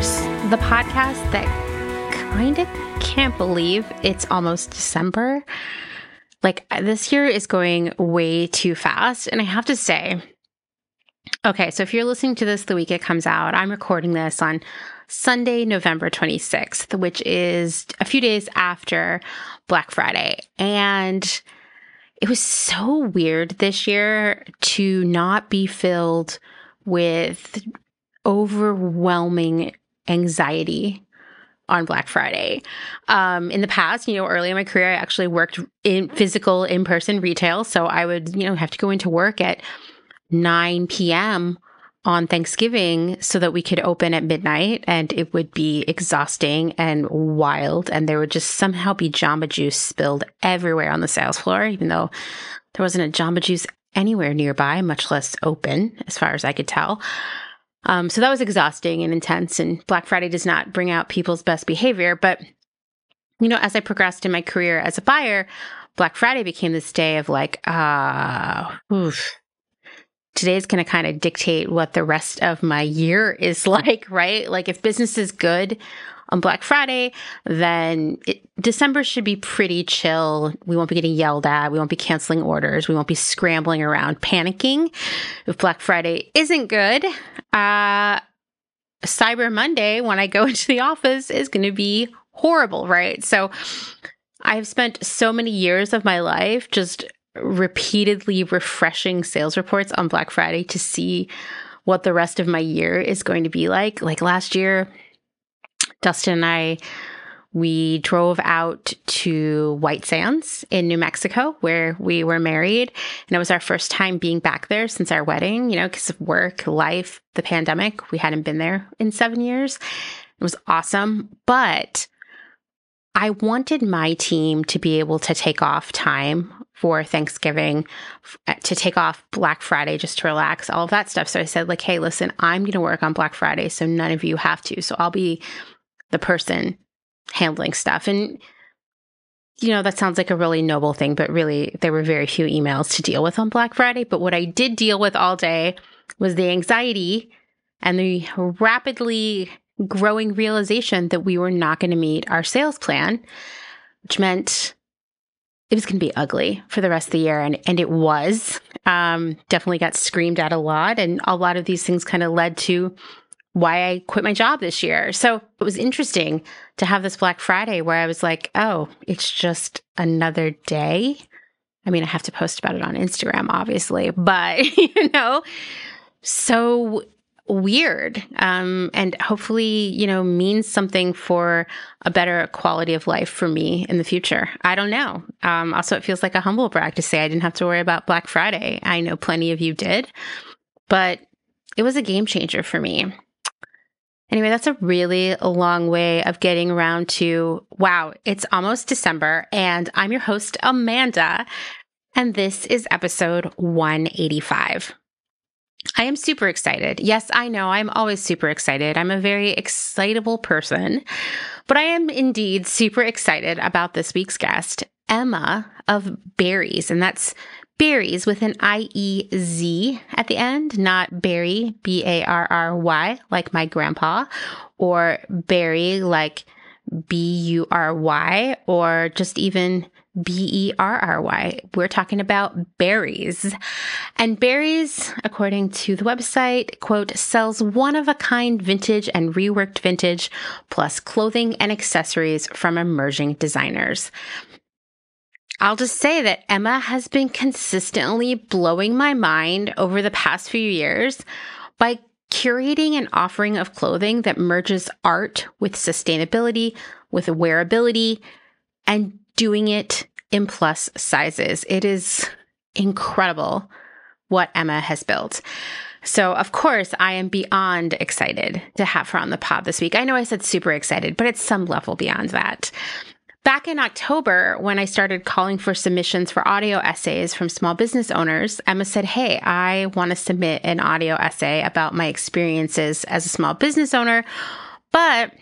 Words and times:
The 0.00 0.56
podcast 0.56 1.30
that 1.30 1.44
kind 2.32 2.58
of 2.58 2.66
can't 3.00 3.36
believe 3.36 3.84
it's 4.02 4.24
almost 4.30 4.70
December. 4.70 5.44
Like, 6.42 6.66
this 6.80 7.12
year 7.12 7.26
is 7.26 7.46
going 7.46 7.92
way 7.98 8.46
too 8.46 8.74
fast. 8.74 9.26
And 9.26 9.42
I 9.42 9.44
have 9.44 9.66
to 9.66 9.76
say, 9.76 10.22
okay, 11.44 11.70
so 11.70 11.82
if 11.82 11.92
you're 11.92 12.04
listening 12.04 12.34
to 12.36 12.46
this 12.46 12.64
the 12.64 12.74
week 12.74 12.90
it 12.90 13.02
comes 13.02 13.26
out, 13.26 13.54
I'm 13.54 13.70
recording 13.70 14.14
this 14.14 14.40
on 14.40 14.62
Sunday, 15.06 15.66
November 15.66 16.08
26th, 16.08 16.98
which 16.98 17.20
is 17.26 17.84
a 18.00 18.06
few 18.06 18.22
days 18.22 18.48
after 18.54 19.20
Black 19.68 19.90
Friday. 19.90 20.40
And 20.56 21.42
it 22.22 22.28
was 22.30 22.40
so 22.40 23.00
weird 23.00 23.50
this 23.58 23.86
year 23.86 24.46
to 24.62 25.04
not 25.04 25.50
be 25.50 25.66
filled 25.66 26.38
with 26.86 27.62
overwhelming 28.24 29.74
anxiety 30.10 31.06
on 31.70 31.84
Black 31.84 32.08
Friday. 32.08 32.62
Um, 33.08 33.50
in 33.50 33.60
the 33.62 33.68
past, 33.68 34.08
you 34.08 34.14
know, 34.16 34.26
early 34.26 34.50
in 34.50 34.56
my 34.56 34.64
career, 34.64 34.90
I 34.90 34.96
actually 34.96 35.28
worked 35.28 35.58
in 35.84 36.08
physical 36.10 36.64
in 36.64 36.84
person 36.84 37.20
retail. 37.20 37.64
So 37.64 37.86
I 37.86 38.04
would, 38.04 38.34
you 38.34 38.44
know, 38.44 38.56
have 38.56 38.72
to 38.72 38.78
go 38.78 38.90
into 38.90 39.08
work 39.08 39.40
at 39.40 39.62
9 40.30 40.88
p.m. 40.88 41.58
on 42.04 42.26
Thanksgiving 42.26 43.16
so 43.20 43.38
that 43.38 43.52
we 43.52 43.62
could 43.62 43.80
open 43.80 44.12
at 44.12 44.24
midnight 44.24 44.84
and 44.86 45.12
it 45.12 45.32
would 45.32 45.52
be 45.52 45.84
exhausting 45.86 46.72
and 46.72 47.08
wild. 47.08 47.88
And 47.88 48.08
there 48.08 48.18
would 48.18 48.32
just 48.32 48.50
somehow 48.50 48.92
be 48.92 49.08
Jamba 49.08 49.48
Juice 49.48 49.76
spilled 49.76 50.24
everywhere 50.42 50.90
on 50.90 51.00
the 51.00 51.08
sales 51.08 51.38
floor, 51.38 51.64
even 51.66 51.88
though 51.88 52.10
there 52.74 52.84
wasn't 52.84 53.16
a 53.16 53.22
Jamba 53.22 53.40
Juice 53.40 53.66
anywhere 53.94 54.34
nearby, 54.34 54.82
much 54.82 55.10
less 55.10 55.34
open, 55.42 55.96
as 56.06 56.18
far 56.18 56.32
as 56.34 56.44
I 56.44 56.52
could 56.52 56.68
tell. 56.68 57.00
Um, 57.84 58.10
so 58.10 58.20
that 58.20 58.30
was 58.30 58.40
exhausting 58.40 59.02
and 59.02 59.12
intense. 59.12 59.58
And 59.58 59.84
Black 59.86 60.06
Friday 60.06 60.28
does 60.28 60.46
not 60.46 60.72
bring 60.72 60.90
out 60.90 61.08
people's 61.08 61.42
best 61.42 61.66
behavior. 61.66 62.16
But, 62.16 62.40
you 63.40 63.48
know, 63.48 63.58
as 63.58 63.74
I 63.74 63.80
progressed 63.80 64.26
in 64.26 64.32
my 64.32 64.42
career 64.42 64.78
as 64.78 64.98
a 64.98 65.02
buyer, 65.02 65.46
Black 65.96 66.16
Friday 66.16 66.42
became 66.42 66.72
this 66.72 66.92
day 66.92 67.18
of 67.18 67.28
like, 67.28 67.60
ah, 67.66 68.80
uh. 68.90 69.10
Today's 70.36 70.64
going 70.64 70.82
to 70.82 70.88
kind 70.88 71.08
of 71.08 71.18
dictate 71.20 71.70
what 71.70 71.92
the 71.92 72.04
rest 72.04 72.40
of 72.40 72.62
my 72.62 72.82
year 72.82 73.32
is 73.32 73.66
like, 73.66 74.06
right? 74.08 74.48
Like, 74.50 74.68
if 74.68 74.80
business 74.80 75.18
is 75.18 75.32
good 75.32 75.76
on 76.30 76.40
Black 76.40 76.62
Friday, 76.62 77.12
then 77.44 78.18
it, 78.26 78.48
December 78.60 79.04
should 79.04 79.24
be 79.24 79.36
pretty 79.36 79.84
chill. 79.84 80.52
We 80.66 80.76
won't 80.76 80.88
be 80.88 80.94
getting 80.94 81.14
yelled 81.14 81.46
at. 81.46 81.72
We 81.72 81.78
won't 81.78 81.90
be 81.90 81.96
canceling 81.96 82.42
orders. 82.42 82.88
We 82.88 82.94
won't 82.94 83.08
be 83.08 83.14
scrambling 83.14 83.82
around 83.82 84.20
panicking. 84.20 84.94
If 85.46 85.58
Black 85.58 85.80
Friday 85.80 86.30
isn't 86.34 86.68
good, 86.68 87.04
uh, 87.52 88.20
Cyber 89.04 89.52
Monday, 89.52 90.00
when 90.00 90.18
I 90.18 90.26
go 90.26 90.44
into 90.46 90.66
the 90.66 90.80
office, 90.80 91.30
is 91.30 91.48
going 91.48 91.64
to 91.64 91.72
be 91.72 92.08
horrible, 92.32 92.86
right? 92.86 93.22
So 93.24 93.50
I've 94.42 94.66
spent 94.66 95.04
so 95.04 95.32
many 95.32 95.50
years 95.50 95.92
of 95.92 96.04
my 96.04 96.20
life 96.20 96.70
just 96.70 97.04
repeatedly 97.36 98.44
refreshing 98.44 99.24
sales 99.24 99.56
reports 99.56 99.92
on 99.92 100.08
Black 100.08 100.30
Friday 100.30 100.64
to 100.64 100.78
see 100.78 101.28
what 101.84 102.02
the 102.02 102.12
rest 102.12 102.40
of 102.40 102.46
my 102.46 102.58
year 102.58 103.00
is 103.00 103.22
going 103.22 103.44
to 103.44 103.50
be 103.50 103.68
like. 103.68 104.02
Like 104.02 104.20
last 104.20 104.54
year, 104.54 104.88
Dustin 106.02 106.34
and 106.34 106.44
I, 106.44 106.78
we 107.52 107.98
drove 107.98 108.38
out 108.44 108.92
to 109.06 109.74
White 109.80 110.04
Sands 110.04 110.64
in 110.70 110.86
New 110.86 110.98
Mexico 110.98 111.56
where 111.60 111.96
we 111.98 112.22
were 112.22 112.38
married. 112.38 112.92
And 113.28 113.34
it 113.34 113.38
was 113.38 113.50
our 113.50 113.60
first 113.60 113.90
time 113.90 114.18
being 114.18 114.38
back 114.38 114.68
there 114.68 114.86
since 114.86 115.10
our 115.10 115.24
wedding, 115.24 115.70
you 115.70 115.76
know, 115.76 115.88
because 115.88 116.10
of 116.10 116.20
work, 116.20 116.66
life, 116.66 117.20
the 117.34 117.42
pandemic. 117.42 118.12
We 118.12 118.18
hadn't 118.18 118.42
been 118.42 118.58
there 118.58 118.88
in 119.00 119.10
seven 119.10 119.40
years. 119.40 119.76
It 119.76 120.44
was 120.44 120.54
awesome. 120.68 121.36
But 121.44 122.06
I 123.16 123.30
wanted 123.30 123.82
my 123.82 124.14
team 124.14 124.64
to 124.66 124.78
be 124.78 125.00
able 125.00 125.18
to 125.18 125.34
take 125.34 125.60
off 125.60 125.90
time 125.90 126.54
for 126.74 127.04
Thanksgiving, 127.04 127.86
eh, 128.46 128.54
to 128.54 128.74
take 128.74 128.96
off 128.96 129.22
Black 129.32 129.60
Friday 129.60 129.98
just 129.98 130.18
to 130.18 130.28
relax, 130.28 130.70
all 130.70 130.84
of 130.84 130.90
that 130.90 131.10
stuff. 131.10 131.28
So 131.28 131.38
I 131.40 131.44
said, 131.44 131.68
like, 131.68 131.82
hey, 131.82 131.98
listen, 131.98 132.32
I'm 132.38 132.62
going 132.62 132.72
to 132.72 132.80
work 132.80 133.02
on 133.02 133.12
Black 133.12 133.34
Friday, 133.34 133.68
so 133.68 133.84
none 133.84 134.12
of 134.12 134.24
you 134.24 134.36
have 134.36 134.62
to. 134.62 134.80
So 134.80 134.96
I'll 134.98 135.10
be 135.10 135.42
the 136.10 136.18
person 136.18 136.76
handling 137.32 137.72
stuff. 137.72 138.08
And, 138.08 138.40
you 139.60 139.68
know, 139.68 139.82
that 139.82 139.98
sounds 139.98 140.18
like 140.18 140.30
a 140.30 140.36
really 140.36 140.62
noble 140.62 140.92
thing, 140.92 141.14
but 141.14 141.30
really, 141.30 141.76
there 141.80 141.92
were 141.92 142.02
very 142.02 142.26
few 142.26 142.46
emails 142.46 142.94
to 142.94 143.02
deal 143.02 143.22
with 143.22 143.38
on 143.38 143.48
Black 143.48 143.74
Friday. 143.74 144.04
But 144.04 144.20
what 144.20 144.34
I 144.34 144.44
did 144.44 144.76
deal 144.76 144.98
with 144.98 145.14
all 145.16 145.36
day 145.36 145.76
was 146.18 146.34
the 146.34 146.48
anxiety 146.48 147.30
and 147.80 147.98
the 147.98 148.26
rapidly 148.58 149.50
growing 149.86 150.34
realization 150.34 151.08
that 151.08 151.24
we 151.24 151.38
were 151.38 151.50
not 151.50 151.80
going 151.80 151.90
to 151.90 151.96
meet 151.96 152.30
our 152.30 152.42
sales 152.42 152.78
plan, 152.78 153.24
which 154.02 154.18
meant 154.18 154.74
it 155.70 155.76
was 155.76 155.86
going 155.86 156.00
to 156.00 156.06
be 156.06 156.14
ugly 156.16 156.62
for 156.68 156.80
the 156.80 156.90
rest 156.90 157.08
of 157.08 157.12
the 157.12 157.18
year. 157.18 157.40
And, 157.40 157.58
and 157.66 157.78
it 157.78 157.90
was. 157.90 158.60
Um, 158.86 159.36
definitely 159.48 159.78
got 159.78 159.94
screamed 159.94 160.40
at 160.40 160.52
a 160.52 160.58
lot. 160.58 160.98
And 160.98 161.20
a 161.24 161.36
lot 161.36 161.56
of 161.56 161.64
these 161.64 161.84
things 161.84 162.04
kind 162.04 162.22
of 162.22 162.32
led 162.32 162.56
to 162.58 162.94
why 163.52 163.90
I 163.90 164.04
quit 164.06 164.24
my 164.24 164.32
job 164.32 164.60
this 164.60 164.82
year. 164.82 165.12
So 165.12 165.36
it 165.36 165.64
was 165.64 165.76
interesting 165.76 166.42
to 166.76 166.86
have 166.86 167.02
this 167.02 167.16
Black 167.16 167.40
Friday 167.40 167.80
where 167.80 167.96
I 167.96 168.06
was 168.06 168.22
like, 168.22 168.50
oh, 168.54 168.88
it's 169.06 169.30
just 169.30 169.82
another 169.96 170.50
day. 170.66 171.18
I 171.84 171.90
mean, 171.90 172.02
I 172.02 172.06
have 172.06 172.22
to 172.24 172.32
post 172.32 172.58
about 172.58 172.76
it 172.76 172.82
on 172.82 172.94
Instagram, 172.94 173.46
obviously, 173.48 174.10
but 174.16 174.64
you 174.76 175.10
know, 175.12 175.42
so 176.22 177.02
weird 177.50 178.22
um, 178.36 178.90
and 178.94 179.20
hopefully 179.20 179.88
you 179.88 180.06
know 180.06 180.22
means 180.22 180.68
something 180.68 181.12
for 181.12 181.66
a 182.02 182.10
better 182.10 182.48
quality 182.52 182.94
of 182.94 183.08
life 183.08 183.28
for 183.28 183.48
me 183.48 183.84
in 183.88 183.98
the 183.98 184.04
future 184.04 184.48
i 184.62 184.76
don't 184.76 184.90
know 184.90 185.22
um, 185.42 185.74
also 185.74 185.96
it 185.96 186.04
feels 186.04 186.22
like 186.22 186.36
a 186.36 186.40
humble 186.40 186.68
brag 186.68 186.94
to 186.94 187.02
say 187.02 187.24
i 187.24 187.28
didn't 187.28 187.42
have 187.42 187.52
to 187.52 187.66
worry 187.66 187.80
about 187.80 188.06
black 188.06 188.28
friday 188.28 188.78
i 188.84 189.00
know 189.00 189.16
plenty 189.16 189.50
of 189.50 189.60
you 189.60 189.74
did 189.74 190.06
but 190.88 191.18
it 191.76 191.82
was 191.82 191.96
a 191.96 192.02
game 192.02 192.24
changer 192.24 192.62
for 192.62 192.80
me 192.80 193.12
Anyway, 194.30 194.48
that's 194.48 194.66
a 194.66 194.76
really 194.80 195.34
long 195.36 195.88
way 195.88 196.22
of 196.24 196.40
getting 196.40 196.70
around 196.70 197.08
to 197.08 197.66
wow, 197.70 198.12
it's 198.24 198.46
almost 198.52 198.88
December, 198.88 199.46
and 199.52 199.90
I'm 199.94 200.12
your 200.12 200.20
host, 200.20 200.56
Amanda, 200.62 201.46
and 202.14 202.34
this 202.34 202.66
is 202.66 202.86
episode 202.90 203.46
185. 203.56 204.94
I 205.96 206.04
am 206.04 206.16
super 206.16 206.46
excited. 206.46 207.00
Yes, 207.00 207.30
I 207.32 207.48
know 207.48 207.70
I'm 207.70 207.90
always 207.90 208.22
super 208.22 208.48
excited. 208.48 208.96
I'm 208.96 209.10
a 209.10 209.20
very 209.20 209.50
excitable 209.50 210.38
person, 210.38 211.02
but 211.66 211.76
I 211.76 211.82
am 211.82 212.10
indeed 212.10 212.66
super 212.66 213.02
excited 213.02 213.58
about 213.58 213.94
this 213.94 214.12
week's 214.12 214.36
guest, 214.36 214.84
Emma 215.08 215.70
of 215.88 216.16
BERRIEZ. 216.36 216.90
and 216.90 217.02
that's 217.02 217.34
BERRIEZ 217.80 218.26
with 218.26 218.42
an 218.42 218.54
I 218.60 218.90
E 218.92 219.26
Z 219.34 220.02
at 220.12 220.26
the 220.26 220.36
end, 220.36 220.78
not 220.78 221.22
Barry, 221.22 221.74
B 221.82 222.04
A 222.04 222.22
R 222.24 222.46
R 222.50 222.76
Y, 222.76 223.18
like 223.30 223.54
my 223.54 223.64
grandpa, 223.64 224.26
or 224.76 225.18
Barry, 225.30 226.02
like 226.02 226.44
B 227.08 227.16
U 227.16 227.66
R 227.70 227.94
Y, 227.94 228.56
or 228.66 229.08
just 229.14 229.38
even 229.38 229.86
B 230.22 230.50
E 230.52 230.72
R 230.78 230.98
R 230.98 231.22
Y. 231.22 231.60
We're 231.74 231.88
talking 231.88 232.20
about 232.20 232.76
berries. 232.76 233.54
And 234.16 234.38
BERRIEZ, 234.38 235.14
according 235.24 235.70
to 235.70 235.96
the 235.96 236.04
website, 236.04 236.80
quote, 236.80 237.16
sells 237.16 237.62
one 237.62 237.96
of 237.96 238.08
a 238.08 238.14
kind 238.14 238.60
vintage 238.60 239.08
and 239.14 239.34
reworked 239.34 239.78
vintage, 239.78 240.30
plus 240.68 241.00
clothing 241.00 241.54
and 241.56 241.72
accessories 241.72 242.46
from 242.48 242.76
emerging 242.76 243.34
designers. 243.34 244.10
I'll 245.60 245.76
just 245.76 245.96
say 245.96 246.22
that 246.22 246.44
Emma 246.48 246.78
has 246.78 247.06
been 247.06 247.28
consistently 247.28 248.34
blowing 248.34 248.96
my 248.96 249.12
mind 249.12 249.74
over 249.76 250.00
the 250.00 250.10
past 250.10 250.48
few 250.48 250.60
years 250.60 251.22
by 251.78 251.98
curating 252.30 252.94
an 252.94 253.08
offering 253.12 253.58
of 253.58 253.74
clothing 253.74 254.22
that 254.22 254.38
merges 254.38 254.88
art 255.04 255.46
with 255.58 255.74
sustainability, 255.74 256.74
with 257.10 257.26
wearability, 257.26 258.20
and 258.86 259.18
doing 259.36 259.68
it 259.68 260.06
in 260.30 260.46
plus 260.46 260.88
sizes. 260.96 261.64
It 261.68 261.84
is 261.84 262.28
incredible 262.74 263.68
what 264.28 264.50
Emma 264.54 264.80
has 264.80 265.02
built. 265.02 265.42
So, 266.02 266.32
of 266.32 266.52
course, 266.52 266.94
I 266.98 267.12
am 267.12 267.28
beyond 267.28 267.94
excited 267.94 268.62
to 268.76 268.86
have 268.86 269.10
her 269.10 269.18
on 269.18 269.28
the 269.28 269.36
pod 269.36 269.64
this 269.64 269.82
week. 269.82 269.94
I 269.94 270.04
know 270.04 270.14
I 270.14 270.24
said 270.24 270.42
super 270.42 270.72
excited, 270.72 271.16
but 271.16 271.26
it's 271.26 271.42
some 271.42 271.66
level 271.66 271.96
beyond 271.96 272.30
that. 272.30 272.70
Back 273.42 273.68
in 273.68 273.78
October, 273.78 274.56
when 274.60 274.78
I 274.78 274.84
started 274.84 275.24
calling 275.24 275.56
for 275.56 275.74
submissions 275.74 276.30
for 276.30 276.46
audio 276.46 276.78
essays 276.78 277.32
from 277.32 277.48
small 277.48 277.74
business 277.74 278.10
owners, 278.10 278.60
Emma 278.66 278.84
said, 278.84 279.06
Hey, 279.06 279.38
I 279.40 279.86
want 279.86 280.10
to 280.10 280.16
submit 280.16 280.60
an 280.62 280.78
audio 280.78 281.14
essay 281.14 281.62
about 281.62 281.94
my 281.94 282.06
experiences 282.06 283.04
as 283.04 283.24
a 283.24 283.30
small 283.30 283.54
business 283.54 283.94
owner, 283.94 284.24
but 284.92 285.32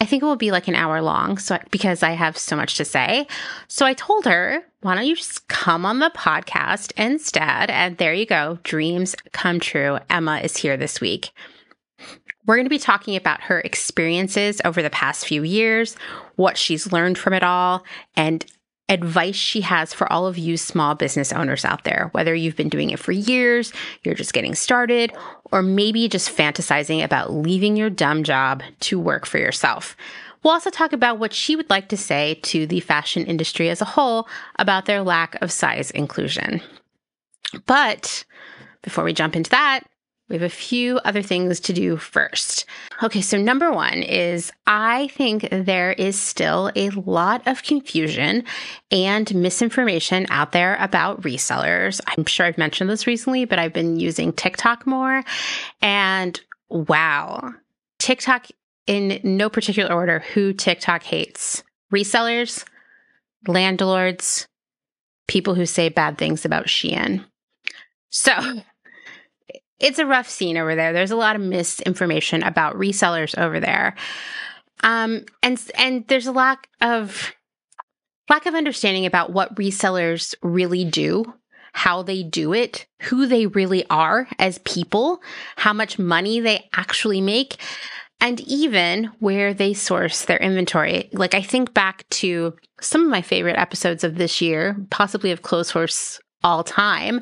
I 0.00 0.06
think 0.06 0.22
it 0.22 0.26
will 0.26 0.36
be 0.36 0.50
like 0.50 0.66
an 0.66 0.74
hour 0.74 1.02
long 1.02 1.38
so 1.38 1.58
because 1.70 2.02
I 2.02 2.12
have 2.12 2.36
so 2.38 2.56
much 2.56 2.76
to 2.78 2.84
say. 2.84 3.26
So 3.68 3.84
I 3.84 3.92
told 3.92 4.24
her, 4.24 4.64
why 4.80 4.94
don't 4.94 5.06
you 5.06 5.14
just 5.14 5.46
come 5.48 5.84
on 5.84 5.98
the 5.98 6.10
podcast 6.10 6.92
instead? 6.96 7.70
And 7.70 7.98
there 7.98 8.14
you 8.14 8.26
go. 8.26 8.58
Dreams 8.64 9.14
come 9.32 9.60
true. 9.60 9.98
Emma 10.10 10.38
is 10.38 10.56
here 10.56 10.76
this 10.76 11.00
week. 11.00 11.30
We're 12.46 12.56
going 12.56 12.66
to 12.66 12.70
be 12.70 12.80
talking 12.80 13.14
about 13.14 13.42
her 13.42 13.60
experiences 13.60 14.60
over 14.64 14.82
the 14.82 14.90
past 14.90 15.24
few 15.24 15.44
years, 15.44 15.96
what 16.36 16.58
she's 16.58 16.92
learned 16.92 17.18
from 17.18 17.32
it 17.32 17.42
all, 17.42 17.84
and 18.16 18.44
advice 18.88 19.36
she 19.36 19.62
has 19.62 19.94
for 19.94 20.10
all 20.12 20.26
of 20.26 20.36
you 20.36 20.56
small 20.56 20.94
business 20.94 21.32
owners 21.32 21.64
out 21.64 21.84
there, 21.84 22.10
whether 22.12 22.34
you've 22.34 22.56
been 22.56 22.68
doing 22.68 22.90
it 22.90 22.98
for 22.98 23.12
years, 23.12 23.72
you're 24.02 24.14
just 24.14 24.34
getting 24.34 24.54
started, 24.54 25.12
or 25.50 25.62
maybe 25.62 26.08
just 26.08 26.34
fantasizing 26.34 27.02
about 27.02 27.32
leaving 27.32 27.76
your 27.76 27.88
dumb 27.88 28.22
job 28.22 28.62
to 28.80 28.98
work 28.98 29.24
for 29.24 29.38
yourself. 29.38 29.96
We'll 30.42 30.52
also 30.52 30.70
talk 30.70 30.92
about 30.92 31.18
what 31.18 31.32
she 31.32 31.56
would 31.56 31.70
like 31.70 31.88
to 31.90 31.96
say 31.96 32.34
to 32.42 32.66
the 32.66 32.80
fashion 32.80 33.24
industry 33.24 33.70
as 33.70 33.80
a 33.80 33.86
whole 33.86 34.28
about 34.58 34.86
their 34.86 35.02
lack 35.02 35.40
of 35.40 35.52
size 35.52 35.90
inclusion. 35.92 36.60
But 37.66 38.24
before 38.82 39.04
we 39.04 39.12
jump 39.12 39.36
into 39.36 39.50
that, 39.50 39.84
we 40.32 40.38
have 40.38 40.42
a 40.42 40.48
few 40.48 40.96
other 41.04 41.20
things 41.20 41.60
to 41.60 41.74
do 41.74 41.98
first. 41.98 42.64
Okay, 43.02 43.20
so 43.20 43.36
number 43.36 43.70
one 43.70 44.02
is 44.02 44.50
I 44.66 45.08
think 45.08 45.46
there 45.50 45.92
is 45.92 46.18
still 46.18 46.72
a 46.74 46.88
lot 46.88 47.46
of 47.46 47.62
confusion 47.62 48.44
and 48.90 49.34
misinformation 49.34 50.26
out 50.30 50.52
there 50.52 50.76
about 50.80 51.20
resellers. 51.20 52.00
I'm 52.06 52.24
sure 52.24 52.46
I've 52.46 52.56
mentioned 52.56 52.88
this 52.88 53.06
recently, 53.06 53.44
but 53.44 53.58
I've 53.58 53.74
been 53.74 54.00
using 54.00 54.32
TikTok 54.32 54.86
more. 54.86 55.22
And 55.82 56.40
wow, 56.70 57.52
TikTok 57.98 58.46
in 58.86 59.20
no 59.22 59.50
particular 59.50 59.94
order 59.94 60.20
who 60.32 60.54
TikTok 60.54 61.02
hates 61.02 61.62
resellers, 61.92 62.64
landlords, 63.46 64.46
people 65.28 65.54
who 65.54 65.66
say 65.66 65.90
bad 65.90 66.16
things 66.16 66.46
about 66.46 66.68
Shein. 66.68 67.22
So, 68.08 68.62
it's 69.82 69.98
a 69.98 70.06
rough 70.06 70.30
scene 70.30 70.56
over 70.56 70.74
there. 70.74 70.92
There's 70.92 71.10
a 71.10 71.16
lot 71.16 71.36
of 71.36 71.42
misinformation 71.42 72.42
about 72.42 72.76
resellers 72.76 73.36
over 73.36 73.60
there. 73.60 73.94
Um, 74.82 75.24
and 75.42 75.60
and 75.76 76.06
there's 76.08 76.26
a 76.26 76.32
lack 76.32 76.68
of 76.80 77.32
lack 78.30 78.46
of 78.46 78.54
understanding 78.54 79.04
about 79.04 79.32
what 79.32 79.54
resellers 79.56 80.34
really 80.42 80.84
do, 80.84 81.34
how 81.72 82.02
they 82.02 82.22
do 82.22 82.54
it, 82.54 82.86
who 83.02 83.26
they 83.26 83.46
really 83.46 83.84
are 83.90 84.28
as 84.38 84.58
people, 84.58 85.20
how 85.56 85.72
much 85.72 85.98
money 85.98 86.40
they 86.40 86.68
actually 86.74 87.20
make, 87.20 87.56
and 88.20 88.40
even 88.40 89.10
where 89.18 89.52
they 89.52 89.74
source 89.74 90.24
their 90.24 90.38
inventory. 90.38 91.10
Like 91.12 91.34
I 91.34 91.42
think 91.42 91.74
back 91.74 92.08
to 92.10 92.54
some 92.80 93.04
of 93.04 93.10
my 93.10 93.22
favorite 93.22 93.58
episodes 93.58 94.04
of 94.04 94.16
this 94.16 94.40
year, 94.40 94.76
possibly 94.90 95.32
of 95.32 95.42
Clotheshorse 95.42 96.18
all 96.44 96.64
time 96.64 97.20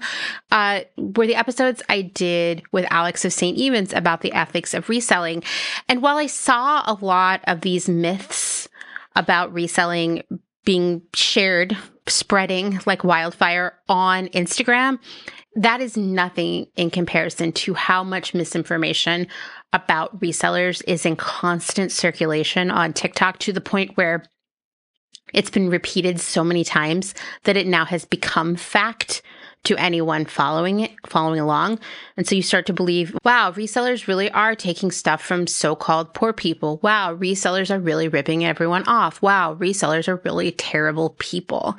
uh, 0.50 0.80
were 0.96 1.26
the 1.26 1.34
episodes 1.34 1.82
I 1.88 2.02
did 2.02 2.62
with 2.72 2.86
Alex 2.90 3.24
of 3.24 3.32
St. 3.32 3.58
Evans 3.58 3.92
about 3.92 4.20
the 4.20 4.32
ethics 4.32 4.74
of 4.74 4.88
reselling. 4.88 5.42
And 5.88 6.02
while 6.02 6.16
I 6.16 6.26
saw 6.26 6.82
a 6.86 6.98
lot 7.04 7.40
of 7.44 7.60
these 7.60 7.88
myths 7.88 8.68
about 9.16 9.52
reselling 9.52 10.22
being 10.64 11.02
shared, 11.14 11.76
spreading 12.06 12.80
like 12.86 13.04
wildfire 13.04 13.78
on 13.88 14.28
Instagram, 14.28 14.98
that 15.56 15.80
is 15.80 15.96
nothing 15.96 16.66
in 16.76 16.90
comparison 16.90 17.52
to 17.52 17.74
how 17.74 18.04
much 18.04 18.34
misinformation 18.34 19.26
about 19.72 20.20
resellers 20.20 20.82
is 20.86 21.04
in 21.04 21.16
constant 21.16 21.90
circulation 21.90 22.70
on 22.70 22.92
TikTok 22.92 23.38
to 23.40 23.52
the 23.52 23.60
point 23.60 23.96
where 23.96 24.22
it's 25.32 25.50
been 25.50 25.70
repeated 25.70 26.20
so 26.20 26.44
many 26.44 26.64
times 26.64 27.14
that 27.44 27.56
it 27.56 27.66
now 27.66 27.84
has 27.84 28.04
become 28.04 28.56
fact 28.56 29.22
to 29.64 29.76
anyone 29.76 30.24
following 30.24 30.80
it, 30.80 30.92
following 31.06 31.38
along. 31.38 31.78
And 32.16 32.26
so 32.26 32.34
you 32.34 32.42
start 32.42 32.66
to 32.66 32.72
believe, 32.72 33.16
wow, 33.24 33.52
resellers 33.52 34.06
really 34.06 34.30
are 34.30 34.54
taking 34.54 34.90
stuff 34.90 35.22
from 35.22 35.46
so 35.46 35.74
called 35.74 36.14
poor 36.14 36.32
people. 36.32 36.80
Wow, 36.82 37.14
resellers 37.14 37.70
are 37.70 37.78
really 37.78 38.08
ripping 38.08 38.44
everyone 38.44 38.84
off. 38.84 39.20
Wow, 39.20 39.56
resellers 39.56 40.08
are 40.08 40.22
really 40.24 40.52
terrible 40.52 41.10
people. 41.18 41.76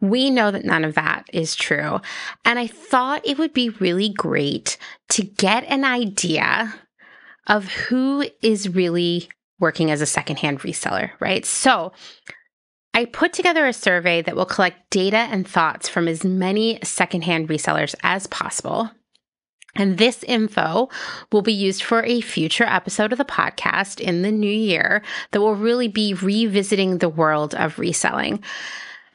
We 0.00 0.30
know 0.30 0.50
that 0.50 0.64
none 0.64 0.84
of 0.84 0.94
that 0.94 1.24
is 1.32 1.56
true. 1.56 2.00
And 2.44 2.58
I 2.58 2.66
thought 2.66 3.26
it 3.26 3.38
would 3.38 3.54
be 3.54 3.70
really 3.70 4.10
great 4.10 4.76
to 5.10 5.24
get 5.24 5.64
an 5.64 5.84
idea 5.84 6.74
of 7.46 7.66
who 7.72 8.24
is 8.40 8.68
really 8.68 9.28
working 9.58 9.90
as 9.90 10.00
a 10.00 10.06
secondhand 10.06 10.60
reseller, 10.60 11.10
right? 11.20 11.44
So 11.44 11.92
I 12.94 13.06
put 13.06 13.32
together 13.32 13.66
a 13.66 13.72
survey 13.72 14.22
that 14.22 14.36
will 14.36 14.46
collect 14.46 14.88
data 14.90 15.16
and 15.16 15.46
thoughts 15.46 15.88
from 15.88 16.06
as 16.06 16.24
many 16.24 16.78
secondhand 16.84 17.48
resellers 17.48 17.96
as 18.04 18.28
possible. 18.28 18.88
And 19.74 19.98
this 19.98 20.22
info 20.22 20.88
will 21.32 21.42
be 21.42 21.52
used 21.52 21.82
for 21.82 22.04
a 22.04 22.20
future 22.20 22.64
episode 22.64 23.10
of 23.10 23.18
the 23.18 23.24
podcast 23.24 23.98
in 24.00 24.22
the 24.22 24.30
new 24.30 24.50
year 24.50 25.02
that 25.32 25.40
will 25.40 25.56
really 25.56 25.88
be 25.88 26.14
revisiting 26.14 26.98
the 26.98 27.08
world 27.08 27.56
of 27.56 27.80
reselling. 27.80 28.42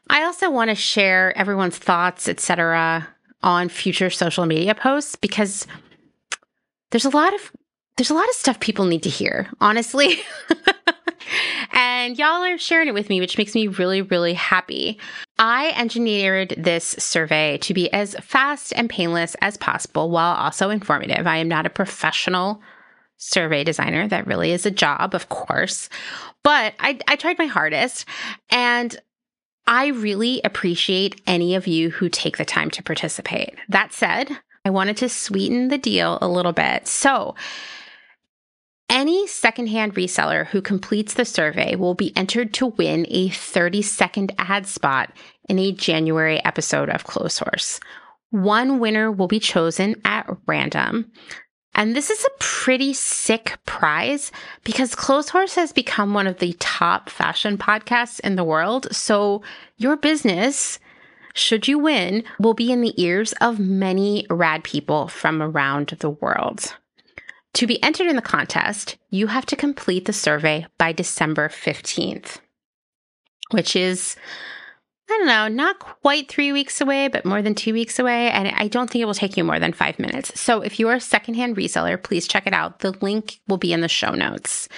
I 0.10 0.24
also 0.24 0.52
want 0.52 0.70
to 0.70 0.76
share 0.76 1.38
everyone's 1.38 1.78
thoughts, 1.78 2.28
etc., 2.28 3.08
on 3.42 3.70
future 3.70 4.10
social 4.10 4.46
media 4.46 4.76
posts 4.76 5.16
because 5.16 5.66
there's 6.92 7.06
a 7.06 7.10
lot 7.10 7.34
of 7.34 7.54
there's 7.96 8.10
a 8.10 8.16
lot 8.16 8.28
of 8.28 8.36
stuff 8.36 8.60
people 8.60 8.84
need 8.84 9.04
to 9.04 9.10
hear, 9.10 9.48
honestly. 9.62 10.20
and 11.72 12.18
y'all 12.18 12.44
are 12.44 12.58
sharing 12.58 12.88
it 12.88 12.94
with 12.94 13.10
me, 13.10 13.20
which 13.20 13.38
makes 13.38 13.56
me 13.56 13.68
really, 13.68 14.02
really 14.02 14.34
happy. 14.34 15.00
I 15.38 15.74
engineered 15.78 16.56
this 16.58 16.86
survey 17.00 17.58
to 17.60 17.74
be 17.74 17.92
as 17.94 18.16
fast 18.16 18.74
and 18.76 18.90
painless 18.90 19.36
as 19.42 19.58
possible 19.58 20.10
while 20.10 20.36
also 20.36 20.70
informative. 20.70 21.26
I 21.28 21.38
am 21.38 21.48
not 21.48 21.66
a 21.66 21.70
professional 21.70 22.62
survey 23.18 23.64
designer. 23.64 24.08
That 24.08 24.28
really 24.28 24.52
is 24.52 24.66
a 24.66 24.72
job, 24.72 25.14
of 25.14 25.30
course. 25.30 25.90
But 26.44 26.74
I, 26.80 27.00
I 27.08 27.16
tried 27.16 27.38
my 27.38 27.46
hardest 27.46 28.06
and 28.50 28.98
I 29.68 29.88
really 29.88 30.42
appreciate 30.44 31.22
any 31.28 31.54
of 31.54 31.68
you 31.68 31.92
who 31.92 32.10
take 32.10 32.38
the 32.38 32.46
time 32.46 32.72
to 32.72 32.84
participate. 32.84 33.56
That 33.68 33.94
said, 33.94 34.30
I 34.66 34.72
wanted 34.72 34.98
to 34.98 35.10
sweeten 35.10 35.68
the 35.68 35.78
deal 35.78 36.18
a 36.22 36.28
little 36.28 36.54
bit. 36.54 36.88
So, 36.88 37.36
any 39.00 39.26
secondhand 39.28 39.96
reseller 39.96 40.46
who 40.48 40.62
completes 40.62 41.14
the 41.14 41.24
survey 41.24 41.74
will 41.74 41.94
be 41.94 42.12
entered 42.18 42.54
to 42.54 42.66
win 42.66 43.06
a 43.08 43.30
30 43.30 43.82
second 43.82 44.34
ad 44.38 44.68
spot 44.68 45.14
in 45.48 45.58
a 45.58 45.72
January 45.72 46.44
episode 46.44 46.90
of 46.90 47.06
Clotheshorse. 47.06 47.80
One 48.32 48.78
winner 48.82 49.10
will 49.10 49.30
be 49.30 49.40
chosen 49.40 50.02
at 50.04 50.30
random. 50.48 51.14
And 51.74 51.96
this 51.96 52.10
is 52.10 52.26
a 52.26 52.38
pretty 52.40 52.92
sick 52.94 53.58
prize 53.66 54.34
because 54.66 54.96
Clotheshorse 54.96 55.56
has 55.56 55.72
become 55.72 56.14
one 56.14 56.28
of 56.28 56.40
the 56.40 56.58
top 56.60 57.10
fashion 57.10 57.58
podcasts 57.58 58.20
in 58.20 58.36
the 58.36 58.44
world. 58.44 58.94
So 58.94 59.44
your 59.78 59.96
business, 59.96 60.78
should 61.34 61.70
you 61.70 61.80
win, 61.80 62.26
will 62.38 62.54
be 62.54 62.70
in 62.70 62.82
the 62.82 63.02
ears 63.02 63.32
of 63.40 63.60
many 63.60 64.28
rad 64.30 64.66
people 64.66 65.08
from 65.08 65.42
around 65.42 65.96
the 66.00 66.10
world. 66.10 66.76
To 67.56 67.68
be 67.68 67.82
entered 67.84 68.08
in 68.08 68.16
the 68.16 68.22
contest, 68.22 68.98
you 69.10 69.28
have 69.28 69.46
to 69.48 69.56
complete 69.56 70.06
the 70.06 70.14
survey 70.14 70.68
by 70.78 70.92
December 70.92 71.50
15th, 71.50 72.38
which 73.52 73.76
is, 73.76 74.16
I 75.10 75.18
don't 75.18 75.28
know, 75.28 75.48
not 75.48 75.80
quite 75.80 76.30
three 76.30 76.54
weeks 76.54 76.80
away, 76.80 77.08
but 77.08 77.26
more 77.26 77.42
than 77.42 77.56
two 77.56 77.74
weeks 77.74 77.98
away. 77.98 78.30
And 78.30 78.48
I 78.50 78.68
don't 78.68 78.90
think 78.90 79.02
it 79.02 79.06
will 79.06 79.14
take 79.16 79.36
you 79.36 79.44
more 79.44 79.60
than 79.60 79.74
five 79.74 79.98
minutes. 79.98 80.40
So 80.40 80.62
if 80.62 80.80
you 80.80 80.88
are 80.90 80.96
a 80.96 81.02
secondhand 81.02 81.58
reseller, 81.58 82.02
please 82.02 82.28
check 82.28 82.46
it 82.46 82.54
out. 82.54 82.80
The 82.80 82.92
link 83.02 83.40
will 83.48 83.58
be 83.58 83.74
in 83.74 83.82
the 83.82 83.88
show 83.88 84.12
notes. 84.12 84.70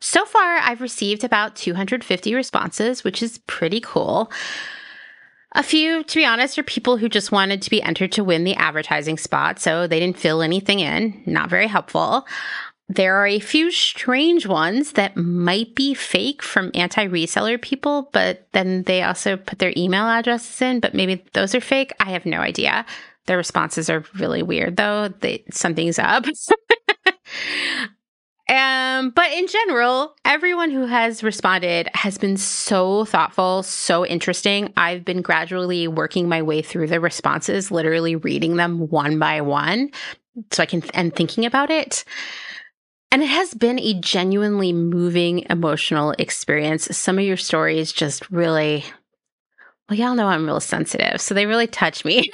So 0.00 0.24
far, 0.26 0.58
I've 0.58 0.82
received 0.82 1.24
about 1.24 1.56
250 1.56 2.34
responses, 2.34 3.02
which 3.02 3.22
is 3.22 3.38
pretty 3.46 3.80
cool. 3.80 4.30
A 5.52 5.62
few, 5.62 6.04
to 6.04 6.16
be 6.16 6.24
honest, 6.24 6.58
are 6.58 6.62
people 6.62 6.96
who 6.96 7.08
just 7.08 7.32
wanted 7.32 7.60
to 7.62 7.70
be 7.70 7.82
entered 7.82 8.12
to 8.12 8.24
win 8.24 8.44
the 8.44 8.54
advertising 8.54 9.18
spot, 9.18 9.58
so 9.58 9.86
they 9.86 9.98
didn't 9.98 10.18
fill 10.18 10.42
anything 10.42 10.80
in. 10.80 11.22
Not 11.26 11.50
very 11.50 11.66
helpful. 11.66 12.26
There 12.88 13.16
are 13.16 13.26
a 13.26 13.40
few 13.40 13.70
strange 13.70 14.46
ones 14.46 14.92
that 14.92 15.16
might 15.16 15.74
be 15.74 15.94
fake 15.94 16.42
from 16.42 16.70
anti 16.74 17.06
reseller 17.06 17.60
people, 17.60 18.10
but 18.12 18.48
then 18.52 18.84
they 18.84 19.02
also 19.02 19.36
put 19.36 19.58
their 19.58 19.72
email 19.76 20.06
addresses 20.06 20.60
in, 20.62 20.80
but 20.80 20.94
maybe 20.94 21.24
those 21.32 21.54
are 21.54 21.60
fake. 21.60 21.92
I 22.00 22.10
have 22.10 22.26
no 22.26 22.40
idea. 22.40 22.84
Their 23.26 23.36
responses 23.36 23.90
are 23.90 24.04
really 24.18 24.42
weird, 24.42 24.76
though. 24.76 25.08
They, 25.08 25.44
something's 25.52 25.98
up. 25.98 26.24
Um, 28.50 29.10
but 29.10 29.30
in 29.32 29.46
general, 29.46 30.16
everyone 30.24 30.72
who 30.72 30.84
has 30.84 31.22
responded 31.22 31.88
has 31.94 32.18
been 32.18 32.36
so 32.36 33.04
thoughtful, 33.04 33.62
so 33.62 34.04
interesting. 34.04 34.72
I've 34.76 35.04
been 35.04 35.22
gradually 35.22 35.86
working 35.86 36.28
my 36.28 36.42
way 36.42 36.60
through 36.60 36.88
the 36.88 36.98
responses, 36.98 37.70
literally 37.70 38.16
reading 38.16 38.56
them 38.56 38.88
one 38.88 39.20
by 39.20 39.40
one 39.40 39.90
so 40.50 40.64
I 40.64 40.66
can 40.66 40.82
and 40.94 41.14
thinking 41.14 41.46
about 41.46 41.70
it. 41.70 42.04
And 43.12 43.22
it 43.22 43.28
has 43.28 43.54
been 43.54 43.78
a 43.78 43.94
genuinely 43.94 44.72
moving 44.72 45.46
emotional 45.48 46.14
experience. 46.18 46.96
Some 46.96 47.18
of 47.18 47.24
your 47.24 47.36
stories 47.36 47.92
just 47.92 48.28
really 48.32 48.84
well, 49.88 49.98
y'all 49.98 50.14
know 50.14 50.26
I'm 50.26 50.46
real 50.46 50.60
sensitive, 50.60 51.20
so 51.20 51.34
they 51.34 51.46
really 51.46 51.66
touch 51.68 52.04
me. 52.04 52.30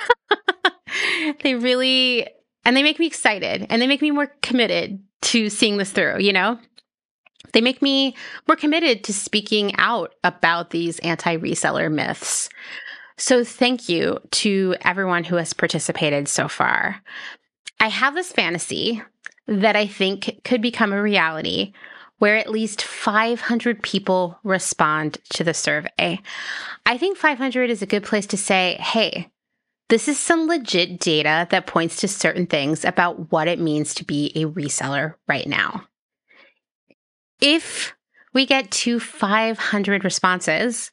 they 1.43 1.55
really 1.55 2.27
and 2.65 2.75
they 2.75 2.83
make 2.83 2.99
me 2.99 3.07
excited 3.07 3.67
and 3.69 3.83
they 3.83 3.87
make 3.87 4.03
me 4.03 4.11
more 4.11 4.33
committed 4.41 5.03
to 5.23 5.49
seeing 5.51 5.77
this 5.77 5.91
through, 5.91 6.21
you 6.21 6.33
know? 6.33 6.59
They 7.53 7.61
make 7.61 7.81
me 7.81 8.15
more 8.49 8.57
committed 8.57 9.05
to 9.05 9.13
speaking 9.13 9.75
out 9.77 10.15
about 10.25 10.71
these 10.71 10.99
anti 11.01 11.37
reseller 11.37 11.93
myths. 11.93 12.49
So, 13.19 13.45
thank 13.45 13.89
you 13.89 14.19
to 14.33 14.75
everyone 14.83 15.25
who 15.25 15.37
has 15.37 15.53
participated 15.55 16.29
so 16.29 16.49
far. 16.49 17.03
I 17.81 17.89
have 17.89 18.15
this 18.15 18.33
fantasy 18.33 19.03
that 19.47 19.77
I 19.77 19.87
think 19.87 20.41
could 20.45 20.61
become 20.61 20.93
a 20.93 21.01
reality 21.01 21.73
where 22.19 22.37
at 22.37 22.51
least 22.51 22.83
500 22.83 23.83
people 23.83 24.39
respond 24.43 25.19
to 25.31 25.45
the 25.45 25.55
survey. 25.55 26.21
I 26.87 26.99
think 26.99 27.19
500 27.19 27.71
is 27.71 27.83
a 27.83 27.87
good 27.87 28.05
place 28.05 28.27
to 28.29 28.37
say, 28.37 28.77
hey, 28.81 29.31
this 29.89 30.09
is 30.09 30.19
some 30.19 30.47
legit 30.47 30.99
data 30.99 31.47
that 31.51 31.67
points 31.67 31.97
to 31.97 32.09
certain 32.09 32.47
things 32.47 32.85
about 32.85 33.31
what 33.31 33.49
it 33.49 33.61
means 33.61 33.95
to 33.95 34.05
be 34.05 34.33
a 34.35 34.45
reseller 34.47 35.15
right 35.29 35.47
now. 35.47 35.85
If 37.41 37.95
we 38.33 38.47
get 38.47 38.71
to 38.71 38.99
500 38.99 40.05
responses, 40.05 40.91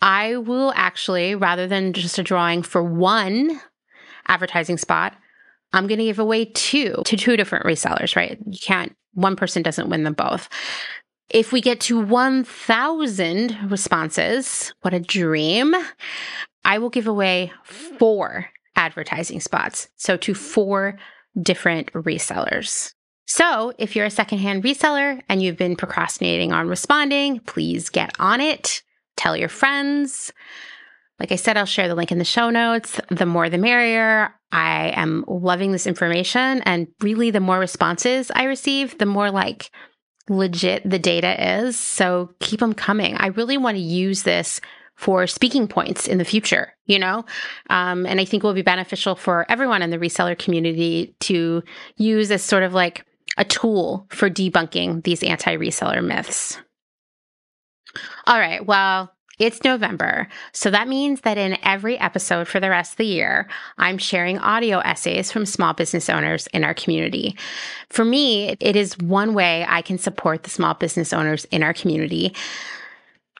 I 0.00 0.36
will 0.36 0.72
actually, 0.74 1.34
rather 1.34 1.66
than 1.66 1.92
just 1.92 2.18
a 2.18 2.22
drawing 2.22 2.62
for 2.62 2.82
one 2.82 3.60
advertising 4.26 4.78
spot, 4.78 5.14
I'm 5.72 5.86
going 5.86 5.98
to 5.98 6.04
give 6.04 6.18
away 6.18 6.46
two 6.46 7.02
to 7.04 7.16
two 7.16 7.36
different 7.36 7.66
resellers, 7.66 8.16
right? 8.16 8.38
You 8.46 8.58
can't, 8.58 8.96
one 9.14 9.36
person 9.36 9.62
doesn't 9.62 9.88
win 9.88 10.04
them 10.04 10.14
both. 10.14 10.48
If 11.30 11.52
we 11.52 11.60
get 11.60 11.80
to 11.80 12.00
1,000 12.00 13.70
responses, 13.70 14.72
what 14.80 14.94
a 14.94 15.00
dream, 15.00 15.74
I 16.68 16.78
will 16.78 16.90
give 16.90 17.06
away 17.06 17.50
four 17.64 18.50
advertising 18.76 19.40
spots. 19.40 19.88
So 19.96 20.18
to 20.18 20.34
four 20.34 20.98
different 21.40 21.90
resellers. 21.94 22.92
So 23.26 23.72
if 23.78 23.96
you're 23.96 24.06
a 24.06 24.10
secondhand 24.10 24.62
reseller 24.62 25.20
and 25.30 25.42
you've 25.42 25.56
been 25.56 25.76
procrastinating 25.76 26.52
on 26.52 26.68
responding, 26.68 27.40
please 27.40 27.88
get 27.88 28.12
on 28.18 28.42
it. 28.42 28.82
Tell 29.16 29.34
your 29.34 29.48
friends. 29.48 30.30
Like 31.18 31.32
I 31.32 31.36
said, 31.36 31.56
I'll 31.56 31.64
share 31.64 31.88
the 31.88 31.94
link 31.94 32.12
in 32.12 32.18
the 32.18 32.24
show 32.24 32.50
notes. 32.50 33.00
The 33.10 33.26
more 33.26 33.48
the 33.48 33.58
merrier. 33.58 34.34
I 34.52 34.92
am 34.94 35.24
loving 35.26 35.72
this 35.72 35.86
information. 35.86 36.60
And 36.62 36.88
really, 37.00 37.30
the 37.30 37.40
more 37.40 37.58
responses 37.58 38.30
I 38.34 38.44
receive, 38.44 38.98
the 38.98 39.06
more 39.06 39.30
like 39.30 39.70
legit 40.28 40.88
the 40.88 40.98
data 40.98 41.64
is. 41.64 41.78
So 41.78 42.34
keep 42.40 42.60
them 42.60 42.74
coming. 42.74 43.16
I 43.16 43.28
really 43.28 43.56
want 43.56 43.78
to 43.78 43.82
use 43.82 44.22
this 44.22 44.60
for 44.98 45.28
speaking 45.28 45.68
points 45.68 46.08
in 46.08 46.18
the 46.18 46.24
future, 46.24 46.74
you 46.86 46.98
know? 46.98 47.24
Um, 47.70 48.04
and 48.04 48.20
I 48.20 48.24
think 48.24 48.42
it 48.42 48.46
will 48.46 48.52
be 48.52 48.62
beneficial 48.62 49.14
for 49.14 49.46
everyone 49.48 49.80
in 49.80 49.90
the 49.90 49.98
reseller 49.98 50.36
community 50.36 51.14
to 51.20 51.62
use 51.96 52.32
as 52.32 52.42
sort 52.42 52.64
of 52.64 52.74
like 52.74 53.06
a 53.36 53.44
tool 53.44 54.08
for 54.10 54.28
debunking 54.28 55.04
these 55.04 55.22
anti 55.22 55.56
reseller 55.56 56.04
myths. 56.04 56.58
All 58.26 58.40
right. 58.40 58.66
Well, 58.66 59.12
it's 59.38 59.62
November. 59.62 60.26
So 60.52 60.68
that 60.72 60.88
means 60.88 61.20
that 61.20 61.38
in 61.38 61.58
every 61.62 61.96
episode 61.96 62.48
for 62.48 62.58
the 62.58 62.70
rest 62.70 62.94
of 62.94 62.96
the 62.96 63.06
year, 63.06 63.48
I'm 63.78 63.98
sharing 63.98 64.38
audio 64.38 64.80
essays 64.80 65.30
from 65.30 65.46
small 65.46 65.74
business 65.74 66.10
owners 66.10 66.48
in 66.48 66.64
our 66.64 66.74
community. 66.74 67.36
For 67.88 68.04
me, 68.04 68.56
it 68.58 68.74
is 68.74 68.98
one 68.98 69.34
way 69.34 69.64
I 69.68 69.82
can 69.82 69.96
support 69.96 70.42
the 70.42 70.50
small 70.50 70.74
business 70.74 71.12
owners 71.12 71.44
in 71.46 71.62
our 71.62 71.72
community, 71.72 72.34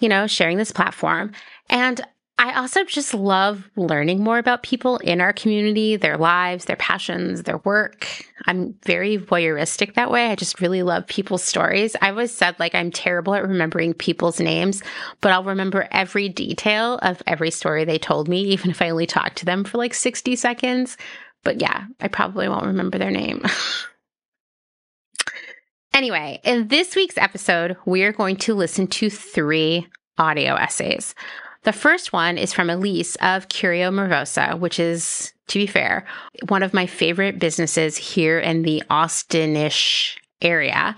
you 0.00 0.09
know, 0.09 0.26
sharing 0.26 0.59
this 0.59 0.73
platform. 0.73 1.33
And 1.69 2.00
I 2.40 2.52
also 2.52 2.85
just 2.85 3.14
love 3.14 3.69
learning 3.75 4.23
more 4.23 4.38
about 4.38 4.62
people 4.62 4.99
in 4.99 5.21
our 5.21 5.33
community, 5.33 5.97
their 5.97 6.17
lives, 6.17 6.67
their 6.67 6.76
passions, 6.76 7.43
their 7.43 7.59
work. 7.59 8.07
I'm 8.47 8.76
very 8.85 9.19
voyeuristic 9.19 9.95
that 9.95 10.12
way. 10.12 10.26
I 10.26 10.37
just 10.37 10.61
really 10.61 10.85
love 10.85 11.05
people's 11.09 11.43
stories. 11.43 11.97
I 12.00 12.11
always 12.11 12.31
said 12.31 12.55
like 12.61 12.76
I'm 12.76 12.93
terrible 12.93 13.35
at 13.35 13.43
remembering 13.43 13.93
people's 13.93 14.38
names, 14.38 14.85
but 15.21 15.33
I'll 15.33 15.43
remember 15.43 15.88
every 15.90 16.28
detail 16.28 17.00
of 17.02 17.21
every 17.26 17.50
story 17.50 17.85
they 17.85 17.99
told 17.99 18.28
me, 18.28 18.43
even 18.43 18.71
if 18.71 18.81
I 18.81 18.90
only 18.90 19.07
talked 19.07 19.38
to 19.38 19.45
them 19.45 19.64
for 19.64 19.78
like 19.78 19.93
60 19.93 20.37
seconds. 20.37 20.97
But 21.43 21.61
yeah, 21.61 21.87
I 22.00 22.07
probably 22.07 22.49
won't 22.49 22.67
remember 22.67 22.99
their 22.99 23.11
name. 23.11 23.43
anyway, 25.99 26.40
in 26.45 26.69
this 26.69 26.95
week's 26.95 27.19
episode, 27.19 27.76
we 27.85 28.05
are 28.05 28.12
going 28.12 28.37
to 28.37 28.55
listen 28.55 28.87
to 28.87 29.11
three 29.11 29.85
audio 30.17 30.55
essays. 30.55 31.12
The 31.64 31.73
first 31.73 32.12
one 32.12 32.38
is 32.38 32.52
from 32.52 32.69
Alyse 32.69 33.17
of 33.17 33.49
Curio 33.49 33.90
Mrvosa, 33.90 34.61
which 34.61 34.78
is, 34.78 35.33
to 35.49 35.59
be 35.59 35.67
fair, 35.67 36.07
one 36.47 36.62
of 36.62 36.73
my 36.73 36.87
favorite 36.87 37.40
businesses 37.40 37.97
here 37.97 38.38
in 38.38 38.62
the 38.62 38.81
Austinish 38.88 40.17
area. 40.40 40.95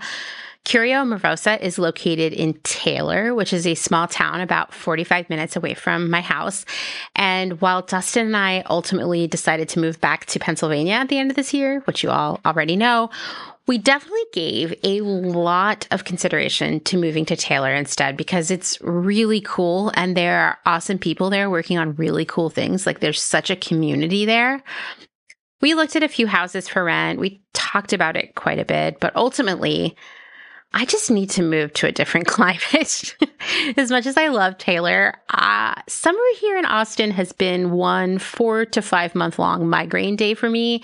Curio 0.63 1.03
Mrvosa 1.03 1.59
is 1.59 1.79
located 1.79 2.31
in 2.33 2.53
Taylor, 2.61 3.33
which 3.33 3.51
is 3.51 3.65
a 3.65 3.73
small 3.73 4.07
town 4.07 4.39
about 4.41 4.71
45 4.71 5.27
minutes 5.31 5.55
away 5.55 5.73
from 5.73 6.11
my 6.11 6.21
house. 6.21 6.65
And 7.15 7.59
while 7.59 7.81
Dustin 7.81 8.27
and 8.27 8.37
I 8.37 8.63
ultimately 8.69 9.25
decided 9.25 9.67
to 9.69 9.79
move 9.79 9.99
back 9.99 10.27
to 10.27 10.39
Pennsylvania 10.39 10.93
at 10.93 11.09
the 11.09 11.17
end 11.17 11.31
of 11.31 11.35
this 11.35 11.55
year, 11.55 11.79
which 11.85 12.03
you 12.03 12.11
all 12.11 12.39
already 12.45 12.75
know, 12.75 13.09
we 13.71 13.77
definitely 13.77 14.25
gave 14.33 14.73
a 14.83 14.99
lot 14.99 15.87
of 15.91 16.03
consideration 16.03 16.81
to 16.81 16.97
moving 16.97 17.23
to 17.23 17.37
Taylor 17.37 17.73
instead 17.73 18.17
because 18.17 18.51
it's 18.51 18.77
really 18.81 19.39
cool 19.39 19.93
and 19.93 20.17
there 20.17 20.41
are 20.41 20.57
awesome 20.65 20.99
people 20.99 21.29
there 21.29 21.49
working 21.49 21.77
on 21.77 21.95
really 21.95 22.25
cool 22.25 22.49
things. 22.49 22.85
Like 22.85 22.99
there's 22.99 23.21
such 23.21 23.49
a 23.49 23.55
community 23.55 24.25
there. 24.25 24.61
We 25.61 25.73
looked 25.73 25.95
at 25.95 26.03
a 26.03 26.09
few 26.09 26.27
houses 26.27 26.67
for 26.67 26.83
rent. 26.83 27.17
We 27.17 27.45
talked 27.53 27.93
about 27.93 28.17
it 28.17 28.35
quite 28.35 28.59
a 28.59 28.65
bit, 28.65 28.99
but 28.99 29.15
ultimately, 29.15 29.95
I 30.73 30.85
just 30.85 31.11
need 31.11 31.29
to 31.31 31.43
move 31.43 31.73
to 31.73 31.87
a 31.87 31.91
different 31.91 32.27
climate. 32.27 33.15
as 33.77 33.91
much 33.91 34.05
as 34.05 34.17
I 34.17 34.27
love 34.27 34.57
Taylor, 34.57 35.15
uh, 35.29 35.75
summer 35.87 36.19
here 36.39 36.57
in 36.57 36.65
Austin 36.65 37.11
has 37.11 37.33
been 37.33 37.71
one 37.71 38.19
four 38.19 38.65
to 38.65 38.81
five 38.81 39.13
month 39.13 39.37
long 39.37 39.67
migraine 39.67 40.15
day 40.15 40.33
for 40.33 40.49
me 40.49 40.83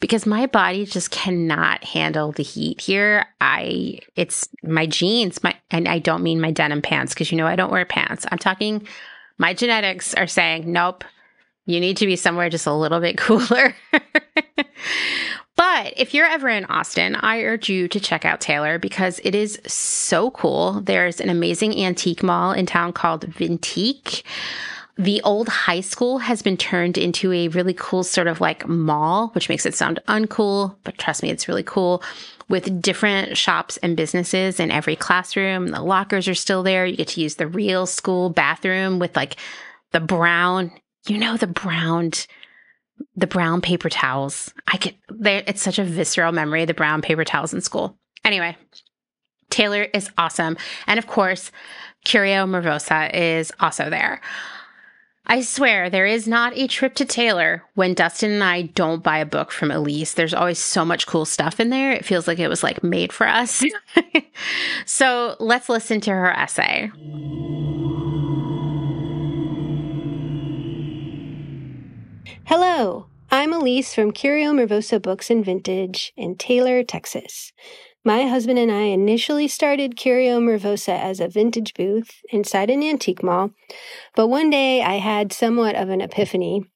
because 0.00 0.26
my 0.26 0.46
body 0.46 0.84
just 0.84 1.10
cannot 1.10 1.82
handle 1.84 2.32
the 2.32 2.42
heat 2.42 2.80
here. 2.80 3.26
I, 3.40 4.00
it's 4.16 4.48
my 4.62 4.86
jeans, 4.86 5.42
my, 5.42 5.54
and 5.70 5.88
I 5.88 5.98
don't 5.98 6.22
mean 6.22 6.40
my 6.40 6.50
denim 6.50 6.82
pants 6.82 7.14
because 7.14 7.30
you 7.30 7.38
know 7.38 7.46
I 7.46 7.56
don't 7.56 7.72
wear 7.72 7.86
pants. 7.86 8.26
I'm 8.30 8.38
talking, 8.38 8.86
my 9.38 9.54
genetics 9.54 10.12
are 10.14 10.26
saying, 10.26 10.70
nope, 10.70 11.04
you 11.64 11.80
need 11.80 11.96
to 11.98 12.06
be 12.06 12.16
somewhere 12.16 12.50
just 12.50 12.66
a 12.66 12.72
little 12.72 13.00
bit 13.00 13.16
cooler. 13.16 13.74
But 15.62 15.94
if 15.96 16.12
you're 16.12 16.26
ever 16.26 16.48
in 16.48 16.64
Austin, 16.64 17.14
I 17.14 17.42
urge 17.42 17.68
you 17.68 17.86
to 17.86 18.00
check 18.00 18.24
out 18.24 18.40
Taylor 18.40 18.80
because 18.80 19.20
it 19.22 19.32
is 19.32 19.60
so 19.64 20.32
cool. 20.32 20.80
There's 20.80 21.20
an 21.20 21.28
amazing 21.28 21.80
antique 21.80 22.24
mall 22.24 22.50
in 22.50 22.66
town 22.66 22.92
called 22.92 23.26
Vintique. 23.26 24.24
The 24.98 25.22
old 25.22 25.48
high 25.48 25.82
school 25.82 26.18
has 26.18 26.42
been 26.42 26.56
turned 26.56 26.98
into 26.98 27.32
a 27.32 27.46
really 27.46 27.74
cool 27.74 28.02
sort 28.02 28.26
of 28.26 28.40
like 28.40 28.66
mall, 28.66 29.28
which 29.36 29.48
makes 29.48 29.64
it 29.64 29.76
sound 29.76 30.00
uncool, 30.08 30.74
but 30.82 30.98
trust 30.98 31.22
me, 31.22 31.30
it's 31.30 31.46
really 31.46 31.62
cool 31.62 32.02
with 32.48 32.82
different 32.82 33.36
shops 33.36 33.76
and 33.84 33.96
businesses 33.96 34.58
in 34.58 34.72
every 34.72 34.96
classroom. 34.96 35.68
The 35.68 35.80
lockers 35.80 36.26
are 36.26 36.34
still 36.34 36.64
there. 36.64 36.86
You 36.86 36.96
get 36.96 37.08
to 37.08 37.20
use 37.20 37.36
the 37.36 37.46
real 37.46 37.86
school 37.86 38.30
bathroom 38.30 38.98
with 38.98 39.14
like 39.14 39.36
the 39.92 40.00
brown, 40.00 40.72
you 41.06 41.18
know, 41.18 41.36
the 41.36 41.46
brown 41.46 42.10
the 43.16 43.26
brown 43.26 43.60
paper 43.60 43.88
towels. 43.88 44.52
I 44.66 44.94
there. 45.08 45.42
It's 45.46 45.62
such 45.62 45.78
a 45.78 45.84
visceral 45.84 46.32
memory. 46.32 46.64
The 46.64 46.74
brown 46.74 47.02
paper 47.02 47.24
towels 47.24 47.54
in 47.54 47.60
school. 47.60 47.96
Anyway, 48.24 48.56
Taylor 49.50 49.82
is 49.94 50.10
awesome, 50.16 50.56
and 50.86 50.98
of 50.98 51.06
course, 51.06 51.50
Curio 52.04 52.46
Mrvosa 52.46 53.12
is 53.14 53.52
also 53.60 53.90
there. 53.90 54.20
I 55.26 55.40
swear 55.42 55.88
there 55.88 56.06
is 56.06 56.26
not 56.26 56.56
a 56.56 56.66
trip 56.66 56.94
to 56.96 57.04
Taylor 57.04 57.62
when 57.74 57.94
Dustin 57.94 58.32
and 58.32 58.42
I 58.44 58.62
don't 58.62 59.04
buy 59.04 59.18
a 59.18 59.26
book 59.26 59.52
from 59.52 59.70
Alyse. 59.70 60.14
There's 60.14 60.34
always 60.34 60.58
so 60.58 60.84
much 60.84 61.06
cool 61.06 61.24
stuff 61.24 61.60
in 61.60 61.70
there. 61.70 61.92
It 61.92 62.04
feels 62.04 62.26
like 62.26 62.40
it 62.40 62.48
was 62.48 62.64
like 62.64 62.82
made 62.82 63.12
for 63.12 63.28
us. 63.28 63.62
so 64.84 65.36
let's 65.38 65.68
listen 65.68 66.00
to 66.02 66.10
her 66.10 66.32
essay. 66.32 66.90
Hello, 72.54 73.06
I'm 73.30 73.54
Alyse 73.54 73.94
from 73.94 74.12
Curio 74.12 74.52
Mrvosa 74.52 75.00
Books 75.00 75.30
and 75.30 75.42
Vintage 75.42 76.12
in 76.18 76.36
Taylor, 76.36 76.84
Texas. 76.84 77.50
My 78.04 78.26
husband 78.26 78.58
and 78.58 78.70
I 78.70 78.82
initially 78.92 79.48
started 79.48 79.96
Curio 79.96 80.38
Mrvosa 80.38 80.90
as 80.90 81.18
a 81.18 81.28
vintage 81.28 81.72
booth 81.72 82.20
inside 82.28 82.68
an 82.68 82.82
antique 82.82 83.22
mall, 83.22 83.52
but 84.14 84.26
one 84.26 84.50
day 84.50 84.82
I 84.82 84.96
had 84.96 85.32
somewhat 85.32 85.76
of 85.76 85.88
an 85.88 86.02
epiphany. 86.02 86.66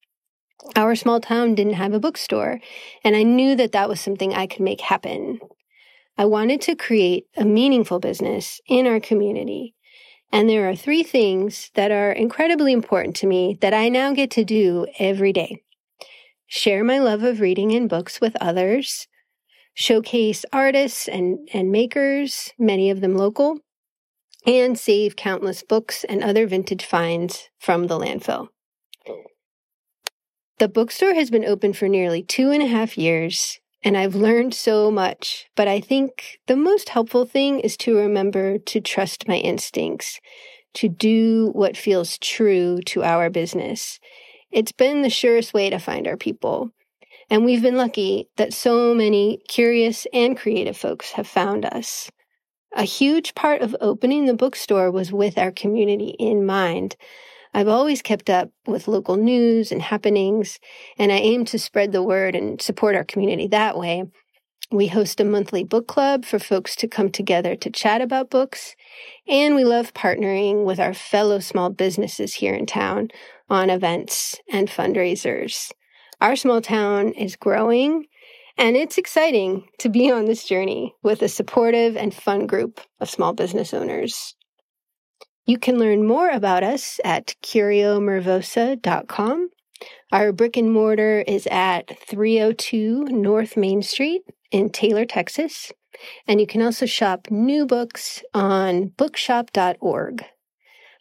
Our 0.75 0.95
small 0.95 1.21
town 1.21 1.55
didn't 1.55 1.75
have 1.75 1.93
a 1.93 2.01
bookstore, 2.01 2.59
and 3.05 3.15
I 3.15 3.23
knew 3.23 3.55
that 3.57 3.73
that 3.73 3.91
was 3.91 4.01
something 4.01 4.33
I 4.33 4.47
could 4.47 4.63
make 4.63 4.81
happen. 4.81 5.41
I 6.17 6.25
wanted 6.25 6.63
to 6.63 6.75
create 6.75 7.27
a 7.37 7.45
meaningful 7.45 8.01
business 8.01 8.63
in 8.67 8.87
our 8.87 8.99
community 8.99 9.75
and 10.33 10.49
there 10.49 10.69
are 10.69 10.75
three 10.75 11.03
things 11.03 11.71
that 11.75 11.91
are 11.91 12.11
incredibly 12.11 12.73
important 12.73 13.17
to 13.17 13.27
me 13.27 13.59
that 13.61 13.73
I 13.73 13.89
now 13.89 14.13
get 14.13 14.31
to 14.33 14.45
do 14.45 14.87
every 14.99 15.33
day. 15.33 15.63
Share 16.47 16.85
my 16.85 16.99
love 16.99 17.23
of 17.23 17.41
reading 17.41 17.73
and 17.73 17.89
books 17.89 18.21
with 18.21 18.37
others, 18.41 19.07
showcase 19.75 20.45
artists 20.53 21.09
and, 21.09 21.49
and 21.53 21.71
makers, 21.71 22.53
many 22.59 22.91
of 22.91 23.01
them 23.01 23.15
local, 23.15 23.59
and 24.47 24.79
save 24.79 25.17
countless 25.17 25.63
books 25.63 26.05
and 26.05 26.23
other 26.23 26.47
vintage 26.47 26.85
finds 26.85 27.49
from 27.59 27.89
the 27.89 27.99
landfill. 27.99 28.49
Oh. 29.09 29.25
The 30.59 30.69
bookstore 30.69 31.15
has 31.15 31.31
been 31.31 31.45
open 31.45 31.73
for 31.73 31.89
nearly 31.89 32.23
two 32.23 32.51
and 32.51 32.63
a 32.63 32.67
half 32.67 32.97
years, 32.97 33.59
and 33.83 33.97
I've 33.97 34.15
learned 34.15 34.55
so 34.55 34.91
much. 34.91 35.47
But 35.55 35.69
I 35.69 35.81
think 35.81 36.39
the 36.47 36.57
most 36.57 36.89
helpful 36.89 37.27
thing 37.27 37.61
is 37.61 37.77
to 37.79 37.97
remember 37.97 38.57
to 38.57 38.81
trust 38.81 39.29
my 39.29 39.37
instincts, 39.37 40.19
to 40.75 40.89
do 40.89 41.51
what 41.53 41.77
feels 41.77 42.17
true 42.19 42.81
to 42.87 43.03
our 43.03 43.29
business. 43.29 44.01
It's 44.51 44.73
been 44.73 45.03
the 45.03 45.11
surest 45.11 45.53
way 45.53 45.71
to 45.71 45.79
find 45.79 46.07
our 46.07 46.17
people. 46.17 46.71
And 47.29 47.45
we've 47.45 47.63
been 47.63 47.77
lucky 47.77 48.29
that 48.37 48.53
so 48.53 48.95
many 48.95 49.41
curious 49.49 50.07
and 50.13 50.37
creative 50.37 50.77
folks 50.77 51.13
have 51.13 51.27
found 51.27 51.65
us. 51.65 52.11
A 52.75 52.85
huge 52.85 53.35
part 53.35 53.63
of 53.63 53.75
opening 53.81 54.27
the 54.27 54.35
bookstore 54.35 54.91
was 54.91 55.11
with 55.11 55.37
our 55.39 55.51
community 55.51 56.15
in 56.19 56.47
mind. 56.47 56.97
I've 57.53 57.69
always 57.69 58.03
kept 58.03 58.29
up 58.29 58.51
with 58.67 58.87
local 58.87 59.17
news 59.17 59.73
and 59.73 59.81
happenings, 59.81 60.61
and 60.99 61.11
I 61.11 61.17
aim 61.17 61.45
to 61.47 61.59
spread 61.59 61.93
the 61.93 62.03
word 62.03 62.37
and 62.37 62.61
support 62.61 62.95
our 62.95 63.05
community 63.05 63.49
that 63.49 63.79
way. 63.79 64.05
We 64.71 64.89
host 64.89 65.21
a 65.21 65.25
monthly 65.25 65.65
book 65.65 65.87
club 65.87 66.25
for 66.25 66.39
folks 66.39 66.77
to 66.77 66.89
come 66.89 67.11
together 67.11 67.57
to 67.57 67.71
chat 67.71 68.03
about 68.03 68.31
books, 68.31 68.77
and 69.27 69.55
we 69.55 69.65
love 69.65 69.95
partnering 69.95 70.65
with 70.65 70.79
our 70.79 70.93
fellow 70.93 71.39
small 71.39 71.71
businesses 71.71 72.35
here 72.35 72.55
in 72.55 72.67
town 72.67 73.09
on 73.49 73.71
events 73.71 74.37
and 74.51 74.69
fundraisers. 74.69 75.73
Our 76.21 76.37
small 76.37 76.61
town 76.61 77.13
is 77.13 77.37
growing, 77.37 78.07
and 78.59 78.77
it's 78.77 78.99
exciting 78.99 79.69
to 79.79 79.89
be 79.89 80.11
on 80.11 80.25
this 80.25 80.45
journey 80.45 80.97
with 81.03 81.23
a 81.23 81.29
supportive 81.29 81.97
and 81.97 82.13
fun 82.15 82.47
group 82.47 82.81
of 83.01 83.11
small 83.11 83.33
business 83.33 83.75
owners. 83.75 84.35
You 85.45 85.59
can 85.59 85.79
learn 85.79 86.07
more 86.07 86.31
about 86.31 86.63
us 86.65 86.99
at 87.05 87.35
curiomrvosa.com. 87.43 89.51
Our 90.11 90.33
brick 90.33 90.57
and 90.57 90.73
mortar 90.73 91.23
is 91.27 91.47
at 91.51 91.99
302 92.09 93.09
North 93.11 93.55
Main 93.57 93.83
Street 93.83 94.23
in 94.51 94.71
Taylor, 94.71 95.05
Texas. 95.05 95.71
And 96.27 96.41
you 96.41 96.47
can 96.47 96.63
also 96.63 96.87
shop 96.87 97.29
new 97.31 97.67
books 97.67 98.23
on 98.35 98.87
bookshop.org. 98.97 100.25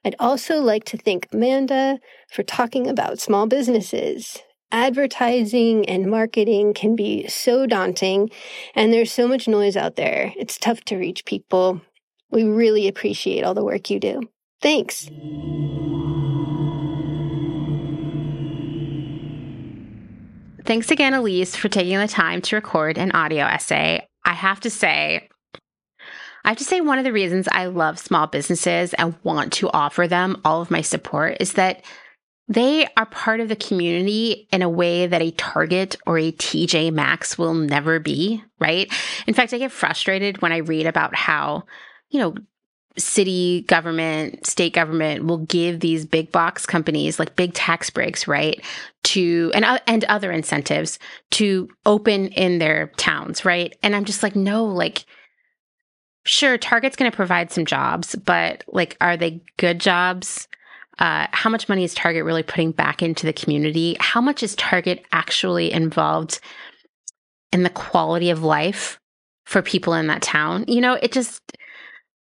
I'd 0.06 0.16
also 0.20 0.60
like 0.62 0.86
to 0.86 0.98
thank 0.98 1.28
Amanda 1.34 2.00
for 2.32 2.44
talking 2.44 2.88
about 2.88 3.20
small 3.20 3.48
businesses 3.48 4.38
advertising 4.72 5.88
and 5.88 6.10
marketing 6.10 6.74
can 6.74 6.96
be 6.96 7.28
so 7.28 7.66
daunting, 7.66 8.30
and 8.76 8.92
there's 8.92 9.12
so 9.12 9.28
much 9.28 9.48
noise 9.48 9.78
out 9.78 9.96
there. 9.96 10.34
It's 10.38 10.58
tough 10.58 10.82
to 10.86 10.98
reach 10.98 11.24
people. 11.26 11.82
We 12.30 12.44
really 12.44 12.88
appreciate 12.88 13.44
all 13.44 13.54
the 13.54 13.64
work 13.64 13.90
you 13.90 14.00
do. 14.00 14.22
Thanks. 14.62 15.08
Thanks 20.66 20.90
again, 20.90 21.14
Alyse, 21.14 21.56
for 21.56 21.70
taking 21.70 21.98
the 22.00 22.08
time 22.08 22.42
to 22.42 22.56
record 22.56 22.98
an 22.98 23.12
audio 23.12 23.46
essay. 23.46 24.08
I 24.26 24.34
have 24.34 24.60
to 24.62 24.70
say, 24.70 25.30
I 26.46 26.50
have 26.50 26.58
to 26.60 26.64
say, 26.64 26.80
one 26.80 27.00
of 27.00 27.04
the 27.04 27.12
reasons 27.12 27.48
I 27.52 27.66
love 27.66 27.98
small 27.98 28.28
businesses 28.28 28.94
and 28.94 29.16
want 29.24 29.52
to 29.54 29.70
offer 29.72 30.08
them 30.08 30.40
all 30.46 30.62
of 30.62 30.70
my 30.70 30.82
support 30.82 31.38
is 31.40 31.54
that 31.54 31.84
they 32.48 32.88
are 32.96 33.08
part 33.08 33.40
of 33.40 33.50
the 33.50 33.56
community 33.56 34.48
in 34.52 34.62
a 34.62 34.70
way 34.70 35.08
that 35.08 35.24
a 35.24 35.32
Target 35.32 35.96
or 36.06 36.20
a 36.20 36.32
TJ 36.32 36.94
Maxx 36.94 37.40
will 37.40 37.56
never 37.56 38.00
be, 38.00 38.44
right? 38.60 38.94
In 39.26 39.34
fact, 39.34 39.54
I 39.54 39.58
get 39.58 39.72
frustrated 39.72 40.44
when 40.44 40.52
I 40.52 40.58
read 40.58 40.86
about 40.86 41.16
how, 41.16 41.64
you 42.10 42.20
know, 42.20 42.36
city 42.96 43.64
government, 43.64 44.46
state 44.46 44.74
government 44.74 45.26
will 45.26 45.40
give 45.40 45.80
these 45.80 46.06
big 46.06 46.32
box 46.32 46.68
companies 46.68 47.18
like 47.18 47.36
big 47.36 47.56
tax 47.56 47.90
breaks, 47.90 48.28
right? 48.28 48.64
To 49.06 49.52
and 49.56 49.66
uh, 49.66 49.80
and 49.88 50.04
other 50.06 50.32
incentives 50.32 51.00
to 51.32 51.70
open 51.88 52.28
in 52.28 52.60
their 52.60 52.92
towns, 52.98 53.44
right? 53.44 53.76
And 53.82 53.96
I'm 53.96 54.06
just 54.06 54.22
like, 54.22 54.36
no, 54.36 54.66
like 54.66 55.06
sure, 56.26 56.58
Target's 56.58 56.96
going 56.96 57.10
to 57.10 57.16
provide 57.16 57.52
some 57.52 57.66
jobs, 57.66 58.16
but 58.16 58.64
like 58.68 58.98
are 59.00 59.16
they 59.16 59.42
good 59.58 59.80
jobs? 59.80 60.48
Uh, 61.00 61.28
how 61.32 61.50
much 61.50 61.68
money 61.68 61.84
is 61.84 61.94
Target 61.94 62.24
really 62.24 62.44
putting 62.44 62.72
back 62.72 63.02
into 63.04 63.26
the 63.26 63.34
community? 63.34 63.96
How 64.00 64.22
much 64.22 64.44
is 64.44 64.56
Target 64.56 65.06
actually 65.12 65.72
involved 65.72 66.40
in 67.52 67.64
the 67.64 67.70
quality 67.70 68.30
of 68.30 68.44
life 68.44 69.00
for 69.46 69.62
people 69.62 69.94
in 69.94 70.08
that 70.08 70.22
town? 70.22 70.66
You 70.68 70.82
know, 70.82 70.94
it 70.94 71.12
just, 71.12 71.42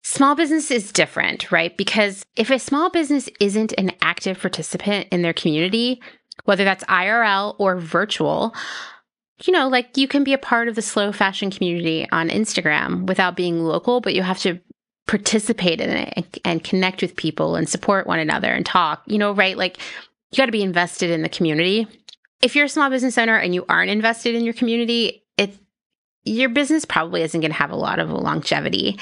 small 0.03 0.35
business 0.35 0.71
is 0.71 0.93
different, 0.93 1.53
right? 1.53 1.77
Because 1.77 2.27
if 2.35 2.51
a 2.51 2.59
small 2.59 2.91
business 2.91 3.29
isn't 3.41 3.75
an 3.79 3.93
active 4.03 4.41
participant 4.41 5.07
in 5.13 5.23
their 5.23 5.33
community, 5.33 6.03
whether 6.45 6.65
that's 6.65 6.85
IRL 6.85 7.55
or 7.59 7.77
virtual, 7.77 8.55
you 9.45 9.53
know, 9.53 9.69
like 9.69 9.97
you 9.97 10.09
can 10.09 10.25
be 10.25 10.33
a 10.33 10.39
part 10.39 10.69
of 10.69 10.75
the 10.75 10.83
slow 10.83 11.13
fashion 11.13 11.51
community 11.51 12.07
on 12.11 12.29
Instagram 12.29 13.07
without 13.07 13.37
being 13.37 13.65
local, 13.65 14.01
but 14.01 14.15
you 14.15 14.23
have 14.23 14.39
to 14.41 14.59
participate 15.07 15.81
in 15.81 15.91
it 15.91 16.13
and, 16.17 16.39
and 16.45 16.65
connect 16.65 17.03
with 17.03 17.17
people 17.17 17.57
and 17.57 17.69
support 17.69 18.07
one 18.07 18.19
another 18.19 18.49
and 18.49 18.67
talk, 18.67 19.03
you 19.07 19.19
know, 19.19 19.33
right? 19.33 19.57
Like 19.57 19.79
you 20.31 20.37
got 20.37 20.47
to 20.47 20.53
be 20.53 20.63
invested 20.63 21.11
in 21.11 21.23
the 21.23 21.29
community. 21.29 21.87
If 22.43 22.55
you're 22.55 22.67
a 22.67 22.69
small 22.69 22.91
business 22.91 23.17
owner 23.17 23.37
and 23.37 23.55
you 23.55 23.65
aren't 23.69 23.91
invested 23.91 24.35
in 24.35 24.45
your 24.45 24.55
community, 24.55 25.25
it 25.37 25.55
your 26.25 26.51
business 26.51 26.85
probably 26.85 27.23
isn't 27.23 27.41
going 27.41 27.51
to 27.51 27.57
have 27.57 27.71
a 27.71 27.77
lot 27.77 27.99
of 27.99 28.11
longevity. 28.11 28.99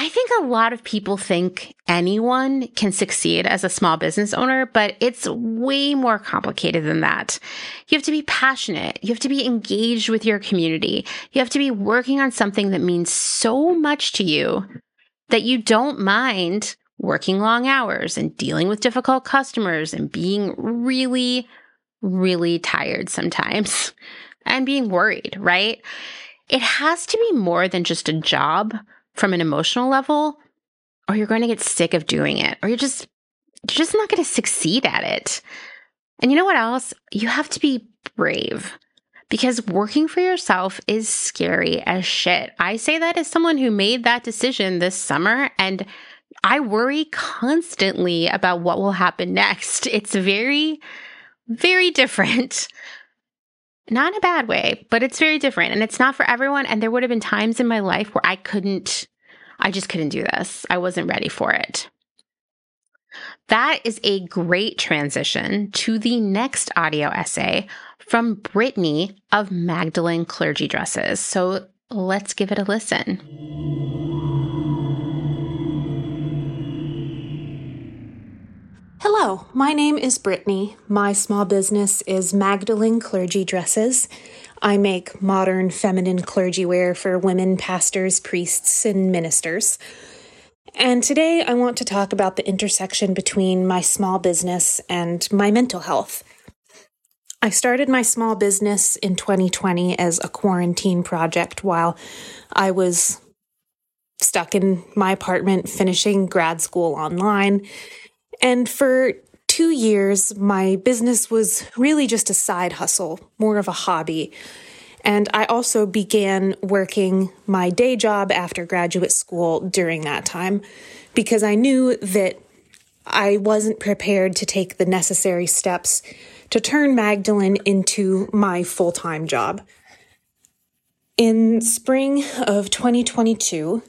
I 0.00 0.08
think 0.10 0.30
a 0.38 0.44
lot 0.44 0.72
of 0.72 0.84
people 0.84 1.16
think 1.16 1.74
anyone 1.88 2.68
can 2.68 2.92
succeed 2.92 3.48
as 3.48 3.64
a 3.64 3.68
small 3.68 3.96
business 3.96 4.32
owner, 4.32 4.64
but 4.64 4.94
it's 5.00 5.28
way 5.28 5.96
more 5.96 6.20
complicated 6.20 6.84
than 6.84 7.00
that. 7.00 7.40
You 7.88 7.96
have 7.96 8.04
to 8.04 8.12
be 8.12 8.22
passionate. 8.22 9.00
You 9.02 9.08
have 9.08 9.18
to 9.18 9.28
be 9.28 9.44
engaged 9.44 10.08
with 10.08 10.24
your 10.24 10.38
community. 10.38 11.04
You 11.32 11.40
have 11.40 11.50
to 11.50 11.58
be 11.58 11.72
working 11.72 12.20
on 12.20 12.30
something 12.30 12.70
that 12.70 12.80
means 12.80 13.10
so 13.10 13.74
much 13.74 14.12
to 14.12 14.22
you 14.22 14.64
that 15.30 15.42
you 15.42 15.60
don't 15.60 15.98
mind 15.98 16.76
working 16.98 17.40
long 17.40 17.66
hours 17.66 18.16
and 18.16 18.36
dealing 18.36 18.68
with 18.68 18.78
difficult 18.78 19.24
customers 19.24 19.92
and 19.92 20.12
being 20.12 20.54
really, 20.56 21.48
really 22.02 22.60
tired 22.60 23.08
sometimes 23.08 23.92
and 24.46 24.64
being 24.64 24.90
worried, 24.90 25.36
right? 25.40 25.82
It 26.48 26.62
has 26.62 27.04
to 27.06 27.18
be 27.18 27.32
more 27.36 27.66
than 27.66 27.82
just 27.82 28.08
a 28.08 28.12
job 28.12 28.76
from 29.18 29.34
an 29.34 29.40
emotional 29.40 29.88
level, 29.88 30.38
or 31.08 31.16
you're 31.16 31.26
going 31.26 31.42
to 31.42 31.48
get 31.48 31.60
sick 31.60 31.94
of 31.94 32.06
doing 32.06 32.38
it, 32.38 32.58
or 32.62 32.68
you're 32.68 32.78
just 32.78 33.08
you're 33.68 33.76
just 33.76 33.94
not 33.94 34.08
going 34.08 34.22
to 34.22 34.28
succeed 34.28 34.86
at 34.86 35.04
it. 35.04 35.42
And 36.20 36.30
you 36.30 36.36
know 36.36 36.44
what 36.44 36.56
else? 36.56 36.94
You 37.12 37.28
have 37.28 37.48
to 37.50 37.60
be 37.60 37.88
brave 38.16 38.78
because 39.28 39.66
working 39.66 40.08
for 40.08 40.20
yourself 40.20 40.80
is 40.86 41.08
scary 41.08 41.82
as 41.82 42.04
shit. 42.04 42.52
I 42.58 42.76
say 42.76 42.98
that 42.98 43.18
as 43.18 43.26
someone 43.26 43.58
who 43.58 43.70
made 43.70 44.04
that 44.04 44.24
decision 44.24 44.78
this 44.78 44.94
summer 44.94 45.50
and 45.58 45.84
I 46.44 46.60
worry 46.60 47.06
constantly 47.06 48.28
about 48.28 48.60
what 48.60 48.78
will 48.78 48.92
happen 48.92 49.34
next. 49.34 49.86
It's 49.86 50.14
very, 50.14 50.80
very 51.48 51.90
different. 51.90 52.68
Not 53.90 54.12
in 54.12 54.18
a 54.18 54.20
bad 54.20 54.48
way, 54.48 54.86
but 54.90 55.02
it's 55.02 55.18
very 55.18 55.38
different 55.38 55.72
and 55.72 55.82
it's 55.82 55.98
not 55.98 56.14
for 56.14 56.28
everyone. 56.28 56.66
And 56.66 56.82
there 56.82 56.90
would 56.90 57.02
have 57.02 57.10
been 57.10 57.20
times 57.20 57.60
in 57.60 57.66
my 57.66 57.80
life 57.80 58.14
where 58.14 58.24
I 58.24 58.36
couldn't, 58.36 59.06
I 59.58 59.70
just 59.70 59.88
couldn't 59.88 60.10
do 60.10 60.24
this. 60.24 60.66
I 60.68 60.78
wasn't 60.78 61.08
ready 61.08 61.28
for 61.28 61.52
it. 61.52 61.88
That 63.48 63.80
is 63.84 63.98
a 64.04 64.26
great 64.26 64.78
transition 64.78 65.70
to 65.72 65.98
the 65.98 66.20
next 66.20 66.70
audio 66.76 67.08
essay 67.08 67.66
from 67.98 68.34
Brittany 68.34 69.16
of 69.32 69.50
Magdalene 69.50 70.26
Clergy 70.26 70.68
Dresses. 70.68 71.18
So 71.18 71.66
let's 71.90 72.34
give 72.34 72.52
it 72.52 72.58
a 72.58 72.64
listen. 72.64 73.22
Hello, 79.00 79.46
my 79.54 79.72
name 79.72 79.96
is 79.96 80.18
Brittany. 80.18 80.76
My 80.88 81.12
small 81.12 81.44
business 81.44 82.02
is 82.02 82.34
Magdalene 82.34 82.98
Clergy 82.98 83.44
Dresses. 83.44 84.08
I 84.60 84.76
make 84.76 85.22
modern 85.22 85.70
feminine 85.70 86.22
clergy 86.22 86.66
wear 86.66 86.96
for 86.96 87.16
women 87.16 87.56
pastors, 87.56 88.18
priests, 88.18 88.84
and 88.84 89.12
ministers. 89.12 89.78
And 90.74 91.00
today 91.00 91.44
I 91.46 91.54
want 91.54 91.76
to 91.76 91.84
talk 91.84 92.12
about 92.12 92.34
the 92.34 92.48
intersection 92.48 93.14
between 93.14 93.68
my 93.68 93.82
small 93.82 94.18
business 94.18 94.80
and 94.90 95.30
my 95.30 95.52
mental 95.52 95.80
health. 95.80 96.24
I 97.40 97.50
started 97.50 97.88
my 97.88 98.02
small 98.02 98.34
business 98.34 98.96
in 98.96 99.14
2020 99.14 99.96
as 99.96 100.18
a 100.24 100.28
quarantine 100.28 101.04
project 101.04 101.62
while 101.62 101.96
I 102.52 102.72
was 102.72 103.20
stuck 104.20 104.56
in 104.56 104.82
my 104.96 105.12
apartment 105.12 105.68
finishing 105.68 106.26
grad 106.26 106.60
school 106.60 106.94
online 106.94 107.64
and 108.40 108.68
for 108.68 109.12
two 109.46 109.70
years, 109.70 110.36
my 110.36 110.76
business 110.76 111.30
was 111.30 111.64
really 111.76 112.06
just 112.06 112.30
a 112.30 112.34
side 112.34 112.74
hustle, 112.74 113.18
more 113.38 113.58
of 113.58 113.68
a 113.68 113.72
hobby. 113.72 114.32
And 115.04 115.28
I 115.32 115.44
also 115.46 115.86
began 115.86 116.54
working 116.62 117.32
my 117.46 117.70
day 117.70 117.96
job 117.96 118.30
after 118.30 118.66
graduate 118.66 119.12
school 119.12 119.60
during 119.60 120.02
that 120.02 120.24
time 120.24 120.60
because 121.14 121.42
I 121.42 121.54
knew 121.54 121.96
that 121.96 122.38
I 123.06 123.38
wasn't 123.38 123.80
prepared 123.80 124.36
to 124.36 124.46
take 124.46 124.76
the 124.76 124.86
necessary 124.86 125.46
steps 125.46 126.02
to 126.50 126.60
turn 126.60 126.94
Magdalene 126.94 127.56
into 127.64 128.28
my 128.32 128.62
full 128.62 128.92
time 128.92 129.26
job. 129.26 129.62
In 131.16 131.60
spring 131.60 132.22
of 132.46 132.70
2022, 132.70 133.82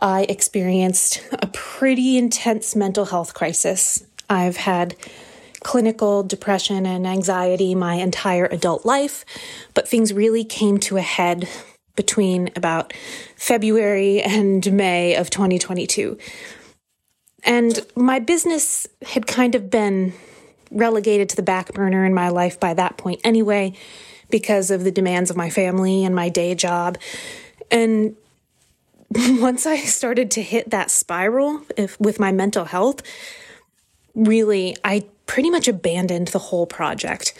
I 0.00 0.22
experienced 0.28 1.22
a 1.32 1.46
pretty 1.48 2.16
intense 2.16 2.76
mental 2.76 3.06
health 3.06 3.34
crisis. 3.34 4.04
I've 4.30 4.56
had 4.56 4.96
clinical 5.60 6.22
depression 6.22 6.86
and 6.86 7.06
anxiety 7.06 7.74
my 7.74 7.94
entire 7.94 8.46
adult 8.46 8.84
life, 8.84 9.24
but 9.74 9.88
things 9.88 10.12
really 10.12 10.44
came 10.44 10.78
to 10.78 10.96
a 10.96 11.02
head 11.02 11.48
between 11.96 12.50
about 12.54 12.92
February 13.36 14.22
and 14.22 14.72
May 14.72 15.16
of 15.16 15.30
2022. 15.30 16.16
And 17.42 17.84
my 17.96 18.20
business 18.20 18.86
had 19.02 19.26
kind 19.26 19.54
of 19.54 19.68
been 19.68 20.12
relegated 20.70 21.28
to 21.30 21.36
the 21.36 21.42
back 21.42 21.72
burner 21.72 22.04
in 22.04 22.14
my 22.14 22.28
life 22.28 22.60
by 22.60 22.74
that 22.74 22.96
point 22.96 23.20
anyway, 23.24 23.72
because 24.30 24.70
of 24.70 24.84
the 24.84 24.90
demands 24.90 25.30
of 25.30 25.36
my 25.36 25.50
family 25.50 26.04
and 26.04 26.14
my 26.14 26.28
day 26.28 26.54
job. 26.54 26.98
And 27.70 28.16
once 29.40 29.66
I 29.66 29.78
started 29.78 30.30
to 30.32 30.42
hit 30.42 30.70
that 30.70 30.90
spiral 30.90 31.62
if, 31.76 31.98
with 32.00 32.20
my 32.20 32.32
mental 32.32 32.66
health, 32.66 33.02
really, 34.14 34.76
I 34.84 35.06
pretty 35.26 35.50
much 35.50 35.68
abandoned 35.68 36.28
the 36.28 36.38
whole 36.38 36.66
project. 36.66 37.32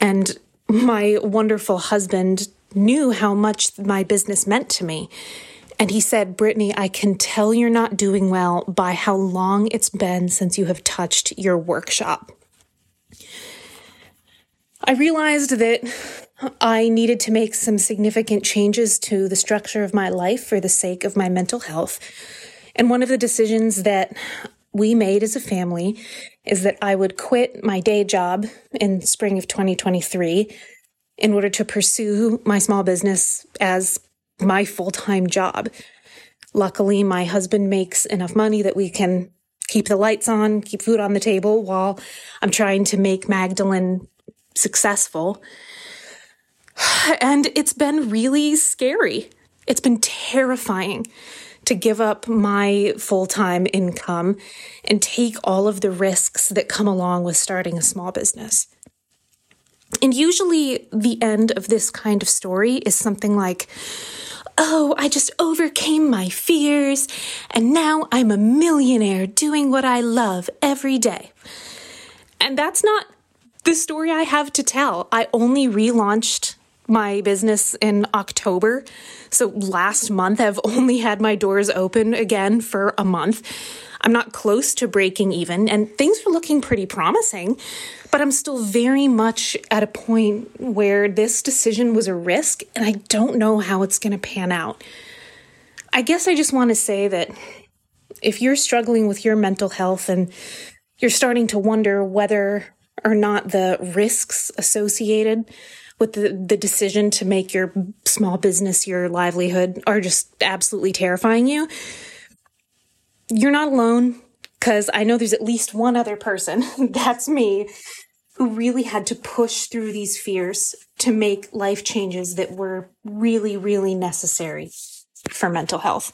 And 0.00 0.36
my 0.68 1.18
wonderful 1.22 1.78
husband 1.78 2.48
knew 2.74 3.10
how 3.12 3.34
much 3.34 3.78
my 3.78 4.02
business 4.02 4.46
meant 4.46 4.68
to 4.70 4.84
me. 4.84 5.08
And 5.78 5.90
he 5.90 6.00
said, 6.00 6.36
Brittany, 6.36 6.76
I 6.76 6.88
can 6.88 7.16
tell 7.16 7.54
you're 7.54 7.70
not 7.70 7.96
doing 7.96 8.30
well 8.30 8.64
by 8.66 8.94
how 8.94 9.14
long 9.14 9.68
it's 9.68 9.88
been 9.88 10.28
since 10.28 10.58
you 10.58 10.66
have 10.66 10.82
touched 10.82 11.38
your 11.38 11.56
workshop. 11.56 12.32
I 14.88 14.92
realized 14.92 15.50
that 15.58 15.82
I 16.62 16.88
needed 16.88 17.20
to 17.20 17.30
make 17.30 17.54
some 17.54 17.76
significant 17.76 18.42
changes 18.42 18.98
to 19.00 19.28
the 19.28 19.36
structure 19.36 19.84
of 19.84 19.92
my 19.92 20.08
life 20.08 20.46
for 20.46 20.60
the 20.60 20.70
sake 20.70 21.04
of 21.04 21.14
my 21.14 21.28
mental 21.28 21.60
health. 21.60 22.00
And 22.74 22.88
one 22.88 23.02
of 23.02 23.10
the 23.10 23.18
decisions 23.18 23.82
that 23.82 24.16
we 24.72 24.94
made 24.94 25.22
as 25.22 25.36
a 25.36 25.40
family 25.40 26.02
is 26.46 26.62
that 26.62 26.78
I 26.80 26.94
would 26.94 27.18
quit 27.18 27.62
my 27.62 27.80
day 27.80 28.02
job 28.02 28.46
in 28.80 29.02
spring 29.02 29.36
of 29.36 29.46
2023 29.46 30.56
in 31.18 31.34
order 31.34 31.50
to 31.50 31.66
pursue 31.66 32.40
my 32.46 32.58
small 32.58 32.82
business 32.82 33.46
as 33.60 34.00
my 34.40 34.64
full 34.64 34.90
time 34.90 35.26
job. 35.26 35.68
Luckily, 36.54 37.02
my 37.04 37.26
husband 37.26 37.68
makes 37.68 38.06
enough 38.06 38.34
money 38.34 38.62
that 38.62 38.74
we 38.74 38.88
can 38.88 39.32
keep 39.66 39.88
the 39.88 39.96
lights 39.96 40.28
on, 40.28 40.62
keep 40.62 40.80
food 40.80 40.98
on 40.98 41.12
the 41.12 41.20
table 41.20 41.62
while 41.62 42.00
I'm 42.40 42.50
trying 42.50 42.84
to 42.84 42.96
make 42.96 43.28
Magdalene 43.28 44.08
successful. 44.58 45.42
And 47.20 47.48
it's 47.56 47.72
been 47.72 48.10
really 48.10 48.54
scary. 48.54 49.30
It's 49.66 49.80
been 49.80 50.00
terrifying 50.00 51.06
to 51.64 51.74
give 51.74 52.00
up 52.00 52.28
my 52.28 52.94
full 52.98 53.26
time 53.26 53.66
income 53.72 54.36
and 54.84 55.02
take 55.02 55.36
all 55.44 55.68
of 55.68 55.80
the 55.80 55.90
risks 55.90 56.48
that 56.48 56.68
come 56.68 56.86
along 56.86 57.24
with 57.24 57.36
starting 57.36 57.76
a 57.76 57.82
small 57.82 58.12
business. 58.12 58.68
And 60.02 60.14
usually, 60.14 60.88
the 60.92 61.20
end 61.22 61.50
of 61.52 61.68
this 61.68 61.90
kind 61.90 62.22
of 62.22 62.28
story 62.28 62.76
is 62.76 62.94
something 62.94 63.36
like, 63.36 63.68
Oh, 64.56 64.94
I 64.98 65.08
just 65.08 65.30
overcame 65.38 66.10
my 66.10 66.28
fears, 66.28 67.06
and 67.50 67.72
now 67.72 68.08
I'm 68.10 68.30
a 68.30 68.36
millionaire 68.36 69.26
doing 69.26 69.70
what 69.70 69.84
I 69.84 70.00
love 70.00 70.50
every 70.60 70.98
day. 70.98 71.32
And 72.40 72.58
that's 72.58 72.82
not 72.82 73.06
the 73.64 73.74
story 73.74 74.10
I 74.10 74.22
have 74.22 74.52
to 74.54 74.62
tell. 74.62 75.08
I 75.12 75.28
only 75.32 75.68
relaunched 75.68 76.56
my 76.88 77.20
business 77.20 77.74
in 77.82 78.06
October. 78.14 78.82
So 79.30 79.48
last 79.48 80.10
month, 80.10 80.40
I've 80.40 80.58
only 80.64 80.98
had 80.98 81.20
my 81.20 81.34
doors 81.34 81.68
open 81.68 82.14
again 82.14 82.60
for 82.62 82.94
a 82.96 83.04
month. 83.04 83.46
I'm 84.00 84.12
not 84.12 84.32
close 84.32 84.74
to 84.76 84.88
breaking 84.88 85.32
even, 85.32 85.68
and 85.68 85.90
things 85.98 86.18
are 86.24 86.30
looking 86.30 86.60
pretty 86.60 86.86
promising, 86.86 87.58
but 88.10 88.20
I'm 88.20 88.30
still 88.30 88.62
very 88.62 89.08
much 89.08 89.56
at 89.70 89.82
a 89.82 89.88
point 89.88 90.60
where 90.60 91.08
this 91.08 91.42
decision 91.42 91.94
was 91.94 92.06
a 92.06 92.14
risk, 92.14 92.62
and 92.74 92.84
I 92.84 92.92
don't 93.08 93.36
know 93.36 93.58
how 93.58 93.82
it's 93.82 93.98
going 93.98 94.12
to 94.12 94.18
pan 94.18 94.52
out. 94.52 94.82
I 95.92 96.02
guess 96.02 96.28
I 96.28 96.36
just 96.36 96.52
want 96.52 96.70
to 96.70 96.76
say 96.76 97.08
that 97.08 97.30
if 98.22 98.40
you're 98.40 98.56
struggling 98.56 99.08
with 99.08 99.24
your 99.24 99.36
mental 99.36 99.68
health 99.68 100.08
and 100.08 100.32
you're 100.98 101.10
starting 101.10 101.46
to 101.48 101.58
wonder 101.58 102.04
whether 102.04 102.66
or 103.04 103.14
not 103.14 103.50
the 103.50 103.78
risks 103.94 104.50
associated 104.58 105.44
with 105.98 106.12
the, 106.12 106.28
the 106.28 106.56
decision 106.56 107.10
to 107.10 107.24
make 107.24 107.52
your 107.52 107.72
small 108.04 108.38
business 108.38 108.86
your 108.86 109.08
livelihood 109.08 109.82
are 109.86 110.00
just 110.00 110.32
absolutely 110.42 110.92
terrifying 110.92 111.46
you, 111.46 111.68
you're 113.30 113.50
not 113.50 113.68
alone 113.68 114.20
because 114.58 114.90
I 114.92 115.04
know 115.04 115.16
there's 115.16 115.32
at 115.32 115.42
least 115.42 115.74
one 115.74 115.96
other 115.96 116.16
person, 116.16 116.64
that's 116.90 117.28
me, 117.28 117.68
who 118.36 118.50
really 118.50 118.84
had 118.84 119.06
to 119.08 119.14
push 119.14 119.66
through 119.66 119.92
these 119.92 120.18
fears 120.18 120.74
to 120.98 121.12
make 121.12 121.48
life 121.52 121.84
changes 121.84 122.36
that 122.36 122.52
were 122.52 122.90
really, 123.04 123.56
really 123.56 123.94
necessary 123.94 124.70
for 125.30 125.48
mental 125.48 125.80
health. 125.80 126.12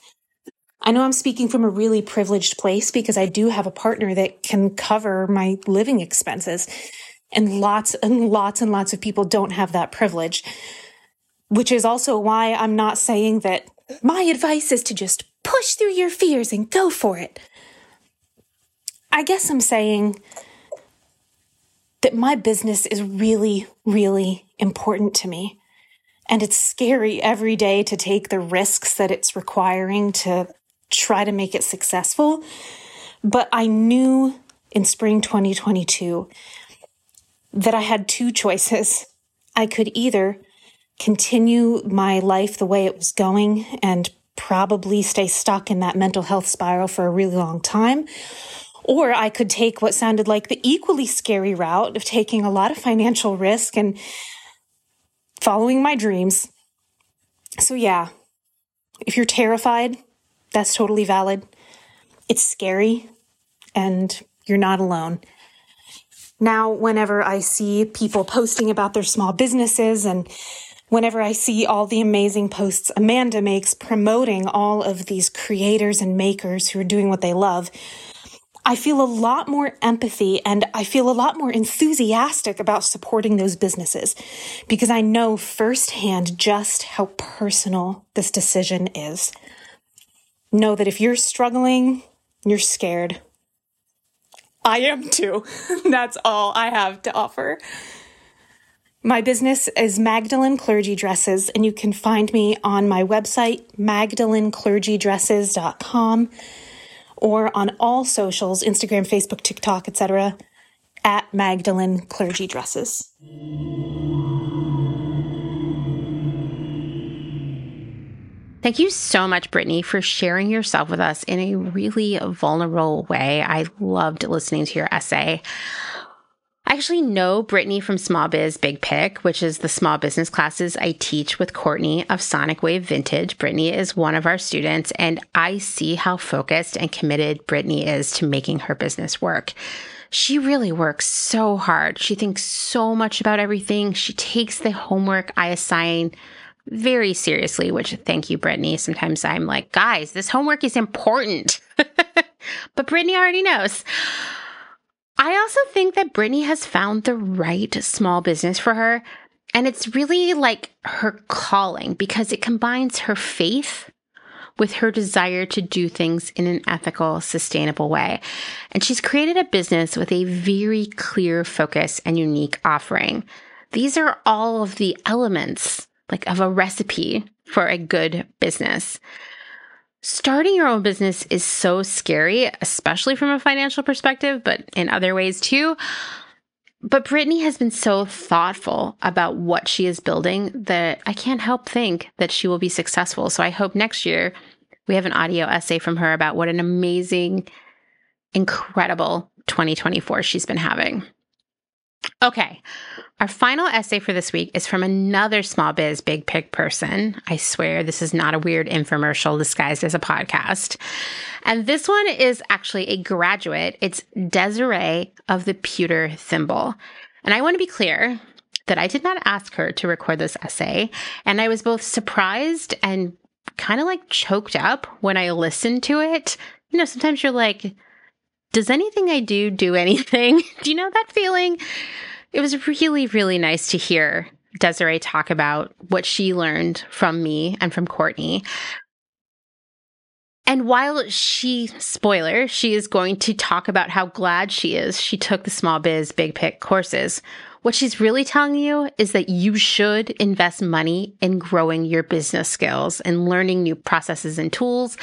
I 0.86 0.92
know 0.92 1.02
I'm 1.02 1.12
speaking 1.12 1.48
from 1.48 1.64
a 1.64 1.68
really 1.68 2.02
privileged 2.02 2.58
place 2.58 2.90
because 2.90 3.16
I 3.16 3.24
do 3.24 3.48
have 3.48 3.66
a 3.66 3.70
partner 3.70 4.14
that 4.14 4.42
can 4.42 4.76
cover 4.76 5.26
my 5.26 5.56
living 5.66 6.00
expenses. 6.00 6.68
And 7.32 7.58
lots 7.60 7.94
and 7.94 8.28
lots 8.28 8.60
and 8.60 8.70
lots 8.70 8.92
of 8.92 9.00
people 9.00 9.24
don't 9.24 9.52
have 9.52 9.72
that 9.72 9.90
privilege, 9.90 10.44
which 11.48 11.72
is 11.72 11.86
also 11.86 12.18
why 12.18 12.52
I'm 12.52 12.76
not 12.76 12.98
saying 12.98 13.40
that 13.40 13.66
my 14.02 14.20
advice 14.22 14.70
is 14.70 14.82
to 14.84 14.94
just 14.94 15.24
push 15.42 15.74
through 15.74 15.92
your 15.92 16.10
fears 16.10 16.52
and 16.52 16.70
go 16.70 16.90
for 16.90 17.16
it. 17.18 17.40
I 19.10 19.24
guess 19.24 19.50
I'm 19.50 19.60
saying 19.60 20.20
that 22.02 22.14
my 22.14 22.34
business 22.34 22.84
is 22.86 23.02
really, 23.02 23.66
really 23.86 24.44
important 24.58 25.14
to 25.14 25.28
me. 25.28 25.58
And 26.28 26.42
it's 26.42 26.56
scary 26.56 27.22
every 27.22 27.56
day 27.56 27.82
to 27.82 27.96
take 27.96 28.28
the 28.28 28.40
risks 28.40 28.94
that 28.96 29.10
it's 29.10 29.34
requiring 29.34 30.12
to 30.12 30.48
try 30.90 31.24
to 31.24 31.32
make 31.32 31.54
it 31.54 31.64
successful. 31.64 32.42
But 33.22 33.48
I 33.52 33.66
knew 33.66 34.38
in 34.70 34.84
spring 34.84 35.20
2022 35.20 36.28
that 37.52 37.74
I 37.74 37.80
had 37.80 38.08
two 38.08 38.32
choices. 38.32 39.06
I 39.56 39.66
could 39.66 39.90
either 39.94 40.40
continue 41.00 41.82
my 41.86 42.18
life 42.18 42.58
the 42.58 42.66
way 42.66 42.86
it 42.86 42.96
was 42.96 43.12
going 43.12 43.64
and 43.82 44.10
probably 44.36 45.00
stay 45.02 45.28
stuck 45.28 45.70
in 45.70 45.80
that 45.80 45.96
mental 45.96 46.22
health 46.22 46.46
spiral 46.46 46.88
for 46.88 47.06
a 47.06 47.10
really 47.10 47.36
long 47.36 47.60
time. 47.60 48.06
Or 48.84 49.14
I 49.14 49.30
could 49.30 49.48
take 49.48 49.80
what 49.80 49.94
sounded 49.94 50.28
like 50.28 50.48
the 50.48 50.60
equally 50.62 51.06
scary 51.06 51.54
route 51.54 51.96
of 51.96 52.04
taking 52.04 52.44
a 52.44 52.50
lot 52.50 52.70
of 52.70 52.76
financial 52.76 53.36
risk 53.36 53.76
and 53.76 53.98
following 55.40 55.82
my 55.82 55.94
dreams. 55.94 56.48
So, 57.58 57.74
yeah, 57.74 58.08
if 59.06 59.16
you're 59.16 59.24
terrified, 59.24 59.96
that's 60.54 60.74
totally 60.74 61.04
valid. 61.04 61.42
It's 62.28 62.42
scary 62.42 63.10
and 63.74 64.22
you're 64.46 64.56
not 64.56 64.80
alone. 64.80 65.20
Now, 66.40 66.70
whenever 66.70 67.22
I 67.22 67.40
see 67.40 67.84
people 67.84 68.24
posting 68.24 68.70
about 68.70 68.94
their 68.94 69.02
small 69.02 69.32
businesses 69.32 70.04
and 70.04 70.28
whenever 70.88 71.20
I 71.20 71.32
see 71.32 71.66
all 71.66 71.86
the 71.86 72.00
amazing 72.00 72.48
posts 72.48 72.90
Amanda 72.96 73.42
makes 73.42 73.74
promoting 73.74 74.46
all 74.46 74.82
of 74.82 75.06
these 75.06 75.28
creators 75.28 76.00
and 76.00 76.16
makers 76.16 76.68
who 76.68 76.80
are 76.80 76.84
doing 76.84 77.08
what 77.08 77.20
they 77.20 77.34
love, 77.34 77.70
I 78.66 78.76
feel 78.76 79.02
a 79.02 79.04
lot 79.04 79.46
more 79.46 79.76
empathy 79.82 80.44
and 80.44 80.64
I 80.72 80.84
feel 80.84 81.10
a 81.10 81.12
lot 81.12 81.36
more 81.36 81.52
enthusiastic 81.52 82.58
about 82.58 82.82
supporting 82.82 83.36
those 83.36 83.56
businesses 83.56 84.14
because 84.68 84.88
I 84.88 85.02
know 85.02 85.36
firsthand 85.36 86.38
just 86.38 86.84
how 86.84 87.06
personal 87.18 88.06
this 88.14 88.30
decision 88.30 88.86
is 88.88 89.32
know 90.54 90.74
that 90.74 90.88
if 90.88 91.00
you're 91.00 91.16
struggling, 91.16 92.02
you're 92.44 92.58
scared. 92.58 93.22
I 94.64 94.78
am 94.78 95.08
too. 95.10 95.44
That's 95.90 96.16
all 96.24 96.52
I 96.54 96.70
have 96.70 97.02
to 97.02 97.14
offer. 97.14 97.58
My 99.02 99.20
business 99.20 99.68
is 99.76 99.98
Magdalene 99.98 100.56
Clergy 100.56 100.96
Dresses, 100.96 101.50
and 101.50 101.66
you 101.66 101.72
can 101.72 101.92
find 101.92 102.32
me 102.32 102.56
on 102.64 102.88
my 102.88 103.04
website, 103.04 103.66
magdaleneclergydresses.com, 103.76 106.30
or 107.18 107.54
on 107.54 107.76
all 107.78 108.06
socials 108.06 108.62
Instagram, 108.62 109.06
Facebook, 109.06 109.42
TikTok, 109.42 109.88
etc. 109.88 110.38
at 111.04 111.26
Magdalene 111.34 112.06
Clergy 112.06 112.46
Dresses. 112.46 113.10
Thank 118.64 118.78
you 118.78 118.88
so 118.88 119.28
much, 119.28 119.50
Brittany, 119.50 119.82
for 119.82 120.00
sharing 120.00 120.48
yourself 120.48 120.88
with 120.88 120.98
us 120.98 121.22
in 121.24 121.38
a 121.38 121.54
really 121.54 122.18
vulnerable 122.18 123.02
way. 123.10 123.42
I 123.42 123.66
loved 123.78 124.26
listening 124.26 124.64
to 124.64 124.78
your 124.78 124.88
essay. 124.90 125.42
I 126.64 126.72
actually 126.72 127.02
know 127.02 127.42
Brittany 127.42 127.80
from 127.80 127.98
Small 127.98 128.28
Biz 128.28 128.56
Big 128.56 128.80
Pic, 128.80 129.18
which 129.18 129.42
is 129.42 129.58
the 129.58 129.68
small 129.68 129.98
business 129.98 130.30
classes 130.30 130.78
I 130.78 130.92
teach 130.92 131.38
with 131.38 131.52
Courtney 131.52 132.08
of 132.08 132.22
Sonic 132.22 132.62
Wave 132.62 132.86
Vintage. 132.86 133.36
Brittany 133.36 133.70
is 133.70 133.98
one 133.98 134.14
of 134.14 134.24
our 134.24 134.38
students, 134.38 134.92
and 134.92 135.20
I 135.34 135.58
see 135.58 135.96
how 135.96 136.16
focused 136.16 136.78
and 136.78 136.90
committed 136.90 137.46
Brittany 137.46 137.86
is 137.86 138.12
to 138.12 138.26
making 138.26 138.60
her 138.60 138.74
business 138.74 139.20
work. 139.20 139.52
She 140.08 140.38
really 140.38 140.72
works 140.72 141.06
so 141.06 141.58
hard. 141.58 141.98
She 141.98 142.14
thinks 142.14 142.42
so 142.42 142.94
much 142.94 143.20
about 143.20 143.40
everything. 143.40 143.92
She 143.92 144.14
takes 144.14 144.58
the 144.58 144.70
homework 144.70 145.32
I 145.36 145.48
assign 145.48 146.12
very 146.66 147.12
seriously, 147.12 147.70
which 147.70 147.92
thank 148.04 148.30
you, 148.30 148.38
Brittany. 148.38 148.76
Sometimes 148.76 149.24
I'm 149.24 149.46
like, 149.46 149.72
guys, 149.72 150.12
this 150.12 150.30
homework 150.30 150.64
is 150.64 150.76
important. 150.76 151.60
but 152.74 152.86
Brittany 152.86 153.16
already 153.16 153.42
knows. 153.42 153.84
I 155.18 155.36
also 155.36 155.60
think 155.72 155.94
that 155.94 156.12
Brittany 156.12 156.42
has 156.42 156.66
found 156.66 157.04
the 157.04 157.16
right 157.16 157.72
small 157.82 158.20
business 158.20 158.58
for 158.58 158.74
her. 158.74 159.02
And 159.52 159.68
it's 159.68 159.94
really 159.94 160.34
like 160.34 160.72
her 160.84 161.12
calling 161.28 161.94
because 161.94 162.32
it 162.32 162.42
combines 162.42 163.00
her 163.00 163.14
faith 163.14 163.90
with 164.58 164.74
her 164.74 164.90
desire 164.90 165.46
to 165.46 165.60
do 165.60 165.88
things 165.88 166.30
in 166.30 166.46
an 166.46 166.60
ethical, 166.66 167.20
sustainable 167.20 167.88
way. 167.88 168.20
And 168.72 168.82
she's 168.82 169.00
created 169.00 169.36
a 169.36 169.44
business 169.44 169.96
with 169.96 170.10
a 170.12 170.24
very 170.24 170.86
clear 170.86 171.44
focus 171.44 172.00
and 172.04 172.18
unique 172.18 172.60
offering. 172.64 173.24
These 173.72 173.96
are 173.96 174.18
all 174.24 174.62
of 174.62 174.76
the 174.76 174.96
elements 175.06 175.88
like 176.10 176.26
of 176.26 176.40
a 176.40 176.50
recipe 176.50 177.24
for 177.44 177.66
a 177.66 177.78
good 177.78 178.26
business. 178.40 178.98
Starting 180.02 180.54
your 180.54 180.66
own 180.66 180.82
business 180.82 181.24
is 181.26 181.42
so 181.42 181.82
scary, 181.82 182.50
especially 182.60 183.16
from 183.16 183.30
a 183.30 183.40
financial 183.40 183.82
perspective, 183.82 184.44
but 184.44 184.68
in 184.76 184.88
other 184.88 185.14
ways 185.14 185.40
too. 185.40 185.76
But 186.82 187.08
Brittany 187.08 187.40
has 187.40 187.56
been 187.56 187.70
so 187.70 188.04
thoughtful 188.04 188.98
about 189.00 189.36
what 189.36 189.66
she 189.66 189.86
is 189.86 190.00
building 190.00 190.50
that 190.54 191.00
I 191.06 191.14
can't 191.14 191.40
help 191.40 191.66
think 191.66 192.10
that 192.18 192.30
she 192.30 192.46
will 192.46 192.58
be 192.58 192.68
successful. 192.68 193.30
So 193.30 193.42
I 193.42 193.48
hope 193.48 193.74
next 193.74 194.04
year 194.04 194.34
we 194.86 194.94
have 194.94 195.06
an 195.06 195.14
audio 195.14 195.46
essay 195.46 195.78
from 195.78 195.96
her 195.96 196.12
about 196.12 196.36
what 196.36 196.48
an 196.48 196.60
amazing, 196.60 197.48
incredible 198.34 199.30
2024 199.46 200.22
she's 200.22 200.44
been 200.44 200.58
having. 200.58 201.02
Okay. 202.22 202.60
Our 203.24 203.28
final 203.28 203.66
essay 203.66 204.00
for 204.00 204.12
this 204.12 204.34
week 204.34 204.50
is 204.52 204.66
from 204.66 204.82
another 204.82 205.42
small 205.42 205.72
biz 205.72 206.02
big 206.02 206.26
pic 206.26 206.52
person. 206.52 207.18
I 207.26 207.38
swear 207.38 207.82
this 207.82 208.02
is 208.02 208.12
not 208.12 208.34
a 208.34 208.38
weird 208.38 208.68
infomercial 208.68 209.38
disguised 209.38 209.82
as 209.82 209.94
a 209.94 209.98
podcast. 209.98 210.76
And 211.44 211.64
this 211.64 211.88
one 211.88 212.06
is 212.06 212.42
actually 212.50 212.86
a 212.88 213.02
graduate. 213.02 213.78
It's 213.80 214.04
Desiree 214.28 215.14
of 215.26 215.46
the 215.46 215.54
pewter 215.54 216.10
thimble. 216.10 216.74
And 217.24 217.32
I 217.32 217.40
want 217.40 217.54
to 217.54 217.58
be 217.58 217.64
clear 217.64 218.20
that 218.66 218.76
I 218.76 218.88
did 218.88 219.02
not 219.02 219.22
ask 219.24 219.54
her 219.54 219.72
to 219.72 219.88
record 219.88 220.18
this 220.18 220.36
essay. 220.42 220.90
And 221.24 221.40
I 221.40 221.48
was 221.48 221.62
both 221.62 221.80
surprised 221.80 222.74
and 222.82 223.16
kind 223.56 223.80
of 223.80 223.86
like 223.86 224.06
choked 224.10 224.54
up 224.54 224.86
when 225.00 225.16
I 225.16 225.30
listened 225.30 225.82
to 225.84 226.02
it. 226.02 226.36
You 226.68 226.78
know, 226.78 226.84
sometimes 226.84 227.22
you're 227.22 227.32
like, 227.32 227.74
does 228.52 228.68
anything 228.68 229.08
I 229.08 229.20
do 229.20 229.50
do 229.50 229.74
anything? 229.74 230.42
do 230.62 230.70
you 230.70 230.76
know 230.76 230.90
that 230.90 231.06
feeling? 231.08 231.56
It 232.34 232.40
was 232.40 232.66
really, 232.66 233.06
really 233.06 233.38
nice 233.38 233.68
to 233.68 233.78
hear 233.78 234.28
Desiree 234.58 234.98
talk 234.98 235.30
about 235.30 235.72
what 235.88 236.04
she 236.04 236.34
learned 236.34 236.84
from 236.90 237.22
me 237.22 237.56
and 237.60 237.72
from 237.72 237.86
Courtney. 237.86 238.42
And 240.44 240.66
while 240.66 241.08
she, 241.08 241.68
spoiler, 241.78 242.48
she 242.48 242.74
is 242.74 242.88
going 242.88 243.16
to 243.20 243.34
talk 243.34 243.68
about 243.68 243.88
how 243.88 244.06
glad 244.06 244.50
she 244.50 244.76
is 244.76 245.00
she 245.00 245.16
took 245.16 245.44
the 245.44 245.50
small 245.50 245.78
biz 245.78 246.10
big 246.10 246.34
pic 246.34 246.58
courses, 246.58 247.22
what 247.62 247.74
she's 247.74 248.00
really 248.00 248.24
telling 248.24 248.56
you 248.56 248.90
is 248.98 249.12
that 249.12 249.28
you 249.28 249.56
should 249.56 250.10
invest 250.10 250.60
money 250.60 251.14
in 251.20 251.38
growing 251.38 251.84
your 251.84 252.02
business 252.02 252.48
skills 252.48 253.00
and 253.02 253.28
learning 253.28 253.62
new 253.62 253.76
processes 253.76 254.40
and 254.40 254.52
tools 254.52 254.98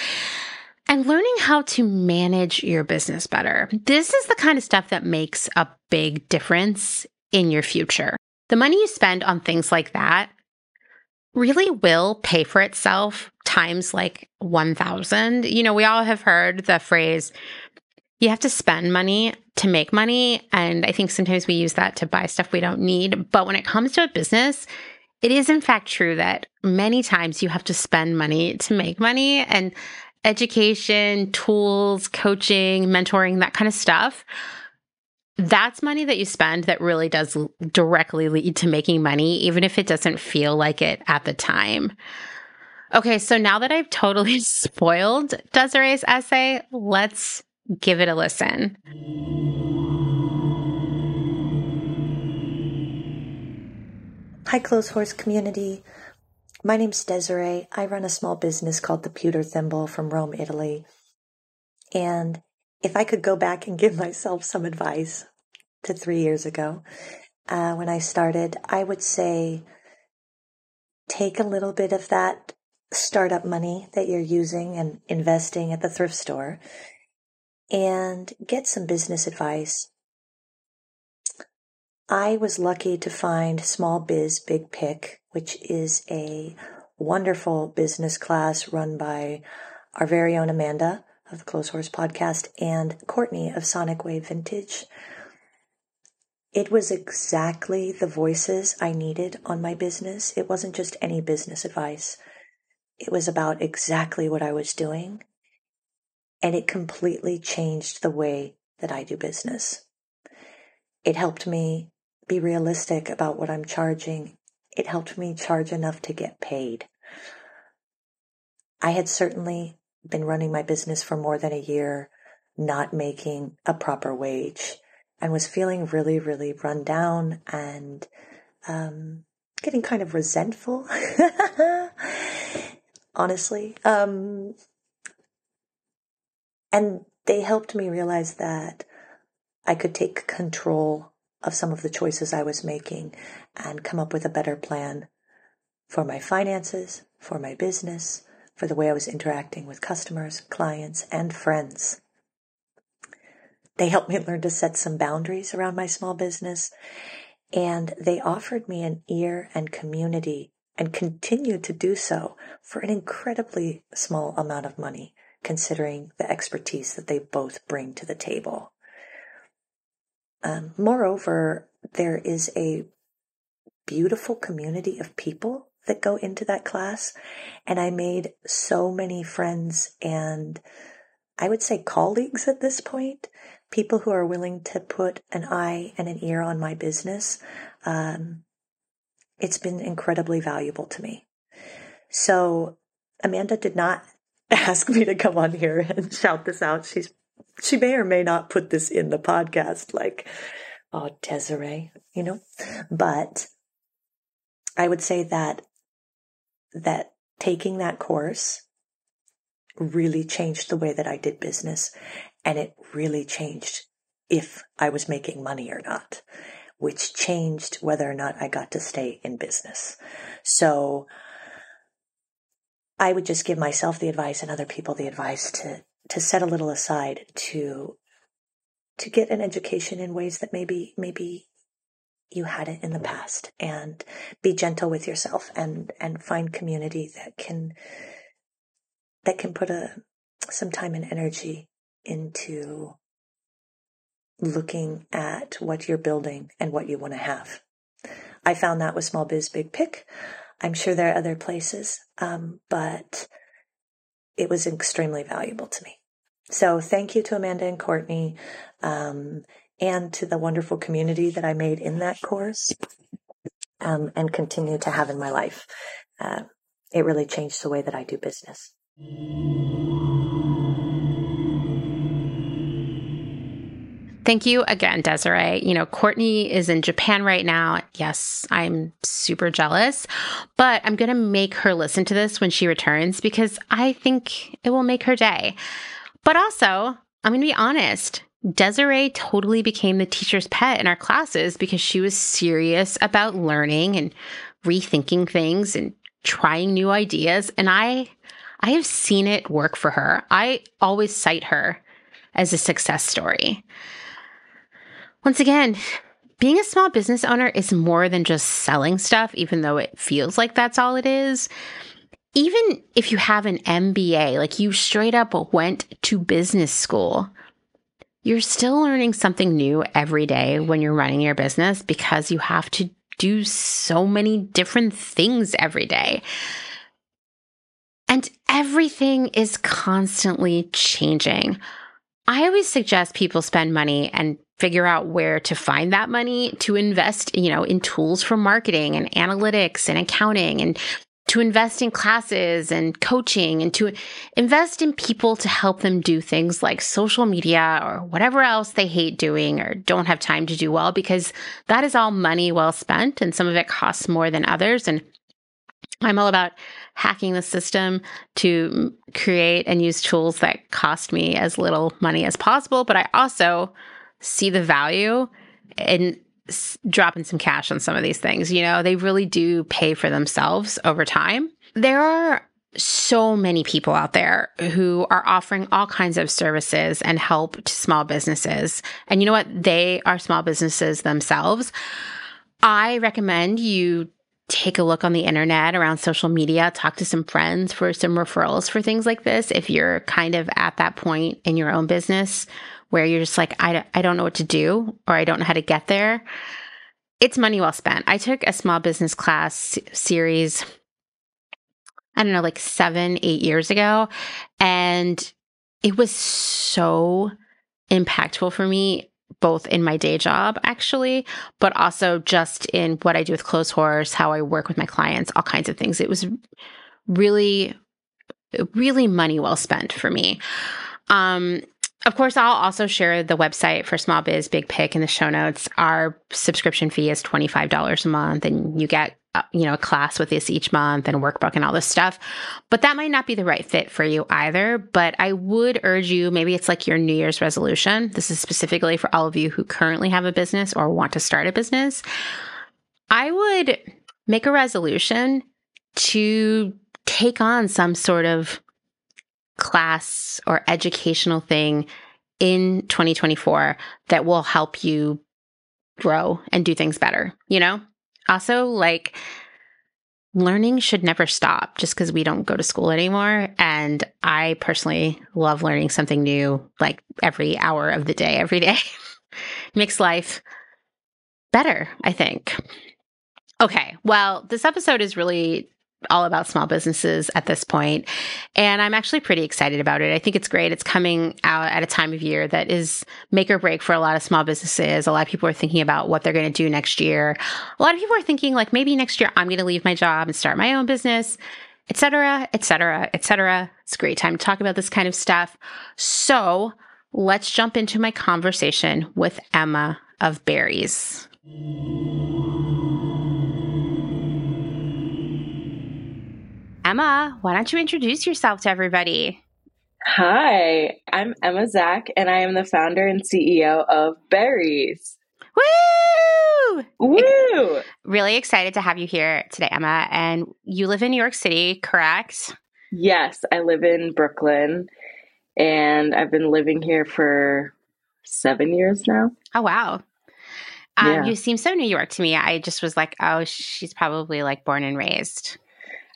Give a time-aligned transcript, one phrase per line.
[0.88, 3.70] and learning how to manage your business better.
[3.86, 8.18] This is the kind of stuff that makes a big difference in your future.
[8.50, 10.30] The money you spend on things like that
[11.34, 15.46] really will pay for itself times like 1000.
[15.46, 17.32] You know, we all have heard the phrase,
[18.20, 20.48] you have to spend money to make money.
[20.52, 23.32] And I think sometimes we use that to buy stuff we don't need.
[23.32, 24.68] But when it comes to a business,
[25.22, 29.00] it is in fact true that many times you have to spend money to make
[29.00, 29.40] money.
[29.40, 29.74] And
[30.24, 34.24] education, tools, coaching, mentoring, that kind of stuff.
[35.42, 37.36] That's money that you spend that really does
[37.72, 41.94] directly lead to making money, even if it doesn't feel like it at the time.
[42.94, 47.42] Okay, so now that I've totally spoiled Desiree's essay, let's
[47.80, 48.78] give it a listen.
[54.46, 55.84] Hi, Clotheshorse community.
[56.64, 57.68] My name's Desiree.
[57.72, 60.86] I run a small business called the Pewter Thimble from Rome, Italy.
[61.96, 62.44] And
[62.84, 65.26] if I could go back and give myself some advice
[65.84, 66.84] to three years ago,
[67.50, 69.64] uh, when I started, I would say
[71.10, 72.54] take a little bit of that
[72.94, 76.60] startup money that you're using and investing at the thrift store
[77.72, 79.90] and get some business advice.
[82.10, 86.56] I was lucky to find Small Biz Big Pic which is a
[86.98, 89.42] wonderful business class run by
[89.96, 94.86] our very own Amanda of the Clotheshorse podcast and Courtney of Sonic Wave Vintage.
[96.54, 100.34] It was exactly the voices I needed on my business.
[100.38, 102.18] It wasn't just any business advice.
[103.00, 105.24] It was about exactly what I was doing.
[106.42, 109.86] And it completely changed the way that I do business.
[111.06, 111.90] It helped me
[112.28, 114.38] be realistic about what I'm charging
[114.76, 116.86] it helped me charge enough to get paid.
[118.82, 122.10] I had certainly been running my business for more than a year,
[122.58, 124.78] not making a proper wage,
[125.22, 128.08] and was feeling really, really run down and
[128.68, 129.24] um,
[129.62, 130.88] getting kind of resentful,
[133.16, 133.76] honestly.
[133.86, 134.56] Um,
[136.72, 138.84] and they helped me realize that
[139.66, 141.12] I could take control
[141.44, 143.14] of some of the choices I was making
[143.56, 145.08] and come up with a better plan
[145.88, 148.24] for my finances, for my business,
[148.56, 152.02] for the way I was interacting with customers, clients, and friends.
[153.82, 156.72] They helped me learn to set some boundaries around my small business.
[157.52, 162.92] And they offered me an ear and community and continue to do so for an
[162.92, 168.72] incredibly small amount of money, considering the expertise that they both bring to the table.
[170.44, 172.86] Um, moreover, there is a
[173.88, 177.16] beautiful community of people that go into that class.
[177.66, 180.62] And I made so many friends and
[181.40, 183.28] I would say colleagues at this point,
[183.72, 187.40] people who are willing to put an eye and an ear on my business.
[187.86, 188.44] Um,
[189.40, 191.28] it's been incredibly valuable to me.
[192.10, 192.78] So
[193.24, 194.04] Amanda did not
[194.52, 196.86] ask me to come on here and shout this out.
[196.86, 197.12] She's
[197.62, 200.28] she may or may not put this in the podcast, like,
[200.94, 202.40] oh, Desirée, you know,
[202.90, 203.48] but
[204.78, 205.62] I would say that
[206.74, 208.64] that taking that course
[209.78, 211.92] really changed the way that I did business
[212.44, 213.82] and it really changed
[214.30, 216.22] if I was making money or not,
[216.78, 219.98] which changed whether or not I got to stay in business.
[220.44, 221.08] So
[222.98, 226.42] I would just give myself the advice and other people the advice to to set
[226.42, 227.98] a little aside to
[228.98, 231.48] to get an education in ways that maybe maybe
[232.30, 233.06] you had it in the mm-hmm.
[233.06, 234.04] past and
[234.42, 237.74] be gentle with yourself and and find community that can
[239.26, 239.96] that can put a
[240.50, 241.70] some time and energy
[242.04, 242.96] into
[244.40, 247.62] looking at what you're building and what you want to have.
[248.44, 250.06] I found that with Small Biz Big Pic.
[250.62, 253.28] I'm sure there are other places, um, but
[254.38, 255.98] it was extremely valuable to me.
[256.50, 258.36] So thank you to Amanda and Courtney.
[258.82, 259.44] Um,
[259.82, 262.72] and to the wonderful community that I made in that course
[263.82, 265.66] um, and continue to have in my life.
[266.20, 266.44] Uh,
[266.94, 268.74] it really changed the way that I do business.
[274.24, 275.64] Thank you again, Desirée.
[275.64, 277.82] You know, Courtney is in Japan right now.
[277.96, 280.06] Yes, I'm super jealous,
[280.58, 284.56] but I'm going to make her listen to this when she returns because I think
[284.64, 285.56] it will make her day.
[286.24, 288.22] But also, I'm going to be honest.
[288.46, 293.96] Desirée totally became the teacher's pet in our classes because she was serious about learning
[293.96, 294.14] and
[294.66, 297.52] rethinking things and trying new ideas.
[297.58, 298.08] And I,
[298.60, 300.24] I have seen it work for her.
[300.30, 301.82] I always cite her
[302.36, 303.64] as a success story.
[305.24, 305.76] Once again,
[306.40, 310.38] being a small business owner is more than just selling stuff, even though it feels
[310.38, 311.48] like that's all it is.
[312.34, 317.30] Even if you have an MBA, like you straight up went to business school,
[318.24, 322.72] you're still learning something new every day when you're running your business because you have
[322.72, 326.24] to do so many different things every day.
[328.08, 331.60] And everything is constantly changing.
[332.28, 336.76] I always suggest people spend money and figure out where to find that money to
[336.76, 340.78] invest, you know, in tools for marketing and analytics and accounting and
[341.28, 343.92] to invest in classes and coaching and to
[344.38, 348.86] invest in people to help them do things like social media or whatever else they
[348.86, 351.34] hate doing or don't have time to do well, because
[351.68, 354.88] that is all money well spent and some of it costs more than others.
[354.88, 355.02] And
[356.02, 356.52] I'm all about
[356.94, 358.02] hacking the system
[358.36, 362.84] to create and use tools that cost me as little money as possible.
[362.84, 363.74] But I also
[364.22, 365.28] see the value
[365.78, 366.20] in
[366.90, 368.52] dropping some cash on some of these things.
[368.52, 371.50] You know, they really do pay for themselves over time.
[371.76, 377.20] There are so many people out there who are offering all kinds of services and
[377.20, 378.82] help to small businesses.
[379.08, 379.48] And you know what?
[379.52, 381.74] They are small businesses themselves.
[382.64, 384.10] I recommend you
[384.48, 388.16] take a look on the internet around social media, talk to some friends for some
[388.16, 389.52] referrals for things like this.
[389.52, 392.48] If you're kind of at that point in your own business
[392.92, 395.46] where you're just like, I, I don't know what to do or I don't know
[395.46, 396.24] how to get there,
[397.20, 398.04] it's money well spent.
[398.08, 400.64] I took a small business class series,
[402.16, 404.10] I don't know, like seven, eight years ago.
[404.60, 405.34] And
[405.82, 407.32] it was so
[407.90, 411.26] impactful for me, both in my day job, actually,
[411.60, 415.32] but also just in what I do with Clotheshorse how I work with my clients,
[415.36, 416.02] all kinds of things.
[416.02, 416.28] It was
[417.08, 417.74] really,
[418.74, 420.40] really money well spent for me.
[421.08, 421.62] Um,
[422.06, 425.30] of course, I'll also share the website for Small Biz Big Pic in the show
[425.30, 425.70] notes.
[425.78, 430.20] Our subscription fee is $25 a month, and you get uh, you know a class
[430.20, 432.20] with this each month and workbook and all this stuff.
[432.70, 434.78] But that might not be the right fit for you either.
[434.78, 438.10] But i would urge you maybe it's like your new year's resolution.
[438.10, 441.20] This is specifically for all of you who currently have a business or want to
[441.20, 442.04] start a business.
[443.10, 443.80] I would
[444.28, 445.44] make a resolution
[445.96, 446.74] to
[447.06, 448.60] take on some sort of
[449.62, 451.86] class or educational thing
[452.40, 453.78] in 2024
[454.10, 455.22] that will help you
[456.00, 457.80] grow and do things better, you know?
[458.28, 459.16] Also, like,
[460.34, 463.50] learning should never stop just because we don't go to school anymore.
[463.60, 468.78] And I personally love learning something new like every hour of the day, every day.
[469.76, 470.42] Makes life
[471.54, 472.56] better, I think.
[473.62, 475.70] Okay, well, this episode is really
[476.10, 478.08] all about small businesses at this point,
[478.56, 480.14] And I'm actually pretty excited about it.
[480.14, 480.72] I think it's great.
[480.72, 484.00] It's coming out at a time of year that is make or break for a
[484.00, 485.08] lot of small businesses.
[485.08, 487.38] A lot of people are thinking about what they're going to do next year.
[487.80, 489.96] A lot of people are thinking like maybe next year I'm going to leave my
[489.96, 491.38] job and start my own business,
[491.90, 493.70] etc., etc., etc.
[493.84, 495.58] It's a great time to talk about this kind of stuff.
[495.98, 496.74] So
[497.14, 501.28] let's jump into my conversation with Emma of BERRIEZ.
[506.84, 509.44] Emma, why don't you introduce yourself to everybody?
[510.06, 515.18] Hi, I'm Emma Zack, and I am the founder and CEO of BERRIEZ.
[515.56, 516.84] Woo!
[517.00, 517.82] Woo!
[518.04, 520.08] Really excited to have you here today, Emma.
[520.10, 522.56] And you live in New York City, correct?
[522.92, 524.88] Yes, I live in Brooklyn,
[525.58, 527.76] and I've been living here for
[528.24, 529.30] seven years now.
[529.54, 530.02] Oh, wow.
[530.98, 531.26] Um, yeah.
[531.26, 532.36] You seem so New York to me.
[532.36, 535.58] I just was like, oh, she's probably like born and raised.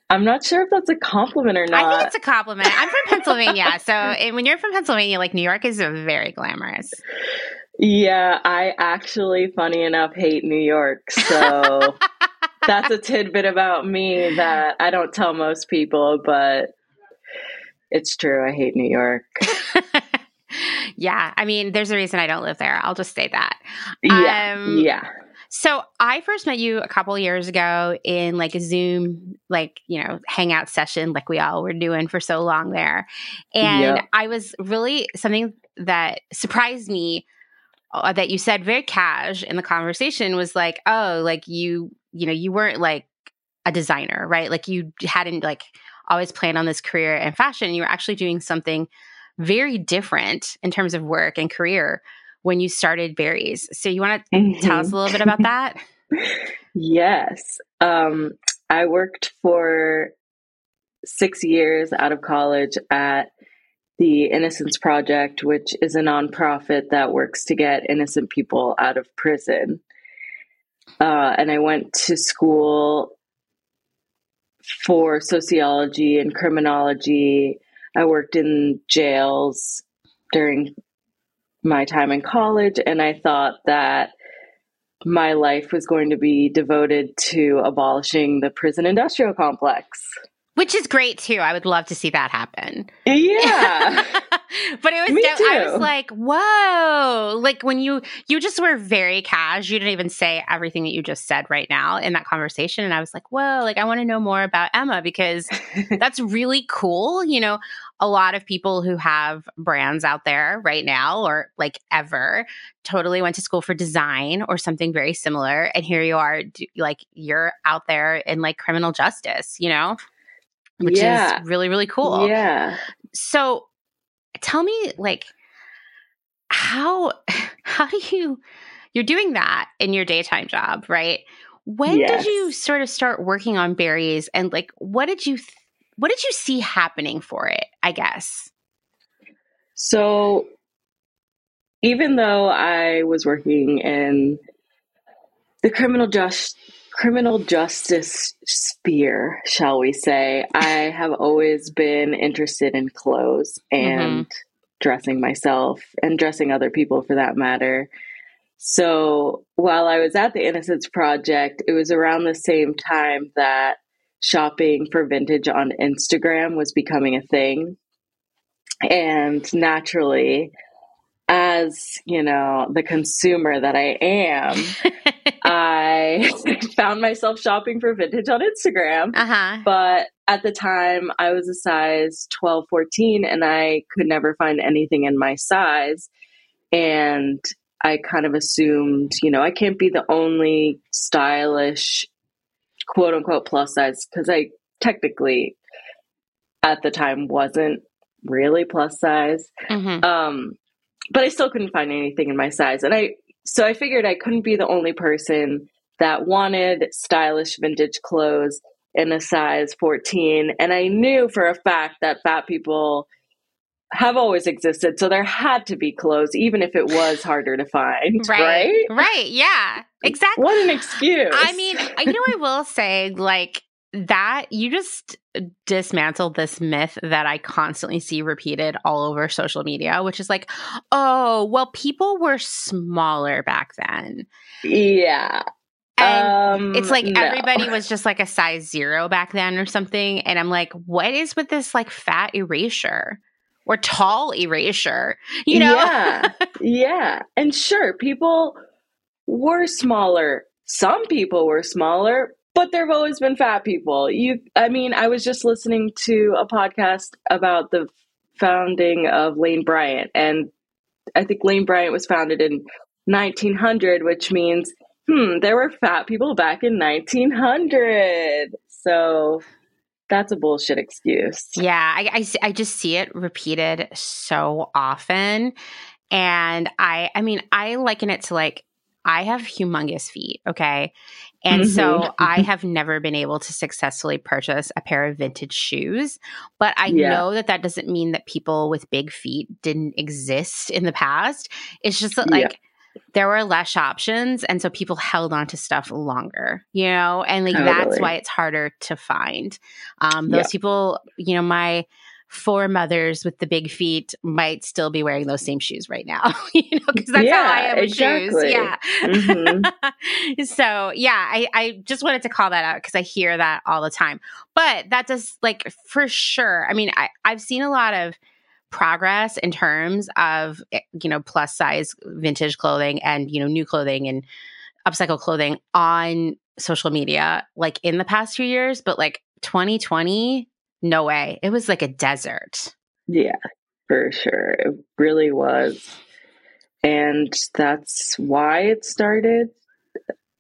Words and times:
I'm 0.10 0.24
not 0.24 0.44
sure 0.44 0.62
if 0.62 0.70
that's 0.70 0.90
a 0.90 0.96
compliment 0.96 1.58
or 1.58 1.66
not. 1.66 1.84
I 1.84 1.98
think 1.98 2.08
it's 2.08 2.16
a 2.16 2.20
compliment. 2.20 2.70
I'm 2.72 2.90
from 2.90 3.00
Pennsylvania. 3.08 3.80
So 3.80 4.34
when 4.34 4.46
you're 4.46 4.58
from 4.58 4.72
Pennsylvania, 4.72 5.18
like 5.18 5.34
New 5.34 5.42
York 5.42 5.66
is 5.66 5.78
very 5.78 6.32
glamorous. 6.32 6.92
Yeah, 7.80 8.40
I 8.44 8.74
actually, 8.78 9.52
funny 9.56 9.84
enough, 9.84 10.14
hate 10.14 10.44
New 10.44 10.56
York. 10.56 11.10
So 11.10 11.98
that's 12.68 12.92
a 12.92 12.98
tidbit 12.98 13.46
about 13.46 13.88
me 13.88 14.36
that 14.36 14.76
I 14.80 14.92
don't 14.92 15.14
tell 15.14 15.34
most 15.34 15.70
people, 15.70 16.20
but 16.24 16.76
it's 17.90 18.16
true. 18.16 18.48
I 18.48 18.52
hate 18.52 18.76
New 18.76 18.90
York. 18.90 19.24
yeah. 20.96 21.34
I 21.36 21.46
mean, 21.46 21.72
there's 21.72 21.92
a 21.92 21.96
reason 21.96 22.20
I 22.20 22.28
don't 22.28 22.44
live 22.44 22.58
there. 22.60 22.80
I'll 22.84 22.96
just 22.96 23.16
say 23.16 23.28
that. 23.30 23.58
Yeah. 24.04 24.56
Um, 24.58 24.78
yeah. 24.78 25.08
So 25.58 25.84
I 26.02 26.20
first 26.20 26.46
met 26.46 26.60
you 26.60 26.80
a 26.80 26.88
couple 26.90 27.18
years 27.18 27.48
ago 27.48 27.98
in 28.04 28.38
like 28.38 28.56
a 28.56 28.60
Zoom, 28.60 29.36
like, 29.48 29.80
you 29.88 30.04
know, 30.04 30.20
hangout 30.28 30.68
session, 30.68 31.14
like 31.14 31.30
we 31.30 31.40
all 31.40 31.64
were 31.64 31.72
doing 31.72 32.10
for 32.10 32.20
so 32.20 32.42
long 32.42 32.72
there. 32.72 33.08
And 33.54 33.96
yep. 33.96 34.10
I 34.12 34.28
was 34.28 34.54
really 34.60 35.08
something 35.16 35.54
that 35.78 36.20
surprised 36.34 36.90
me 36.90 37.26
uh, 37.94 38.12
that 38.12 38.30
you 38.30 38.38
said 38.38 38.66
very 38.66 38.84
cash 38.84 39.44
in 39.44 39.56
the 39.56 39.64
conversation 39.64 40.36
was 40.36 40.58
like, 40.58 40.82
oh, 40.86 41.22
like 41.24 41.48
you, 41.48 41.90
you 42.12 42.26
know, 42.26 42.34
you 42.34 42.52
weren't 42.52 42.82
like 42.82 43.08
a 43.66 43.72
designer, 43.72 44.28
right? 44.28 44.52
Like 44.52 44.68
you 44.68 44.92
hadn't 45.06 45.42
like 45.42 45.64
always 46.10 46.34
planned 46.34 46.58
on 46.58 46.66
this 46.66 46.82
career 46.82 47.16
in 47.16 47.32
fashion. 47.32 47.74
You 47.74 47.84
were 47.84 47.90
actually 47.90 48.16
doing 48.16 48.42
something 48.42 48.90
very 49.38 49.78
different 49.78 50.58
in 50.62 50.70
terms 50.70 50.94
of 50.94 51.02
work 51.02 51.38
and 51.38 51.50
career 51.50 52.02
when 52.46 52.60
you 52.60 52.70
started 52.70 53.16
BERRIEZ. 53.16 53.70
So 53.74 53.90
you 53.90 54.02
want 54.02 54.24
to 54.32 54.38
mm-hmm. 54.38 54.60
tell 54.60 54.80
us 54.80 54.92
a 54.92 54.96
little 54.96 55.12
bit 55.12 55.22
about 55.22 55.42
that? 55.42 55.78
yes. 56.76 57.58
Um, 57.82 58.34
I 58.70 58.86
worked 58.86 59.34
for 59.42 60.12
six 61.04 61.44
years 61.44 61.92
out 61.92 62.12
of 62.12 62.22
college 62.22 62.78
at 62.92 63.32
the 63.98 64.26
Innocence 64.26 64.78
Project, 64.78 65.44
which 65.44 65.74
is 65.82 65.96
a 65.96 66.02
nonprofit 66.02 66.90
that 66.92 67.12
works 67.12 67.46
to 67.46 67.56
get 67.56 67.90
innocent 67.90 68.30
people 68.30 68.76
out 68.78 68.98
of 68.98 69.08
prison. 69.16 69.80
Uh, 71.00 71.34
and 71.36 71.50
I 71.50 71.58
went 71.58 71.94
to 72.06 72.16
school 72.16 73.18
for 74.86 75.20
sociology 75.20 76.20
and 76.20 76.36
criminology. 76.36 77.58
I 77.98 78.06
worked 78.06 78.36
in 78.36 78.82
jails 78.88 79.82
during 80.32 80.76
my 81.66 81.86
time 81.86 82.12
in 82.12 82.22
college, 82.22 82.80
and 82.86 83.02
I 83.02 83.20
thought 83.22 83.56
that 83.66 84.12
my 85.04 85.34
life 85.34 85.72
was 85.72 85.86
going 85.86 86.12
to 86.12 86.18
be 86.18 86.50
devoted 86.50 87.18
to 87.18 87.62
abolishing 87.64 88.40
the 88.40 88.50
prison 88.50 88.86
industrial 88.86 89.34
complex. 89.34 90.02
Which 90.56 90.74
is 90.74 90.88
great 90.88 91.18
too. 91.18 91.36
I 91.36 91.52
would 91.52 91.66
love 91.66 91.86
to 91.88 91.96
see 91.96 92.10
that 92.12 92.32
happen. 92.32 92.90
Yeah. 93.06 94.06
but 94.82 94.94
it 94.94 95.02
was 95.02 95.12
Me 95.12 95.22
too. 95.38 95.48
I 95.50 95.70
was 95.70 95.82
like, 95.82 96.10
whoa. 96.12 97.38
Like 97.38 97.62
when 97.62 97.80
you 97.80 98.02
you 98.28 98.40
just 98.40 98.62
were 98.62 98.78
very 98.78 99.22
cash. 99.22 99.70
You 99.70 99.80
didn't 99.80 99.92
even 99.92 100.08
say 100.08 100.46
everything 100.50 100.84
that 100.84 100.94
you 100.94 101.04
just 101.04 101.28
said 101.28 101.46
right 101.50 101.68
now 101.70 101.98
in 101.98 102.14
that 102.14 102.24
conversation. 102.24 102.86
And 102.86 102.94
I 102.94 103.02
was 103.02 103.14
like, 103.14 103.32
whoa, 103.34 103.62
like 103.64 103.78
I 103.78 103.84
want 103.84 104.00
to 104.00 104.06
know 104.06 104.20
more 104.20 104.44
about 104.44 104.70
Emma 104.74 105.02
because 105.02 105.50
that's 106.00 106.22
really 106.22 106.66
cool. 106.70 107.22
You 107.26 107.42
know, 107.42 107.60
a 108.00 108.08
lot 108.08 108.34
of 108.34 108.46
people 108.46 108.82
who 108.82 108.96
have 108.96 109.50
brands 109.58 110.06
out 110.06 110.24
there 110.24 110.62
right 110.64 110.86
now 110.86 111.24
or 111.26 111.52
like 111.58 111.80
ever 111.92 112.46
totally 112.86 113.22
went 113.22 113.36
to 113.36 113.42
school 113.42 113.62
for 113.62 113.74
design 113.74 114.44
or 114.48 114.58
something 114.58 114.94
very 114.94 115.14
similar. 115.14 115.64
And 115.76 115.84
here 115.84 116.02
you 116.02 116.16
are, 116.16 116.44
like 116.78 117.06
you're 117.14 117.52
out 117.66 117.88
there 117.88 118.18
in 118.18 118.42
like 118.42 118.58
criminal 118.58 118.94
justice, 118.94 119.58
you 119.60 119.68
know? 119.68 119.98
Which 120.78 120.98
yeah. 120.98 121.42
is 121.42 121.48
really 121.48 121.70
really 121.70 121.88
cool. 121.88 122.28
Yeah. 122.28 122.78
So 123.14 123.68
tell 124.42 124.64
me 124.64 124.94
like 124.98 125.26
how 126.50 127.14
how 127.64 127.88
do 127.88 128.00
you 128.12 128.40
you're 128.94 129.04
doing 129.04 129.34
that 129.34 129.70
in 129.80 129.94
your 129.94 130.06
daytime 130.06 130.48
job, 130.48 130.86
right? 130.88 131.20
When 131.66 132.00
yes. 132.00 132.24
did 132.24 132.32
you 132.32 132.52
sort 132.52 132.82
of 132.82 132.90
start 132.90 133.24
working 133.24 133.58
on 133.58 133.76
BERRIEZ 133.76 134.30
and 134.34 134.52
like 134.54 134.72
what 134.78 135.08
did 135.08 135.26
you 135.26 135.38
th- 135.38 135.50
what 135.98 136.10
did 136.10 136.24
you 136.24 136.32
see 136.32 136.60
happening 136.60 137.22
for 137.22 137.48
it, 137.48 137.66
I 137.82 137.92
guess? 137.92 138.50
So 139.76 140.48
even 141.82 142.16
though 142.16 142.48
I 142.48 143.04
was 143.04 143.26
working 143.26 143.80
in 143.80 144.40
the 145.62 145.70
criminal 145.70 146.08
justice 146.08 146.56
criminal 146.96 147.40
justice 147.40 148.36
sphere, 148.46 149.42
shall 149.46 149.80
we 149.80 149.92
say, 149.92 150.46
I 150.54 150.92
have 150.96 151.12
always 151.12 151.70
been 151.70 152.14
interested 152.14 152.74
in 152.74 152.90
clothes 152.90 153.60
and 153.72 154.26
mm-hmm. 154.26 154.30
dressing 154.80 155.20
myself 155.20 155.84
and 156.02 156.18
dressing 156.18 156.52
other 156.52 156.70
people 156.70 157.02
for 157.02 157.16
that 157.16 157.36
matter. 157.36 157.90
So 158.58 159.44
while 159.56 159.88
I 159.88 160.00
was 160.00 160.16
at 160.16 160.34
the 160.34 160.48
Innocence 160.48 160.88
Project, 160.88 161.64
it 161.68 161.74
was 161.74 161.92
around 161.92 162.24
the 162.24 162.34
same 162.34 162.74
time 162.74 163.32
that 163.36 163.76
shopping 164.22 164.88
for 164.92 165.06
vintage 165.06 165.48
on 165.48 165.74
Instagram 165.80 166.56
was 166.56 166.72
becoming 166.72 167.16
a 167.16 167.22
thing. 167.22 167.78
And 168.90 169.54
naturally, 169.54 170.52
as 171.28 171.98
you 172.06 172.22
know, 172.22 172.68
the 172.72 172.84
consumer 172.84 173.60
that 173.60 173.76
I 173.76 173.98
am, 174.02 174.64
I 175.44 176.32
found 176.76 177.02
myself 177.02 177.40
shopping 177.40 177.80
for 177.80 177.94
vintage 177.96 178.30
on 178.30 178.42
Instagram. 178.42 179.12
Uh-huh. 179.16 179.62
But 179.66 180.08
at 180.28 180.44
the 180.44 180.52
time, 180.52 181.12
I 181.18 181.32
was 181.32 181.50
a 181.50 181.54
size 181.54 182.28
12, 182.40 182.66
14, 182.70 183.26
and 183.26 183.44
I 183.44 183.84
could 183.92 184.08
never 184.08 184.36
find 184.36 184.60
anything 184.60 185.06
in 185.06 185.18
my 185.18 185.36
size. 185.36 186.10
And 186.72 187.44
I 187.84 187.98
kind 187.98 188.26
of 188.26 188.34
assumed, 188.34 189.14
you 189.24 189.32
know, 189.32 189.42
I 189.42 189.52
can't 189.52 189.80
be 189.80 189.90
the 189.90 190.06
only 190.10 190.80
stylish, 190.92 192.06
quote 192.88 193.14
unquote, 193.14 193.46
plus 193.46 193.74
size, 193.74 194.06
because 194.06 194.30
I 194.30 194.50
technically 194.80 195.56
at 196.62 196.82
the 196.82 196.92
time 196.92 197.28
wasn't 197.28 197.82
really 198.24 198.66
plus 198.66 199.00
size. 199.00 199.48
Mm-hmm. 199.70 200.04
Um, 200.04 200.58
but 201.12 201.24
I 201.24 201.30
still 201.30 201.50
couldn't 201.50 201.72
find 201.72 201.92
anything 201.92 202.30
in 202.30 202.38
my 202.38 202.50
size. 202.50 202.84
And 202.84 202.94
I 202.94 203.16
so 203.46 203.66
I 203.66 203.74
figured 203.74 204.06
I 204.06 204.16
couldn't 204.16 204.44
be 204.44 204.56
the 204.56 204.68
only 204.68 204.94
person 204.94 205.68
that 206.00 206.26
wanted 206.26 206.88
stylish 206.92 207.58
vintage 207.60 208.00
clothes 208.04 208.60
in 208.94 209.12
a 209.12 209.20
size 209.20 209.76
14. 209.80 210.52
And 210.60 210.74
I 210.74 210.88
knew 210.88 211.30
for 211.32 211.48
a 211.48 211.56
fact 211.56 211.98
that 212.02 212.22
fat 212.24 212.48
people 212.48 213.08
have 213.94 214.18
always 214.18 214.48
existed. 214.48 215.00
So 215.00 215.10
there 215.10 215.24
had 215.24 215.68
to 215.68 215.76
be 215.76 215.92
clothes, 215.92 216.36
even 216.36 216.62
if 216.62 216.76
it 216.76 216.86
was 216.86 217.22
harder 217.22 217.56
to 217.56 217.66
find. 217.66 218.28
Right. 218.28 218.86
Right. 218.90 218.98
right. 218.98 219.28
Yeah. 219.28 219.84
Exactly. 220.04 220.44
What 220.44 220.58
an 220.58 220.70
excuse. 220.70 221.34
I 221.34 221.54
mean, 221.54 221.78
you 221.78 222.14
know, 222.14 222.24
I 222.28 222.36
will 222.38 222.64
say, 222.64 223.12
like, 223.12 223.62
that 223.96 224.48
you 224.52 224.70
just 224.70 225.18
dismantled 225.66 226.36
this 226.36 226.62
myth 226.62 226.98
that 227.02 227.26
I 227.26 227.38
constantly 227.38 228.00
see 228.00 228.22
repeated 228.22 228.78
all 228.86 229.04
over 229.04 229.30
social 229.30 229.64
media, 229.64 230.04
which 230.04 230.20
is 230.20 230.30
like, 230.30 230.50
oh, 230.92 231.46
well, 231.46 231.72
people 231.72 232.18
were 232.20 232.38
smaller 232.38 233.44
back 233.44 233.74
then. 233.78 234.28
Yeah. 234.64 235.44
And 235.98 236.62
um, 236.62 236.76
it's 236.76 236.92
like 236.92 237.06
no. 237.06 237.22
everybody 237.22 237.70
was 237.72 237.88
just 237.88 238.06
like 238.06 238.20
a 238.20 238.26
size 238.26 238.70
zero 238.70 239.08
back 239.08 239.32
then 239.32 239.58
or 239.58 239.66
something. 239.66 240.22
And 240.22 240.38
I'm 240.38 240.50
like, 240.50 240.74
what 240.74 241.14
is 241.14 241.36
with 241.36 241.50
this 241.50 241.74
like 241.74 241.90
fat 241.90 242.36
erasure? 242.36 243.20
or 243.66 243.78
tall 243.78 244.32
erasure, 244.32 245.18
you 245.46 245.60
know? 245.60 245.76
Yeah. 245.76 246.28
yeah. 246.62 247.22
And 247.36 247.54
sure, 247.54 247.94
people 247.94 248.56
were 249.28 249.66
smaller. 249.66 250.44
Some 250.66 251.06
people 251.08 251.48
were 251.48 251.64
smaller, 251.64 252.36
but 252.56 252.72
there've 252.72 252.90
always 252.90 253.20
been 253.20 253.36
fat 253.36 253.64
people. 253.64 254.10
You 254.10 254.40
I 254.56 254.70
mean, 254.70 254.94
I 254.94 255.08
was 255.08 255.24
just 255.24 255.46
listening 255.46 255.92
to 256.06 256.36
a 256.40 256.48
podcast 256.48 257.12
about 257.30 257.70
the 257.70 257.88
founding 258.40 259.08
of 259.08 259.38
Lane 259.38 259.64
Bryant 259.64 260.10
and 260.16 260.50
I 261.16 261.24
think 261.24 261.42
Lane 261.44 261.66
Bryant 261.66 261.94
was 261.94 262.08
founded 262.08 262.42
in 262.42 262.66
1900, 263.06 264.04
which 264.04 264.32
means 264.32 264.72
hmm, 265.08 265.40
there 265.42 265.56
were 265.56 265.70
fat 265.70 266.08
people 266.08 266.34
back 266.34 266.64
in 266.64 266.80
1900. 266.80 268.56
So 268.68 269.42
that's 270.10 270.32
a 270.32 270.36
bullshit 270.36 270.78
excuse. 270.78 271.48
Yeah, 271.56 271.94
I, 271.96 272.10
I, 272.12 272.48
I 272.48 272.52
just 272.52 272.78
see 272.78 272.98
it 272.98 273.14
repeated 273.14 273.90
so 273.94 274.72
often. 274.74 275.54
And 276.12 276.70
I, 276.78 277.10
I 277.16 277.22
mean, 277.22 277.42
I 277.52 277.76
liken 277.76 278.10
it 278.10 278.24
to 278.24 278.34
like, 278.34 278.64
I 279.04 279.24
have 279.24 279.42
humongous 279.42 280.10
feet, 280.10 280.42
okay? 280.48 280.94
And 281.46 281.62
mm-hmm. 281.62 281.72
so 281.72 282.14
I 282.20 282.42
have 282.42 282.64
never 282.64 283.00
been 283.00 283.16
able 283.16 283.40
to 283.40 283.54
successfully 283.54 284.18
purchase 284.18 284.72
a 284.76 284.82
pair 284.82 285.06
of 285.06 285.18
vintage 285.18 285.54
shoes. 285.54 286.20
But 286.60 286.74
I 286.78 286.88
yeah. 286.88 287.10
know 287.12 287.32
that 287.34 287.48
that 287.48 287.62
doesn't 287.62 287.88
mean 287.88 288.12
that 288.12 288.26
people 288.26 288.70
with 288.70 288.90
big 288.90 289.12
feet 289.12 289.48
didn't 289.62 289.94
exist 289.98 290.72
in 290.72 290.84
the 290.84 290.92
past. 290.92 291.50
It's 291.84 292.00
just 292.00 292.16
that, 292.16 292.30
like, 292.30 292.52
yeah 292.52 292.58
there 293.14 293.28
were 293.28 293.44
less 293.44 293.76
options 293.76 294.44
and 294.46 294.62
so 294.62 294.70
people 294.70 294.96
held 294.96 295.34
on 295.34 295.48
to 295.48 295.58
stuff 295.58 295.92
longer 295.92 296.66
you 296.72 296.86
know 296.86 297.24
and 297.24 297.44
like 297.44 297.54
totally. 297.54 297.74
that's 297.74 298.00
why 298.00 298.14
it's 298.14 298.30
harder 298.30 298.72
to 298.80 298.96
find 298.96 299.60
um 300.00 300.30
those 300.30 300.46
yeah. 300.46 300.52
people 300.52 301.00
you 301.18 301.36
know 301.36 301.42
my 301.42 301.86
four 302.28 302.68
mothers 302.68 303.24
with 303.24 303.38
the 303.40 303.48
big 303.48 303.70
feet 303.70 304.14
might 304.24 304.64
still 304.64 304.90
be 304.90 305.04
wearing 305.04 305.28
those 305.28 305.42
same 305.42 305.60
shoes 305.60 305.90
right 305.90 306.06
now 306.06 306.34
you 306.54 306.80
know 306.80 306.86
because 306.94 307.12
that's 307.12 307.26
yeah, 307.26 307.48
how 307.48 307.54
i 307.54 307.60
am 307.60 307.76
with 307.76 307.84
exactly. 307.86 308.30
shoes 308.30 308.52
yeah 308.52 308.76
mm-hmm. 309.04 310.44
so 310.44 310.92
yeah 310.96 311.30
I, 311.32 311.48
I 311.54 311.82
just 311.84 312.04
wanted 312.04 312.24
to 312.24 312.30
call 312.30 312.50
that 312.50 312.66
out 312.66 312.78
because 312.78 312.96
i 312.96 313.02
hear 313.02 313.38
that 313.38 313.62
all 313.66 313.82
the 313.82 313.90
time 313.90 314.20
but 314.56 314.90
that 314.90 315.08
does 315.08 315.38
like 315.42 315.72
for 315.88 316.08
sure 316.08 316.68
i 316.70 316.74
mean 316.74 316.92
I, 316.98 317.10
i've 317.24 317.42
seen 317.42 317.62
a 317.62 317.70
lot 317.70 317.94
of 317.94 318.16
progress 318.72 319.38
in 319.38 319.52
terms 319.52 320.10
of 320.18 320.62
eh, 320.72 320.82
you 321.02 321.10
know 321.10 321.22
plus 321.22 321.56
size 321.56 321.96
vintage 322.04 322.58
clothing 322.58 323.02
and 323.04 323.32
you 323.32 323.40
know 323.40 323.48
new 323.48 323.66
clothing 323.66 324.08
and 324.08 324.24
upcycle 324.88 325.20
clothing 325.20 325.58
on 325.74 326.36
social 326.58 326.90
media 326.90 327.46
like 327.56 327.80
in 327.84 327.98
the 327.98 328.04
past 328.04 328.36
few 328.36 328.46
years 328.46 328.82
but 328.82 328.98
like 328.98 329.22
2020 329.42 330.50
no 330.82 331.04
way 331.04 331.40
it 331.42 331.50
was 331.50 331.68
like 331.70 331.82
a 331.82 331.88
desert 331.88 332.76
yeah 333.08 333.36
for 333.88 334.12
sure 334.12 334.52
it 334.52 334.76
really 334.98 335.32
was 335.32 335.88
and 336.84 337.34
that's 337.54 338.18
why 338.18 338.62
it 338.62 338.86
started 338.86 339.50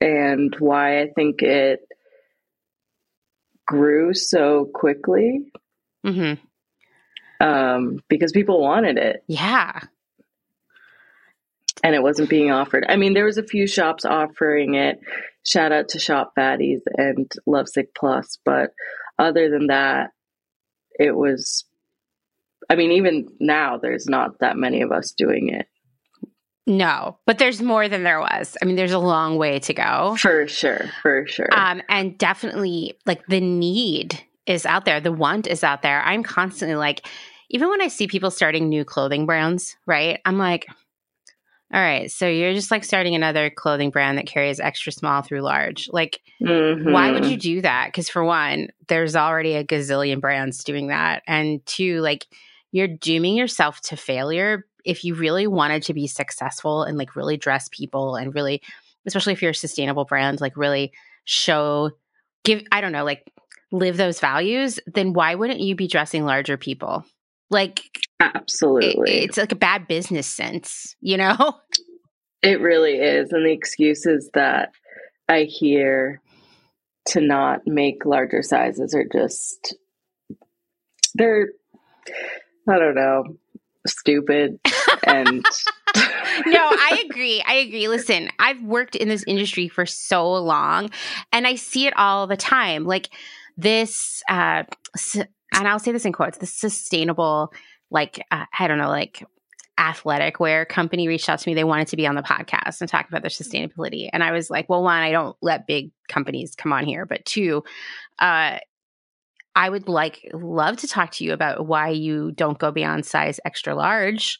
and 0.01 0.55
why 0.59 1.01
i 1.01 1.07
think 1.15 1.41
it 1.41 1.81
grew 3.65 4.13
so 4.13 4.69
quickly 4.73 5.51
mm-hmm 6.05 6.33
um, 7.39 7.99
because 8.09 8.31
people 8.31 8.61
wanted 8.61 8.97
it. 8.97 9.23
Yeah. 9.27 9.79
And 11.83 11.93
it 11.93 12.01
wasn't 12.01 12.29
being 12.29 12.51
offered. 12.51 12.85
I 12.87 12.95
mean, 12.95 13.13
there 13.13 13.25
was 13.25 13.37
a 13.37 13.43
few 13.43 13.67
shops 13.67 14.05
offering 14.05 14.75
it. 14.75 14.99
Shout 15.43 15.71
out 15.71 15.89
to 15.89 15.99
Shop 15.99 16.33
Fatties 16.37 16.81
and 16.97 17.31
Lovesick 17.45 17.93
Plus, 17.93 18.39
but 18.43 18.71
other 19.19 19.49
than 19.49 19.67
that, 19.67 20.11
it 20.99 21.15
was. 21.15 21.65
I 22.69 22.75
mean, 22.75 22.91
even 22.91 23.27
now, 23.39 23.77
there's 23.77 24.07
not 24.07 24.39
that 24.39 24.57
many 24.57 24.81
of 24.81 24.91
us 24.91 25.11
doing 25.11 25.49
it. 25.49 25.67
No, 26.67 27.19
but 27.27 27.37
there's 27.37 27.61
more 27.61 27.87
than 27.87 28.03
there 28.03 28.19
was. 28.19 28.57
I 28.59 28.65
mean, 28.65 28.75
there's 28.75 28.91
a 28.91 28.99
long 28.99 29.37
way 29.37 29.59
to 29.59 29.73
go. 29.73 30.15
For 30.17 30.47
sure, 30.47 30.89
for 31.03 31.27
sure. 31.27 31.49
Um, 31.51 31.81
and 31.89 32.17
definitely, 32.17 32.97
like 33.05 33.25
the 33.27 33.39
need 33.39 34.19
is 34.47 34.65
out 34.65 34.85
there, 34.85 34.99
the 34.99 35.11
want 35.11 35.45
is 35.45 35.63
out 35.63 35.83
there. 35.83 36.01
I'm 36.01 36.23
constantly 36.23 36.75
like, 36.75 37.07
even 37.51 37.69
when 37.69 37.81
I 37.81 37.87
see 37.87 38.07
people 38.07 38.31
starting 38.31 38.67
new 38.67 38.83
clothing 38.83 39.27
brands, 39.27 39.75
right? 39.85 40.19
I'm 40.25 40.39
like, 40.39 40.65
all 41.73 41.81
right, 41.81 42.11
so 42.11 42.27
you're 42.27 42.53
just 42.53 42.69
like 42.69 42.83
starting 42.83 43.15
another 43.15 43.49
clothing 43.49 43.89
brand 43.89 44.17
that 44.17 44.27
carries 44.27 44.59
extra 44.59 44.91
small 44.91 45.23
through 45.23 45.41
large. 45.41 45.89
Like, 45.91 46.21
mm-hmm. 46.41 46.91
why 46.91 47.11
would 47.11 47.25
you 47.25 47.37
do 47.37 47.61
that? 47.61 47.87
Because 47.87 48.07
for 48.07 48.23
one, 48.23 48.69
there's 48.87 49.15
already 49.15 49.55
a 49.55 49.63
gazillion 49.63 50.21
brands 50.21 50.63
doing 50.63 50.87
that. 50.87 51.23
And 51.27 51.65
two, 51.65 52.01
like, 52.01 52.27
you're 52.71 52.87
dooming 52.87 53.35
yourself 53.35 53.81
to 53.81 53.97
failure 53.97 54.65
if 54.85 55.03
you 55.03 55.15
really 55.15 55.47
wanted 55.47 55.81
to 55.83 55.93
be 55.93 56.05
successful 56.07 56.83
and 56.83 56.97
like 56.97 57.15
really 57.15 57.37
dress 57.37 57.67
people 57.71 58.15
and 58.15 58.35
really, 58.35 58.61
especially 59.07 59.33
if 59.33 59.41
you're 59.41 59.51
a 59.51 59.55
sustainable 59.55 60.05
brand, 60.05 60.41
like 60.41 60.55
really 60.55 60.93
show, 61.23 61.91
give, 62.43 62.61
I 62.71 62.81
don't 62.81 62.91
know, 62.91 63.03
like 63.03 63.31
live 63.71 63.97
those 63.97 64.19
values, 64.19 64.79
then 64.85 65.13
why 65.13 65.33
wouldn't 65.33 65.61
you 65.61 65.75
be 65.75 65.87
dressing 65.87 66.25
larger 66.25 66.57
people? 66.57 67.03
Like, 67.49 67.81
absolutely. 68.19 69.11
It, 69.11 69.23
it's 69.25 69.37
like 69.37 69.51
a 69.51 69.55
bad 69.55 69.87
business 69.87 70.27
sense, 70.27 70.95
you 71.01 71.17
know? 71.17 71.55
It 72.43 72.61
really 72.61 72.93
is. 72.97 73.31
And 73.31 73.43
the 73.43 73.51
excuses 73.51 74.29
that 74.35 74.71
I 75.27 75.45
hear 75.45 76.21
to 77.07 77.19
not 77.19 77.61
make 77.65 78.05
larger 78.05 78.43
sizes 78.43 78.93
are 78.93 79.07
just, 79.11 79.75
they're, 81.15 81.47
I 82.69 82.77
don't 82.77 82.93
know, 82.93 83.37
stupid. 83.87 84.59
and 85.07 85.27
no, 85.95 86.59
I 86.59 87.03
agree. 87.09 87.43
I 87.47 87.55
agree. 87.55 87.87
Listen, 87.87 88.29
I've 88.37 88.61
worked 88.61 88.95
in 88.95 89.07
this 89.07 89.23
industry 89.25 89.67
for 89.67 89.87
so 89.87 90.31
long 90.33 90.91
and 91.31 91.47
I 91.47 91.55
see 91.55 91.87
it 91.87 91.97
all 91.97 92.27
the 92.27 92.37
time. 92.37 92.85
Like, 92.85 93.09
this 93.57 94.21
uh 94.29 94.63
and 95.53 95.67
I'll 95.67 95.79
say 95.79 95.91
this 95.91 96.05
in 96.05 96.11
quotes, 96.11 96.37
the 96.37 96.45
sustainable 96.45 97.53
like 97.89 98.23
uh, 98.31 98.45
I 98.57 98.67
don't 98.67 98.77
know, 98.77 98.89
like 98.89 99.23
athletic 99.77 100.39
wear 100.39 100.65
company 100.65 101.07
reached 101.07 101.27
out 101.29 101.39
to 101.39 101.49
me. 101.49 101.53
They 101.53 101.63
wanted 101.63 101.89
to 101.89 101.97
be 101.97 102.07
on 102.07 102.15
the 102.15 102.21
podcast 102.21 102.79
and 102.79 102.89
talk 102.89 103.07
about 103.07 103.21
their 103.21 103.29
sustainability. 103.29 104.09
And 104.13 104.23
I 104.23 104.31
was 104.31 104.49
like, 104.49 104.69
well, 104.69 104.83
one, 104.83 105.01
I 105.01 105.11
don't 105.11 105.35
let 105.41 105.67
big 105.67 105.91
companies 106.07 106.55
come 106.55 106.71
on 106.71 106.85
here, 106.85 107.05
but 107.05 107.25
two, 107.25 107.63
uh 108.19 108.59
I 109.57 109.69
would 109.69 109.87
like 109.87 110.29
love 110.33 110.77
to 110.77 110.87
talk 110.87 111.11
to 111.11 111.23
you 111.23 111.31
about 111.31 111.65
why 111.65 111.89
you 111.89 112.31
don't 112.33 112.59
go 112.59 112.71
beyond 112.71 113.05
size 113.05 113.39
extra 113.45 113.73
large 113.73 114.37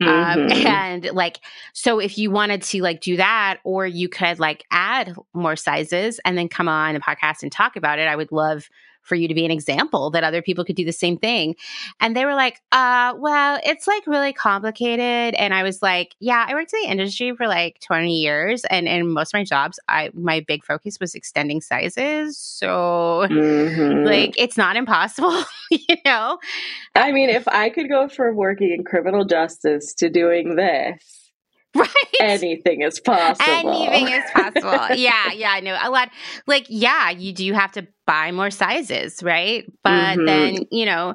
um, 0.00 0.08
mm-hmm. 0.08 0.52
Um, 0.52 0.66
and 0.66 1.04
like, 1.12 1.40
so 1.72 1.98
if 1.98 2.18
you 2.18 2.30
wanted 2.30 2.62
to 2.62 2.82
like 2.82 3.00
do 3.00 3.16
that, 3.16 3.58
or 3.64 3.86
you 3.86 4.08
could 4.08 4.38
like 4.38 4.64
add 4.70 5.14
more 5.34 5.56
sizes 5.56 6.20
and 6.24 6.36
then 6.36 6.48
come 6.48 6.68
on 6.68 6.94
the 6.94 7.00
podcast 7.00 7.42
and 7.42 7.52
talk 7.52 7.76
about 7.76 7.98
it, 7.98 8.08
I 8.08 8.16
would 8.16 8.32
love 8.32 8.68
for 9.08 9.14
you 9.14 9.26
to 9.26 9.34
be 9.34 9.44
an 9.44 9.50
example 9.50 10.10
that 10.10 10.22
other 10.22 10.42
people 10.42 10.64
could 10.64 10.76
do 10.76 10.84
the 10.84 10.92
same 10.92 11.16
thing. 11.16 11.56
And 12.00 12.14
they 12.14 12.24
were 12.24 12.34
like, 12.34 12.60
uh, 12.72 13.14
well, 13.16 13.58
it's 13.64 13.86
like 13.86 14.06
really 14.06 14.32
complicated. 14.32 15.34
And 15.34 15.54
I 15.54 15.62
was 15.62 15.82
like, 15.82 16.14
yeah, 16.20 16.44
I 16.46 16.54
worked 16.54 16.72
in 16.74 16.82
the 16.82 16.90
industry 16.90 17.34
for 17.34 17.48
like 17.48 17.80
20 17.80 18.14
years. 18.14 18.64
And 18.66 18.86
in 18.86 19.08
most 19.08 19.34
of 19.34 19.38
my 19.38 19.44
jobs, 19.44 19.80
I 19.88 20.10
my 20.14 20.40
big 20.40 20.64
focus 20.64 21.00
was 21.00 21.14
extending 21.14 21.60
sizes. 21.60 22.38
So 22.38 23.26
mm-hmm. 23.28 24.04
like 24.04 24.34
it's 24.38 24.56
not 24.56 24.76
impossible, 24.76 25.44
you 25.70 25.96
know? 26.04 26.38
I 26.94 27.12
mean, 27.12 27.30
if 27.30 27.48
I 27.48 27.70
could 27.70 27.88
go 27.88 28.08
from 28.08 28.36
working 28.36 28.72
in 28.72 28.84
criminal 28.84 29.24
justice 29.24 29.94
to 29.94 30.10
doing 30.10 30.56
this, 30.56 31.17
Right. 32.20 32.42
Anything 32.42 32.82
is 32.82 32.98
possible. 32.98 33.70
Anything 33.70 34.08
is 34.08 34.24
possible. 34.34 34.96
yeah, 34.96 35.32
yeah, 35.32 35.50
I 35.50 35.60
know. 35.60 35.78
A 35.80 35.90
lot 35.90 36.10
like 36.46 36.66
yeah, 36.68 37.10
you 37.10 37.32
do 37.32 37.52
have 37.52 37.72
to 37.72 37.86
buy 38.06 38.32
more 38.32 38.50
sizes, 38.50 39.22
right? 39.22 39.64
But 39.84 40.16
mm-hmm. 40.16 40.24
then, 40.26 40.58
you 40.72 40.86
know, 40.86 41.14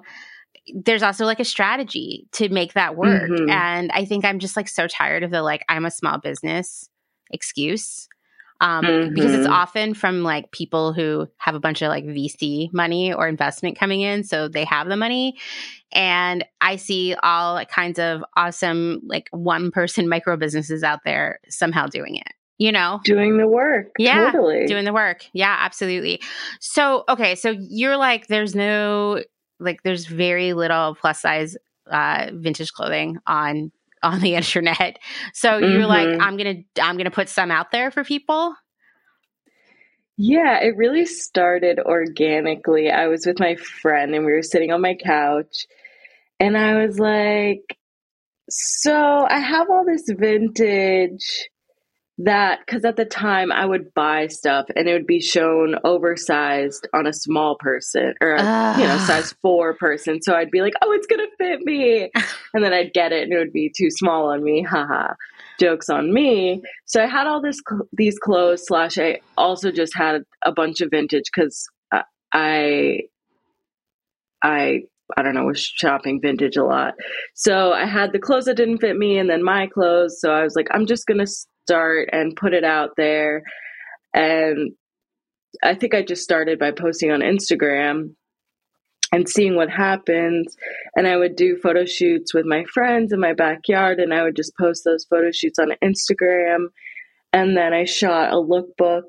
there's 0.73 1.03
also 1.03 1.25
like 1.25 1.39
a 1.39 1.45
strategy 1.45 2.27
to 2.33 2.49
make 2.49 2.73
that 2.73 2.95
work. 2.95 3.29
Mm-hmm. 3.29 3.49
And 3.49 3.91
I 3.91 4.05
think 4.05 4.23
I'm 4.23 4.39
just 4.39 4.55
like 4.55 4.69
so 4.69 4.87
tired 4.87 5.23
of 5.23 5.31
the 5.31 5.41
like 5.41 5.65
I'm 5.67 5.85
a 5.85 5.91
small 5.91 6.19
business 6.19 6.89
excuse. 7.31 8.07
Um, 8.61 8.85
mm-hmm. 8.85 9.13
because 9.13 9.33
it's 9.33 9.47
Mhm. 9.47 9.51
often 9.51 9.93
from 9.93 10.23
like 10.23 10.51
people 10.51 10.93
who 10.93 11.27
have 11.37 11.53
a 11.53 11.59
bunch 11.59 11.81
of 11.81 11.89
like 11.89 12.05
VC 12.05 12.71
money 12.71 13.11
or 13.11 13.27
investment 13.27 13.77
coming 13.77 13.99
in, 13.99 14.23
so 14.23 14.47
they 14.47 14.63
have 14.63 14.87
the 14.87 14.95
money. 14.95 15.37
And 15.93 16.43
I 16.61 16.75
see 16.77 17.15
all 17.23 17.63
kinds 17.65 17.99
of 17.99 18.23
awesome 18.35 19.01
like 19.05 19.29
one 19.31 19.71
person 19.71 20.07
micro 20.09 20.37
businesses 20.37 20.83
out 20.83 20.99
there 21.05 21.39
somehow 21.49 21.87
doing 21.87 22.15
it. 22.15 22.27
You 22.59 22.71
know, 22.71 23.01
Doing 23.03 23.37
the 23.37 23.47
work. 23.47 23.87
Yeah, 23.97 24.31
Totally. 24.31 24.67
doing 24.67 24.85
the 24.85 24.93
work. 24.93 25.25
Yeah, 25.33 25.57
absolutely. 25.59 26.21
So, 26.59 27.03
okay, 27.09 27.33
so 27.35 27.55
you're 27.59 27.97
like, 27.97 28.27
there's 28.27 28.53
no, 28.55 29.23
like, 29.59 29.81
there's 29.83 30.05
very 30.05 30.53
little 30.53 30.95
plus 30.95 31.19
size 31.19 31.57
uh, 31.87 32.29
vintage 32.31 32.71
clothing 32.71 33.17
on 33.27 33.71
on 34.03 34.19
the 34.21 34.35
internet. 34.35 34.99
So 35.33 35.57
you're 35.57 35.87
like, 35.87 36.07
Mhm. 36.09 36.21
I'm 36.21 36.37
gonna, 36.37 36.55
I'm 36.81 36.95
gonna 36.97 37.09
put 37.11 37.27
some 37.27 37.49
out 37.51 37.71
there 37.71 37.89
for 37.89 38.03
people. 38.03 38.53
Yeah, 40.17 40.59
it 40.61 40.77
really 40.77 41.05
started 41.05 41.79
organically. 41.79 42.91
I 42.91 43.07
was 43.07 43.25
with 43.25 43.39
my 43.39 43.55
friend 43.55 44.13
and 44.13 44.25
we 44.25 44.31
were 44.31 44.43
sitting 44.43 44.71
on 44.71 44.81
my 44.81 44.93
couch, 44.93 45.65
and 46.39 46.57
I 46.57 46.85
was 46.85 46.99
like, 46.99 47.77
So 48.49 49.25
I 49.29 49.39
have 49.39 49.69
all 49.69 49.85
this 49.85 50.03
vintage 50.09 51.49
that, 52.19 52.59
because 52.65 52.85
at 52.85 52.95
the 52.95 53.05
time 53.05 53.51
I 53.51 53.65
would 53.65 53.93
buy 53.93 54.27
stuff 54.27 54.67
and 54.75 54.87
it 54.87 54.93
would 54.93 55.07
be 55.07 55.19
shown 55.19 55.75
oversized 55.83 56.87
on 56.93 57.07
a 57.07 57.13
small 57.13 57.57
person 57.59 58.13
or, 58.21 58.33
a, 58.33 58.39
you 58.39 58.85
know, 58.87 58.97
ah. 58.99 59.05
size 59.07 59.33
four 59.41 59.73
person. 59.73 60.21
So 60.21 60.35
I'd 60.35 60.51
be 60.51 60.61
like, 60.61 60.73
Oh, 60.83 60.91
it's 60.91 61.07
going 61.07 61.25
to 61.25 61.35
fit 61.37 61.61
me. 61.61 62.11
And 62.53 62.63
then 62.63 62.71
I'd 62.73 62.93
get 62.93 63.11
it 63.11 63.23
and 63.23 63.33
it 63.33 63.37
would 63.37 63.51
be 63.51 63.71
too 63.75 63.89
small 63.89 64.31
on 64.31 64.43
me. 64.43 64.61
Haha. 64.61 65.13
Jokes 65.59 65.89
on 65.89 66.13
me. 66.13 66.61
So 66.85 67.01
I 67.01 67.07
had 67.07 67.25
all 67.25 67.41
this 67.41 67.59
cl- 67.67 67.87
these 67.93 68.19
clothes 68.19 68.67
slash 68.67 68.97
I 68.97 69.21
also 69.37 69.71
just 69.71 69.95
had 69.95 70.21
a 70.43 70.51
bunch 70.51 70.81
of 70.81 70.91
vintage 70.91 71.31
because 71.33 71.67
I 72.33 73.01
I 74.43 74.83
I 75.17 75.21
don't 75.21 75.35
know 75.35 75.45
was 75.45 75.61
shopping 75.61 76.19
vintage 76.21 76.57
a 76.57 76.63
lot. 76.63 76.93
So 77.35 77.73
I 77.73 77.85
had 77.85 78.11
the 78.11 78.19
clothes 78.19 78.45
that 78.45 78.57
didn't 78.57 78.79
fit 78.79 78.95
me 78.95 79.17
and 79.17 79.29
then 79.29 79.43
my 79.43 79.67
clothes. 79.67 80.19
So 80.19 80.31
I 80.31 80.43
was 80.43 80.55
like 80.55 80.67
I'm 80.71 80.85
just 80.85 81.05
gonna 81.05 81.27
start 81.27 82.09
and 82.11 82.35
put 82.35 82.53
it 82.53 82.63
out 82.63 82.91
there. 82.97 83.43
And 84.13 84.71
I 85.63 85.75
think 85.75 85.93
I 85.93 86.03
just 86.03 86.23
started 86.23 86.59
by 86.59 86.71
posting 86.71 87.11
on 87.11 87.21
Instagram 87.21 88.15
and 89.11 89.29
seeing 89.29 89.55
what 89.55 89.69
happens. 89.69 90.55
And 90.95 91.07
I 91.07 91.17
would 91.17 91.35
do 91.35 91.57
photo 91.57 91.85
shoots 91.85 92.33
with 92.33 92.45
my 92.45 92.65
friends 92.73 93.13
in 93.13 93.19
my 93.19 93.33
backyard, 93.33 93.99
and 93.99 94.13
I 94.13 94.23
would 94.23 94.35
just 94.35 94.57
post 94.59 94.83
those 94.83 95.05
photo 95.05 95.31
shoots 95.31 95.59
on 95.59 95.73
Instagram. 95.83 96.67
And 97.31 97.55
then 97.55 97.73
I 97.73 97.85
shot 97.85 98.33
a 98.33 98.37
lookbook, 98.37 99.03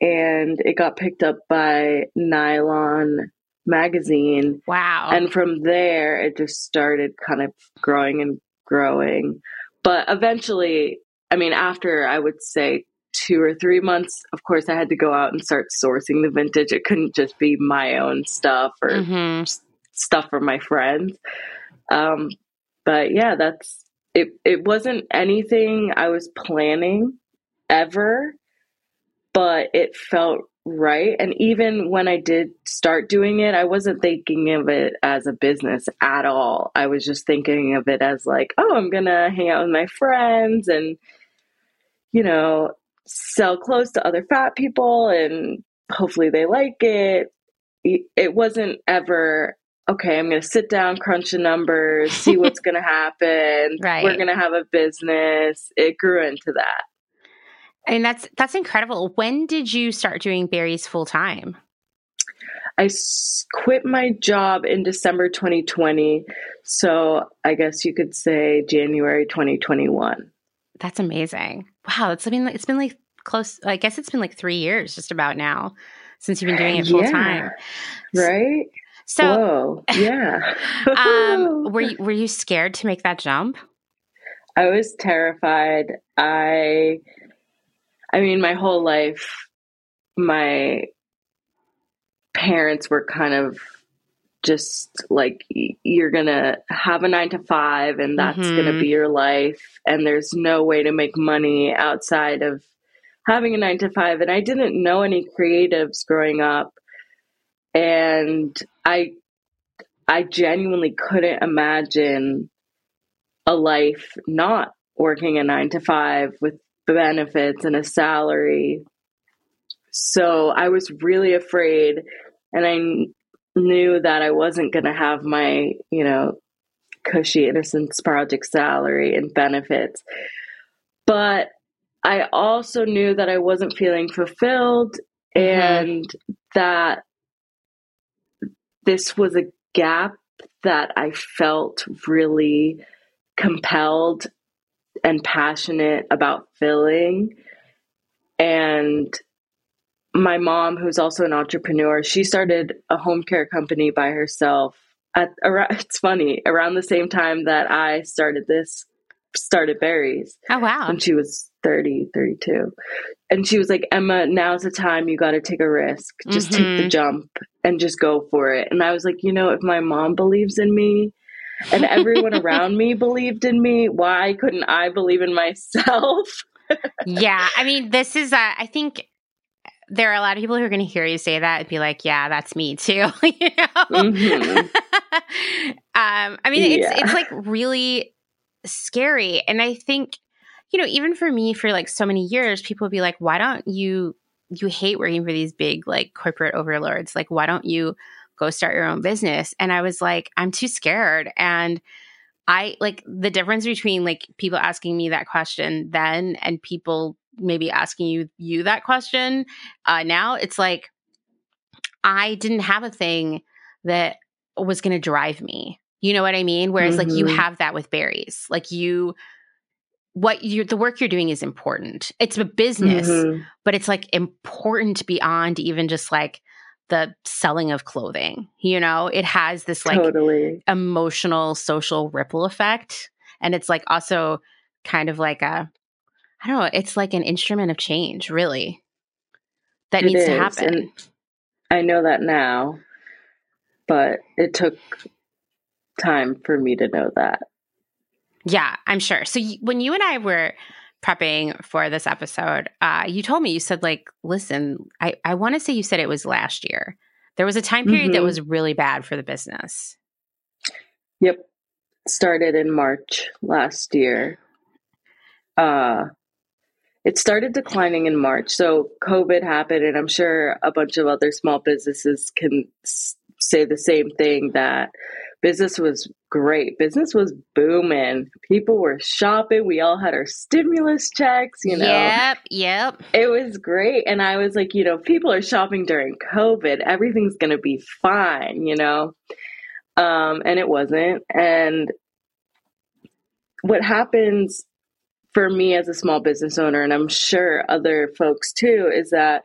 and 0.00 0.60
it 0.64 0.76
got 0.76 0.96
picked 0.96 1.22
up 1.22 1.38
by 1.48 2.04
Nylon 2.14 3.30
magazine. 3.68 4.62
Wow. 4.66 5.10
And 5.12 5.32
from 5.32 5.62
there, 5.62 6.20
it 6.20 6.36
just 6.36 6.64
started 6.64 7.12
kind 7.24 7.42
of 7.42 7.52
growing 7.80 8.20
and 8.22 8.40
growing. 8.64 9.40
But 9.84 10.06
eventually, 10.08 10.98
I 11.30 11.36
mean, 11.36 11.52
after 11.52 12.06
I 12.06 12.18
would 12.18 12.42
say 12.42 12.84
two 13.12 13.40
or 13.40 13.54
three 13.54 13.80
months, 13.80 14.22
of 14.32 14.42
course, 14.42 14.68
I 14.68 14.74
had 14.74 14.88
to 14.90 14.96
go 14.96 15.12
out 15.12 15.32
and 15.32 15.42
start 15.42 15.68
sourcing 15.82 16.22
the 16.22 16.30
vintage. 16.32 16.72
It 16.72 16.84
couldn't 16.84 17.14
just 17.14 17.38
be 17.38 17.56
my 17.58 17.98
own 17.98 18.24
stuff 18.24 18.72
or 18.82 18.90
Mhm. 18.90 19.60
stuff 19.92 20.28
from 20.30 20.44
my 20.44 20.58
friends. 20.58 21.16
Um, 21.90 22.30
but 22.84 23.12
yeah, 23.12 23.34
that's 23.36 23.84
it. 24.14 24.28
It 24.44 24.64
wasn't 24.64 25.06
anything 25.10 25.92
I 25.96 26.08
was 26.08 26.28
planning 26.36 27.18
ever, 27.70 28.34
but 29.32 29.70
it 29.74 29.96
felt 29.96 30.40
right. 30.76 31.16
And 31.18 31.34
even 31.40 31.90
when 31.90 32.08
I 32.08 32.18
did 32.20 32.50
start 32.66 33.08
doing 33.08 33.40
it, 33.40 33.54
I 33.54 33.64
wasn't 33.64 34.02
thinking 34.02 34.52
of 34.54 34.68
it 34.68 34.94
as 35.02 35.26
a 35.26 35.32
business 35.32 35.86
at 36.00 36.26
all. 36.26 36.70
I 36.74 36.86
was 36.88 37.04
just 37.04 37.26
thinking 37.26 37.74
of 37.76 37.88
it 37.88 38.02
as 38.02 38.26
like, 38.26 38.54
oh, 38.58 38.74
I'm 38.74 38.90
gonna 38.90 39.30
hang 39.30 39.50
out 39.50 39.64
with 39.64 39.72
my 39.72 39.86
friends 39.86 40.68
and 40.68 40.96
you 42.12 42.22
know 42.22 42.70
sell 43.06 43.56
clothes 43.56 43.92
to 43.92 44.06
other 44.06 44.24
fat 44.28 44.54
people 44.56 45.08
and 45.08 45.62
hopefully 45.90 46.30
they 46.30 46.46
like 46.46 46.76
it 46.80 47.28
it 47.84 48.02
it 48.16 48.34
wasn't 48.34 48.78
ever 48.86 49.56
okay 49.88 50.18
i'm 50.18 50.28
going 50.28 50.40
to 50.40 50.46
sit 50.46 50.68
down 50.68 50.96
crunch 50.96 51.30
the 51.30 51.38
numbers 51.38 52.12
see 52.12 52.36
what's 52.36 52.60
going 52.66 52.74
to 52.74 52.82
happen 52.82 53.76
Right. 53.82 54.04
we're 54.04 54.16
going 54.16 54.28
to 54.28 54.34
have 54.34 54.52
a 54.52 54.64
business 54.70 55.70
it 55.76 55.96
grew 55.98 56.26
into 56.26 56.52
that 56.54 56.82
and 57.88 58.04
that's 58.04 58.28
that's 58.36 58.54
incredible. 58.54 59.12
When 59.16 59.46
did 59.46 59.72
you 59.72 59.90
start 59.92 60.22
doing 60.22 60.46
BERRIEZ 60.46 60.86
full 60.86 61.06
time? 61.06 61.56
I 62.78 62.88
quit 63.54 63.84
my 63.84 64.12
job 64.20 64.64
in 64.64 64.84
december 64.84 65.28
2020 65.28 66.24
so 66.62 67.24
i 67.44 67.54
guess 67.54 67.84
you 67.84 67.92
could 67.92 68.14
say 68.14 68.62
january 68.68 69.26
2021 69.26 70.30
That's 70.78 71.00
amazing. 71.00 71.64
Wow, 71.88 72.12
it's 72.12 72.24
been 72.28 72.46
it's 72.46 72.66
been 72.66 72.78
like 72.78 72.96
close. 73.24 73.58
I 73.64 73.76
guess 73.78 73.98
it's 73.98 74.10
been 74.10 74.20
like 74.20 74.36
three 74.36 74.56
years, 74.58 74.94
just 74.94 75.10
about 75.10 75.36
now, 75.36 75.74
since 76.20 76.40
you've 76.40 76.48
been 76.50 76.56
doing 76.56 76.76
it 76.76 76.86
full 76.86 77.02
Yeah. 77.02 77.10
time. 77.10 77.50
right 78.14 78.66
So, 79.06 79.24
whoa 79.24 79.84
yeah 79.98 80.38
um, 80.96 81.64
were 81.72 81.80
you 81.80 81.96
were 81.98 82.12
you 82.12 82.28
scared 82.28 82.74
to 82.74 82.86
make 82.86 83.02
that 83.02 83.18
jump? 83.18 83.56
I 84.56 84.66
was 84.68 84.94
terrified. 85.00 85.86
I 86.16 86.98
I 88.12 88.20
mean 88.20 88.40
my 88.40 88.54
whole 88.54 88.82
life 88.82 89.46
my 90.16 90.84
parents 92.34 92.88
were 92.90 93.04
kind 93.04 93.34
of 93.34 93.58
just 94.44 94.90
like 95.10 95.44
you're 95.50 96.10
going 96.10 96.26
to 96.26 96.56
have 96.70 97.02
a 97.02 97.08
9 97.08 97.30
to 97.30 97.38
5 97.40 97.98
and 97.98 98.18
that's 98.18 98.50
going 98.52 98.66
to 98.66 98.72
Mhm. 98.72 98.80
be 98.80 98.88
your 98.88 99.08
life. 99.08 99.60
And 99.86 100.06
there's 100.06 100.32
no 100.32 100.62
way 100.64 100.84
to 100.84 100.92
make 100.92 101.16
money 101.16 101.74
outside 101.74 102.42
of 102.42 102.62
having 103.26 103.54
a 103.54 103.58
9 103.58 103.78
to 103.78 103.90
5 103.90 104.20
and 104.20 104.30
I 104.30 104.40
didn't 104.40 104.80
know 104.80 105.02
any 105.02 105.24
creatives 105.38 106.06
growing 106.06 106.40
up. 106.40 106.72
And 107.74 108.56
I 108.84 109.12
I 110.06 110.22
genuinely 110.22 110.92
couldn't 110.92 111.42
imagine 111.42 112.48
a 113.46 113.54
life 113.54 114.14
not 114.26 114.72
working 114.96 115.38
a 115.38 115.44
nine 115.44 115.68
to 115.70 115.80
five 115.80 116.34
with 116.40 116.58
benefits 116.94 117.64
and 117.64 117.76
a 117.76 117.84
salary. 117.84 118.84
So 119.90 120.48
I 120.48 120.68
was 120.68 120.90
really 121.02 121.34
afraid, 121.34 122.02
and 122.52 122.66
I 122.66 123.58
knew 123.58 124.00
that 124.00 124.22
I 124.22 124.30
wasn't 124.30 124.72
going 124.72 124.84
to 124.84 124.92
have 124.92 125.24
my, 125.24 125.72
you 125.90 126.04
know, 126.04 126.38
cushy 127.04 127.48
Innocence 127.48 128.00
Project 128.00 128.46
salary 128.46 129.14
and 129.14 129.32
benefits. 129.32 130.02
But 131.06 131.48
I 132.04 132.28
also 132.32 132.84
knew 132.84 133.14
that 133.14 133.28
I 133.28 133.38
wasn't 133.38 133.76
feeling 133.76 134.08
fulfilled 134.08 134.96
mm-hmm. 135.36 135.40
and 135.40 136.04
that 136.54 137.02
this 138.84 139.16
was 139.16 139.36
a 139.36 139.50
gap 139.74 140.14
that 140.62 140.92
I 140.96 141.10
felt 141.10 141.84
really 142.06 142.84
compelled 143.36 144.26
and 145.04 145.22
passionate 145.22 146.06
about 146.10 146.48
filling. 146.58 147.34
And 148.38 149.12
my 150.14 150.38
mom, 150.38 150.76
who's 150.76 150.98
also 150.98 151.24
an 151.24 151.32
entrepreneur, 151.32 152.02
she 152.02 152.24
started 152.24 152.74
a 152.90 152.96
home 152.96 153.22
care 153.22 153.46
company 153.46 153.90
by 153.90 154.08
herself. 154.10 154.76
At 155.16 155.30
around, 155.42 155.68
it's 155.72 155.98
funny 155.98 156.42
around 156.46 156.74
the 156.74 156.82
same 156.82 157.08
time 157.08 157.44
that 157.44 157.70
I 157.70 158.02
started 158.02 158.44
this, 158.46 158.84
started 159.36 159.78
BERRIEZ 159.80 160.36
Oh 160.50 160.58
wow, 160.58 160.88
when 160.88 160.98
she 160.98 161.14
was 161.14 161.50
30, 161.62 162.08
32. 162.14 162.72
And 163.30 163.46
she 163.46 163.58
was 163.58 163.68
like, 163.68 163.86
Emma, 163.92 164.26
now's 164.26 164.62
the 164.62 164.70
time 164.70 165.08
you 165.08 165.16
got 165.18 165.32
to 165.32 165.40
take 165.40 165.60
a 165.60 165.68
risk. 165.70 166.14
Just 166.30 166.50
take 166.52 166.76
the 166.76 166.84
Mhm. 166.84 166.90
jump 166.90 167.30
and 167.62 167.78
just 167.78 167.98
go 168.00 168.26
for 168.30 168.54
it. 168.54 168.68
And 168.70 168.82
I 168.82 168.92
was 168.92 169.04
like, 169.04 169.22
you 169.22 169.32
know, 169.32 169.50
if 169.50 169.62
my 169.62 169.80
mom 169.80 170.14
believes 170.14 170.58
in 170.58 170.74
me 170.74 171.12
and 171.72 171.84
everyone 171.84 172.34
around 172.42 172.76
me 172.76 172.94
believed 172.94 173.44
in 173.44 173.60
me, 173.60 173.88
why 173.88 174.34
couldn't 174.40 174.64
I 174.64 174.88
believe 174.90 175.22
in 175.22 175.34
myself? 175.34 176.28
yeah. 177.06 177.48
I 177.56 177.64
mean, 177.64 177.90
this 177.90 178.16
is. 178.16 178.32
Uh, 178.32 178.36
I 178.58 178.66
think 178.66 179.06
there 179.88 180.10
are 180.10 180.14
a 180.16 180.20
lot 180.20 180.36
of 180.36 180.40
people 180.42 180.56
who 180.56 180.62
are 180.64 180.68
going 180.68 180.80
to 180.80 180.84
hear 180.86 181.06
you 181.06 181.16
say 181.18 181.38
that 181.38 181.60
and 181.60 181.68
be 181.68 181.78
like, 181.78 182.04
"Yeah, 182.04 182.28
that's 182.28 182.54
me 182.54 182.76
too." 182.76 182.92
you 183.22 183.50
know. 183.56 183.84
Mhm. 183.90 184.68
um, 185.94 186.38
I 186.44 186.50
mean, 186.50 186.72
it's 186.72 186.90
Yeah. 186.90 186.98
it's 187.04 187.14
like 187.14 187.28
really 187.30 188.14
scary, 188.66 189.42
and 189.48 189.62
I 189.62 189.74
think 189.74 190.16
you 190.70 190.78
know, 190.78 190.86
even 190.86 191.14
for 191.14 191.32
me, 191.32 191.54
for 191.54 191.72
like 191.72 191.88
so 191.88 192.04
many 192.04 192.26
years, 192.26 192.60
people 192.60 192.84
would 192.84 192.92
be 192.92 193.00
like, 193.00 193.16
"Why 193.18 193.38
don't 193.38 193.66
you?" 193.66 194.14
You 194.50 194.68
hate 194.68 194.98
working 194.98 195.24
for 195.26 195.32
these 195.32 195.52
big 195.52 195.86
like 195.86 196.12
corporate 196.14 196.54
overlords. 196.54 197.14
Like, 197.14 197.30
why 197.30 197.44
don't 197.44 197.66
you 197.66 197.96
go 198.38 198.50
start 198.50 198.74
your 198.74 198.84
own 198.84 199.00
business? 199.00 199.54
And 199.58 199.72
I 199.72 199.82
was 199.82 200.00
like, 200.00 200.30
I'm 200.36 200.50
too 200.50 200.68
scared. 200.68 201.30
And 201.36 201.80
I 202.46 202.76
like 202.80 203.04
the 203.06 203.30
difference 203.30 203.64
between 203.64 204.04
like 204.04 204.26
people 204.38 204.58
asking 204.58 204.96
me 204.96 205.10
that 205.10 205.26
question 205.26 205.90
then 205.90 206.36
and 206.40 206.62
people 206.62 207.16
maybe 207.36 207.70
asking 207.70 208.08
you 208.08 208.28
you 208.38 208.64
that 208.64 208.84
question 208.84 209.44
uh, 209.84 210.02
now, 210.02 210.34
it's 210.34 210.58
like 210.58 210.88
I 212.02 212.36
didn't 212.36 212.60
have 212.60 212.84
a 212.84 212.90
thing 212.90 213.42
that 213.84 214.16
was 214.56 214.80
going 214.80 214.92
to 214.92 214.98
drive 214.98 215.40
me. 215.40 215.80
You 216.00 216.12
know 216.12 216.22
what 216.22 216.34
I 216.34 216.42
mean? 216.42 216.72
Whereas 216.72 216.96
mm-hmm. 216.96 217.08
like 217.10 217.18
you 217.18 217.26
mm-hmm. 217.26 217.36
have 217.36 217.58
that 217.58 217.74
with 217.74 217.90
BERRIEZ. 217.90 218.46
Like 218.50 218.70
you 218.70 219.14
what 220.14 220.42
you 220.42 220.64
the 220.64 220.76
work 220.76 221.00
you're 221.00 221.08
doing 221.08 221.28
is 221.28 221.42
important. 221.42 222.12
It's 222.18 222.38
a 222.38 222.44
business, 222.44 223.08
mm-hmm. 223.08 223.42
but 223.64 223.74
it's 223.74 223.88
like 223.88 224.12
important 224.14 225.06
beyond 225.06 225.58
even 225.58 225.88
just 225.88 226.10
like 226.10 226.40
the 226.88 227.14
selling 227.24 227.70
of 227.70 227.84
clothing. 227.84 228.48
You 228.58 228.80
know, 228.80 229.08
it 229.08 229.24
has 229.24 229.64
this 229.64 229.84
like 229.86 229.98
totally. 229.98 230.62
emotional 230.66 231.54
social 231.54 232.10
ripple 232.10 232.44
effect 232.44 233.10
and 233.40 233.54
it's 233.54 233.68
like 233.68 233.84
also 233.86 234.40
kind 234.84 235.08
of 235.08 235.18
like 235.18 235.42
a 235.42 235.70
I 236.42 236.46
don't 236.46 236.58
know, 236.58 236.70
it's 236.72 236.96
like 236.96 237.14
an 237.14 237.24
instrument 237.24 237.70
of 237.70 237.76
change, 237.76 238.30
really. 238.30 238.82
That 239.90 240.04
it 240.04 240.06
needs 240.06 240.20
is. 240.20 240.26
to 240.26 240.38
happen. 240.38 240.74
And 240.74 240.92
I 241.70 241.82
know 241.82 242.02
that 242.04 242.22
now, 242.22 242.78
but 243.88 244.20
it 244.36 244.54
took 244.54 244.78
time 246.00 246.36
for 246.44 246.58
me 246.58 246.76
to 246.76 246.88
know 246.88 247.10
that. 247.16 247.40
Yeah, 248.44 248.76
I'm 248.86 249.00
sure. 249.00 249.24
So 249.24 249.40
y- 249.40 249.58
when 249.60 249.80
you 249.80 249.94
and 249.94 250.02
I 250.02 250.18
were 250.18 250.54
prepping 251.04 251.64
for 251.64 251.90
this 251.90 252.06
episode, 252.06 252.68
uh, 252.80 253.04
you 253.06 253.22
told 253.22 253.42
me 253.42 253.50
you 253.50 253.60
said 253.60 253.82
like, 253.82 254.08
listen, 254.22 254.78
I 255.00 255.14
I 255.24 255.34
want 255.34 255.54
to 255.54 255.60
say 255.60 255.72
you 255.72 255.82
said 255.82 256.00
it 256.00 256.08
was 256.08 256.26
last 256.26 256.68
year. 256.68 256.96
There 257.36 257.46
was 257.46 257.56
a 257.56 257.62
time 257.62 257.86
period 257.86 258.06
mm-hmm. 258.06 258.12
that 258.14 258.22
was 258.22 258.40
really 258.40 258.74
bad 258.74 259.04
for 259.04 259.16
the 259.16 259.22
business. 259.22 259.96
Yep, 261.20 261.38
started 262.08 262.54
in 262.54 262.72
March 262.72 263.28
last 263.42 263.94
year. 263.94 264.38
Uh, 265.56 266.06
it 267.04 267.16
started 267.16 267.52
declining 267.52 268.06
in 268.06 268.16
March. 268.16 268.50
So 268.50 268.90
COVID 269.02 269.42
happened, 269.42 269.84
and 269.84 269.96
I'm 269.96 270.08
sure 270.08 270.56
a 270.62 270.72
bunch 270.72 270.96
of 270.96 271.06
other 271.06 271.32
small 271.32 271.58
businesses 271.58 272.32
can 272.36 272.64
s- 272.84 273.16
say 273.38 273.64
the 273.64 273.78
same 273.78 274.10
thing 274.10 274.50
that 274.54 274.90
business 275.40 275.78
was 275.78 276.10
great. 276.30 276.78
Business 276.78 277.14
was 277.14 277.32
booming. 277.54 278.28
People 278.48 278.78
were 278.78 278.98
shopping. 279.00 279.66
We 279.66 279.80
all 279.80 279.98
had 279.98 280.14
our 280.14 280.26
stimulus 280.26 281.10
checks, 281.10 281.60
you 281.64 281.76
know. 281.76 281.86
Yep, 281.86 282.38
yep. 282.50 283.02
It 283.12 283.28
was 283.28 283.58
great. 283.58 284.04
And 284.06 284.20
I 284.20 284.36
was 284.36 284.54
like, 284.54 284.74
you 284.74 284.84
know, 284.84 284.98
people 284.98 285.32
are 285.32 285.42
shopping 285.42 285.86
during 285.86 286.16
COVID. 286.32 286.80
Everything's 286.80 287.36
going 287.36 287.50
to 287.50 287.58
be 287.58 287.82
fine, 288.02 288.66
you 288.66 288.76
know. 288.76 289.12
Um, 289.96 290.42
and 290.44 290.58
it 290.58 290.68
wasn't. 290.68 291.22
And 291.32 291.90
what 293.62 293.82
happens 293.82 294.64
for 295.34 295.50
me 295.50 295.74
as 295.74 295.88
a 295.88 295.94
small 295.94 296.20
business 296.20 296.58
owner, 296.58 296.82
and 296.82 296.92
I'm 296.92 297.08
sure 297.08 297.64
other 297.68 298.12
folks 298.16 298.52
too, 298.52 298.90
is 298.92 299.10
that 299.10 299.44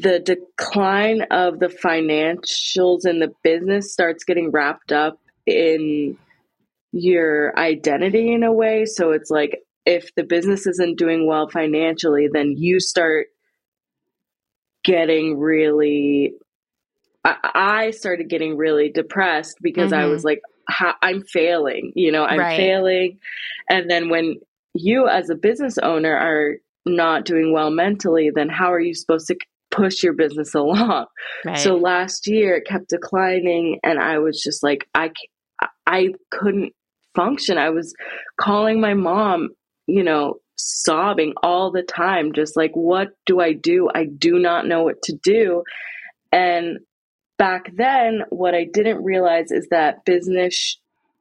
the 0.00 0.18
decline 0.20 1.22
of 1.30 1.58
the 1.58 1.66
financials 1.66 3.06
in 3.06 3.18
the 3.18 3.32
business 3.42 3.92
starts 3.92 4.24
getting 4.24 4.50
wrapped 4.50 4.92
up 4.92 5.18
in 5.46 6.16
your 6.92 7.58
identity 7.58 8.32
in 8.32 8.42
a 8.42 8.52
way. 8.52 8.86
So 8.86 9.12
it's 9.12 9.30
like 9.30 9.62
if 9.84 10.14
the 10.14 10.24
business 10.24 10.66
isn't 10.66 10.98
doing 10.98 11.26
well 11.26 11.48
financially, 11.48 12.28
then 12.32 12.54
you 12.56 12.80
start 12.80 13.26
getting 14.84 15.38
really. 15.38 16.34
I, 17.24 17.92
started 17.92 18.28
getting 18.28 18.56
really 18.56 18.90
depressed 18.90 19.58
because 19.62 19.92
mm-hmm. 19.92 20.00
I 20.00 20.06
was 20.06 20.24
like, 20.24 20.42
I'm 21.02 21.22
failing, 21.22 21.92
you 21.94 22.10
know, 22.10 22.24
I'm 22.24 22.40
right. 22.40 22.56
failing. 22.56 23.20
And 23.70 23.88
then 23.88 24.08
when 24.08 24.40
you 24.74 25.06
as 25.06 25.30
a 25.30 25.36
business 25.36 25.78
owner 25.78 26.16
are 26.16 26.56
not 26.84 27.24
doing 27.24 27.52
well 27.52 27.70
mentally, 27.70 28.30
then 28.34 28.48
how 28.48 28.72
are 28.72 28.80
you 28.80 28.92
supposed 28.92 29.28
to 29.28 29.36
push 29.72 30.02
your 30.02 30.12
business 30.12 30.54
along? 30.54 31.06
Right. 31.44 31.58
So 31.58 31.76
last 31.76 32.28
year 32.28 32.56
it 32.56 32.66
kept 32.66 32.90
declining 32.90 33.80
and 33.82 33.98
I 33.98 34.18
was 34.18 34.40
just 34.40 34.62
like 34.62 34.88
I 34.94 35.10
I 35.86 36.08
couldn't 36.30 36.72
function. 37.14 37.58
I 37.58 37.70
was 37.70 37.94
calling 38.40 38.80
my 38.80 38.94
mom, 38.94 39.50
you 39.86 40.02
know, 40.02 40.36
sobbing 40.56 41.34
all 41.42 41.72
the 41.72 41.82
time 41.82 42.32
just 42.32 42.56
like 42.56 42.72
what 42.74 43.08
do 43.26 43.40
I 43.40 43.52
do? 43.52 43.88
I 43.92 44.04
do 44.04 44.38
not 44.38 44.66
know 44.66 44.84
what 44.84 45.02
to 45.04 45.16
do. 45.24 45.64
And 46.30 46.78
back 47.38 47.74
then 47.74 48.22
what 48.30 48.54
I 48.54 48.64
didn't 48.72 49.02
realize 49.02 49.50
is 49.50 49.66
that 49.70 50.04
business 50.04 50.78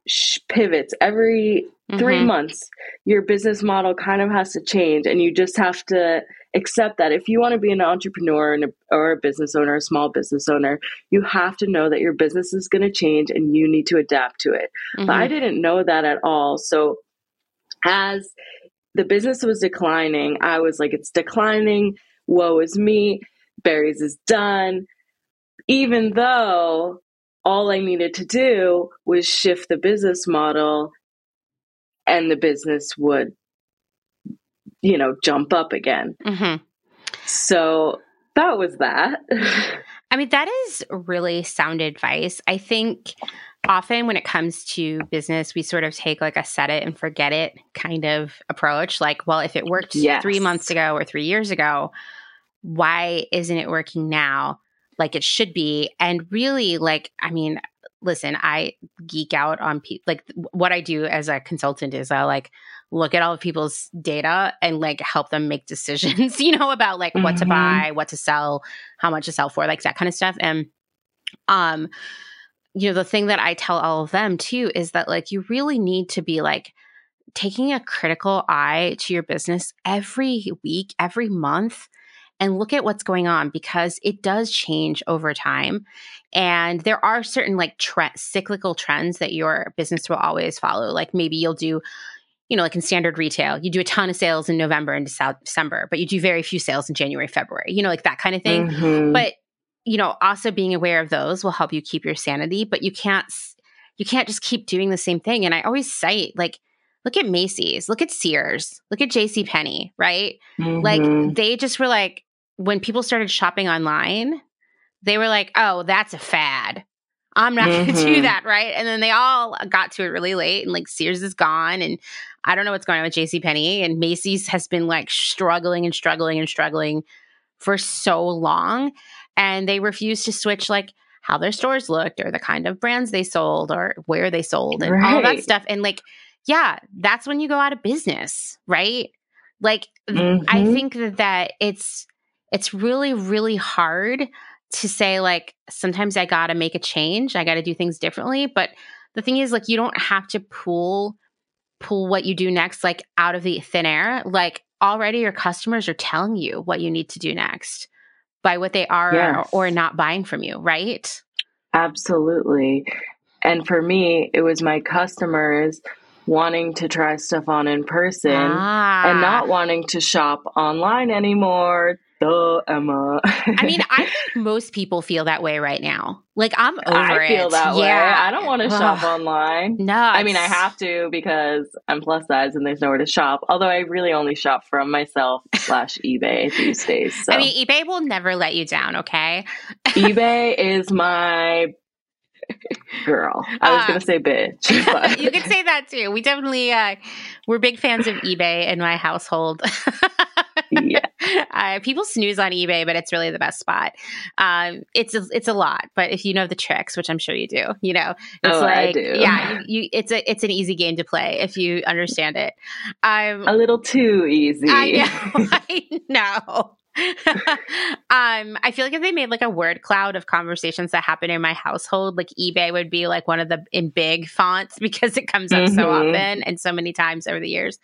sh- 0.07 0.37
pivots 0.47 0.93
every 1.01 1.65
mm-hmm. 1.91 1.99
three 1.99 2.23
months 2.23 2.69
your 3.05 3.23
business 3.23 3.63
model 3.63 3.95
kind 3.95 4.21
of 4.21 4.29
has 4.29 4.51
to 4.51 4.61
change 4.61 5.05
and 5.07 5.21
you 5.21 5.33
just 5.33 5.57
have 5.57 5.83
to 5.85 6.21
accept 6.55 6.97
that 6.97 7.11
if 7.11 7.27
you 7.27 7.39
want 7.39 7.53
to 7.53 7.59
be 7.59 7.71
an 7.71 7.81
entrepreneur 7.81 8.53
and 8.53 8.65
a, 8.65 8.67
or 8.91 9.11
a 9.11 9.17
business 9.17 9.55
owner 9.55 9.75
a 9.75 9.81
small 9.81 10.09
business 10.09 10.49
owner 10.49 10.79
you 11.09 11.21
have 11.21 11.55
to 11.55 11.69
know 11.69 11.89
that 11.89 12.01
your 12.01 12.13
business 12.13 12.53
is 12.53 12.67
going 12.67 12.81
to 12.81 12.91
change 12.91 13.29
and 13.29 13.55
you 13.55 13.71
need 13.71 13.87
to 13.87 13.97
adapt 13.97 14.39
to 14.41 14.51
it. 14.51 14.69
Mm-hmm. 14.97 15.07
but 15.07 15.15
i 15.15 15.27
didn't 15.27 15.61
know 15.61 15.83
that 15.83 16.05
at 16.05 16.19
all. 16.23 16.57
So 16.57 16.97
as 17.85 18.29
the 18.95 19.05
business 19.05 19.43
was 19.43 19.59
declining 19.59 20.37
i 20.41 20.59
was 20.59 20.79
like 20.79 20.93
it's 20.93 21.11
declining. 21.11 21.95
Woe 22.27 22.59
is 22.59 22.77
me. 22.77 23.21
BERRIEZ 23.63 24.01
is 24.01 24.17
done. 24.27 24.85
Even 25.67 26.13
though 26.13 26.99
all 27.43 27.71
I 27.71 27.79
needed 27.79 28.13
to 28.15 28.25
do 28.25 28.89
was 29.05 29.27
shift 29.27 29.67
the 29.69 29.77
business 29.77 30.27
model 30.27 30.91
and 32.07 32.29
the 32.29 32.35
business 32.35 32.91
would, 32.97 33.33
you 34.81 34.97
know, 34.97 35.15
jump 35.23 35.53
up 35.53 35.73
again. 35.73 36.15
Mm-hmm. 36.25 36.63
So 37.25 38.01
that 38.35 38.57
was 38.57 38.77
that. 38.77 39.19
I 40.11 40.17
mean, 40.17 40.29
that 40.29 40.49
is 40.65 40.83
really 40.89 41.43
sound 41.43 41.81
advice. 41.81 42.41
I 42.47 42.57
think 42.57 43.13
often 43.67 44.07
when 44.07 44.17
it 44.17 44.25
comes 44.25 44.65
to 44.65 45.01
business, 45.11 45.55
we 45.55 45.61
sort 45.61 45.83
of 45.83 45.95
take 45.95 46.19
like 46.19 46.35
a 46.35 46.43
set 46.43 46.69
it 46.69 46.83
and 46.83 46.97
forget 46.97 47.31
it 47.31 47.57
kind 47.73 48.05
of 48.05 48.33
approach. 48.49 48.99
Like, 48.99 49.25
well, 49.25 49.39
if 49.39 49.55
it 49.55 49.65
worked 49.65 49.95
yes. 49.95 50.21
three 50.21 50.39
months 50.39 50.69
ago 50.69 50.95
or 50.95 51.05
three 51.05 51.25
years 51.25 51.51
ago, 51.51 51.91
why 52.61 53.25
isn't 53.31 53.57
it 53.57 53.69
working 53.69 54.09
now? 54.09 54.59
like 55.01 55.15
it 55.15 55.23
should 55.23 55.51
be. 55.51 55.89
And 55.99 56.27
really, 56.29 56.77
like, 56.77 57.11
I 57.19 57.31
mean, 57.31 57.59
listen, 58.01 58.37
I 58.39 58.73
geek 59.05 59.33
out 59.33 59.59
on 59.59 59.81
people. 59.81 60.03
Like, 60.05 60.23
what 60.51 60.71
I 60.71 60.79
do 60.79 61.05
as 61.05 61.27
a 61.27 61.39
consultant 61.39 61.95
is 61.95 62.11
I 62.11 62.23
like 62.23 62.51
look 62.91 63.13
at 63.13 63.21
all 63.21 63.33
of 63.33 63.39
people's 63.39 63.89
data 64.01 64.53
and 64.61 64.79
like 64.79 64.99
help 65.01 65.29
them 65.29 65.47
make 65.47 65.65
decisions, 65.65 66.39
you 66.39 66.57
know, 66.57 66.71
about 66.71 66.99
like 66.99 67.15
what 67.15 67.35
mm-hmm. 67.35 67.37
to 67.37 67.45
buy, 67.45 67.91
what 67.93 68.09
to 68.09 68.17
sell, 68.17 68.63
how 68.97 69.09
much 69.09 69.25
to 69.25 69.31
sell 69.31 69.49
for, 69.49 69.65
like 69.65 69.81
that 69.83 69.95
kind 69.95 70.09
of 70.09 70.15
stuff. 70.15 70.35
And, 70.39 70.67
um, 71.47 71.87
you 72.73 72.89
know, 72.89 72.93
the 72.93 73.03
thing 73.03 73.27
that 73.27 73.39
I 73.39 73.53
tell 73.53 73.77
all 73.77 74.03
of 74.03 74.11
them 74.11 74.37
too 74.37 74.71
is 74.75 74.91
that 74.91 75.07
like 75.07 75.31
you 75.31 75.45
really 75.49 75.79
need 75.79 76.09
to 76.09 76.21
be 76.21 76.41
like, 76.41 76.73
taking 77.33 77.73
a 77.73 77.79
critical 77.79 78.43
eye 78.49 78.95
to 78.99 79.13
your 79.13 79.23
business 79.23 79.73
every 79.85 80.45
week, 80.63 80.93
every 80.99 81.29
month, 81.29 81.87
and 82.39 82.57
look 82.57 82.73
at 82.73 82.83
what's 82.83 83.03
going 83.03 83.27
on 83.27 83.49
because 83.49 83.99
it 84.03 84.21
does 84.21 84.51
change 84.51 85.03
over 85.07 85.33
time. 85.33 85.85
And 86.33 86.81
there 86.81 87.03
are 87.03 87.23
certain 87.23 87.55
like 87.55 87.77
tre- 87.77 88.11
cyclical 88.15 88.73
trends 88.73 89.19
that 89.19 89.33
your 89.33 89.73
business 89.77 90.09
will 90.09 90.17
always 90.17 90.57
follow. 90.57 90.91
Like 90.91 91.13
maybe 91.13 91.37
you'll 91.37 91.53
do, 91.53 91.81
you 92.51 92.57
know, 92.57 92.63
like 92.63 92.75
in 92.75 92.81
standard 92.81 93.17
retail, 93.17 93.57
you 93.59 93.71
do 93.71 93.79
a 93.79 93.83
ton 93.85 94.09
of 94.09 94.15
sales 94.17 94.49
in 94.49 94.57
November 94.57 94.91
and 94.91 95.05
December, 95.07 95.87
but 95.89 95.99
you 95.99 96.05
do 96.05 96.19
very 96.19 96.43
few 96.43 96.59
sales 96.59 96.89
in 96.89 96.95
January, 96.95 97.25
February, 97.25 97.71
you 97.71 97.81
know, 97.81 97.87
like 97.87 98.03
that 98.03 98.17
kind 98.17 98.35
of 98.35 98.43
thing. 98.43 98.67
Mm-hmm. 98.67 99.13
But, 99.13 99.35
you 99.85 99.95
know, 99.95 100.17
also 100.21 100.51
being 100.51 100.75
aware 100.75 100.99
of 100.99 101.07
those 101.07 101.45
will 101.45 101.51
help 101.51 101.71
you 101.71 101.81
keep 101.81 102.03
your 102.03 102.13
sanity, 102.13 102.65
but 102.65 102.81
you 102.83 102.91
can't, 102.91 103.25
you 103.95 104.03
can't 104.03 104.27
just 104.27 104.41
keep 104.41 104.65
doing 104.65 104.89
the 104.89 104.97
same 104.97 105.21
thing. 105.21 105.45
And 105.45 105.55
I 105.55 105.61
always 105.61 105.93
cite 105.93 106.33
like, 106.35 106.59
look 107.05 107.15
at 107.15 107.25
Macy's, 107.25 107.87
look 107.87 108.01
at 108.01 108.11
Sears, 108.11 108.81
look 108.91 108.99
at 108.99 109.07
JC 109.07 109.47
Penney, 109.47 109.93
right? 109.97 110.35
Mm-hmm. 110.59 110.81
Like 110.81 111.35
they 111.37 111.55
just 111.55 111.79
were 111.79 111.87
like, 111.87 112.25
when 112.57 112.81
people 112.81 113.01
started 113.01 113.31
shopping 113.31 113.69
online, 113.69 114.41
they 115.03 115.17
were 115.17 115.29
like, 115.29 115.53
oh, 115.55 115.83
that's 115.83 116.13
a 116.13 116.19
fad. 116.19 116.83
I'm 117.33 117.55
not 117.55 117.69
mm-hmm. 117.69 117.85
going 117.85 117.95
to 117.95 118.15
do 118.15 118.21
that, 118.23 118.43
right? 118.43 118.73
And 118.75 118.85
then 118.85 118.99
they 118.99 119.11
all 119.11 119.55
got 119.69 119.93
to 119.93 120.03
it 120.03 120.07
really 120.07 120.35
late, 120.35 120.63
and 120.63 120.73
like 120.73 120.89
Sears 120.89 121.23
is 121.23 121.33
gone, 121.33 121.81
and 121.81 121.97
I 122.43 122.55
don't 122.55 122.65
know 122.65 122.71
what's 122.71 122.85
going 122.85 122.99
on 122.99 123.05
with 123.05 123.13
J.C. 123.13 123.39
Penney, 123.39 123.83
and 123.83 123.99
Macy's 123.99 124.47
has 124.47 124.67
been 124.67 124.87
like 124.87 125.09
struggling 125.09 125.85
and 125.85 125.93
struggling 125.93 126.39
and 126.39 126.49
struggling 126.49 127.03
for 127.59 127.77
so 127.77 128.27
long, 128.27 128.91
and 129.37 129.67
they 129.67 129.79
refuse 129.79 130.23
to 130.23 130.33
switch 130.33 130.69
like 130.69 130.93
how 131.21 131.37
their 131.37 131.51
stores 131.51 131.89
looked 131.89 132.19
or 132.19 132.31
the 132.31 132.39
kind 132.39 132.67
of 132.67 132.79
brands 132.79 133.11
they 133.11 133.23
sold 133.23 133.71
or 133.71 133.93
where 134.05 134.31
they 134.31 134.41
sold 134.41 134.81
and 134.81 134.91
right. 134.91 135.13
all 135.13 135.21
that 135.21 135.43
stuff, 135.43 135.63
and 135.67 135.81
like, 135.81 136.01
yeah, 136.45 136.79
that's 136.97 137.27
when 137.27 137.39
you 137.39 137.47
go 137.47 137.59
out 137.59 137.73
of 137.73 137.83
business, 137.83 138.57
right? 138.67 139.09
Like, 139.59 139.87
mm-hmm. 140.09 140.43
I 140.47 140.65
think 140.65 140.95
that 140.95 141.17
that 141.17 141.53
it's 141.59 142.07
it's 142.51 142.73
really, 142.73 143.13
really 143.13 143.55
hard 143.55 144.27
to 144.73 144.89
say, 144.89 145.19
like, 145.19 145.55
sometimes 145.69 146.17
I 146.17 146.25
got 146.25 146.47
to 146.47 146.53
make 146.53 146.75
a 146.75 146.79
change. 146.79 147.35
I 147.35 147.43
got 147.43 147.55
to 147.55 147.61
do 147.61 147.73
things 147.73 147.97
differently. 147.97 148.45
But 148.45 148.71
the 149.15 149.21
thing 149.21 149.37
is, 149.37 149.51
like, 149.51 149.67
you 149.67 149.77
don't 149.77 149.97
have 149.97 150.27
to 150.29 150.39
pull 150.39 151.15
pull 151.81 152.07
what 152.07 152.25
you 152.25 152.35
do 152.35 152.49
next 152.51 152.83
like 152.83 153.03
out 153.17 153.35
of 153.35 153.43
the 153.43 153.59
thin 153.59 153.85
air 153.85 154.21
like 154.25 154.63
already 154.81 155.19
your 155.19 155.31
customers 155.31 155.87
are 155.87 155.93
telling 155.93 156.35
you 156.35 156.61
what 156.61 156.81
you 156.81 156.89
need 156.89 157.09
to 157.09 157.19
do 157.19 157.35
next 157.35 157.87
by 158.43 158.57
what 158.57 158.73
they 158.73 158.87
are 158.87 159.13
Yes. 159.13 159.49
or, 159.51 159.67
or 159.67 159.71
not 159.71 159.95
buying 159.95 160.23
from 160.23 160.43
you, 160.43 160.57
right? 160.57 161.21
Absolutely. 161.73 162.85
And 163.43 163.65
for 163.65 163.81
me, 163.81 164.29
it 164.33 164.41
was 164.41 164.61
my 164.61 164.81
customers 164.81 165.81
wanting 166.25 166.73
to 166.75 166.87
try 166.87 167.15
stuff 167.15 167.47
on 167.47 167.67
in 167.67 167.83
person 167.83 168.31
ah. 168.33 169.09
and 169.09 169.21
not 169.21 169.47
wanting 169.47 169.85
to 169.87 169.99
shop 169.99 170.41
online 170.55 171.11
anymore. 171.11 171.99
Duh, 172.21 172.61
Emma. 172.67 173.19
I 173.23 173.65
mean, 173.65 173.81
I 173.89 174.03
think 174.33 174.35
most 174.35 174.73
people 174.73 175.01
feel 175.01 175.25
that 175.25 175.41
way 175.41 175.57
right 175.59 175.81
now. 175.81 176.21
Like 176.35 176.53
I'm 176.55 176.75
over 176.85 176.97
I 176.97 177.27
feel 177.27 177.47
it. 177.47 177.51
that 177.51 177.75
way. 177.75 177.81
yeah. 177.87 178.15
I 178.25 178.29
don't 178.31 178.45
want 178.45 178.61
to 178.61 178.69
shop 178.69 179.03
online. 179.03 179.75
No, 179.79 179.93
I 179.95 180.23
mean, 180.23 180.35
I 180.37 180.41
have 180.45 180.77
to 180.77 181.09
because 181.11 181.65
I'm 181.87 181.99
plus 181.99 182.25
size 182.27 182.55
and 182.55 182.65
there's 182.65 182.79
nowhere 182.79 182.99
to 182.99 183.05
shop. 183.07 183.41
Although 183.49 183.67
I 183.67 183.79
really 183.79 184.13
only 184.13 184.35
shop 184.35 184.67
from 184.69 184.91
myself 184.91 185.41
slash 185.55 185.97
eBay 186.05 186.55
these 186.55 186.85
days. 186.85 187.25
So 187.25 187.33
I 187.33 187.37
mean, 187.37 187.65
eBay 187.65 187.85
will 187.87 188.01
never 188.01 188.35
let 188.35 188.53
you 188.55 188.65
down. 188.65 188.97
Okay. 188.97 189.43
eBay 189.87 190.55
is 190.57 190.91
my 190.91 191.67
girl. 193.05 193.45
I 193.61 193.71
was 193.73 193.83
Uh, 193.83 193.87
gonna 193.87 194.01
say 194.01 194.19
bitch, 194.19 194.85
but 194.85 195.19
you 195.19 195.31
could 195.31 195.43
say 195.43 195.63
that 195.63 195.87
too. 195.89 196.11
We 196.11 196.21
definitely 196.21 196.71
uh, 196.71 196.95
we're 197.47 197.59
big 197.59 197.79
fans 197.79 198.07
of 198.07 198.15
eBay 198.17 198.71
in 198.71 198.79
my 198.79 198.95
household. 198.95 199.61
yeah. 200.71 201.05
Uh, 201.53 201.79
people 201.81 202.03
snooze 202.03 202.39
on 202.39 202.51
eBay, 202.51 202.83
but 202.85 202.95
it's 202.95 203.11
really 203.13 203.29
the 203.29 203.37
best 203.37 203.59
spot. 203.59 203.93
Um, 204.39 204.81
it's 204.95 205.13
a, 205.13 205.23
it's 205.31 205.47
a 205.47 205.53
lot, 205.53 205.87
but 205.95 206.09
if 206.09 206.25
you 206.25 206.33
know 206.33 206.47
the 206.47 206.55
tricks, 206.55 206.97
which 206.97 207.09
I'm 207.11 207.19
sure 207.19 207.35
you 207.35 207.47
do, 207.47 207.65
you 207.81 207.93
know, 207.93 208.15
it's 208.43 208.57
Oh, 208.57 208.61
I 208.65 208.85
like 208.85 208.93
do. 208.95 209.17
yeah, 209.19 209.59
you, 209.67 209.81
you 209.83 209.89
it's 209.93 210.11
a 210.11 210.29
it's 210.29 210.43
an 210.43 210.49
easy 210.49 210.73
game 210.73 210.95
to 210.95 211.03
play 211.03 211.37
if 211.39 211.57
you 211.57 211.83
understand 211.85 212.37
it. 212.37 212.53
Um, 213.03 213.47
a 213.47 213.53
little 213.53 213.77
too 213.77 214.25
easy. 214.25 214.67
I 214.67 214.91
know, 214.91 215.47
I 215.51 215.99
know. 216.09 216.77
um, 218.09 218.57
I 218.63 218.71
feel 218.73 218.85
like 218.85 218.93
if 218.93 219.01
they 219.01 219.11
made 219.11 219.29
like 219.29 219.41
a 219.41 219.49
word 219.49 219.81
cloud 219.81 220.15
of 220.15 220.25
conversations 220.25 220.91
that 220.91 221.03
happen 221.03 221.29
in 221.29 221.41
my 221.41 221.53
household, 221.53 222.17
like 222.17 222.29
eBay 222.39 222.71
would 222.71 222.89
be 222.89 223.07
like 223.07 223.27
one 223.27 223.39
of 223.39 223.49
the 223.49 223.63
in 223.71 223.89
big 223.89 224.27
fonts 224.27 224.77
because 224.79 225.17
it 225.17 225.27
comes 225.27 225.51
up 225.51 225.67
so 225.69 225.83
Mhm. 225.85 226.09
often 226.09 226.43
and 226.43 226.59
so 226.59 226.71
many 226.71 226.93
times 226.93 227.27
over 227.27 227.39
the 227.39 227.49
years. 227.49 227.79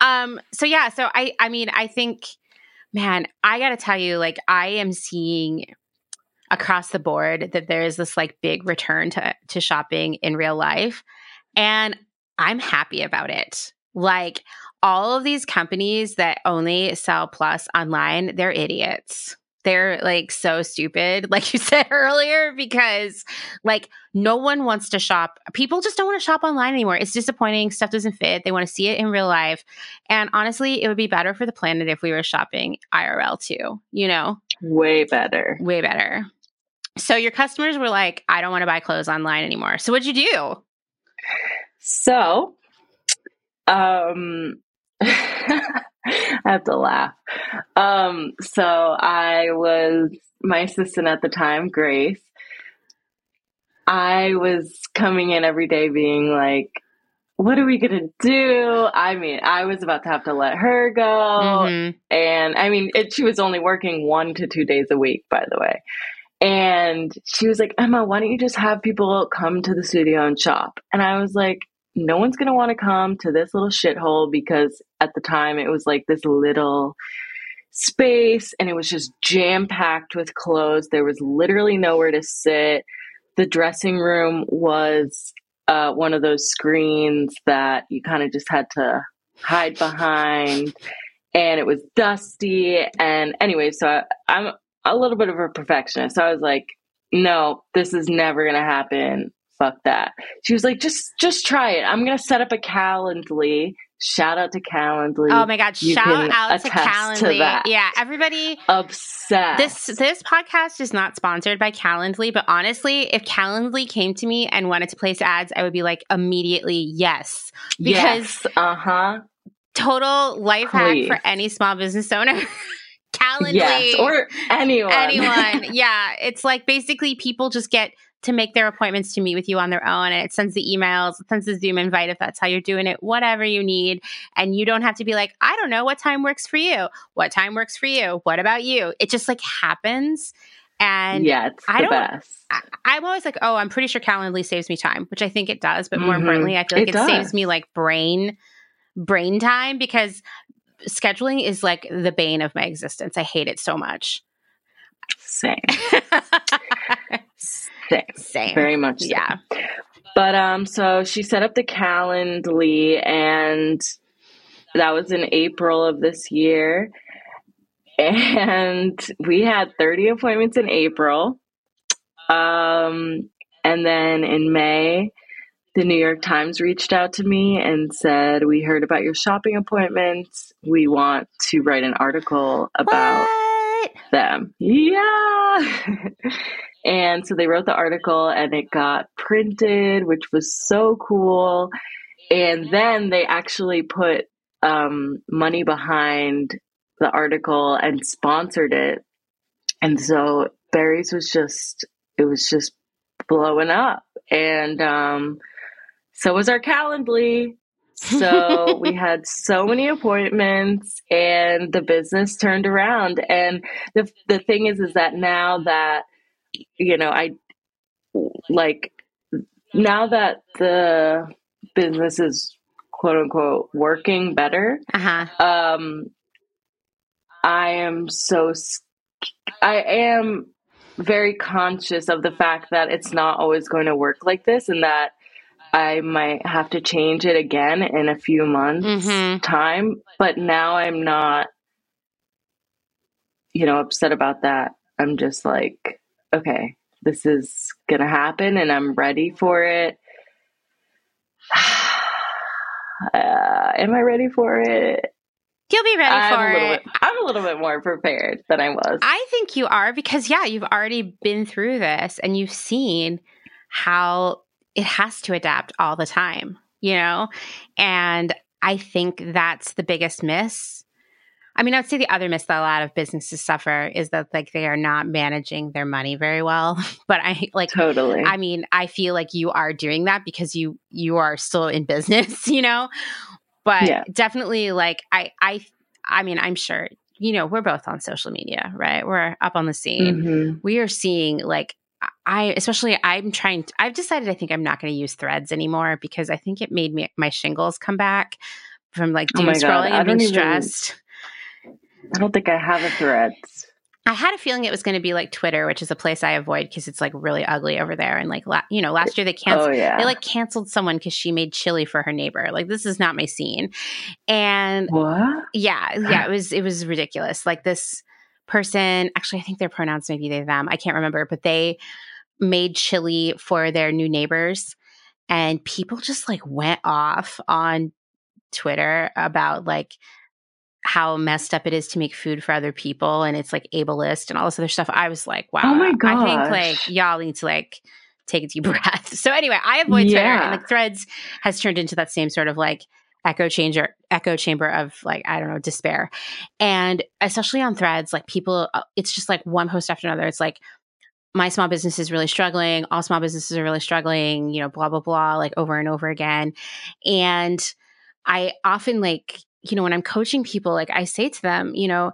Um, 0.00 0.40
so 0.52 0.66
yeah, 0.66 0.88
so 0.88 1.08
I 1.14 1.32
I 1.40 1.48
mean, 1.48 1.68
I 1.70 1.86
think, 1.86 2.26
man, 2.92 3.26
I 3.44 3.58
gotta 3.58 3.76
tell 3.76 3.98
you, 3.98 4.18
like 4.18 4.38
I 4.48 4.68
am 4.68 4.92
seeing 4.92 5.66
across 6.50 6.88
the 6.90 6.98
board 6.98 7.50
that 7.52 7.66
there 7.68 7.82
is 7.82 7.96
this 7.96 8.16
like 8.16 8.38
big 8.40 8.66
return 8.66 9.10
to 9.10 9.34
to 9.48 9.60
shopping 9.60 10.14
in 10.14 10.36
real 10.36 10.56
life. 10.56 11.04
And 11.56 11.96
I'm 12.38 12.58
happy 12.58 13.02
about 13.02 13.30
it. 13.30 13.72
Like 13.94 14.42
all 14.82 15.16
of 15.16 15.24
these 15.24 15.44
companies 15.44 16.14
that 16.16 16.40
only 16.44 16.94
sell 16.94 17.26
plus 17.26 17.68
online, 17.74 18.36
they're 18.36 18.52
idiots. 18.52 19.36
They're 19.64 20.00
like 20.02 20.30
so 20.30 20.62
stupid, 20.62 21.30
like 21.30 21.52
you 21.52 21.58
said 21.58 21.88
earlier, 21.90 22.52
because 22.56 23.24
like 23.64 23.90
no 24.14 24.36
one 24.36 24.64
wants 24.64 24.88
to 24.90 24.98
shop. 24.98 25.38
People 25.52 25.80
just 25.80 25.96
don't 25.96 26.06
want 26.06 26.20
to 26.20 26.24
shop 26.24 26.42
online 26.42 26.72
anymore. 26.72 26.96
It's 26.96 27.12
disappointing. 27.12 27.70
Stuff 27.70 27.90
doesn't 27.90 28.12
fit. 28.12 28.44
They 28.44 28.52
want 28.52 28.66
to 28.66 28.72
see 28.72 28.88
it 28.88 28.98
in 28.98 29.08
real 29.08 29.26
life. 29.26 29.64
And 30.08 30.30
honestly, 30.32 30.82
it 30.82 30.88
would 30.88 30.96
be 30.96 31.06
better 31.06 31.34
for 31.34 31.44
the 31.44 31.52
planet 31.52 31.88
if 31.88 32.02
we 32.02 32.12
were 32.12 32.22
shopping 32.22 32.78
IRL 32.94 33.40
too, 33.40 33.80
you 33.92 34.08
know? 34.08 34.38
Way 34.62 35.04
better. 35.04 35.58
Way 35.60 35.80
better. 35.80 36.24
So 36.96 37.14
your 37.14 37.30
customers 37.30 37.78
were 37.78 37.90
like, 37.90 38.24
I 38.28 38.40
don't 38.40 38.50
want 38.50 38.62
to 38.62 38.66
buy 38.66 38.80
clothes 38.80 39.08
online 39.08 39.44
anymore. 39.44 39.78
So 39.78 39.92
what'd 39.92 40.06
you 40.06 40.14
do? 40.14 40.62
So, 41.78 42.54
um, 43.66 44.60
I 45.02 45.82
have 46.44 46.64
to 46.64 46.76
laugh. 46.76 47.12
Um, 47.76 48.32
so 48.40 48.62
I 48.64 49.52
was 49.52 50.10
my 50.42 50.60
assistant 50.60 51.08
at 51.08 51.22
the 51.22 51.28
time, 51.28 51.68
Grace. 51.68 52.20
I 53.86 54.34
was 54.34 54.80
coming 54.94 55.30
in 55.30 55.44
every 55.44 55.66
day 55.66 55.88
being 55.88 56.30
like, 56.30 56.70
what 57.36 57.58
are 57.58 57.64
we 57.64 57.78
going 57.78 57.92
to 57.92 58.10
do? 58.20 58.88
I 58.92 59.14
mean, 59.14 59.40
I 59.42 59.64
was 59.64 59.82
about 59.82 60.02
to 60.02 60.08
have 60.08 60.24
to 60.24 60.34
let 60.34 60.56
her 60.56 60.90
go. 60.90 61.02
Mhm. 61.02 61.94
And 62.10 62.56
I 62.56 62.68
mean, 62.68 62.90
it, 62.94 63.12
she 63.12 63.22
was 63.22 63.38
only 63.38 63.60
working 63.60 64.06
one 64.06 64.34
to 64.34 64.46
two 64.46 64.64
days 64.64 64.86
a 64.90 64.98
week, 64.98 65.24
by 65.30 65.46
the 65.48 65.58
way. 65.58 65.82
And 66.40 67.12
she 67.24 67.48
was 67.48 67.58
like, 67.58 67.74
Emma, 67.78 68.04
why 68.04 68.20
don't 68.20 68.30
you 68.30 68.38
just 68.38 68.56
have 68.56 68.82
people 68.82 69.28
come 69.32 69.62
to 69.62 69.74
the 69.74 69.84
studio 69.84 70.26
and 70.26 70.38
shop? 70.38 70.80
And 70.92 71.00
I 71.02 71.20
was 71.20 71.34
like, 71.34 71.58
no 71.94 72.18
one's 72.18 72.36
going 72.36 72.46
to 72.46 72.54
want 72.54 72.70
to 72.70 72.76
come 72.76 73.16
to 73.18 73.32
this 73.32 73.52
little 73.54 73.70
shithole 73.70 74.30
because 74.30 74.80
at 75.00 75.10
the 75.14 75.20
time 75.20 75.58
it 75.58 75.68
was 75.68 75.84
like 75.86 76.04
this 76.06 76.24
little 76.24 76.94
space 77.70 78.52
and 78.58 78.68
it 78.68 78.74
was 78.74 78.88
just 78.88 79.12
jam 79.22 79.66
packed 79.66 80.14
with 80.14 80.34
clothes. 80.34 80.88
There 80.90 81.04
was 81.04 81.18
literally 81.20 81.76
nowhere 81.76 82.10
to 82.10 82.22
sit. 82.22 82.84
The 83.36 83.46
dressing 83.46 83.98
room 83.98 84.44
was 84.48 85.32
uh, 85.68 85.92
one 85.92 86.14
of 86.14 86.22
those 86.22 86.48
screens 86.48 87.34
that 87.46 87.84
you 87.90 88.02
kind 88.02 88.22
of 88.22 88.32
just 88.32 88.48
had 88.48 88.66
to 88.72 89.02
hide 89.40 89.78
behind. 89.78 90.74
And 91.34 91.60
it 91.60 91.66
was 91.66 91.82
dusty. 91.94 92.78
And 92.98 93.36
anyway, 93.40 93.70
so 93.70 93.86
I, 93.86 94.02
I'm 94.28 94.52
a 94.84 94.96
little 94.96 95.16
bit 95.16 95.28
of 95.28 95.38
a 95.38 95.48
perfectionist. 95.48 96.16
So 96.16 96.24
I 96.24 96.32
was 96.32 96.40
like, 96.40 96.66
no, 97.12 97.62
this 97.74 97.94
is 97.94 98.08
never 98.08 98.42
going 98.44 98.56
to 98.56 98.60
happen. 98.60 99.30
Fuck 99.58 99.74
that. 99.84 100.12
She 100.44 100.52
was 100.52 100.62
like, 100.64 100.78
just, 100.80 101.12
just 101.20 101.44
try 101.46 101.72
it. 101.72 101.82
I'm 101.82 102.04
going 102.04 102.16
to 102.16 102.22
set 102.22 102.40
up 102.40 102.52
a 102.52 102.58
Calendly. 102.58 103.74
Shout 104.00 104.38
out 104.38 104.52
to 104.52 104.60
Calendly. 104.60 105.28
Oh 105.32 105.44
my 105.44 105.56
god! 105.56 105.82
You 105.82 105.94
Shout 105.94 106.30
out 106.30 106.56
to 106.60 106.68
to 106.68 106.70
Calendly. 106.70 107.38
that. 107.38 107.64
yeah, 107.66 107.90
everybody. 107.96 108.56
Obsessed. 108.68 109.58
This 109.58 109.86
this 109.98 110.22
podcast 110.22 110.80
is 110.80 110.92
not 110.92 111.16
sponsored 111.16 111.58
by 111.58 111.72
Calendly, 111.72 112.32
but 112.32 112.44
honestly, 112.46 113.12
if 113.12 113.24
Calendly 113.24 113.88
came 113.88 114.14
to 114.14 114.26
me 114.28 114.46
and 114.46 114.68
wanted 114.68 114.90
to 114.90 114.96
place 114.96 115.20
ads, 115.20 115.52
I 115.56 115.64
would 115.64 115.72
be 115.72 115.82
like 115.82 116.04
immediately 116.12 116.76
yes. 116.94 117.50
Because 117.78 118.38
yes. 118.44 118.46
Uh 118.56 118.76
huh. 118.76 119.18
total 119.74 120.40
life 120.40 120.68
Please. 120.70 121.08
hack 121.08 121.20
for 121.20 121.26
any 121.26 121.48
small 121.48 121.74
business 121.74 122.12
owner. 122.12 122.38
Calendly, 123.12 123.54
Yes. 123.54 123.96
Or 123.98 124.28
anyone. 124.50 124.92
anyone. 124.92 125.64
yeah, 125.74 126.12
it's 126.20 126.44
like 126.44 126.66
basically 126.66 127.16
people 127.16 127.50
just 127.50 127.70
get 127.70 127.90
to 128.22 128.32
make 128.32 128.52
their 128.54 128.66
appointments 128.66 129.14
to 129.14 129.20
meet 129.20 129.34
with 129.36 129.48
you 129.48 129.58
on 129.58 129.70
their 129.70 129.86
own 129.86 130.06
and 130.12 130.24
it 130.24 130.32
sends 130.32 130.54
the 130.54 130.64
emails, 130.76 131.20
it 131.20 131.28
sends 131.28 131.46
the 131.46 131.54
Zoom 131.54 131.78
invite 131.78 132.08
if 132.10 132.18
that's 132.18 132.40
how 132.40 132.46
you're 132.48 132.60
doing 132.60 132.86
it, 132.88 133.00
whatever 133.02 133.44
you 133.44 133.62
need. 133.62 134.02
And 134.36 134.56
you 134.56 134.64
don't 134.64 134.82
have 134.82 134.96
to 134.96 135.04
be 135.04 135.14
like, 135.14 135.34
I 135.40 135.54
don't 135.56 135.70
know 135.70 135.84
what 135.84 135.98
time 135.98 136.22
works 136.24 136.46
for 136.46 136.56
you. 136.56 136.88
What 137.14 137.30
time 137.30 137.54
works 137.54 137.76
for 137.76 137.86
you? 137.86 138.20
What 138.24 138.40
about 138.40 138.64
you? 138.64 138.92
It 138.98 139.08
just 139.10 139.28
like 139.28 139.40
happens. 139.40 140.32
And 140.80 141.24
yeah, 141.24 141.48
it's 141.48 141.64
I 141.68 141.78
the 141.82 141.82
don't- 141.82 141.90
best. 141.90 142.44
I, 142.50 142.60
I'm 142.84 143.04
always 143.04 143.24
like, 143.24 143.36
oh, 143.42 143.54
I'm 143.56 143.68
pretty 143.68 143.88
sure 143.88 144.00
Calendly 144.00 144.44
saves 144.44 144.68
me 144.68 144.76
time, 144.76 145.06
which 145.10 145.22
I 145.22 145.28
think 145.28 145.48
it 145.48 145.60
does. 145.60 145.88
But 145.88 146.00
more 146.00 146.14
Mhm. 146.14 146.20
importantly, 146.20 146.56
I 146.56 146.64
feel 146.68 146.78
like 146.78 146.88
It 146.88 146.94
it, 146.94 147.06
saves 147.06 147.32
me 147.34 147.46
like 147.46 147.72
brain 147.74 148.36
brain 148.96 149.38
time 149.38 149.78
because 149.78 150.22
scheduling 150.88 151.42
is 151.44 151.62
like 151.62 151.86
the 151.90 152.10
bane 152.12 152.42
of 152.42 152.52
my 152.54 152.62
existence. 152.64 153.16
I 153.16 153.22
hate 153.22 153.46
it 153.48 153.60
so 153.60 153.76
much. 153.76 154.22
Same. 155.18 155.60
Same. 157.38 158.02
Same. 158.16 158.54
Very 158.54 158.76
much. 158.76 159.00
so. 159.00 159.06
Yeah. 159.08 159.36
But 160.14 160.34
um, 160.34 160.66
so 160.66 161.04
she 161.04 161.22
set 161.22 161.42
up 161.42 161.54
the 161.54 161.62
Calendly, 161.64 163.00
and 163.04 163.80
that 164.74 164.92
was 164.92 165.12
in 165.12 165.26
April 165.32 165.84
of 165.84 166.00
this 166.00 166.30
year. 166.30 166.90
And 167.98 168.98
we 169.18 169.42
had 169.42 169.72
30 169.78 170.08
appointments 170.10 170.56
in 170.56 170.68
April. 170.68 171.40
Um, 172.28 173.30
and 173.64 173.84
then 173.84 174.22
in 174.24 174.52
May, 174.52 175.10
the 175.74 175.84
New 175.84 175.96
York 175.98 176.22
Times 176.22 176.60
reached 176.60 176.92
out 176.92 177.14
to 177.14 177.24
me 177.24 177.60
and 177.60 177.92
said, 177.92 178.44
We 178.44 178.62
heard 178.62 178.84
about 178.84 179.02
your 179.02 179.14
shopping 179.14 179.56
appointments. 179.56 180.52
We 180.62 180.86
want 180.88 181.28
to 181.50 181.60
write 181.62 181.82
an 181.84 181.94
article 181.94 182.68
about 182.78 183.22
What? 183.22 183.90
them. 184.12 184.54
Yeah. 184.58 185.58
and 186.88 187.26
so 187.26 187.34
they 187.34 187.46
wrote 187.46 187.66
the 187.66 187.74
article 187.74 188.30
and 188.30 188.54
it 188.54 188.70
got 188.70 189.14
printed, 189.14 190.04
which 190.04 190.32
was 190.32 190.56
so 190.56 190.96
cool. 190.96 191.68
And 192.30 192.70
then 192.72 193.10
they 193.10 193.26
actually 193.26 193.82
put 193.82 194.24
um, 194.62 195.22
money 195.30 195.64
behind 195.64 196.58
the 196.98 197.10
article 197.10 197.74
and 197.74 198.06
sponsored 198.06 198.72
it. 198.72 199.04
And 199.82 200.00
so 200.00 200.48
BERRIEZ 200.72 201.12
was 201.12 201.30
just, 201.30 201.86
it 202.16 202.24
was 202.24 202.48
just 202.48 202.72
blowing 203.28 203.68
up. 203.68 204.02
And 204.30 204.80
um, 204.80 205.40
so 206.14 206.32
was 206.32 206.48
our 206.48 206.58
Calendly. 206.58 207.58
So 207.96 208.78
we 208.80 208.94
had 208.94 209.26
so 209.26 209.66
many 209.66 209.88
appointments 209.88 211.02
and 211.10 211.70
the 211.70 211.82
business 211.82 212.38
turned 212.38 212.66
around. 212.66 213.22
And 213.28 213.62
the 213.94 214.10
the 214.26 214.38
thing 214.38 214.66
is 214.66 214.80
is 214.80 214.94
that 214.94 215.14
now 215.14 215.58
that 215.64 216.04
you 216.76 216.96
know, 216.96 217.10
I 217.10 217.32
like 218.48 218.92
now 219.74 220.08
that 220.08 220.42
the 220.58 221.28
business 221.74 222.18
is 222.18 222.56
quote 222.90 223.16
unquote 223.16 223.70
working 223.74 224.34
better, 224.34 224.80
Uh 224.92 224.98
huh. 224.98 225.44
um 225.44 226.06
I 227.44 227.70
am 227.70 228.08
so 228.08 228.52
I 229.62 229.82
am 229.82 230.46
very 230.96 231.34
conscious 231.34 232.08
of 232.08 232.22
the 232.22 232.32
fact 232.32 232.70
that 232.70 232.90
it's 232.90 233.12
not 233.12 233.38
always 233.38 233.68
going 233.68 233.86
to 233.86 233.96
work 233.96 234.24
like 234.24 234.44
this 234.44 234.68
and 234.68 234.82
that 234.82 235.10
I 235.72 236.00
might 236.00 236.44
have 236.46 236.70
to 236.70 236.80
change 236.80 237.24
it 237.24 237.36
again 237.36 237.82
in 237.82 238.08
a 238.08 238.18
few 238.18 238.46
months 238.46 238.86
mm-hmm. 238.86 239.38
time, 239.38 240.02
but 240.18 240.38
now 240.38 240.76
I'm 240.76 241.04
not 241.04 241.46
you 243.52 243.66
know 243.66 243.78
upset 243.80 244.12
about 244.12 244.42
that. 244.42 244.72
I'm 244.98 245.16
just 245.16 245.44
like 245.44 245.97
okay, 246.32 246.76
this 247.02 247.24
is 247.26 247.72
going 247.88 248.00
to 248.00 248.08
happen 248.08 248.56
and 248.56 248.70
I'm 248.70 248.94
ready 248.94 249.30
for 249.30 249.62
it. 249.62 249.98
Uh, 251.54 253.12
am 253.14 253.94
I 253.94 254.00
ready 254.00 254.28
for 254.28 254.60
it? 254.60 255.04
You'll 255.70 255.84
be 255.84 255.96
ready 255.98 256.14
I'm 256.14 256.34
for 256.34 256.50
it. 256.50 256.82
Bit, 256.82 256.92
I'm 257.02 257.22
a 257.22 257.26
little 257.26 257.42
bit 257.42 257.58
more 257.58 257.82
prepared 257.82 258.42
than 258.48 258.60
I 258.60 258.70
was. 258.70 258.98
I 259.02 259.26
think 259.30 259.54
you 259.54 259.66
are 259.66 259.92
because, 259.92 260.30
yeah, 260.30 260.44
you've 260.44 260.64
already 260.64 261.16
been 261.22 261.44
through 261.44 261.78
this 261.78 262.18
and 262.20 262.38
you've 262.38 262.50
seen 262.50 263.20
how 263.68 264.42
it 264.74 264.84
has 264.84 265.20
to 265.22 265.34
adapt 265.34 265.72
all 265.78 265.94
the 265.94 266.06
time, 266.06 266.58
you 266.80 266.94
know? 266.94 267.28
And 267.76 268.34
I 268.62 268.78
think 268.78 269.22
that's 269.32 269.74
the 269.74 269.82
biggest 269.82 270.22
miss. 270.22 270.84
I 271.58 271.64
mean, 271.64 271.74
I 271.74 271.80
would 271.80 271.90
say 271.90 271.98
the 271.98 272.08
other 272.08 272.28
miss 272.28 272.44
that 272.44 272.58
a 272.58 272.60
lot 272.60 272.84
of 272.84 272.94
businesses 272.94 273.40
suffer 273.40 273.90
is 273.92 274.10
that 274.10 274.28
like 274.32 274.52
they 274.52 274.66
are 274.68 274.76
not 274.76 275.08
managing 275.08 275.72
their 275.72 275.84
money 275.84 276.14
very 276.14 276.40
well. 276.40 276.78
But 277.08 277.20
I 277.22 277.48
like 277.54 277.70
totally. 277.70 278.22
I 278.22 278.36
mean, 278.36 278.64
I 278.70 278.86
feel 278.86 279.14
like 279.14 279.32
you 279.32 279.50
are 279.50 279.72
doing 279.72 280.04
that 280.04 280.24
because 280.24 280.54
you 280.54 280.78
you 280.90 281.16
are 281.16 281.36
still 281.36 281.66
in 281.68 281.84
business, 281.84 282.46
you 282.46 282.62
know. 282.62 282.88
But 283.64 283.88
yeah. 283.88 284.04
definitely 284.12 284.72
like 284.72 285.02
I 285.10 285.32
I 285.40 285.64
I 286.04 286.22
mean, 286.22 286.38
I'm 286.38 286.54
sure 286.54 286.88
you 287.18 287.32
know, 287.32 287.46
we're 287.46 287.62
both 287.62 287.88
on 287.88 288.00
social 288.00 288.30
media, 288.30 288.72
right? 288.76 289.04
We're 289.04 289.36
up 289.40 289.56
on 289.56 289.66
the 289.66 289.74
scene. 289.74 290.22
Mm-hmm. 290.22 290.58
We 290.62 290.78
are 290.78 290.86
seeing 290.86 291.38
like 291.38 291.74
I 292.26 292.54
especially 292.56 292.98
I'm 293.02 293.32
trying 293.32 293.64
to, 293.64 293.74
I've 293.78 293.94
decided 293.94 294.28
I 294.28 294.34
think 294.34 294.52
I'm 294.52 294.62
not 294.62 294.80
going 294.80 294.92
to 294.92 294.98
use 294.98 295.14
threads 295.14 295.50
anymore 295.50 295.98
because 296.00 296.30
I 296.30 296.36
think 296.36 296.60
it 296.60 296.70
made 296.70 296.94
me 296.94 297.10
my 297.16 297.30
shingles 297.30 297.78
come 297.78 297.96
back 297.96 298.36
from 298.90 299.12
like 299.12 299.30
oh 299.34 299.40
doom 299.40 299.48
oh 299.48 299.52
scrolling 299.52 299.90
God, 299.90 299.92
and 299.92 300.06
being 300.06 300.20
even, 300.20 300.32
stressed. 300.32 300.94
I 302.14 302.18
don't 302.18 302.32
think 302.32 302.48
I 302.48 302.58
have 302.58 302.82
a 302.82 302.90
threads. 302.90 303.66
I 304.08 304.14
had 304.14 304.34
a 304.34 304.38
feeling 304.38 304.64
it 304.64 304.70
was 304.70 304.82
going 304.82 304.94
to 304.94 305.02
be 305.02 305.12
like 305.12 305.32
Twitter, 305.32 305.66
which 305.66 305.82
is 305.82 305.90
a 305.90 305.96
place 305.96 306.22
I 306.24 306.30
avoid 306.30 306.70
because 306.70 306.88
it's 306.88 307.00
like 307.00 307.12
really 307.14 307.44
ugly 307.44 307.78
over 307.78 307.94
there. 307.94 308.16
And 308.16 308.30
like, 308.30 308.46
la- 308.46 308.62
you 308.70 308.80
know, 308.80 308.90
last 308.90 309.18
year 309.18 309.24
they 309.26 309.34
canceled, 309.34 309.68
oh, 309.68 309.72
yeah. 309.72 309.98
they 309.98 310.06
like 310.06 310.22
canceled 310.22 310.70
someone 310.70 310.96
because 310.96 311.12
she 311.12 311.30
made 311.30 311.52
chili 311.52 311.84
for 311.84 312.02
her 312.02 312.12
neighbor. 312.12 312.48
Like, 312.50 312.68
this 312.68 312.86
is 312.86 312.98
not 312.98 313.16
my 313.16 313.26
scene. 313.26 313.70
And 314.26 314.88
what? 314.90 315.44
Yeah, 315.52 315.98
yeah, 315.98 316.24
it 316.26 316.30
was 316.30 316.54
it 316.54 316.62
was 316.62 316.86
ridiculous. 316.86 317.44
Like 317.44 317.64
this 317.64 318.02
person, 318.46 319.10
actually, 319.14 319.40
I 319.40 319.42
think 319.42 319.58
their 319.58 319.68
pronouns 319.68 320.08
maybe 320.08 320.30
they 320.30 320.42
them. 320.42 320.68
I 320.70 320.76
can't 320.76 320.96
remember, 320.96 321.26
but 321.28 321.42
they 321.42 321.76
made 322.40 322.76
chili 322.76 323.34
for 323.38 323.70
their 323.70 323.92
new 323.92 324.08
neighbors, 324.08 324.74
and 325.28 325.62
people 325.62 325.98
just 325.98 326.30
like 326.30 326.46
went 326.46 326.80
off 326.82 327.40
on 327.46 327.92
Twitter 328.52 329.10
about 329.16 329.66
like 329.66 329.92
how 330.88 331.18
messed 331.18 331.52
up 331.52 331.66
it 331.66 331.74
is 331.74 331.86
to 331.86 331.98
make 331.98 332.14
food 332.14 332.42
for 332.42 332.52
other 332.52 332.72
people 332.72 333.22
and 333.22 333.36
it's 333.36 333.52
like 333.52 333.68
ableist 333.74 334.30
and 334.30 334.38
all 334.38 334.46
this 334.46 334.58
other 334.58 334.68
stuff. 334.68 334.88
I 334.90 335.10
was 335.10 335.26
like, 335.26 335.46
wow. 335.52 335.60
Oh 335.64 335.74
my 335.74 335.92
god! 335.92 336.16
I 336.16 336.24
think 336.24 336.50
like 336.50 336.88
y'all 336.88 337.18
need 337.18 337.36
to 337.36 337.44
like 337.44 337.82
take 338.26 338.44
a 338.44 338.46
deep 338.46 338.62
breath. 338.64 339.14
So 339.14 339.30
anyway, 339.30 339.58
I 339.62 339.80
avoid 339.80 340.06
yeah. 340.06 340.12
Twitter 340.12 340.44
and 340.44 340.50
like 340.52 340.68
Threads 340.68 341.06
has 341.42 341.60
turned 341.60 341.78
into 341.78 341.94
that 341.96 342.10
same 342.10 342.30
sort 342.30 342.48
of 342.48 342.56
like 342.56 342.86
echo 343.26 343.50
changer 343.50 343.94
echo 344.12 344.36
chamber 344.36 344.70
of 344.70 344.94
like 345.02 345.22
i 345.26 345.40
don't 345.40 345.50
know 345.50 345.58
despair 345.58 346.08
and 346.60 347.02
especially 347.20 347.60
on 347.60 347.74
threads 347.74 348.12
like 348.12 348.24
people 348.28 348.68
uh, 348.72 348.82
it's 348.94 349.12
just 349.12 349.28
like 349.28 349.44
one 349.44 349.68
post 349.68 349.90
after 349.90 350.06
another 350.06 350.24
it's 350.24 350.38
like 350.38 350.60
my 351.34 351.48
small 351.48 351.66
business 351.66 351.98
is 351.98 352.12
really 352.12 352.28
struggling 352.28 352.86
all 352.92 353.02
small 353.02 353.18
businesses 353.18 353.58
are 353.58 353.64
really 353.64 353.80
struggling 353.80 354.50
you 354.50 354.62
know 354.62 354.68
blah 354.68 354.88
blah 354.88 355.00
blah 355.00 355.34
like 355.34 355.52
over 355.56 355.76
and 355.78 355.88
over 355.88 356.08
again 356.08 356.52
and 357.04 357.74
i 358.24 358.52
often 358.64 359.00
like 359.00 359.40
you 359.70 359.76
know, 359.76 359.82
when 359.82 359.92
I'm 359.92 360.02
coaching 360.02 360.44
people, 360.44 360.72
like 360.72 360.90
I 360.90 361.04
say 361.04 361.28
to 361.28 361.42
them, 361.42 361.74
you 361.74 361.88
know, 361.88 362.12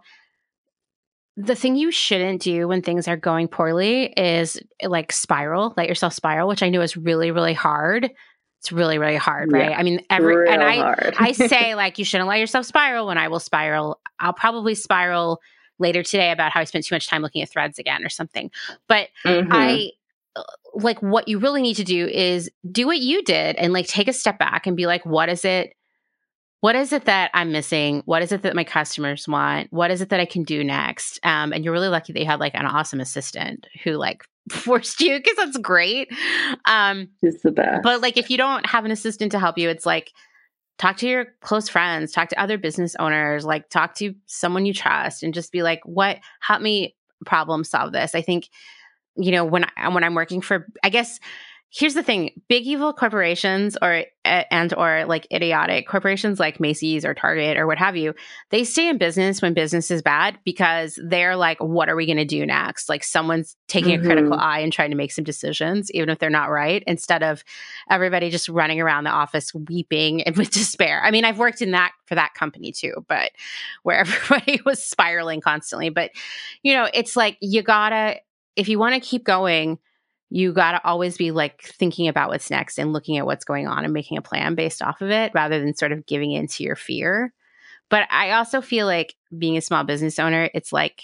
the 1.36 1.54
thing 1.54 1.76
you 1.76 1.90
shouldn't 1.90 2.42
do 2.42 2.68
when 2.68 2.82
things 2.82 3.08
are 3.08 3.16
going 3.16 3.48
poorly 3.48 4.12
is 4.16 4.60
like 4.82 5.10
spiral, 5.10 5.74
let 5.76 5.88
yourself 5.88 6.12
spiral, 6.12 6.48
which 6.48 6.62
I 6.62 6.68
know 6.68 6.80
is 6.80 6.96
really, 6.96 7.30
really 7.30 7.54
hard. 7.54 8.10
It's 8.60 8.72
really, 8.72 8.98
really 8.98 9.16
hard, 9.16 9.52
right? 9.52 9.70
Yeah, 9.70 9.78
I 9.78 9.82
mean, 9.82 10.00
every 10.08 10.48
and 10.48 10.62
I 10.62 11.12
I 11.18 11.32
say 11.32 11.74
like 11.74 11.98
you 11.98 12.04
shouldn't 12.04 12.28
let 12.28 12.38
yourself 12.38 12.64
spiral 12.64 13.06
when 13.06 13.18
I 13.18 13.28
will 13.28 13.40
spiral. 13.40 14.00
I'll 14.20 14.32
probably 14.32 14.74
spiral 14.74 15.40
later 15.78 16.02
today 16.02 16.30
about 16.30 16.52
how 16.52 16.60
I 16.60 16.64
spent 16.64 16.86
too 16.86 16.94
much 16.94 17.08
time 17.08 17.20
looking 17.20 17.42
at 17.42 17.50
threads 17.50 17.78
again 17.78 18.04
or 18.04 18.08
something. 18.08 18.50
But 18.88 19.08
mm-hmm. 19.26 19.52
I 19.52 19.90
like 20.74 21.00
what 21.00 21.28
you 21.28 21.38
really 21.38 21.62
need 21.62 21.74
to 21.74 21.84
do 21.84 22.06
is 22.06 22.50
do 22.70 22.86
what 22.86 22.98
you 22.98 23.22
did 23.22 23.56
and 23.56 23.72
like 23.72 23.86
take 23.86 24.08
a 24.08 24.12
step 24.12 24.38
back 24.38 24.66
and 24.66 24.76
be 24.76 24.86
like, 24.86 25.04
what 25.04 25.28
is 25.28 25.44
it 25.44 25.74
what 26.64 26.76
is 26.76 26.94
it 26.94 27.04
that 27.04 27.30
I'm 27.34 27.52
missing? 27.52 28.00
What 28.06 28.22
is 28.22 28.32
it 28.32 28.40
that 28.40 28.56
my 28.56 28.64
customers 28.64 29.28
want? 29.28 29.70
What 29.70 29.90
is 29.90 30.00
it 30.00 30.08
that 30.08 30.18
I 30.18 30.24
can 30.24 30.44
do 30.44 30.64
next? 30.64 31.20
Um, 31.22 31.52
and 31.52 31.62
you're 31.62 31.74
really 31.74 31.88
lucky 31.88 32.14
that 32.14 32.18
you 32.18 32.24
had 32.24 32.40
like 32.40 32.54
an 32.54 32.64
awesome 32.64 33.00
assistant 33.00 33.66
who 33.82 33.98
like 33.98 34.24
forced 34.50 35.02
you 35.02 35.18
because 35.18 35.36
that's 35.36 35.58
great. 35.58 36.08
Um, 36.64 37.10
it's 37.20 37.42
the 37.42 37.50
best. 37.50 37.82
But 37.82 38.00
like 38.00 38.16
if 38.16 38.30
you 38.30 38.38
don't 38.38 38.64
have 38.64 38.86
an 38.86 38.92
assistant 38.92 39.32
to 39.32 39.38
help 39.38 39.58
you, 39.58 39.68
it's 39.68 39.84
like 39.84 40.12
talk 40.78 40.96
to 40.96 41.06
your 41.06 41.26
close 41.42 41.68
friends, 41.68 42.12
talk 42.12 42.30
to 42.30 42.40
other 42.40 42.56
business 42.56 42.96
owners, 42.98 43.44
like 43.44 43.68
talk 43.68 43.94
to 43.96 44.14
someone 44.24 44.64
you 44.64 44.72
trust, 44.72 45.22
and 45.22 45.34
just 45.34 45.52
be 45.52 45.62
like, 45.62 45.80
what 45.84 46.16
help 46.40 46.62
me 46.62 46.96
problem 47.26 47.62
solve 47.64 47.92
this? 47.92 48.14
I 48.14 48.22
think 48.22 48.48
you 49.16 49.32
know 49.32 49.44
when 49.44 49.66
I, 49.76 49.90
when 49.90 50.02
I'm 50.02 50.14
working 50.14 50.40
for, 50.40 50.66
I 50.82 50.88
guess 50.88 51.20
here's 51.74 51.94
the 51.94 52.02
thing. 52.04 52.30
Big 52.48 52.66
evil 52.66 52.92
corporations 52.92 53.76
or 53.82 54.04
and 54.24 54.72
or 54.74 55.04
like 55.06 55.26
idiotic 55.32 55.88
corporations 55.88 56.38
like 56.38 56.60
macy's 56.60 57.04
or 57.04 57.14
target 57.14 57.58
or 57.58 57.66
what 57.66 57.76
have 57.76 57.94
you 57.94 58.14
they 58.48 58.64
stay 58.64 58.88
in 58.88 58.96
business 58.96 59.42
when 59.42 59.52
business 59.52 59.90
is 59.90 60.00
bad 60.00 60.38
because 60.44 60.98
they're 61.04 61.36
like 61.36 61.58
what 61.58 61.90
are 61.90 61.96
we 61.96 62.06
going 62.06 62.16
to 62.16 62.24
do 62.24 62.46
next? 62.46 62.88
Like 62.88 63.02
someone's 63.02 63.56
taking 63.68 63.92
mm-hmm. 63.96 64.04
a 64.04 64.06
critical 64.06 64.34
eye 64.34 64.60
and 64.60 64.72
trying 64.72 64.90
to 64.90 64.96
make 64.96 65.12
some 65.12 65.24
decisions 65.24 65.90
even 65.90 66.08
if 66.08 66.18
they're 66.18 66.30
not 66.30 66.50
right 66.50 66.82
instead 66.86 67.22
of 67.22 67.42
everybody 67.90 68.30
just 68.30 68.48
running 68.48 68.80
around 68.80 69.04
the 69.04 69.10
office 69.10 69.52
weeping 69.52 70.22
and 70.22 70.36
with 70.38 70.50
despair. 70.50 71.02
I 71.02 71.10
mean 71.10 71.24
i've 71.24 71.38
worked 71.38 71.60
in 71.60 71.72
that 71.72 71.92
for 72.06 72.14
that 72.14 72.34
company 72.34 72.70
too 72.70 73.04
but 73.08 73.32
where 73.82 73.98
everybody 73.98 74.60
was 74.64 74.82
spiraling 74.82 75.40
constantly. 75.40 75.90
But 75.90 76.12
you 76.62 76.72
know 76.72 76.88
it's 76.94 77.16
like 77.16 77.36
you 77.40 77.62
gotta 77.62 78.20
if 78.54 78.68
you 78.68 78.78
want 78.78 78.94
to 78.94 79.00
keep 79.00 79.24
going 79.24 79.78
you 80.30 80.52
got 80.52 80.72
to 80.72 80.84
always 80.84 81.16
be 81.16 81.30
like 81.30 81.62
thinking 81.62 82.08
about 82.08 82.28
what's 82.28 82.50
next 82.50 82.78
and 82.78 82.92
looking 82.92 83.18
at 83.18 83.26
what's 83.26 83.44
going 83.44 83.66
on 83.66 83.84
and 83.84 83.92
making 83.92 84.18
a 84.18 84.22
plan 84.22 84.54
based 84.54 84.82
off 84.82 85.00
of 85.00 85.10
it 85.10 85.32
rather 85.34 85.60
than 85.60 85.74
sort 85.74 85.92
of 85.92 86.06
giving 86.06 86.32
in 86.32 86.46
to 86.48 86.62
your 86.62 86.76
fear. 86.76 87.32
But 87.90 88.08
I 88.10 88.32
also 88.32 88.60
feel 88.60 88.86
like 88.86 89.14
being 89.36 89.56
a 89.56 89.62
small 89.62 89.84
business 89.84 90.18
owner, 90.18 90.50
it's 90.54 90.72
like 90.72 91.02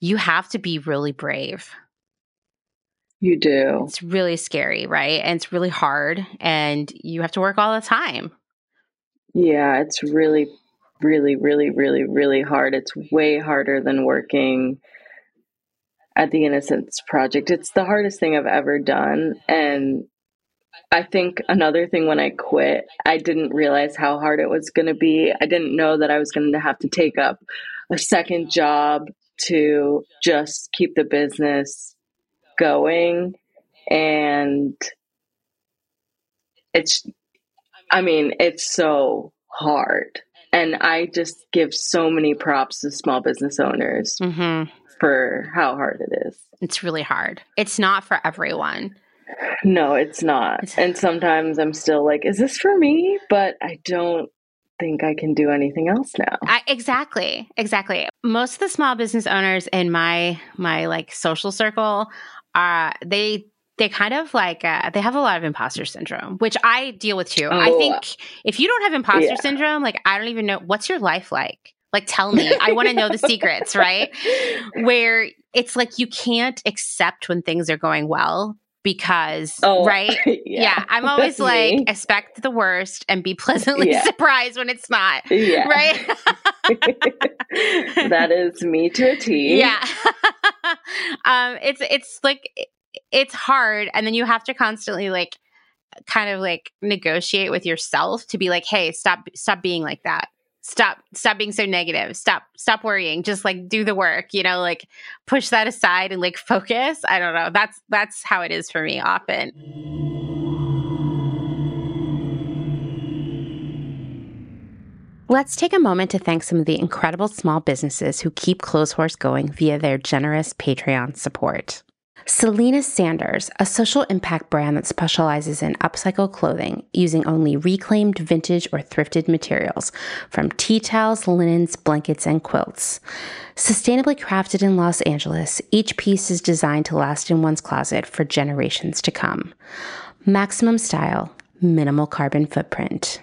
you 0.00 0.16
have 0.16 0.48
to 0.50 0.58
be 0.58 0.78
really 0.78 1.12
brave. 1.12 1.70
You 3.20 3.38
do. 3.38 3.84
It's 3.84 4.02
really 4.02 4.36
scary, 4.36 4.86
right? 4.86 5.20
And 5.24 5.36
it's 5.36 5.50
really 5.50 5.70
hard 5.70 6.24
and 6.40 6.90
you 6.94 7.22
have 7.22 7.32
to 7.32 7.40
work 7.40 7.58
all 7.58 7.74
the 7.74 7.84
time. 7.84 8.30
Yeah, 9.34 9.80
it's 9.80 10.02
really, 10.02 10.48
really, 11.02 11.34
really, 11.34 11.70
really, 11.70 12.04
really 12.04 12.42
hard. 12.42 12.74
It's 12.74 12.94
way 13.10 13.38
harder 13.38 13.80
than 13.80 14.04
working 14.04 14.78
at 16.18 16.32
the 16.32 16.44
Innocence 16.44 17.00
Project. 17.06 17.48
It's 17.48 17.70
the 17.70 17.84
hardest 17.84 18.18
thing 18.18 18.36
I've 18.36 18.44
ever 18.44 18.80
done. 18.80 19.36
And 19.48 20.04
I 20.90 21.04
think 21.04 21.40
another 21.48 21.86
thing 21.86 22.08
when 22.08 22.18
I 22.18 22.30
quit, 22.30 22.86
I 23.06 23.18
didn't 23.18 23.54
realize 23.54 23.96
how 23.96 24.18
hard 24.18 24.40
it 24.40 24.50
was 24.50 24.70
going 24.70 24.86
to 24.86 24.94
be. 24.94 25.32
I 25.40 25.46
didn't 25.46 25.76
know 25.76 25.98
that 25.98 26.10
I 26.10 26.18
was 26.18 26.32
going 26.32 26.52
to 26.52 26.60
have 26.60 26.78
to 26.80 26.88
take 26.88 27.18
up 27.18 27.38
a 27.90 27.96
second 27.96 28.50
job 28.50 29.06
to 29.46 30.04
just 30.22 30.72
keep 30.72 30.96
the 30.96 31.04
business 31.04 31.94
going. 32.58 33.36
And 33.88 34.74
it's, 36.74 37.06
I 37.92 38.00
mean, 38.02 38.34
it's 38.40 38.66
so 38.66 39.32
hard. 39.46 40.20
And 40.52 40.74
I 40.74 41.06
just 41.06 41.46
give 41.52 41.72
so 41.72 42.10
many 42.10 42.34
props 42.34 42.80
to 42.80 42.90
small 42.90 43.20
business 43.20 43.60
owners 43.60 44.18
mm-hmm 44.20 44.70
for 45.00 45.50
how 45.54 45.74
hard 45.74 46.00
it 46.00 46.26
is. 46.26 46.38
It's 46.60 46.82
really 46.82 47.02
hard. 47.02 47.42
It's 47.56 47.78
not 47.78 48.04
for 48.04 48.20
everyone. 48.24 48.96
No, 49.64 49.94
it's 49.94 50.22
not. 50.22 50.76
And 50.78 50.96
sometimes 50.96 51.58
I'm 51.58 51.74
still 51.74 52.04
like, 52.04 52.24
is 52.24 52.38
this 52.38 52.58
for 52.58 52.76
me? 52.78 53.18
But 53.28 53.56
I 53.62 53.78
don't 53.84 54.30
think 54.80 55.02
I 55.02 55.14
can 55.14 55.34
do 55.34 55.50
anything 55.50 55.88
else 55.88 56.12
now. 56.18 56.36
I, 56.42 56.62
exactly. 56.66 57.48
Exactly. 57.56 58.08
Most 58.22 58.54
of 58.54 58.60
the 58.60 58.68
small 58.68 58.94
business 58.94 59.26
owners 59.26 59.66
in 59.68 59.90
my 59.90 60.40
my 60.56 60.86
like 60.86 61.12
social 61.12 61.50
circle 61.50 62.06
uh 62.54 62.92
they 63.04 63.44
they 63.78 63.88
kind 63.88 64.12
of 64.12 64.34
like 64.34 64.64
uh, 64.64 64.90
they 64.90 65.00
have 65.00 65.14
a 65.14 65.20
lot 65.20 65.38
of 65.38 65.44
imposter 65.44 65.84
syndrome, 65.84 66.36
which 66.38 66.56
I 66.62 66.90
deal 66.92 67.16
with 67.16 67.30
too. 67.30 67.48
Oh, 67.50 67.58
I 67.58 67.70
think 67.78 68.16
if 68.44 68.60
you 68.60 68.68
don't 68.68 68.82
have 68.82 68.92
imposter 68.92 69.26
yeah. 69.26 69.36
syndrome, 69.36 69.82
like 69.82 70.00
I 70.04 70.18
don't 70.18 70.28
even 70.28 70.46
know 70.46 70.58
what's 70.58 70.88
your 70.88 70.98
life 70.98 71.32
like. 71.32 71.74
Like, 71.92 72.04
tell 72.06 72.32
me. 72.32 72.52
I 72.60 72.72
want 72.72 72.88
to 72.88 72.94
know 72.94 73.08
the 73.08 73.18
secrets, 73.18 73.74
right? 73.74 74.10
Where 74.74 75.28
it's 75.54 75.74
like 75.74 75.98
you 75.98 76.06
can't 76.06 76.60
accept 76.66 77.28
when 77.28 77.42
things 77.42 77.70
are 77.70 77.78
going 77.78 78.08
well 78.08 78.56
because, 78.82 79.58
oh, 79.62 79.84
right? 79.84 80.16
Yeah. 80.26 80.62
yeah. 80.62 80.84
I'm 80.88 81.04
always 81.08 81.38
like, 81.38 81.80
expect 81.88 82.42
the 82.42 82.50
worst 82.50 83.04
and 83.08 83.22
be 83.22 83.34
pleasantly 83.34 83.90
yeah. 83.90 84.02
surprised 84.02 84.58
when 84.58 84.68
it's 84.68 84.90
not. 84.90 85.30
Yeah. 85.30 85.66
Right. 85.68 86.06
that 88.08 88.30
is 88.30 88.62
me 88.62 88.90
to 88.90 89.12
a 89.12 89.16
T. 89.16 89.58
Yeah. 89.58 89.82
um, 91.24 91.58
it's, 91.62 91.80
it's 91.80 92.20
like, 92.22 92.50
it's 93.10 93.34
hard. 93.34 93.88
And 93.94 94.06
then 94.06 94.14
you 94.14 94.24
have 94.24 94.44
to 94.44 94.54
constantly 94.54 95.10
like, 95.10 95.38
kind 96.06 96.30
of 96.30 96.40
like 96.40 96.70
negotiate 96.82 97.50
with 97.50 97.66
yourself 97.66 98.26
to 98.28 98.38
be 98.38 98.50
like, 98.50 98.64
hey, 98.66 98.92
stop, 98.92 99.20
stop 99.34 99.62
being 99.62 99.82
like 99.82 100.02
that 100.04 100.28
stop 100.68 100.98
stop 101.14 101.38
being 101.38 101.52
so 101.52 101.64
negative. 101.64 102.16
Stop 102.16 102.42
stop 102.56 102.84
worrying. 102.84 103.22
Just 103.22 103.44
like 103.44 103.68
do 103.68 103.84
the 103.84 103.94
work 103.94 104.34
you 104.34 104.42
know 104.42 104.60
like 104.60 104.86
push 105.26 105.48
that 105.48 105.66
aside 105.66 106.12
and 106.12 106.20
like 106.20 106.36
focus. 106.36 107.00
I 107.08 107.18
don't 107.18 107.34
know. 107.34 107.50
That's 107.50 107.80
that's 107.88 108.22
how 108.22 108.42
it 108.42 108.52
is 108.52 108.70
for 108.70 108.82
me 108.82 109.00
often. 109.00 109.52
Let's 115.30 115.56
take 115.56 115.74
a 115.74 115.78
moment 115.78 116.10
to 116.12 116.18
thank 116.18 116.42
some 116.42 116.58
of 116.58 116.64
the 116.64 116.78
incredible 116.78 117.28
small 117.28 117.60
businesses 117.60 118.20
who 118.20 118.30
keep 118.30 118.62
Clotheshorse 118.62 119.18
going 119.18 119.52
via 119.52 119.78
their 119.78 119.98
generous 119.98 120.54
Patreon 120.54 121.18
support. 121.18 121.82
Selena 122.28 122.82
Sanders, 122.82 123.50
a 123.58 123.64
social 123.64 124.02
impact 124.02 124.50
brand 124.50 124.76
that 124.76 124.86
specializes 124.86 125.62
in 125.62 125.72
upcycle 125.76 126.30
clothing 126.30 126.84
using 126.92 127.26
only 127.26 127.56
reclaimed 127.56 128.18
vintage 128.18 128.68
or 128.70 128.80
thrifted 128.80 129.28
materials 129.28 129.90
from 130.28 130.50
tea 130.50 130.78
towels, 130.78 131.26
linens, 131.26 131.74
blankets, 131.74 132.26
and 132.26 132.42
quilts. 132.42 133.00
Sustainably 133.56 134.14
crafted 134.14 134.62
in 134.62 134.76
Los 134.76 135.00
Angeles, 135.02 135.62
each 135.70 135.96
piece 135.96 136.30
is 136.30 136.42
designed 136.42 136.84
to 136.84 136.98
last 136.98 137.30
in 137.30 137.40
one's 137.40 137.62
closet 137.62 138.04
for 138.04 138.24
generations 138.24 139.00
to 139.00 139.10
come. 139.10 139.54
Maximum 140.26 140.76
style, 140.76 141.34
minimal 141.62 142.06
carbon 142.06 142.44
footprint. 142.44 143.22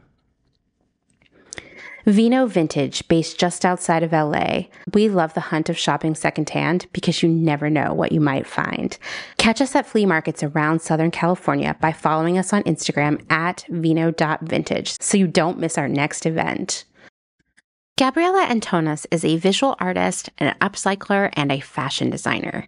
Vino 2.05 2.45
Vintage, 2.45 3.07
based 3.07 3.39
just 3.39 3.65
outside 3.65 4.03
of 4.03 4.11
LA. 4.11 4.63
We 4.93 5.09
love 5.09 5.33
the 5.33 5.41
hunt 5.41 5.69
of 5.69 5.77
shopping 5.77 6.15
secondhand 6.15 6.87
because 6.93 7.21
you 7.21 7.29
never 7.29 7.69
know 7.69 7.93
what 7.93 8.11
you 8.11 8.19
might 8.19 8.47
find. 8.47 8.97
Catch 9.37 9.61
us 9.61 9.75
at 9.75 9.85
flea 9.85 10.05
markets 10.05 10.43
around 10.43 10.81
Southern 10.81 11.11
California 11.11 11.75
by 11.79 11.91
following 11.91 12.37
us 12.37 12.53
on 12.53 12.63
Instagram 12.63 13.21
at 13.31 13.65
vino.vintage 13.69 14.99
so 14.99 15.17
you 15.17 15.27
don't 15.27 15.59
miss 15.59 15.77
our 15.77 15.87
next 15.87 16.25
event. 16.25 16.85
Gabriella 17.97 18.47
Antonis 18.49 19.05
is 19.11 19.23
a 19.23 19.37
visual 19.37 19.75
artist, 19.77 20.29
an 20.39 20.55
upcycler, 20.59 21.29
and 21.33 21.51
a 21.51 21.59
fashion 21.59 22.09
designer. 22.09 22.65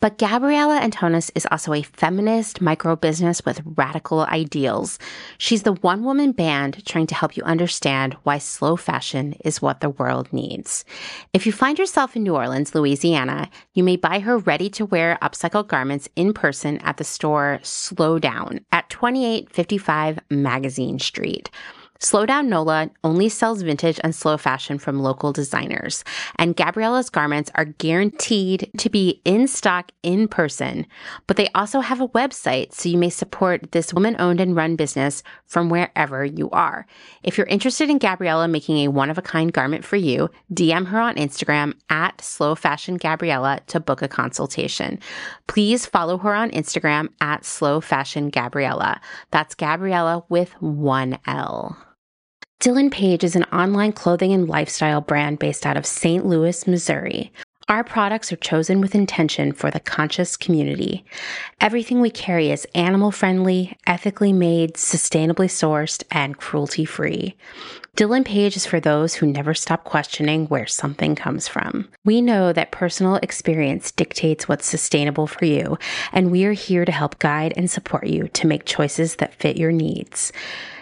But 0.00 0.18
Gabriella 0.18 0.80
Antonis 0.80 1.30
is 1.36 1.46
also 1.52 1.72
a 1.72 1.82
feminist 1.82 2.60
micro 2.60 2.96
business 2.96 3.44
with 3.44 3.62
radical 3.64 4.22
ideals. 4.22 4.98
She's 5.38 5.62
the 5.62 5.74
one 5.74 6.02
woman 6.02 6.32
band 6.32 6.84
trying 6.84 7.06
to 7.08 7.14
help 7.14 7.36
you 7.36 7.44
understand 7.44 8.16
why 8.24 8.38
slow 8.38 8.74
fashion 8.74 9.34
is 9.44 9.62
what 9.62 9.82
the 9.82 9.90
world 9.90 10.32
needs. 10.32 10.84
If 11.32 11.46
you 11.46 11.52
find 11.52 11.78
yourself 11.78 12.16
in 12.16 12.24
New 12.24 12.34
Orleans, 12.34 12.74
Louisiana, 12.74 13.50
you 13.74 13.84
may 13.84 13.94
buy 13.94 14.18
her 14.18 14.38
ready 14.38 14.68
to 14.70 14.86
wear 14.86 15.16
upcycled 15.22 15.68
garments 15.68 16.08
in 16.16 16.32
person 16.32 16.78
at 16.78 16.96
the 16.96 17.04
store 17.04 17.60
Slow 17.62 18.18
Down 18.18 18.64
at 18.72 18.90
2855 18.90 20.18
Magazine 20.28 20.98
Street. 20.98 21.50
Slow 22.02 22.26
Down 22.26 22.48
Nola 22.48 22.90
only 23.04 23.28
sells 23.28 23.62
vintage 23.62 24.00
and 24.02 24.12
slow 24.12 24.36
fashion 24.36 24.76
from 24.76 24.98
local 24.98 25.32
designers, 25.32 26.02
and 26.34 26.56
Gabriella's 26.56 27.08
garments 27.08 27.48
are 27.54 27.64
guaranteed 27.64 28.68
to 28.78 28.90
be 28.90 29.22
in 29.24 29.46
stock 29.46 29.92
in 30.02 30.26
person. 30.26 30.84
But 31.28 31.36
they 31.36 31.48
also 31.54 31.78
have 31.78 32.00
a 32.00 32.08
website, 32.08 32.72
so 32.72 32.88
you 32.88 32.98
may 32.98 33.08
support 33.08 33.70
this 33.70 33.94
woman 33.94 34.16
owned 34.18 34.40
and 34.40 34.56
run 34.56 34.74
business 34.74 35.22
from 35.46 35.70
wherever 35.70 36.24
you 36.24 36.50
are. 36.50 36.86
If 37.22 37.38
you're 37.38 37.46
interested 37.46 37.88
in 37.88 37.98
Gabriella 37.98 38.48
making 38.48 38.78
a 38.78 38.88
one 38.88 39.08
of 39.08 39.16
a 39.16 39.22
kind 39.22 39.52
garment 39.52 39.84
for 39.84 39.94
you, 39.94 40.28
DM 40.52 40.88
her 40.88 40.98
on 40.98 41.14
Instagram 41.14 41.74
at 41.88 42.20
Slow 42.20 42.56
Fashion 42.56 42.96
Gabriella 42.96 43.60
to 43.68 43.78
book 43.78 44.02
a 44.02 44.08
consultation. 44.08 44.98
Please 45.46 45.86
follow 45.86 46.18
her 46.18 46.34
on 46.34 46.50
Instagram 46.50 47.10
at 47.20 47.44
Slow 47.44 47.80
Fashion 47.80 48.28
Gabriella. 48.28 49.00
That's 49.30 49.54
Gabriella 49.54 50.24
with 50.28 50.60
one 50.60 51.16
L. 51.26 51.78
Dylan 52.62 52.92
Page 52.92 53.24
is 53.24 53.34
an 53.34 53.42
online 53.52 53.90
clothing 53.90 54.32
and 54.32 54.48
lifestyle 54.48 55.00
brand 55.00 55.40
based 55.40 55.66
out 55.66 55.76
of 55.76 55.84
St. 55.84 56.24
Louis, 56.24 56.64
Missouri. 56.68 57.32
Our 57.68 57.82
products 57.82 58.32
are 58.32 58.36
chosen 58.36 58.80
with 58.80 58.94
intention 58.94 59.50
for 59.50 59.68
the 59.72 59.80
conscious 59.80 60.36
community. 60.36 61.04
Everything 61.60 62.00
we 62.00 62.10
carry 62.10 62.52
is 62.52 62.64
animal 62.72 63.10
friendly, 63.10 63.76
ethically 63.88 64.32
made, 64.32 64.74
sustainably 64.74 65.48
sourced, 65.48 66.04
and 66.12 66.38
cruelty 66.38 66.84
free. 66.84 67.34
Dylan 67.96 68.24
Page 68.24 68.56
is 68.56 68.64
for 68.64 68.78
those 68.78 69.14
who 69.14 69.26
never 69.26 69.54
stop 69.54 69.82
questioning 69.82 70.46
where 70.46 70.68
something 70.68 71.16
comes 71.16 71.48
from. 71.48 71.88
We 72.04 72.22
know 72.22 72.52
that 72.52 72.70
personal 72.70 73.16
experience 73.16 73.90
dictates 73.90 74.48
what's 74.48 74.66
sustainable 74.66 75.26
for 75.26 75.46
you, 75.46 75.78
and 76.12 76.30
we 76.30 76.44
are 76.44 76.52
here 76.52 76.84
to 76.84 76.92
help 76.92 77.18
guide 77.18 77.54
and 77.56 77.68
support 77.68 78.06
you 78.06 78.28
to 78.28 78.46
make 78.46 78.66
choices 78.66 79.16
that 79.16 79.34
fit 79.34 79.56
your 79.56 79.72
needs. 79.72 80.32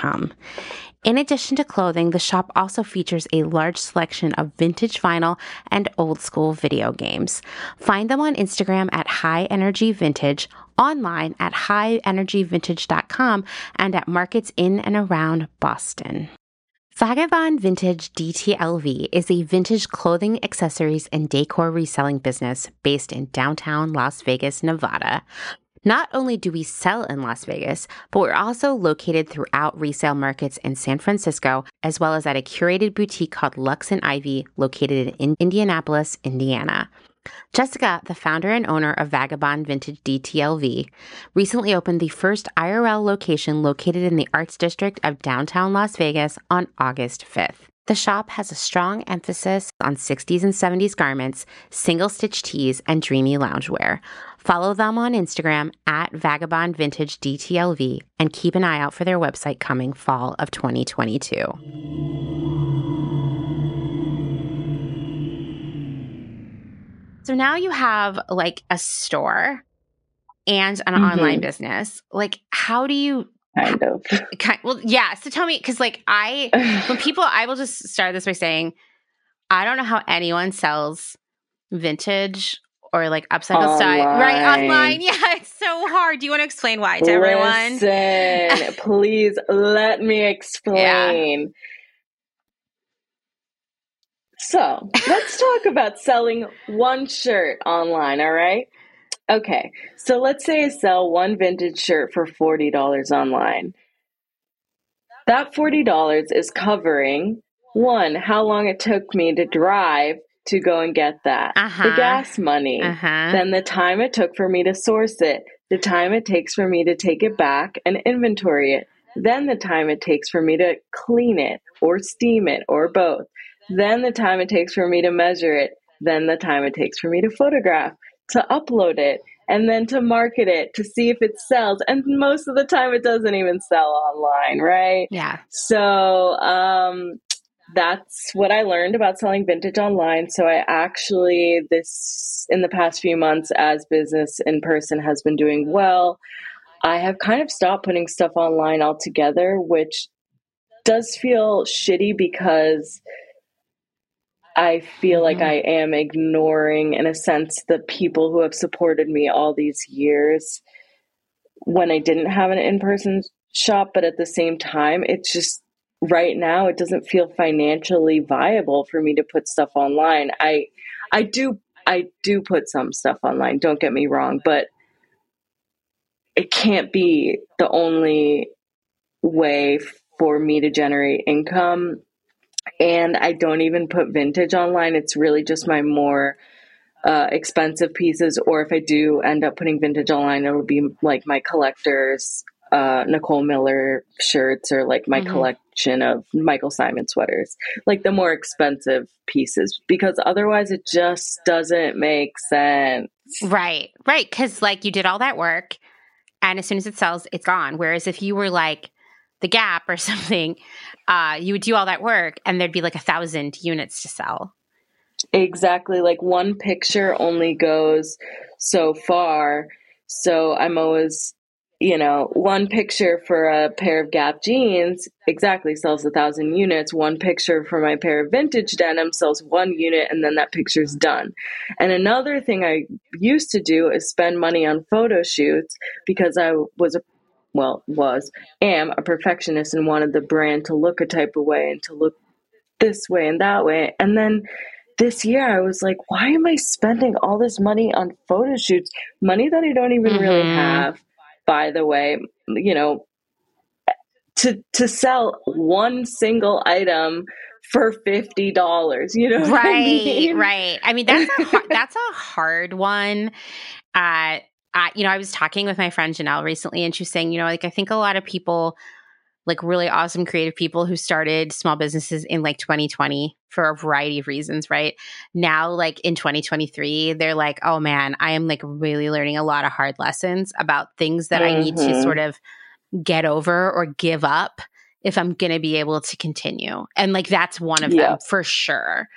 come. 0.00 0.32
In 1.02 1.16
addition 1.16 1.56
to 1.56 1.64
clothing, 1.64 2.10
the 2.10 2.18
shop 2.18 2.50
also 2.54 2.82
features 2.82 3.26
a 3.32 3.44
large 3.44 3.78
selection 3.78 4.34
of 4.34 4.52
vintage 4.58 5.00
vinyl 5.00 5.38
and 5.70 5.88
old 5.96 6.20
school 6.20 6.52
video 6.52 6.92
games. 6.92 7.40
Find 7.78 8.10
them 8.10 8.20
on 8.20 8.34
Instagram 8.34 8.90
at 8.92 9.06
High 9.06 9.44
Energy 9.44 9.92
Vintage, 9.92 10.46
online 10.76 11.34
at 11.38 11.54
highenergyvintage.com, 11.54 13.44
and 13.76 13.94
at 13.94 14.08
markets 14.08 14.52
in 14.58 14.80
and 14.80 14.96
around 14.96 15.48
Boston. 15.58 16.28
Vagabond 16.94 17.60
Vintage 17.60 18.12
DTLV 18.12 19.08
is 19.10 19.30
a 19.30 19.42
vintage 19.42 19.88
clothing, 19.88 20.42
accessories, 20.44 21.06
and 21.06 21.30
decor 21.30 21.70
reselling 21.70 22.18
business 22.18 22.68
based 22.82 23.10
in 23.10 23.30
downtown 23.32 23.94
Las 23.94 24.20
Vegas, 24.20 24.62
Nevada. 24.62 25.22
Not 25.84 26.10
only 26.12 26.36
do 26.36 26.52
we 26.52 26.62
sell 26.62 27.04
in 27.04 27.22
Las 27.22 27.46
Vegas, 27.46 27.88
but 28.10 28.20
we're 28.20 28.34
also 28.34 28.74
located 28.74 29.30
throughout 29.30 29.80
resale 29.80 30.14
markets 30.14 30.58
in 30.58 30.76
San 30.76 30.98
Francisco, 30.98 31.64
as 31.82 31.98
well 31.98 32.12
as 32.12 32.26
at 32.26 32.36
a 32.36 32.42
curated 32.42 32.92
boutique 32.92 33.30
called 33.30 33.56
Lux 33.56 33.90
and 33.90 34.00
Ivy, 34.02 34.46
located 34.58 35.16
in 35.18 35.36
Indianapolis, 35.40 36.18
Indiana. 36.22 36.90
Jessica, 37.54 38.02
the 38.04 38.14
founder 38.14 38.50
and 38.50 38.68
owner 38.68 38.92
of 38.92 39.08
Vagabond 39.08 39.66
Vintage 39.66 40.02
DTLV, 40.02 40.86
recently 41.32 41.74
opened 41.74 42.00
the 42.00 42.08
first 42.08 42.46
IRL 42.58 43.02
location 43.02 43.62
located 43.62 44.02
in 44.02 44.16
the 44.16 44.28
Arts 44.34 44.58
District 44.58 45.00
of 45.02 45.22
downtown 45.22 45.72
Las 45.72 45.96
Vegas 45.96 46.38
on 46.50 46.66
August 46.76 47.24
5th. 47.24 47.70
The 47.90 47.94
shop 47.96 48.30
has 48.30 48.52
a 48.52 48.54
strong 48.54 49.02
emphasis 49.04 49.72
on 49.80 49.96
60s 49.96 50.44
and 50.44 50.52
70s 50.52 50.94
garments, 50.94 51.44
single 51.70 52.08
stitch 52.08 52.42
tees, 52.42 52.80
and 52.86 53.02
dreamy 53.02 53.36
loungewear. 53.36 53.98
Follow 54.40 54.72
them 54.72 54.96
on 54.96 55.12
Instagram 55.12 55.70
at 55.86 56.12
Vagabond 56.12 56.74
Vintage 56.74 57.20
DTLV 57.20 58.00
and 58.18 58.32
keep 58.32 58.54
an 58.54 58.64
eye 58.64 58.80
out 58.80 58.94
for 58.94 59.04
their 59.04 59.18
website 59.18 59.60
coming 59.60 59.92
fall 59.92 60.34
of 60.38 60.50
2022. 60.50 61.36
So 67.24 67.34
now 67.34 67.56
you 67.56 67.70
have 67.70 68.18
like 68.30 68.62
a 68.70 68.78
store 68.78 69.62
and 70.46 70.80
an 70.86 70.94
mm-hmm. 70.94 71.04
online 71.04 71.40
business. 71.40 72.00
Like, 72.10 72.40
how 72.48 72.86
do 72.86 72.94
you 72.94 73.28
kind 73.54 73.82
of. 73.82 74.02
Kind, 74.38 74.60
well, 74.62 74.80
yeah. 74.82 75.14
So 75.14 75.28
tell 75.28 75.44
me, 75.44 75.58
because 75.58 75.78
like 75.78 76.02
I, 76.06 76.48
when 76.88 76.96
people, 76.98 77.24
I 77.26 77.44
will 77.44 77.56
just 77.56 77.88
start 77.90 78.14
this 78.14 78.24
by 78.24 78.32
saying, 78.32 78.72
I 79.50 79.66
don't 79.66 79.76
know 79.76 79.84
how 79.84 80.02
anyone 80.08 80.52
sells 80.52 81.18
vintage 81.70 82.58
or 82.92 83.08
like 83.08 83.28
upcycle 83.28 83.76
style, 83.76 84.18
right? 84.18 84.58
Online, 84.58 85.00
yeah, 85.00 85.12
it's 85.36 85.52
so 85.52 85.88
hard. 85.88 86.20
Do 86.20 86.26
you 86.26 86.32
want 86.32 86.40
to 86.40 86.44
explain 86.44 86.80
why 86.80 86.98
to 87.00 87.04
Listen, 87.04 87.88
everyone? 87.88 88.74
Please 88.76 89.38
let 89.48 90.00
me 90.00 90.26
explain. 90.26 91.40
Yeah. 91.40 91.46
So 94.38 94.88
let's 95.06 95.38
talk 95.38 95.66
about 95.66 95.98
selling 95.98 96.46
one 96.66 97.06
shirt 97.06 97.60
online. 97.66 98.20
All 98.20 98.32
right. 98.32 98.66
Okay, 99.30 99.70
so 99.96 100.18
let's 100.18 100.44
say 100.44 100.64
I 100.64 100.70
sell 100.70 101.08
one 101.08 101.38
vintage 101.38 101.78
shirt 101.78 102.12
for 102.12 102.26
$40 102.26 103.12
online. 103.12 103.74
That 105.28 105.54
$40 105.54 106.24
is 106.32 106.50
covering 106.50 107.40
one, 107.72 108.16
how 108.16 108.42
long 108.42 108.66
it 108.66 108.80
took 108.80 109.14
me 109.14 109.32
to 109.34 109.46
drive 109.46 110.16
to 110.50 110.60
go 110.60 110.80
and 110.80 110.94
get 110.94 111.20
that, 111.24 111.52
uh-huh. 111.56 111.90
the 111.90 111.96
gas 111.96 112.38
money, 112.38 112.80
uh-huh. 112.82 113.30
then 113.32 113.50
the 113.50 113.62
time 113.62 114.00
it 114.00 114.12
took 114.12 114.36
for 114.36 114.48
me 114.48 114.62
to 114.64 114.74
source 114.74 115.20
it, 115.20 115.42
the 115.70 115.78
time 115.78 116.12
it 116.12 116.24
takes 116.24 116.54
for 116.54 116.68
me 116.68 116.84
to 116.84 116.96
take 116.96 117.22
it 117.22 117.36
back 117.36 117.78
and 117.86 117.98
inventory 118.04 118.74
it, 118.74 118.86
then 119.16 119.46
the 119.46 119.56
time 119.56 119.88
it 119.88 120.00
takes 120.00 120.28
for 120.28 120.40
me 120.40 120.56
to 120.56 120.74
clean 120.92 121.38
it 121.38 121.60
or 121.80 121.98
steam 121.98 122.48
it 122.48 122.62
or 122.68 122.88
both, 122.88 123.26
then 123.68 124.02
the 124.02 124.12
time 124.12 124.40
it 124.40 124.48
takes 124.48 124.74
for 124.74 124.88
me 124.88 125.02
to 125.02 125.10
measure 125.10 125.56
it, 125.56 125.72
then 126.00 126.26
the 126.26 126.36
time 126.36 126.64
it 126.64 126.74
takes 126.74 126.98
for 126.98 127.08
me 127.08 127.20
to 127.20 127.30
photograph 127.30 127.92
to 128.30 128.44
upload 128.50 128.98
it 128.98 129.20
and 129.48 129.68
then 129.68 129.84
to 129.84 130.00
market 130.00 130.46
it 130.46 130.72
to 130.74 130.84
see 130.84 131.10
if 131.10 131.18
it 131.20 131.32
sells. 131.48 131.82
And 131.88 132.04
most 132.06 132.46
of 132.46 132.54
the 132.54 132.64
time, 132.64 132.94
it 132.94 133.02
doesn't 133.02 133.34
even 133.34 133.60
sell 133.60 133.90
online, 133.90 134.60
right? 134.60 135.08
Yeah. 135.10 135.38
So, 135.48 136.36
um, 136.38 137.20
that's 137.74 138.30
what 138.34 138.50
I 138.50 138.62
learned 138.62 138.94
about 138.94 139.18
selling 139.18 139.46
vintage 139.46 139.78
online. 139.78 140.30
So 140.30 140.46
I 140.46 140.64
actually 140.66 141.62
this 141.70 142.46
in 142.48 142.62
the 142.62 142.68
past 142.68 143.00
few 143.00 143.16
months 143.16 143.50
as 143.56 143.86
business 143.90 144.40
in 144.44 144.60
person 144.60 145.00
has 145.00 145.22
been 145.22 145.36
doing 145.36 145.70
well. 145.70 146.18
I 146.82 146.98
have 146.98 147.18
kind 147.18 147.42
of 147.42 147.50
stopped 147.50 147.84
putting 147.84 148.08
stuff 148.08 148.32
online 148.36 148.82
altogether, 148.82 149.60
which 149.60 150.08
does 150.84 151.16
feel 151.16 151.64
shitty 151.64 152.16
because 152.16 153.00
I 154.56 154.80
feel 155.00 155.22
like 155.22 155.38
mm-hmm. 155.38 155.68
I 155.68 155.72
am 155.80 155.94
ignoring, 155.94 156.94
in 156.94 157.06
a 157.06 157.14
sense, 157.14 157.62
the 157.68 157.78
people 157.78 158.32
who 158.32 158.42
have 158.42 158.54
supported 158.54 159.08
me 159.08 159.28
all 159.28 159.54
these 159.54 159.84
years 159.88 160.60
when 161.66 161.90
I 161.90 161.98
didn't 161.98 162.30
have 162.30 162.50
an 162.50 162.58
in 162.58 162.80
person 162.80 163.22
shop. 163.52 163.90
But 163.94 164.04
at 164.04 164.16
the 164.16 164.26
same 164.26 164.58
time, 164.58 165.04
it's 165.06 165.32
just 165.32 165.62
right 166.00 166.36
now, 166.36 166.68
it 166.68 166.76
doesn't 166.76 167.08
feel 167.08 167.28
financially 167.36 168.20
viable 168.20 168.86
for 168.90 169.00
me 169.00 169.14
to 169.14 169.24
put 169.24 169.48
stuff 169.48 169.70
online. 169.74 170.30
I, 170.40 170.66
I 171.12 171.22
do, 171.22 171.58
I 171.86 172.06
do 172.22 172.42
put 172.42 172.68
some 172.68 172.92
stuff 172.92 173.18
online. 173.22 173.58
Don't 173.58 173.80
get 173.80 173.92
me 173.92 174.06
wrong, 174.06 174.40
but 174.44 174.66
it 176.36 176.50
can't 176.50 176.92
be 176.92 177.40
the 177.58 177.68
only 177.68 178.48
way 179.22 179.78
for 180.18 180.38
me 180.38 180.60
to 180.60 180.70
generate 180.70 181.24
income 181.26 181.96
and 182.78 183.16
I 183.16 183.32
don't 183.32 183.60
even 183.62 183.88
put 183.88 184.12
vintage 184.12 184.54
online. 184.54 184.94
It's 184.94 185.16
really 185.16 185.44
just 185.44 185.66
my 185.66 185.82
more 185.82 186.36
uh, 187.04 187.28
expensive 187.30 187.94
pieces, 187.94 188.38
or 188.46 188.62
if 188.62 188.72
I 188.72 188.80
do 188.80 189.20
end 189.20 189.44
up 189.44 189.56
putting 189.56 189.80
vintage 189.80 190.10
online, 190.10 190.44
it'll 190.44 190.64
be 190.64 190.82
like 191.02 191.22
my 191.26 191.40
collectors, 191.40 192.44
uh, 192.72 193.04
Nicole 193.06 193.42
Miller 193.42 194.04
shirts, 194.20 194.72
or 194.72 194.84
like 194.84 195.08
my 195.08 195.20
mm-hmm. 195.20 195.30
collection 195.30 196.02
of 196.02 196.24
Michael 196.32 196.70
Simon 196.70 197.08
sweaters, 197.08 197.56
like 197.86 198.02
the 198.02 198.12
more 198.12 198.32
expensive 198.32 199.08
pieces, 199.26 199.80
because 199.86 200.18
otherwise 200.24 200.70
it 200.70 200.86
just 200.86 201.40
doesn't 201.46 201.96
make 201.96 202.38
sense. 202.38 203.10
Right, 203.42 203.90
right. 204.06 204.28
Because 204.28 204.62
like 204.62 204.84
you 204.84 204.90
did 204.90 205.06
all 205.06 205.18
that 205.18 205.36
work, 205.36 205.76
and 206.42 206.58
as 206.58 206.66
soon 206.66 206.78
as 206.78 206.86
it 206.86 206.96
sells, 206.96 207.26
it's 207.32 207.46
gone. 207.46 207.78
Whereas 207.78 208.06
if 208.06 208.22
you 208.22 208.34
were 208.34 208.50
like, 208.50 208.90
the 209.40 209.48
Gap 209.48 209.88
or 209.88 209.96
something, 209.96 210.56
uh, 211.08 211.38
you 211.40 211.54
would 211.54 211.62
do 211.62 211.74
all 211.74 211.86
that 211.86 212.02
work 212.02 212.38
and 212.46 212.60
there'd 212.60 212.72
be 212.72 212.82
like 212.82 212.94
a 212.94 213.00
thousand 213.00 213.62
units 213.62 214.02
to 214.02 214.08
sell. 214.08 214.54
Exactly. 215.32 216.00
Like 216.00 216.22
one 216.22 216.54
picture 216.54 217.20
only 217.20 217.54
goes 217.54 218.16
so 218.58 218.94
far. 218.94 219.68
So 220.06 220.56
I'm 220.56 220.78
always 220.78 221.34
you 221.80 221.96
know, 221.96 222.28
one 222.34 222.66
picture 222.66 223.22
for 223.26 223.48
a 223.48 223.70
pair 223.70 224.04
of 224.04 224.10
Gap 224.10 224.42
jeans 224.42 225.08
exactly 225.26 225.74
sells 225.74 226.04
a 226.04 226.10
thousand 226.10 226.54
units. 226.54 226.92
One 226.92 227.18
picture 227.18 227.64
for 227.64 227.80
my 227.80 227.96
pair 227.96 228.24
of 228.24 228.30
vintage 228.30 228.72
denim 228.72 229.14
sells 229.14 229.42
one 229.42 229.72
unit, 229.72 230.08
and 230.10 230.22
then 230.22 230.34
that 230.34 230.52
picture's 230.52 230.94
done. 230.94 231.32
And 231.78 231.90
another 231.90 232.42
thing 232.42 232.64
I 232.64 232.84
used 233.18 233.50
to 233.52 233.62
do 233.62 233.90
is 233.90 234.10
spend 234.10 234.38
money 234.38 234.66
on 234.66 234.84
photo 234.90 235.22
shoots 235.22 235.74
because 236.06 236.36
I 236.36 236.52
was 236.78 236.94
a 236.94 237.00
well, 237.52 237.82
was, 237.88 238.30
am 238.60 238.92
a 238.96 239.02
perfectionist 239.02 239.74
and 239.74 239.86
wanted 239.86 240.12
the 240.12 240.20
brand 240.20 240.66
to 240.66 240.76
look 240.76 241.00
a 241.00 241.06
type 241.06 241.32
of 241.36 241.44
way 241.44 241.70
and 241.72 241.82
to 241.82 241.94
look 241.94 242.14
this 242.78 243.08
way 243.08 243.26
and 243.26 243.40
that 243.40 243.64
way. 243.64 243.94
And 243.98 244.16
then 244.16 244.42
this 244.98 245.24
year 245.24 245.48
I 245.48 245.60
was 245.60 245.82
like, 245.82 245.96
why 246.08 246.28
am 246.28 246.46
I 246.46 246.54
spending 246.56 247.16
all 247.16 247.38
this 247.38 247.58
money 247.58 247.92
on 247.92 248.16
photo 248.28 248.56
shoots? 248.56 248.90
Money 249.20 249.48
that 249.48 249.64
I 249.64 249.72
don't 249.72 249.92
even 249.92 250.12
mm-hmm. 250.12 250.22
really 250.22 250.42
have, 250.42 251.00
by 251.50 251.72
the 251.72 251.84
way, 251.84 252.16
you 252.46 252.72
know, 252.72 253.04
to 254.36 254.62
to 254.74 254.86
sell 254.86 255.40
one 255.46 256.06
single 256.06 256.62
item 256.64 257.24
for 257.72 257.92
fifty 258.06 258.52
dollars. 258.52 259.16
You 259.16 259.30
know, 259.30 259.50
right, 259.50 259.66
I 259.66 259.80
mean? 259.80 260.36
right. 260.36 260.78
I 260.84 260.92
mean, 260.92 261.06
that's 261.06 261.28
a 261.40 261.42
hard, 261.42 261.64
that's 261.68 261.96
a 261.96 262.14
hard 262.14 262.72
one. 262.74 263.32
Uh, 263.96 264.38
I, 264.72 264.92
you 264.94 265.02
know, 265.02 265.10
I 265.10 265.18
was 265.18 265.32
talking 265.32 265.66
with 265.66 265.76
my 265.76 265.90
friend 265.90 266.14
Janelle 266.14 266.44
recently, 266.44 266.84
and 266.84 266.94
she 266.94 267.02
was 267.02 267.10
saying, 267.10 267.32
you 267.32 267.38
know, 267.38 267.46
like 267.46 267.64
I 267.64 267.70
think 267.70 267.90
a 267.90 267.96
lot 267.96 268.14
of 268.14 268.22
people 268.22 268.76
like 269.46 269.62
really 269.62 269.88
awesome 269.88 270.26
creative 270.26 270.54
people 270.54 270.86
who 270.86 270.96
started 270.96 271.52
small 271.52 271.76
businesses 271.76 272.24
in 272.24 272.42
like 272.42 272.58
2020 272.58 273.36
for 273.48 273.70
a 273.70 273.76
variety 273.76 274.18
of 274.18 274.26
reasons, 274.26 274.70
right? 274.70 274.94
Now, 275.34 275.70
like 275.70 276.00
in 276.00 276.14
2023, 276.14 277.14
they're 277.14 277.34
like, 277.34 277.58
oh 277.62 277.80
man, 277.80 278.16
I 278.20 278.32
am 278.32 278.46
like 278.46 278.60
really 278.62 279.10
learning 279.10 279.36
a 279.36 279.42
lot 279.42 279.64
of 279.64 279.72
hard 279.72 279.96
lessons 279.98 280.52
about 280.58 280.88
things 280.98 281.28
that 281.28 281.42
mm-hmm. 281.42 281.56
I 281.56 281.64
need 281.64 281.76
to 281.76 281.82
mm-hmm. 281.82 282.02
sort 282.02 282.18
of 282.18 282.38
get 283.02 283.24
over 283.24 283.70
or 283.72 283.86
give 283.86 284.24
up 284.24 284.60
if 285.02 285.16
I'm 285.16 285.32
going 285.32 285.52
to 285.52 285.60
be 285.60 285.76
able 285.76 286.00
to 286.00 286.16
continue. 286.16 286.84
And 286.96 287.12
like 287.12 287.28
that's 287.28 287.60
one 287.60 287.82
of 287.82 287.92
yeah. 287.92 288.10
them 288.10 288.18
for 288.28 288.44
sure. 288.44 289.08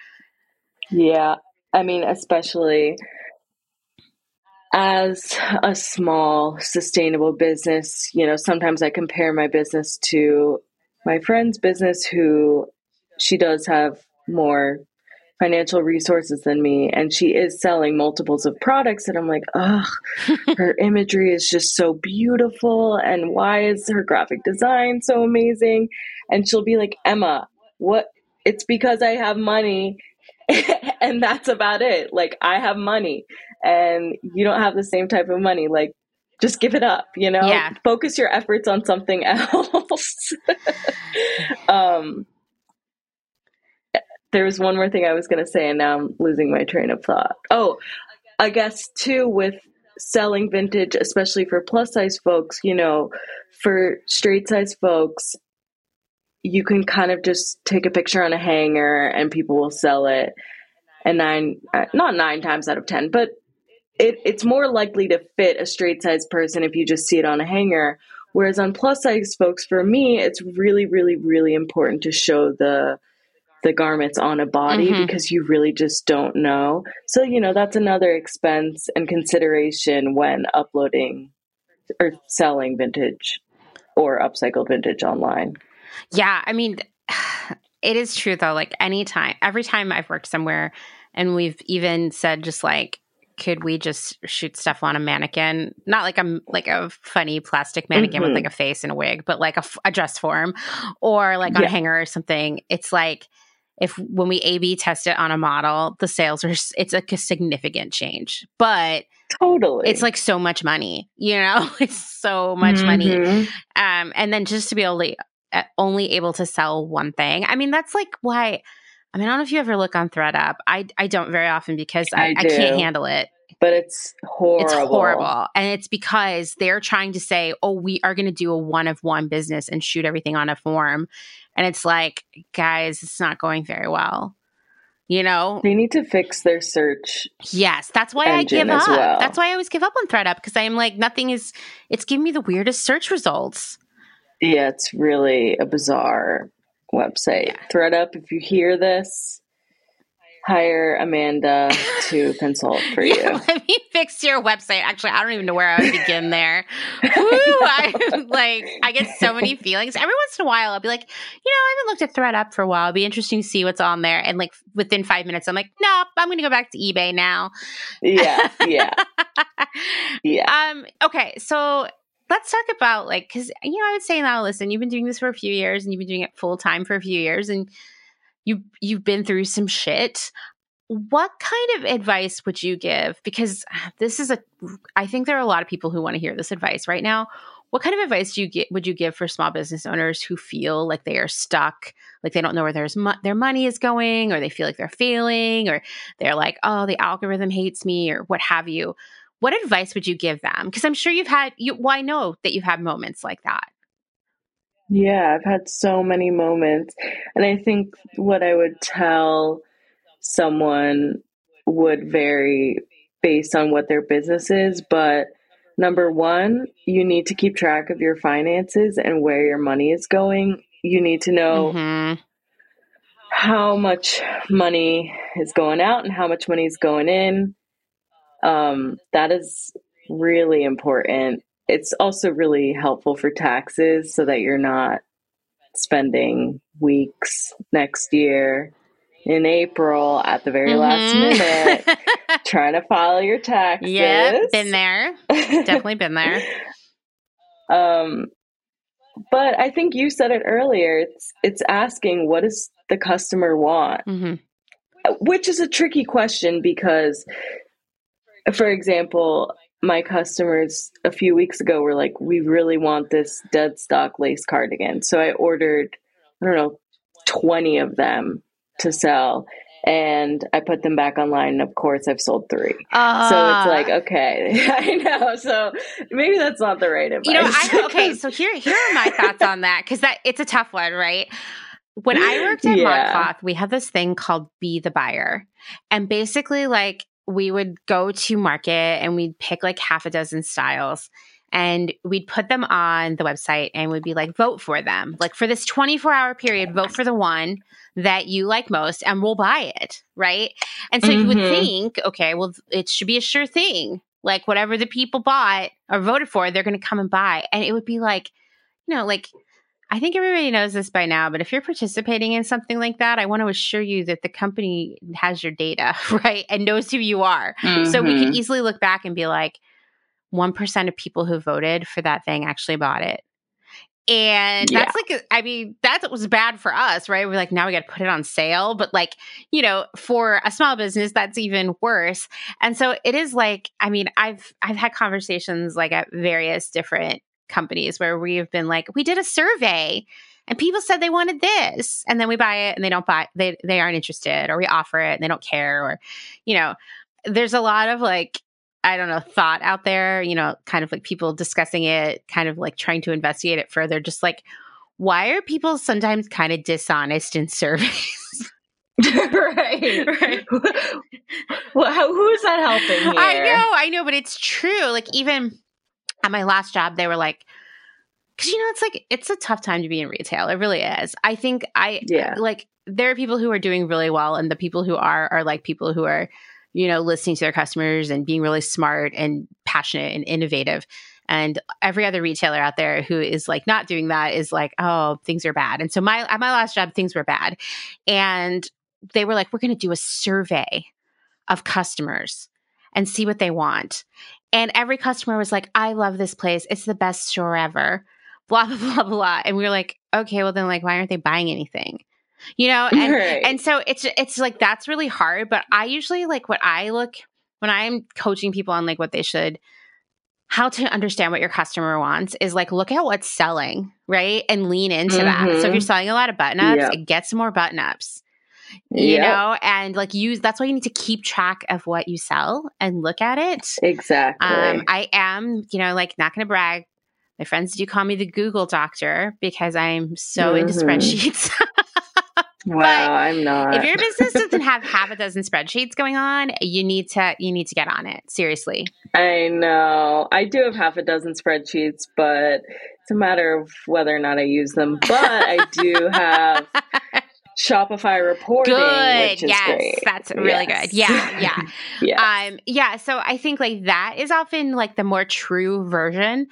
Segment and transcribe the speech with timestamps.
[0.89, 1.35] Yeah.
[1.73, 2.95] I mean, especially
[4.73, 10.59] as a small sustainable business, you know, sometimes I compare my business to
[11.05, 12.65] my friend's business who
[13.19, 14.79] she does have more
[15.39, 19.87] financial resources than me and she is selling multiples of products and I'm like, "Ugh,
[20.57, 25.89] her imagery is just so beautiful and why is her graphic design so amazing?"
[26.31, 27.47] And she'll be like, "Emma,
[27.77, 28.07] what
[28.45, 29.97] it's because I have money
[31.03, 32.13] and that's about it.
[32.13, 33.25] Like I have money
[33.63, 35.67] and you don't have the same type of money.
[35.67, 35.91] Like
[36.41, 37.45] just give it up, you know?
[37.45, 37.73] Yeah.
[37.83, 40.33] Focus your efforts on something else.
[41.67, 42.25] um
[44.31, 46.63] there was one more thing I was going to say and now I'm losing my
[46.63, 47.35] train of thought.
[47.51, 47.77] Oh,
[48.39, 49.55] I guess too with
[49.99, 53.11] selling vintage especially for plus size folks, you know,
[53.61, 55.35] for straight size folks,
[56.41, 60.07] you can kind of just take a picture on a hanger and people will sell
[60.07, 60.33] it
[61.03, 63.29] and nine uh, not nine times out of ten but
[63.99, 67.25] it, it's more likely to fit a straight size person if you just see it
[67.25, 67.99] on a hanger.
[68.31, 72.97] Whereas on plus size folks for me it's really really really important to show the
[73.61, 75.05] the garments on a body mm-hmm.
[75.05, 76.83] because you really just don't know.
[77.07, 81.31] So you know that's another expense and consideration when uploading
[81.99, 83.39] or selling vintage
[83.95, 85.55] or upcycled vintage online.
[86.11, 86.77] Yeah, I mean,
[87.83, 88.53] it is true though.
[88.53, 90.71] Like anytime, every time I've worked somewhere,
[91.13, 92.99] and we've even said just like,
[93.37, 95.75] could we just shoot stuff on a mannequin?
[95.85, 98.31] Not like a like a funny plastic mannequin mm-hmm.
[98.31, 100.53] with like a face and a wig, but like a, a dress form,
[101.01, 101.67] or like on yeah.
[101.67, 102.61] a hanger or something.
[102.69, 103.27] It's like
[103.81, 107.11] if when we A B test it on a model, the sales are it's like
[107.11, 109.05] a significant change, but
[109.41, 112.85] totally it's like so much money, you know, it's so much mm-hmm.
[112.85, 113.47] money.
[113.75, 115.15] Um, and then just to be able to
[115.77, 117.45] only able to sell one thing.
[117.45, 118.61] I mean, that's like why.
[119.13, 120.55] I mean, I don't know if you ever look on ThredUp.
[120.65, 123.29] I I don't very often because I, I, I can't handle it.
[123.59, 124.65] But it's horrible.
[124.65, 128.51] It's horrible, and it's because they're trying to say, "Oh, we are going to do
[128.51, 131.07] a one of one business and shoot everything on a form,"
[131.55, 132.23] and it's like,
[132.53, 134.35] guys, it's not going very well.
[135.07, 137.27] You know, they need to fix their search.
[137.51, 138.87] Yes, that's why I give up.
[138.87, 139.19] Well.
[139.19, 141.53] That's why I always give up on ThredUp because I'm like, nothing is.
[141.89, 143.77] It's giving me the weirdest search results.
[144.43, 146.49] Yeah, it's really a bizarre
[146.93, 147.47] website.
[147.47, 147.57] Yeah.
[147.73, 149.39] ThredUp, if you hear this,
[150.45, 151.71] hire Amanda
[152.09, 153.41] to consult for yeah, you.
[153.47, 154.81] Let me fix your website.
[154.81, 156.65] Actually, I don't even know where I would begin there.
[157.03, 159.95] Woo, I like I get so many feelings.
[159.95, 162.53] Every once in a while I'll be like, you know, I haven't looked at ThredUp
[162.53, 162.87] for a while.
[162.87, 164.19] It'd be interesting to see what's on there.
[164.19, 167.51] And like within five minutes, I'm like, nope, I'm gonna go back to eBay now.
[168.01, 168.93] Yeah, yeah.
[170.21, 170.71] yeah.
[170.71, 171.87] Um, okay, so
[172.33, 175.05] let's talk about like because you know i would say now listen you've been doing
[175.05, 177.19] this for a few years and you've been doing it full time for a few
[177.19, 177.69] years and
[178.45, 180.31] you you've been through some shit.
[180.87, 183.19] What kind of advice would you give?
[183.23, 184.39] Because ah, this is a
[184.95, 187.03] i think there are a lot of people who want to hear this advice right
[187.03, 187.27] now.
[187.69, 190.37] What kind of advice do you get would you give for small business owners who
[190.37, 191.93] feel like they are stuck
[192.23, 194.89] like they don't know where mo- their money is going or they feel like they're
[194.89, 195.81] failing or
[196.19, 198.95] they're like oh the algorithm hates me or what have you
[199.43, 200.67] what advice would you give them?
[200.67, 203.67] Because I'm sure you've had you well, I know that you've had moments like that.
[204.87, 206.95] Yeah, I've had so many moments.
[207.35, 209.59] And I think what I would tell
[210.21, 211.15] someone
[211.65, 212.79] would vary
[213.21, 215.27] based on what their business is, but
[215.77, 220.07] number 1, you need to keep track of your finances and where your money is
[220.07, 220.63] going.
[220.83, 222.21] You need to know mm-hmm.
[223.29, 227.55] how much money is going out and how much money is going in
[228.43, 229.73] um, that is
[230.09, 231.43] really important.
[231.67, 234.99] It's also really helpful for taxes so that you're not
[235.75, 238.73] spending weeks next year
[239.25, 240.79] in April at the very mm-hmm.
[240.79, 241.99] last minute
[242.45, 243.89] trying to file your taxes.
[243.89, 245.15] Yeah, been there.
[245.29, 246.41] Definitely been there.
[247.69, 248.25] Um
[249.31, 250.99] but I think you said it earlier.
[250.99, 254.01] It's it's asking what does the customer want?
[254.05, 254.33] Mm-hmm.
[255.21, 257.25] Which is a tricky question because
[258.51, 263.79] for example, my customers a few weeks ago were like, we really want this dead
[263.79, 265.01] stock lace cardigan.
[265.01, 265.89] So I ordered,
[266.41, 266.79] I don't know,
[267.27, 268.43] 20 of them
[268.79, 269.45] to sell.
[269.85, 271.53] and I put them back online.
[271.53, 272.75] And of course, I've sold three.
[272.91, 275.35] Uh, so it's like, okay, I know.
[275.35, 275.71] So
[276.11, 277.25] maybe that's not the right advice.
[277.25, 278.13] You know, I, okay.
[278.13, 281.27] So here, here are my thoughts on that because that it's a tough one, right?
[281.95, 283.13] When I worked at Yeah.
[283.13, 285.45] ModCloth, we had this thing called Be the Buyer,
[285.91, 290.43] and basically, like we would go to market and we'd pick like half a dozen
[290.43, 291.09] styles.
[291.51, 295.15] And we'd put them on the website and we'd be like, vote for them.
[295.19, 297.57] Like for this 24 hour period, vote for the one
[297.95, 300.01] that you like most and we'll buy it.
[300.15, 300.49] Right.
[300.91, 301.49] And so you would Mhm.
[301.49, 304.01] think, okay, well, it should be a sure thing.
[304.23, 307.45] Like whatever the people bought or voted for, they're going to come and buy.
[307.53, 308.31] And it would be like,
[308.87, 309.29] you know, like,
[309.93, 313.19] I think everybody knows this by now, but if you're participating in something like that,
[313.19, 315.93] I want to assure you that the company has your data,
[316.23, 316.45] right?
[316.49, 317.53] And knows who you are.
[317.61, 318.33] So we can mm-hmm.
[318.33, 319.59] easily look back and be like,
[320.33, 323.21] 1% of people who voted for that thing actually bought it.
[324.07, 324.79] And Yeah.
[324.79, 327.27] that's like, I mean, that was bad for us, right?
[327.27, 328.73] We're like, now we got to put it on sale.
[328.73, 329.15] But like,
[329.51, 332.27] you know, for a small business, that's even worse.
[332.61, 337.21] And so it is like, I mean, I've, I've had conversations like at various different
[337.53, 340.05] companies where we've been like, we did a survey
[340.47, 343.27] and people said they wanted this and then we buy it and they don't buy
[343.35, 345.99] they they aren't interested or we offer it and they don't care or
[346.45, 346.75] you know
[347.23, 348.41] there's a lot of like
[348.83, 352.49] I don't know, thought out there, you know, kind of like people discussing it, kind
[352.49, 354.01] of like trying to investigate it further.
[354.01, 354.43] Just like,
[354.97, 358.51] why are people sometimes kind of dishonest in surveys?
[359.01, 360.05] right.
[360.21, 360.45] Right.
[361.73, 363.21] well, how, who is that helping here?
[363.21, 364.87] I know, I know, but it's true.
[364.87, 365.57] Like, even
[366.23, 367.45] at my last job, they were like,
[368.35, 370.47] because you know, it's like, it's a tough time to be in retail.
[370.47, 371.13] It really is.
[371.23, 372.35] I think I, Yeah.
[372.37, 375.43] like, there are people who are doing really well, and the people who are, are
[375.43, 376.29] like people who are,
[376.73, 380.85] you know, listening to their customers and being really smart and passionate and innovative.
[381.29, 385.19] And every other retailer out there who is like not doing that is like, oh,
[385.23, 385.79] things are bad.
[385.79, 387.55] And so my at my last job, things were bad.
[388.07, 388.69] And
[389.13, 390.85] they were like, we're gonna do a survey
[391.47, 392.49] of customers
[392.93, 394.03] and see what they want.
[394.53, 396.65] And every customer was like, I love this place.
[396.69, 398.05] It's the best store ever.
[398.47, 399.41] Blah blah blah blah.
[399.43, 401.99] And we were like, okay, well then like why aren't they buying anything?
[402.57, 403.43] You know, and Right.
[403.43, 405.49] and so it's it's like that's really hard.
[405.49, 407.15] But I usually like what I look
[407.59, 409.59] when I'm coaching people on like what they should
[410.47, 414.43] how to understand what your customer wants is like look at what's selling, right?
[414.49, 415.47] And lean into that.
[415.47, 415.79] So if you're mm-hmm.
[415.79, 417.07] selling a lot of button ups, Yep.
[417.07, 418.21] get some more button ups.
[418.91, 419.21] You Yep.
[419.21, 422.69] know, and like use that's why you need to keep track of what you sell
[422.79, 423.67] and look at it.
[423.81, 424.47] Exactly.
[424.47, 426.83] Um, I am, you know, like not going to brag.
[427.39, 430.83] My friends do call me the Google doctor because I'm so into Mhm.
[430.83, 431.49] spreadsheets.
[432.65, 433.75] wow, I'm not.
[433.75, 437.51] if your business doesn't have half a dozen spreadsheets going on, you need to you
[437.51, 438.21] need to get on it.
[438.29, 438.85] Seriously.
[439.15, 440.27] I know.
[440.31, 442.61] I do have half a dozen spreadsheets, but
[443.01, 444.97] it's a matter of whether or not I use them.
[445.07, 446.67] But I do have
[447.61, 449.29] Shopify reporting, Good.
[449.31, 449.99] which is Yes, great.
[450.05, 450.87] that's really Yes.
[450.87, 450.93] good.
[450.93, 451.61] Yeah, yeah.
[452.01, 452.47] yeah.
[452.49, 452.97] Um, yeah.
[452.97, 456.47] So I think like that is often like the more true version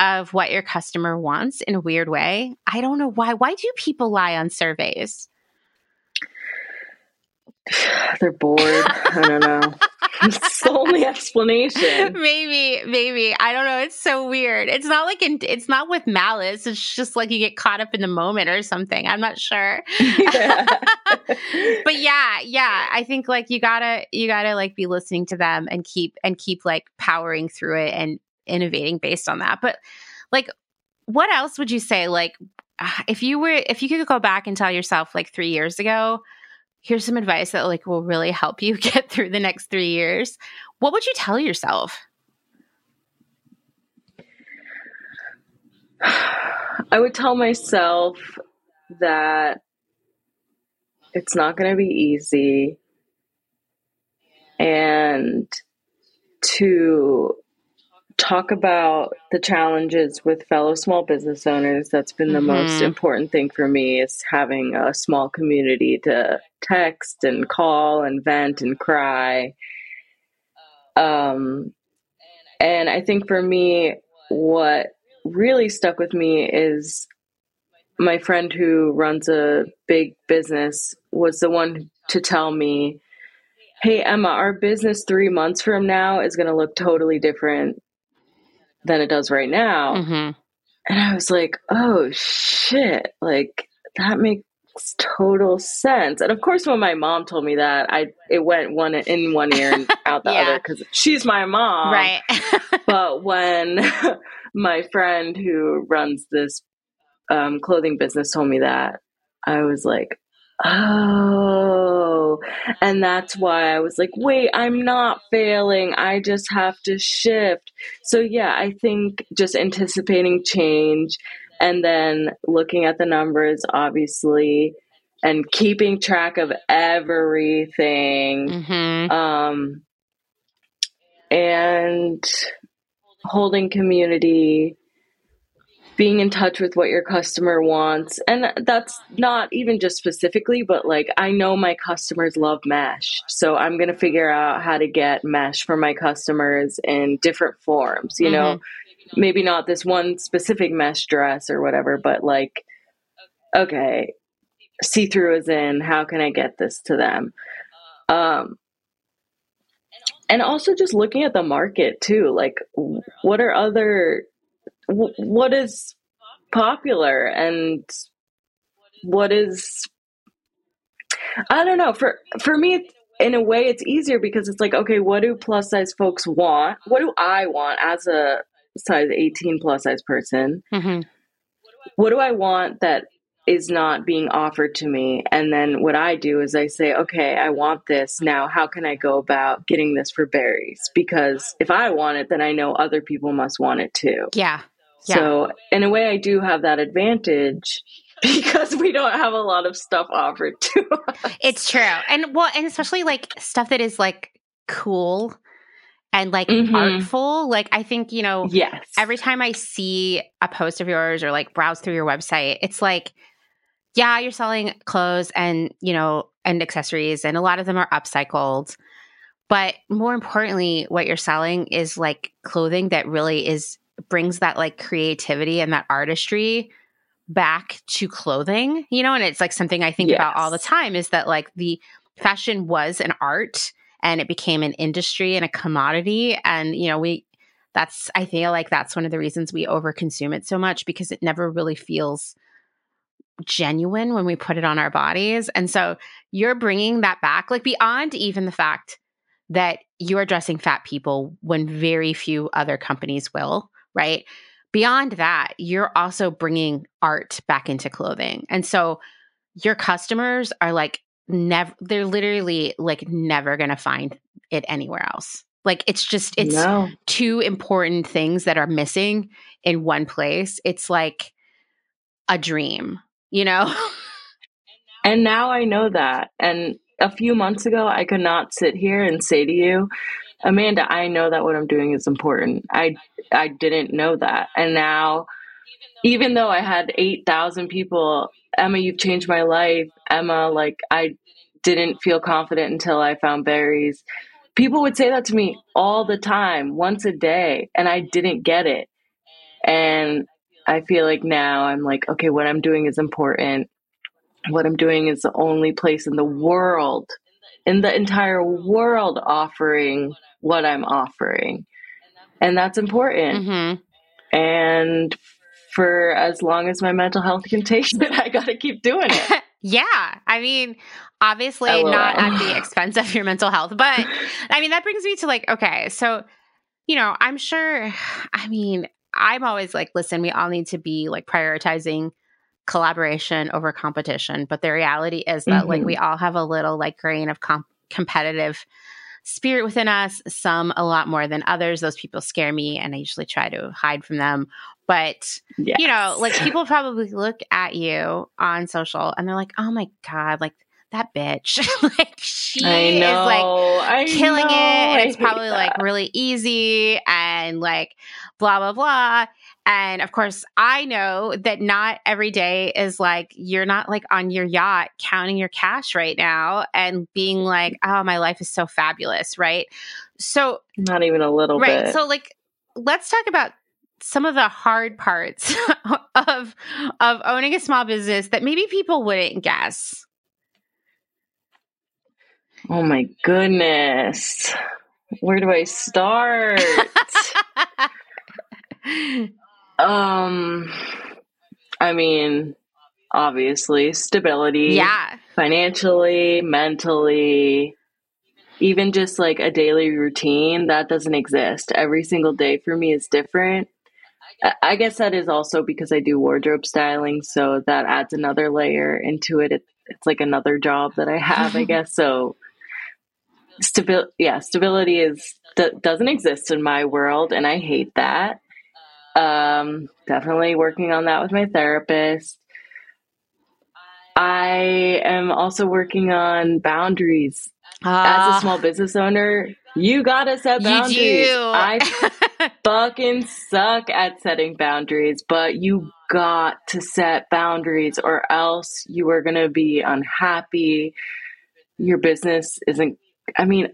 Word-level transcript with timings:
of 0.00 0.32
what 0.32 0.50
your 0.50 0.62
customer 0.62 1.18
wants 1.18 1.60
in 1.60 1.74
a 1.74 1.80
weird 1.80 2.08
way. 2.08 2.54
I 2.66 2.80
don't 2.80 2.98
know 2.98 3.10
why. 3.10 3.34
Why 3.34 3.54
do 3.54 3.70
people 3.76 4.10
lie 4.10 4.36
on 4.36 4.50
surveys? 4.50 5.28
They're 8.20 8.32
bored. 8.32 8.60
I 8.60 9.22
don't 9.26 9.40
know. 9.40 9.74
it's 10.22 10.62
the 10.62 10.70
only 10.70 11.04
explanation. 11.04 12.12
maybe, 12.12 12.84
maybe. 12.86 13.34
I 13.38 13.52
don't 13.52 13.64
know. 13.64 13.78
It's 13.80 13.98
so 14.00 14.28
weird. 14.28 14.68
It's 14.68 14.86
not 14.86 15.06
like 15.06 15.22
in, 15.22 15.38
it's 15.42 15.68
not 15.68 15.88
with 15.88 16.06
malice. 16.06 16.66
It's 16.66 16.94
just 16.94 17.16
like 17.16 17.30
you 17.30 17.38
get 17.38 17.56
caught 17.56 17.80
up 17.80 17.94
in 17.94 18.00
the 18.00 18.06
moment 18.06 18.48
or 18.48 18.62
something. 18.62 19.06
I'm 19.06 19.20
not 19.20 19.38
sure. 19.38 19.82
Yeah. 19.98 20.66
but 21.84 21.98
yeah, 21.98 22.40
yeah. 22.44 22.86
I 22.92 23.04
think 23.04 23.28
like 23.28 23.50
you 23.50 23.60
gotta 23.60 24.06
you 24.12 24.26
gotta 24.26 24.54
like 24.54 24.76
be 24.76 24.86
listening 24.86 25.26
to 25.26 25.36
them 25.36 25.68
and 25.70 25.84
keep 25.84 26.16
and 26.22 26.36
keep 26.36 26.64
like 26.64 26.86
powering 26.98 27.48
through 27.48 27.84
it 27.84 27.90
and 27.90 28.18
innovating 28.46 28.98
based 28.98 29.28
on 29.28 29.38
that. 29.38 29.60
But 29.60 29.78
like 30.32 30.48
what 31.06 31.32
else 31.32 31.58
would 31.58 31.70
you 31.70 31.80
say? 31.80 32.08
Like 32.08 32.36
if 33.08 33.22
you 33.22 33.38
were 33.38 33.62
if 33.66 33.82
you 33.82 33.88
could 33.88 34.06
go 34.06 34.18
back 34.18 34.46
and 34.46 34.56
tell 34.56 34.70
yourself 34.70 35.14
like 35.14 35.32
three 35.32 35.50
years 35.50 35.78
ago, 35.78 36.22
here's 36.80 37.04
some 37.04 37.16
advice 37.16 37.52
that 37.52 37.66
like 37.66 37.86
will 37.86 38.02
really 38.02 38.30
help 38.30 38.62
you 38.62 38.76
get 38.78 39.10
through 39.10 39.30
the 39.30 39.40
next 39.40 39.70
three 39.70 39.90
years. 39.90 40.38
What 40.78 40.92
would 40.92 41.06
you 41.06 41.12
tell 41.14 41.38
yourself? 41.38 41.98
I 46.92 46.98
would 46.98 47.14
tell 47.14 47.36
myself 47.36 48.18
that 49.00 49.60
it's 51.12 51.34
not 51.34 51.56
going 51.56 51.70
to 51.70 51.76
be 51.76 51.84
easy 51.84 52.78
and 54.58 55.46
to 56.42 57.34
talk 58.20 58.50
about 58.50 59.14
the 59.32 59.38
challenges 59.38 60.22
with 60.24 60.46
fellow 60.48 60.74
small 60.74 61.02
business 61.02 61.46
owners 61.46 61.88
that's 61.88 62.12
been 62.12 62.34
the 62.34 62.40
most 62.42 62.80
Mhm. 62.80 62.84
important 62.86 63.32
thing 63.32 63.48
for 63.48 63.66
me 63.66 64.00
is 64.02 64.22
having 64.30 64.76
a 64.76 64.92
small 64.92 65.30
community 65.30 65.98
to 66.04 66.38
text 66.60 67.24
and 67.24 67.48
call 67.48 68.02
and 68.02 68.22
vent 68.22 68.60
and 68.60 68.78
cry 68.78 69.54
um 70.96 71.72
and 72.60 72.90
i 72.90 73.00
think 73.00 73.26
for 73.26 73.40
me 73.40 73.94
what 74.28 74.88
really 75.24 75.70
stuck 75.70 75.98
with 75.98 76.12
me 76.12 76.48
is 76.48 77.08
my 77.98 78.18
friend 78.18 78.52
who 78.52 78.92
runs 78.92 79.28
a 79.28 79.64
big 79.88 80.14
business 80.28 80.94
was 81.12 81.40
the 81.40 81.50
one 81.50 81.90
to 82.08 82.20
tell 82.20 82.50
me, 82.50 82.98
Hey, 83.82 84.02
Emma, 84.02 84.28
our 84.28 84.54
business 84.54 85.04
three 85.06 85.28
months 85.28 85.62
from 85.62 85.86
now 85.86 86.20
is 86.20 86.36
going 86.36 86.46
to 86.46 86.56
look 86.56 86.74
totally 86.76 87.18
different 87.18 87.80
than 88.84 89.00
it 89.00 89.08
does 89.08 89.30
right 89.30 89.48
now. 89.48 89.94
Mhm. 89.96 90.34
And 90.88 90.98
I 91.00 91.14
was 91.14 91.30
like, 91.30 91.56
Oh 91.70 92.08
shit. 92.12 93.12
Like 93.20 93.68
that 93.96 94.18
makes 94.18 94.42
total 94.98 95.58
sense. 95.58 96.20
And 96.20 96.30
of 96.32 96.40
course, 96.40 96.66
when 96.66 96.78
my 96.80 96.94
mom 96.94 97.24
told 97.26 97.44
me 97.44 97.56
that, 97.56 97.92
I, 97.92 98.06
it 98.30 98.44
went 98.44 98.72
one 98.72 98.94
in 98.94 99.32
one 99.34 99.52
ear 99.52 99.72
and 99.72 99.88
out 100.06 100.24
the 100.24 100.32
Yeah. 100.32 100.40
other 100.42 100.58
because 100.58 100.82
she's 100.92 101.24
my 101.24 101.44
mom 101.44 101.92
right. 101.92 102.22
but 102.86 103.22
when 103.22 103.78
my 104.54 104.82
friend 104.92 105.36
who 105.36 105.86
runs 105.88 106.26
this 106.30 106.62
um, 107.30 107.60
clothing 107.60 107.96
business 107.98 108.32
told 108.32 108.48
me 108.48 108.60
that, 108.60 109.00
I 109.46 109.62
was 109.62 109.84
like, 109.84 110.18
Oh, 110.64 112.38
and 112.80 113.02
that's 113.02 113.36
why 113.36 113.74
I 113.74 113.80
was 113.80 113.96
like, 113.98 114.10
wait, 114.16 114.50
I'm 114.52 114.84
not 114.84 115.20
failing. 115.30 115.94
I 115.94 116.20
just 116.20 116.46
have 116.52 116.78
to 116.82 116.98
shift. 116.98 117.72
So, 118.02 118.20
yeah, 118.20 118.54
I 118.54 118.72
think 118.80 119.24
just 119.36 119.54
anticipating 119.54 120.42
change 120.44 121.16
and 121.60 121.84
then 121.84 122.30
looking 122.46 122.84
at 122.84 122.98
the 122.98 123.06
numbers, 123.06 123.62
obviously, 123.72 124.74
and 125.22 125.50
keeping 125.50 126.00
track 126.00 126.38
of 126.38 126.52
everything. 126.68 128.48
Mm-hmm. 128.48 129.10
Um, 129.10 129.82
and 131.30 132.24
holding 133.24 133.70
community 133.70 134.76
being 136.00 136.20
in 136.20 136.30
touch 136.30 136.60
with 136.60 136.76
what 136.76 136.88
your 136.88 137.02
customer 137.02 137.60
wants. 137.60 138.18
And 138.26 138.54
that's 138.64 138.98
not 139.18 139.52
even 139.52 139.78
just 139.78 139.98
specifically, 139.98 140.62
but 140.62 140.86
like 140.86 141.12
I 141.18 141.30
know 141.30 141.58
my 141.58 141.74
customers 141.74 142.38
love 142.38 142.60
mesh. 142.64 143.20
So 143.28 143.54
I'm 143.54 143.76
going 143.76 143.90
to 143.90 143.96
figure 143.96 144.30
out 144.30 144.62
how 144.62 144.78
to 144.78 144.86
get 144.86 145.24
mesh 145.24 145.66
for 145.66 145.76
my 145.76 145.92
customers 145.92 146.80
in 146.82 147.18
different 147.20 147.60
forms, 147.60 148.16
you 148.18 148.28
mm-hmm. 148.28 148.32
know, 148.32 148.60
maybe 149.14 149.42
not 149.42 149.66
this 149.66 149.84
one 149.84 150.16
specific 150.18 150.72
mesh 150.72 151.04
dress 151.04 151.50
or 151.50 151.60
whatever, 151.60 151.98
but 152.02 152.24
like, 152.24 152.64
okay, 153.54 154.14
see 154.82 155.04
through 155.04 155.36
is 155.36 155.50
in, 155.50 155.82
how 155.82 156.06
can 156.06 156.22
I 156.22 156.30
get 156.30 156.56
this 156.56 156.80
to 156.86 156.96
them? 156.96 157.34
Um, 158.08 158.56
and 160.30 160.40
also 160.40 160.74
just 160.74 160.94
looking 160.94 161.24
at 161.24 161.34
the 161.34 161.42
market 161.42 162.00
too 162.00 162.30
like 162.34 162.62
what 163.22 163.40
are 163.40 163.52
other 163.52 164.24
what 164.88 165.52
is 165.52 165.94
popular 166.52 167.26
and 167.26 167.84
what 169.04 169.32
is 169.32 169.84
I 171.50 171.64
don't 171.64 171.78
know 171.78 171.92
for 171.92 172.18
for 172.40 172.56
me 172.56 172.88
in 173.20 173.34
a 173.34 173.42
way 173.42 173.66
it's 173.66 173.84
easier 173.86 174.18
because 174.18 174.48
it's 174.48 174.60
like 174.60 174.74
okay 174.74 174.98
what 174.98 175.22
do 175.22 175.36
plus 175.36 175.70
size 175.70 175.92
folks 175.96 176.26
want 176.26 176.78
what 176.86 177.00
do 177.00 177.12
I 177.16 177.46
want 177.46 177.78
as 177.82 178.06
a 178.06 178.38
size 178.76 179.08
18 179.14 179.58
plus 179.60 179.84
size 179.84 180.02
person 180.06 180.62
mm-hmm. 180.72 181.00
what 181.96 182.10
do 182.10 182.18
I 182.18 182.32
want 182.32 182.80
that 182.80 183.06
is 183.50 183.68
not 183.68 184.06
being 184.06 184.28
offered 184.28 184.76
to 184.76 184.86
me. 184.86 185.24
And 185.32 185.52
then 185.52 185.82
what 185.82 185.96
I 185.96 186.14
do 186.14 186.40
is 186.40 186.54
I 186.54 186.68
say, 186.68 186.94
okay, 186.94 187.34
I 187.34 187.50
want 187.50 187.84
this. 187.86 188.20
Now, 188.20 188.46
how 188.46 188.68
can 188.68 188.86
I 188.86 188.94
go 188.94 189.18
about 189.18 189.66
getting 189.66 189.94
this 189.94 190.12
for 190.12 190.24
BERRIEZ? 190.24 190.78
Because 190.94 191.56
if 191.58 191.68
I 191.68 191.90
want 191.90 192.18
it, 192.18 192.28
then 192.30 192.40
I 192.40 192.52
know 192.52 192.72
other 192.72 193.00
people 193.00 193.32
must 193.32 193.58
want 193.58 193.80
it 193.80 193.92
too. 193.92 194.28
Yeah. 194.34 194.60
yeah. 195.08 195.14
So, 195.16 195.48
in 195.72 195.82
a 195.82 195.90
way, 195.90 196.06
I 196.06 196.16
do 196.16 196.38
have 196.38 196.62
that 196.62 196.78
advantage 196.78 197.82
because 198.22 198.76
we 198.76 198.92
don't 198.92 199.14
have 199.14 199.32
a 199.32 199.42
lot 199.42 199.66
of 199.66 199.76
stuff 199.76 200.06
offered 200.12 200.54
to 200.60 200.88
us. 201.08 201.36
It's 201.40 201.68
true. 201.68 201.80
And 202.08 202.32
well, 202.32 202.50
and 202.54 202.66
especially 202.66 203.02
like 203.02 203.32
stuff 203.40 203.70
that 203.70 203.80
is 203.80 203.98
like 203.98 204.30
cool 204.68 205.34
and 206.12 206.30
like 206.30 206.46
mm-hmm. 206.46 206.72
artful. 206.72 207.50
Like 207.50 207.68
I 207.72 207.82
think, 207.82 208.12
you 208.12 208.22
know, 208.22 208.46
yes. 208.48 208.86
every 208.96 209.16
time 209.16 209.42
I 209.42 209.52
see 209.52 210.22
a 210.40 210.46
post 210.46 210.80
of 210.80 210.86
yours 210.86 211.24
or 211.24 211.32
like 211.32 211.52
browse 211.52 211.80
through 211.80 211.94
your 211.94 212.06
website, 212.06 212.58
it's 212.62 212.80
like 212.80 213.12
yeah, 213.94 214.18
you're 214.18 214.30
selling 214.30 214.74
clothes 214.84 215.30
and, 215.34 215.74
you 215.80 215.92
know, 215.92 216.28
and 216.44 216.62
accessories, 216.62 217.24
and 217.24 217.36
a 217.36 217.40
lot 217.40 217.58
of 217.58 217.66
them 217.66 217.76
are 217.76 217.88
upcycled. 217.92 218.76
But 219.48 219.74
more 219.88 220.14
importantly, 220.14 220.86
what 220.88 221.06
you're 221.06 221.16
selling 221.16 221.66
is 221.66 221.98
like 221.98 222.32
clothing 222.44 222.90
that 222.90 223.08
really 223.08 223.46
is 223.46 223.78
brings 224.08 224.38
that 224.38 224.56
like 224.56 224.78
creativity 224.78 225.60
and 225.60 225.72
that 225.72 225.86
artistry 225.90 226.70
back 227.28 227.80
to 227.86 228.08
clothing, 228.08 228.86
you 228.90 229.02
know, 229.02 229.14
and 229.14 229.22
it's 229.22 229.40
like 229.40 229.52
something 229.52 229.82
I 229.82 229.92
think 229.92 230.10
yes. 230.10 230.16
about 230.16 230.36
all 230.36 230.50
the 230.50 230.58
time 230.58 230.96
is 230.96 231.10
that 231.10 231.28
like 231.28 231.50
the 231.54 231.80
fashion 232.16 232.66
was 232.66 233.00
an 233.00 233.12
art 233.20 233.72
and 234.02 234.20
it 234.20 234.28
became 234.28 234.62
an 234.62 234.72
industry 234.74 235.36
and 235.36 235.44
a 235.44 235.48
commodity. 235.48 236.38
And, 236.44 236.74
you 236.74 236.88
know, 236.88 236.98
we, 236.98 237.26
that's, 237.74 238.10
I 238.14 238.24
feel 238.24 238.50
like 238.50 238.70
that's 238.70 238.96
one 238.96 239.04
of 239.04 239.10
the 239.10 239.18
reasons 239.18 239.52
we 239.52 239.66
overconsume 239.66 240.34
it 240.34 240.46
so 240.46 240.58
much 240.58 240.86
because 240.86 241.12
it 241.12 241.22
never 241.22 241.50
really 241.50 241.76
feels 241.76 242.34
genuine 243.44 244.14
when 244.14 244.24
we 244.24 244.36
put 244.36 244.56
it 244.56 244.64
on 244.64 244.78
our 244.78 244.90
bodies. 244.90 245.48
And 245.50 245.68
so 245.70 245.96
you're 246.32 246.54
bringing 246.54 247.00
that 247.00 247.20
back, 247.20 247.50
like 247.50 247.64
beyond 247.64 248.14
even 248.14 248.46
the 248.46 248.52
fact 248.52 248.98
that 249.48 249.80
you 249.98 250.18
are 250.18 250.24
dressing 250.24 250.58
fat 250.58 250.84
people 250.84 251.36
when 251.40 251.68
very 251.68 252.12
few 252.12 252.48
other 252.52 252.78
companies 252.78 253.34
will, 253.34 253.70
right? 253.94 254.24
Beyond 254.72 255.12
that, 255.12 255.54
you're 255.58 255.90
also 255.96 256.30
bringing 256.30 256.86
art 257.02 257.40
back 257.48 257.68
into 257.68 257.90
clothing. 257.90 258.46
And 258.48 258.64
so 258.64 259.00
your 259.64 259.74
customers 259.74 260.52
are 260.60 260.72
like, 260.72 261.00
never, 261.26 261.74
they're 261.80 262.06
literally 262.06 262.74
like 262.78 263.08
never 263.08 263.56
going 263.56 263.70
to 263.70 263.76
find 263.76 264.16
it 264.50 264.64
anywhere 264.68 265.04
else. 265.12 265.44
Like 265.64 265.84
it's 265.86 266.06
just, 266.06 266.34
it's 266.38 266.54
no. 266.54 266.88
two 267.06 267.40
important 267.40 268.06
things 268.06 268.44
that 268.44 268.56
are 268.56 268.66
missing 268.66 269.30
in 269.64 269.82
one 269.82 270.06
place. 270.06 270.60
It's 270.64 270.88
like 270.88 271.32
a 272.28 272.38
dream 272.38 273.00
you 273.30 273.44
know? 273.44 273.74
and 275.04 275.24
now 275.24 275.50
I 275.50 275.64
know 275.64 275.88
that. 275.88 276.30
And 276.38 276.76
a 277.00 277.10
few 277.10 277.34
months 277.34 277.66
ago, 277.66 277.86
I 277.86 278.04
could 278.04 278.20
not 278.20 278.54
sit 278.54 278.74
here 278.74 279.02
and 279.02 279.22
say 279.22 279.44
to 279.44 279.52
you, 279.52 279.88
Amanda, 280.42 280.90
I 280.90 281.08
know 281.08 281.30
that 281.30 281.42
what 281.42 281.56
I'm 281.56 281.66
doing 281.66 281.92
is 281.92 282.06
important. 282.06 282.66
I 282.70 282.96
I 283.30 283.48
didn't 283.48 283.92
know 283.92 284.16
that. 284.16 284.48
And 284.56 284.74
now 284.74 285.26
even 286.04 286.34
though 286.34 286.48
I 286.48 286.60
had 286.60 286.92
8,000 286.96 287.68
people, 287.68 288.28
Emma, 288.56 288.78
you've 288.78 288.98
changed 288.98 289.28
my 289.28 289.42
life. 289.42 289.88
Emma, 290.08 290.48
like 290.48 290.78
I 290.90 291.16
didn't 291.62 292.02
feel 292.02 292.20
confident 292.20 292.72
until 292.72 293.00
I 293.00 293.16
found 293.16 293.44
BERRIEZ. 293.44 294.02
People 294.54 294.82
would 294.82 294.96
say 294.96 295.10
that 295.10 295.26
to 295.26 295.34
me 295.34 295.58
all 295.74 296.04
the 296.04 296.18
time, 296.18 296.76
once 296.76 297.04
a 297.04 297.12
day, 297.12 297.70
and 297.74 297.88
I 297.88 298.00
didn't 298.00 298.42
get 298.42 298.66
it. 298.66 298.88
And 299.64 300.26
I 300.66 300.82
feel 300.82 301.04
like 301.04 301.24
now 301.24 301.64
I'm 301.64 301.82
like, 301.82 302.08
okay, 302.08 302.30
what 302.30 302.46
I'm 302.46 302.60
doing 302.60 302.86
is 302.86 302.98
important. 302.98 303.68
What 304.48 304.66
I'm 304.66 304.76
doing 304.76 305.08
is 305.08 305.20
the 305.22 305.32
only 305.34 305.72
place 305.72 306.06
in 306.06 306.16
the 306.16 306.24
world, 306.24 307.08
in 307.66 307.80
the 307.80 307.94
entire 307.94 308.42
world, 308.42 309.18
offering 309.22 310.14
what 310.40 310.64
I'm 310.64 310.84
offering. 310.84 311.66
And 312.40 312.56
that's 312.56 312.78
important. 312.78 313.46
Mm-hmm. 313.46 314.36
And 314.38 315.16
for 315.72 316.14
as 316.14 316.42
long 316.42 316.68
as 316.68 316.82
my 316.82 316.92
mental 316.92 317.22
health 317.22 317.44
can 317.44 317.62
take 317.62 317.86
it, 317.92 318.12
I 318.12 318.28
got 318.28 318.46
to 318.46 318.56
keep 318.56 318.82
doing 318.82 319.08
it. 319.10 319.42
yeah. 319.62 320.18
I 320.26 320.40
mean, 320.40 320.76
obviously 321.20 321.70
LOL. 321.70 321.90
not 321.90 322.18
at 322.18 322.38
the 322.38 322.56
expense 322.56 322.96
of 322.96 323.14
your 323.14 323.24
mental 323.24 323.50
health, 323.50 323.76
but 323.76 324.06
I 324.50 324.60
mean, 324.60 324.70
that 324.70 324.82
brings 324.82 325.04
me 325.04 325.16
to 325.16 325.26
like, 325.26 325.44
okay, 325.48 325.88
so, 325.90 326.24
you 326.86 326.96
know, 326.96 327.14
I'm 327.20 327.36
sure, 327.36 327.92
I 328.32 328.48
mean, 328.48 328.88
I'm 329.14 329.44
always 329.44 329.74
like, 329.74 329.90
listen, 329.94 330.22
we 330.22 330.30
all 330.30 330.48
need 330.48 330.68
to 330.68 330.78
be 330.78 331.08
like 331.08 331.26
prioritizing 331.26 332.12
collaboration 332.66 333.50
over 333.52 333.72
competition. 333.72 334.44
But 334.44 334.62
the 334.62 334.72
reality 334.72 335.18
is 335.18 335.44
that 335.44 335.62
mm-hmm. 335.62 335.68
like 335.68 335.84
we 335.84 335.94
mm-hmm. 335.96 336.04
all 336.04 336.16
have 336.16 336.36
a 336.36 336.44
little 336.44 336.78
like 336.78 336.98
grain 336.98 337.28
of 337.28 337.40
comp- 337.40 337.66
competitive 337.90 338.64
spirit 339.22 339.64
within 339.64 339.88
us, 339.88 340.22
some 340.28 340.72
a 340.76 340.84
lot 340.84 341.08
more 341.08 341.28
than 341.28 341.42
others. 341.46 341.80
Those 341.80 341.96
people 341.96 342.20
scare 342.20 342.52
me 342.52 342.78
and 342.78 342.94
I 342.94 342.98
usually 342.98 343.26
try 343.26 343.48
to 343.48 343.70
hide 343.72 344.04
from 344.04 344.16
them. 344.16 344.46
But, 344.86 345.38
yes. 345.58 345.76
you 345.78 345.86
know, 345.86 346.16
like 346.18 346.32
people 346.34 346.66
probably 346.66 347.10
look 347.10 347.40
at 347.50 347.74
you 347.74 348.28
on 348.38 348.66
social 348.66 349.14
and 349.16 349.28
they're 349.28 349.36
like, 349.36 349.52
oh 349.58 349.70
my 349.70 349.86
God, 350.08 350.40
like 350.40 350.54
that 350.92 351.14
bitch. 351.14 351.58
like 351.98 352.14
she 352.18 352.60
is 352.60 353.00
like 353.00 353.44
I 353.44 354.04
killing 354.08 354.46
know. 354.46 354.50
it. 354.50 354.54
And 354.54 355.08
it's 355.08 355.16
probably 355.16 355.48
that. 355.48 355.54
like 355.54 355.82
really 355.82 356.10
easy 356.12 356.98
and 357.06 357.60
like 357.60 357.94
blah, 358.38 358.58
blah, 358.58 358.72
blah. 358.72 359.26
And 359.66 360.02
of 360.02 360.10
course, 360.10 360.44
I 360.56 360.84
know 360.86 361.34
that 361.36 361.60
not 361.60 362.00
every 362.06 362.30
day 362.30 362.72
is 362.74 362.98
like 362.98 363.32
you're 363.36 363.66
not 363.66 363.88
like 363.88 364.04
on 364.10 364.30
your 364.30 364.44
yacht 364.44 364.90
counting 364.98 365.36
your 365.36 365.48
cash 365.48 365.94
right 365.94 366.16
now 366.16 366.64
and 366.74 367.06
being 367.14 367.38
like, 367.38 367.78
oh, 367.84 368.02
my 368.02 368.18
life 368.18 368.40
is 368.40 368.50
so 368.50 368.66
fabulous, 368.66 369.38
right? 369.38 369.66
So, 370.18 370.60
not 370.76 371.02
even 371.02 371.20
a 371.20 371.30
little 371.30 371.60
right, 371.60 371.84
bit. 371.84 371.92
So, 371.92 372.06
like, 372.06 372.34
let's 372.74 373.10
talk 373.10 373.26
about 373.28 373.52
some 374.02 374.24
of 374.24 374.34
the 374.34 374.48
hard 374.48 374.98
parts 374.98 375.54
of 376.14 376.54
of 377.00 377.22
owning 377.24 377.54
a 377.54 377.60
small 377.60 377.84
business 377.84 378.28
that 378.28 378.42
maybe 378.42 378.66
people 378.70 379.04
wouldn't 379.04 379.44
guess. 379.44 380.06
Oh 382.70 382.84
my 382.84 383.08
goodness. 383.24 384.54
Where 385.18 385.40
do 385.40 385.50
I 385.50 385.64
start? 385.64 386.60
um 389.78 390.70
I 391.80 391.92
mean, 391.92 392.54
obviously, 393.12 393.92
stability. 393.92 394.74
Yeah. 394.74 395.16
Financially, 395.34 396.42
mentally, 396.42 397.74
even 398.60 398.92
just 398.92 399.18
like 399.18 399.40
a 399.40 399.50
daily 399.50 399.90
routine 399.96 400.68
that 400.68 400.88
doesn't 400.88 401.14
exist. 401.14 401.72
Every 401.74 402.04
single 402.04 402.34
day 402.34 402.58
for 402.58 402.76
me 402.76 402.92
is 402.92 403.08
different. 403.08 403.66
I 404.62 404.76
guess 404.76 404.98
that 404.98 405.12
is 405.12 405.28
also 405.28 405.62
because 405.64 405.90
I 405.90 405.98
do 406.00 406.20
wardrobe 406.20 406.64
styling, 406.64 407.22
so 407.22 407.62
that 407.66 407.86
adds 407.86 408.12
another 408.12 408.48
layer 408.48 408.96
into 408.96 409.40
it 409.40 409.64
it's 409.90 410.06
like 410.06 410.20
another 410.20 410.58
job 410.58 410.94
that 410.96 411.08
I 411.08 411.18
have, 411.18 411.56
I 411.56 411.64
guess. 411.72 411.94
So 411.94 412.36
stability, 413.60 414.12
yeah, 414.18 414.38
stability 414.40 415.00
is 415.00 415.34
doesn't 415.82 416.08
exist 416.08 416.50
in 416.50 416.62
my 416.62 416.84
world, 416.84 417.32
and 417.32 417.46
I 417.46 417.58
hate 417.58 417.92
that. 417.96 418.40
Um, 419.16 419.88
definitely 420.06 420.54
working 420.54 420.92
on 420.92 421.06
that 421.06 421.22
with 421.22 421.32
my 421.32 421.46
therapist. 421.46 422.38
I 424.16 425.00
am 425.04 425.30
also 425.30 425.66
working 425.66 426.12
on 426.12 426.58
boundaries. 426.58 427.48
Uh, 427.84 427.88
As 427.88 427.94
a 427.94 428.32
ah. 428.32 428.38
small 428.40 428.58
business 428.58 428.94
owner, 428.94 429.48
you 429.74 430.02
gotta 430.02 430.36
set 430.38 430.62
boundaries. 430.62 431.28
I 431.30 432.50
fucking 432.64 433.26
suck 433.26 433.88
at 433.88 434.20
setting 434.20 434.56
boundaries, 434.56 435.24
but 435.26 435.54
you 435.56 435.90
got 436.10 436.56
to 436.68 436.80
set 436.80 437.30
boundaries 437.30 437.98
or 437.98 438.30
else 438.30 438.84
you 438.88 439.08
are 439.10 439.22
gonna 439.22 439.48
be 439.48 439.80
unhappy. 439.80 440.94
Your 441.78 441.98
business 441.98 442.58
isn't, 442.66 442.98
I 443.38 443.44
mean, 443.44 443.68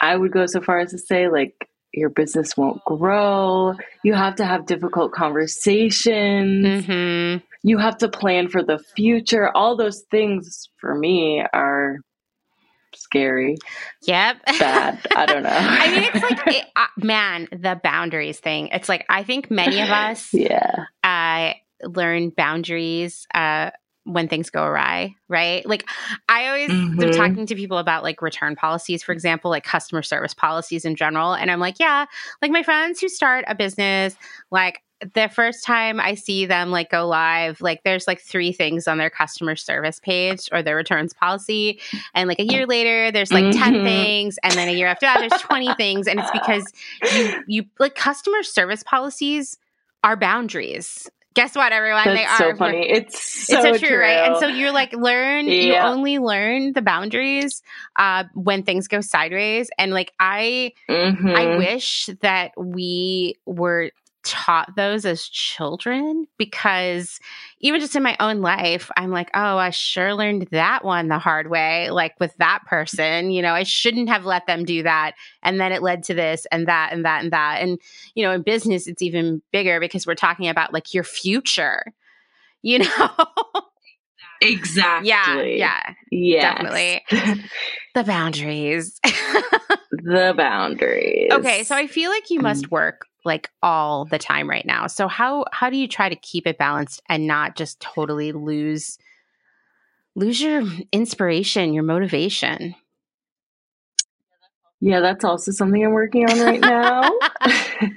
I 0.00 0.16
would 0.16 0.32
go 0.32 0.46
so 0.46 0.60
far 0.60 0.80
as 0.80 0.90
to 0.90 0.98
say, 0.98 1.28
like, 1.28 1.68
your 1.92 2.10
business 2.10 2.56
won't 2.56 2.84
grow. 2.84 3.74
You 4.02 4.14
have 4.14 4.36
to 4.36 4.44
have 4.44 4.66
difficult 4.66 5.12
conversations. 5.12 6.86
Mm-hmm. 6.86 7.44
You 7.62 7.78
have 7.78 7.98
to 7.98 8.08
plan 8.08 8.48
for 8.48 8.62
the 8.62 8.78
future. 8.78 9.50
All 9.56 9.76
those 9.76 10.02
things 10.10 10.68
for 10.80 10.94
me 10.94 11.44
are 11.52 11.98
scary. 12.94 13.56
Yep. 14.02 14.36
Bad. 14.58 14.98
I 15.16 15.26
don't 15.26 15.42
know. 15.44 15.50
I 15.50 15.90
mean, 15.90 16.10
it's 16.12 16.22
like, 16.22 16.46
it, 16.56 16.64
uh, 16.76 16.86
man, 16.98 17.48
the 17.52 17.80
boundaries 17.82 18.40
thing. 18.40 18.68
It's 18.68 18.88
like, 18.88 19.04
I 19.08 19.22
think 19.22 19.50
many 19.50 19.80
of 19.80 19.88
us 19.88 20.30
yeah. 20.32 20.84
Uh, 21.02 21.54
learn 21.82 22.30
boundaries 22.30 23.26
uh, 23.34 23.70
when 24.04 24.28
things 24.28 24.50
go 24.50 24.64
awry, 24.64 25.14
right? 25.28 25.64
Like 25.66 25.88
I 26.28 26.48
always 26.48 26.70
mm-hmm. 26.70 27.02
am 27.02 27.12
talking 27.12 27.46
to 27.46 27.54
people 27.54 27.78
about 27.78 28.02
like 28.02 28.20
return 28.20 28.54
policies, 28.54 29.02
for 29.02 29.12
example, 29.12 29.50
like 29.50 29.64
customer 29.64 30.02
service 30.02 30.34
policies 30.34 30.84
in 30.84 30.94
general. 30.94 31.34
And 31.34 31.50
I'm 31.50 31.60
like, 31.60 31.80
yeah, 31.80 32.04
like 32.42 32.50
my 32.50 32.62
friends 32.62 33.00
who 33.00 33.08
start 33.08 33.44
a 33.48 33.54
business, 33.54 34.14
like 34.50 34.82
the 35.14 35.28
first 35.28 35.64
time 35.64 36.00
I 36.00 36.14
see 36.14 36.46
them 36.46 36.70
like 36.70 36.90
go 36.90 37.06
live, 37.06 37.60
like 37.60 37.82
there's 37.82 38.06
like 38.06 38.20
three 38.20 38.52
things 38.52 38.86
on 38.86 38.98
their 38.98 39.10
customer 39.10 39.56
service 39.56 40.00
page 40.00 40.48
or 40.52 40.62
their 40.62 40.76
returns 40.76 41.12
policy. 41.12 41.80
And 42.14 42.28
like 42.28 42.38
a 42.38 42.44
year 42.44 42.66
later, 42.66 43.10
there's 43.10 43.32
like 43.32 43.44
mm-hmm. 43.44 43.62
10 43.62 43.84
things. 43.84 44.38
And 44.42 44.52
then 44.54 44.68
a 44.68 44.72
year 44.72 44.86
after 44.86 45.06
that, 45.06 45.18
there's 45.18 45.42
20 45.42 45.74
things. 45.76 46.06
And 46.06 46.20
it's 46.20 46.30
because 46.30 46.72
you, 47.12 47.44
you 47.46 47.64
like 47.78 47.94
customer 47.94 48.42
service 48.42 48.82
policies 48.82 49.58
are 50.02 50.16
boundaries 50.16 51.10
guess 51.34 51.54
what, 51.54 51.72
everyone? 51.72 52.04
That's 52.04 52.18
they 52.18 52.24
are. 52.24 52.52
so 52.52 52.56
funny. 52.56 52.90
It's 52.94 53.46
so, 53.46 53.58
it's 53.58 53.80
so 53.80 53.86
true, 53.86 53.98
right? 53.98 54.28
And 54.28 54.36
so 54.38 54.46
you're 54.46 54.72
like, 54.72 54.92
learn. 54.92 55.46
Yeah. 55.48 55.54
You 55.54 55.74
only 55.74 56.18
learn 56.18 56.72
the 56.72 56.82
boundaries 56.82 57.62
uh, 57.96 58.24
when 58.34 58.62
things 58.62 58.88
go 58.88 59.00
sideways. 59.00 59.68
And 59.78 59.92
like, 59.92 60.12
I, 60.20 60.72
mm-hmm. 60.88 61.28
I 61.28 61.56
wish 61.56 62.08
that 62.20 62.52
we 62.56 63.36
were 63.46 63.90
taught 64.24 64.74
those 64.74 65.04
as 65.04 65.28
children 65.28 66.26
because 66.38 67.20
even 67.60 67.80
just 67.80 67.94
in 67.94 68.02
my 68.02 68.16
own 68.20 68.40
life, 68.40 68.90
I'm 68.96 69.10
like, 69.10 69.30
oh, 69.34 69.58
I 69.58 69.70
sure 69.70 70.14
learned 70.14 70.48
that 70.50 70.84
one 70.84 71.08
the 71.08 71.18
hard 71.18 71.50
way, 71.50 71.90
like 71.90 72.18
with 72.18 72.34
that 72.38 72.60
person. 72.66 73.30
You 73.30 73.42
know, 73.42 73.52
I 73.52 73.62
shouldn't 73.62 74.08
have 74.08 74.24
let 74.24 74.46
them 74.46 74.64
do 74.64 74.82
that. 74.82 75.12
And 75.42 75.60
then 75.60 75.72
it 75.72 75.82
led 75.82 76.02
to 76.04 76.14
this 76.14 76.46
and 76.50 76.66
that 76.66 76.92
and 76.92 77.04
that 77.04 77.22
and 77.22 77.32
that. 77.32 77.60
And, 77.60 77.78
you 78.14 78.24
know, 78.24 78.32
in 78.32 78.42
business, 78.42 78.86
it's 78.86 79.02
even 79.02 79.42
bigger 79.52 79.78
because 79.78 80.06
we're 80.06 80.14
talking 80.14 80.48
about 80.48 80.72
like 80.72 80.94
your 80.94 81.04
future, 81.04 81.84
you 82.62 82.78
know? 82.98 83.10
Exactly. 84.40 85.08
Yeah. 85.08 85.42
Yeah. 85.42 85.94
Yes. 86.10 86.42
Definitely. 86.42 87.02
the 87.94 88.04
boundaries. 88.04 89.00
the 89.90 90.34
boundaries. 90.36 91.30
Okay. 91.32 91.64
So 91.64 91.76
I 91.76 91.86
feel 91.86 92.10
like 92.10 92.30
you 92.30 92.40
must 92.40 92.66
mm. 92.66 92.70
work 92.70 93.06
like 93.24 93.50
all 93.62 94.04
the 94.04 94.18
time 94.18 94.48
right 94.48 94.66
now. 94.66 94.86
So 94.86 95.08
how 95.08 95.44
how 95.52 95.70
do 95.70 95.76
you 95.76 95.88
try 95.88 96.08
to 96.08 96.16
keep 96.16 96.46
it 96.46 96.58
balanced 96.58 97.02
and 97.08 97.26
not 97.26 97.56
just 97.56 97.80
totally 97.80 98.32
lose 98.32 98.98
lose 100.14 100.40
your 100.40 100.62
inspiration, 100.92 101.72
your 101.72 101.82
motivation? 101.82 102.74
Yeah, 104.80 105.00
that's 105.00 105.24
also 105.24 105.50
something 105.50 105.84
I'm 105.84 105.92
working 105.92 106.28
on 106.28 106.40
right 106.40 106.60
now. 106.60 107.10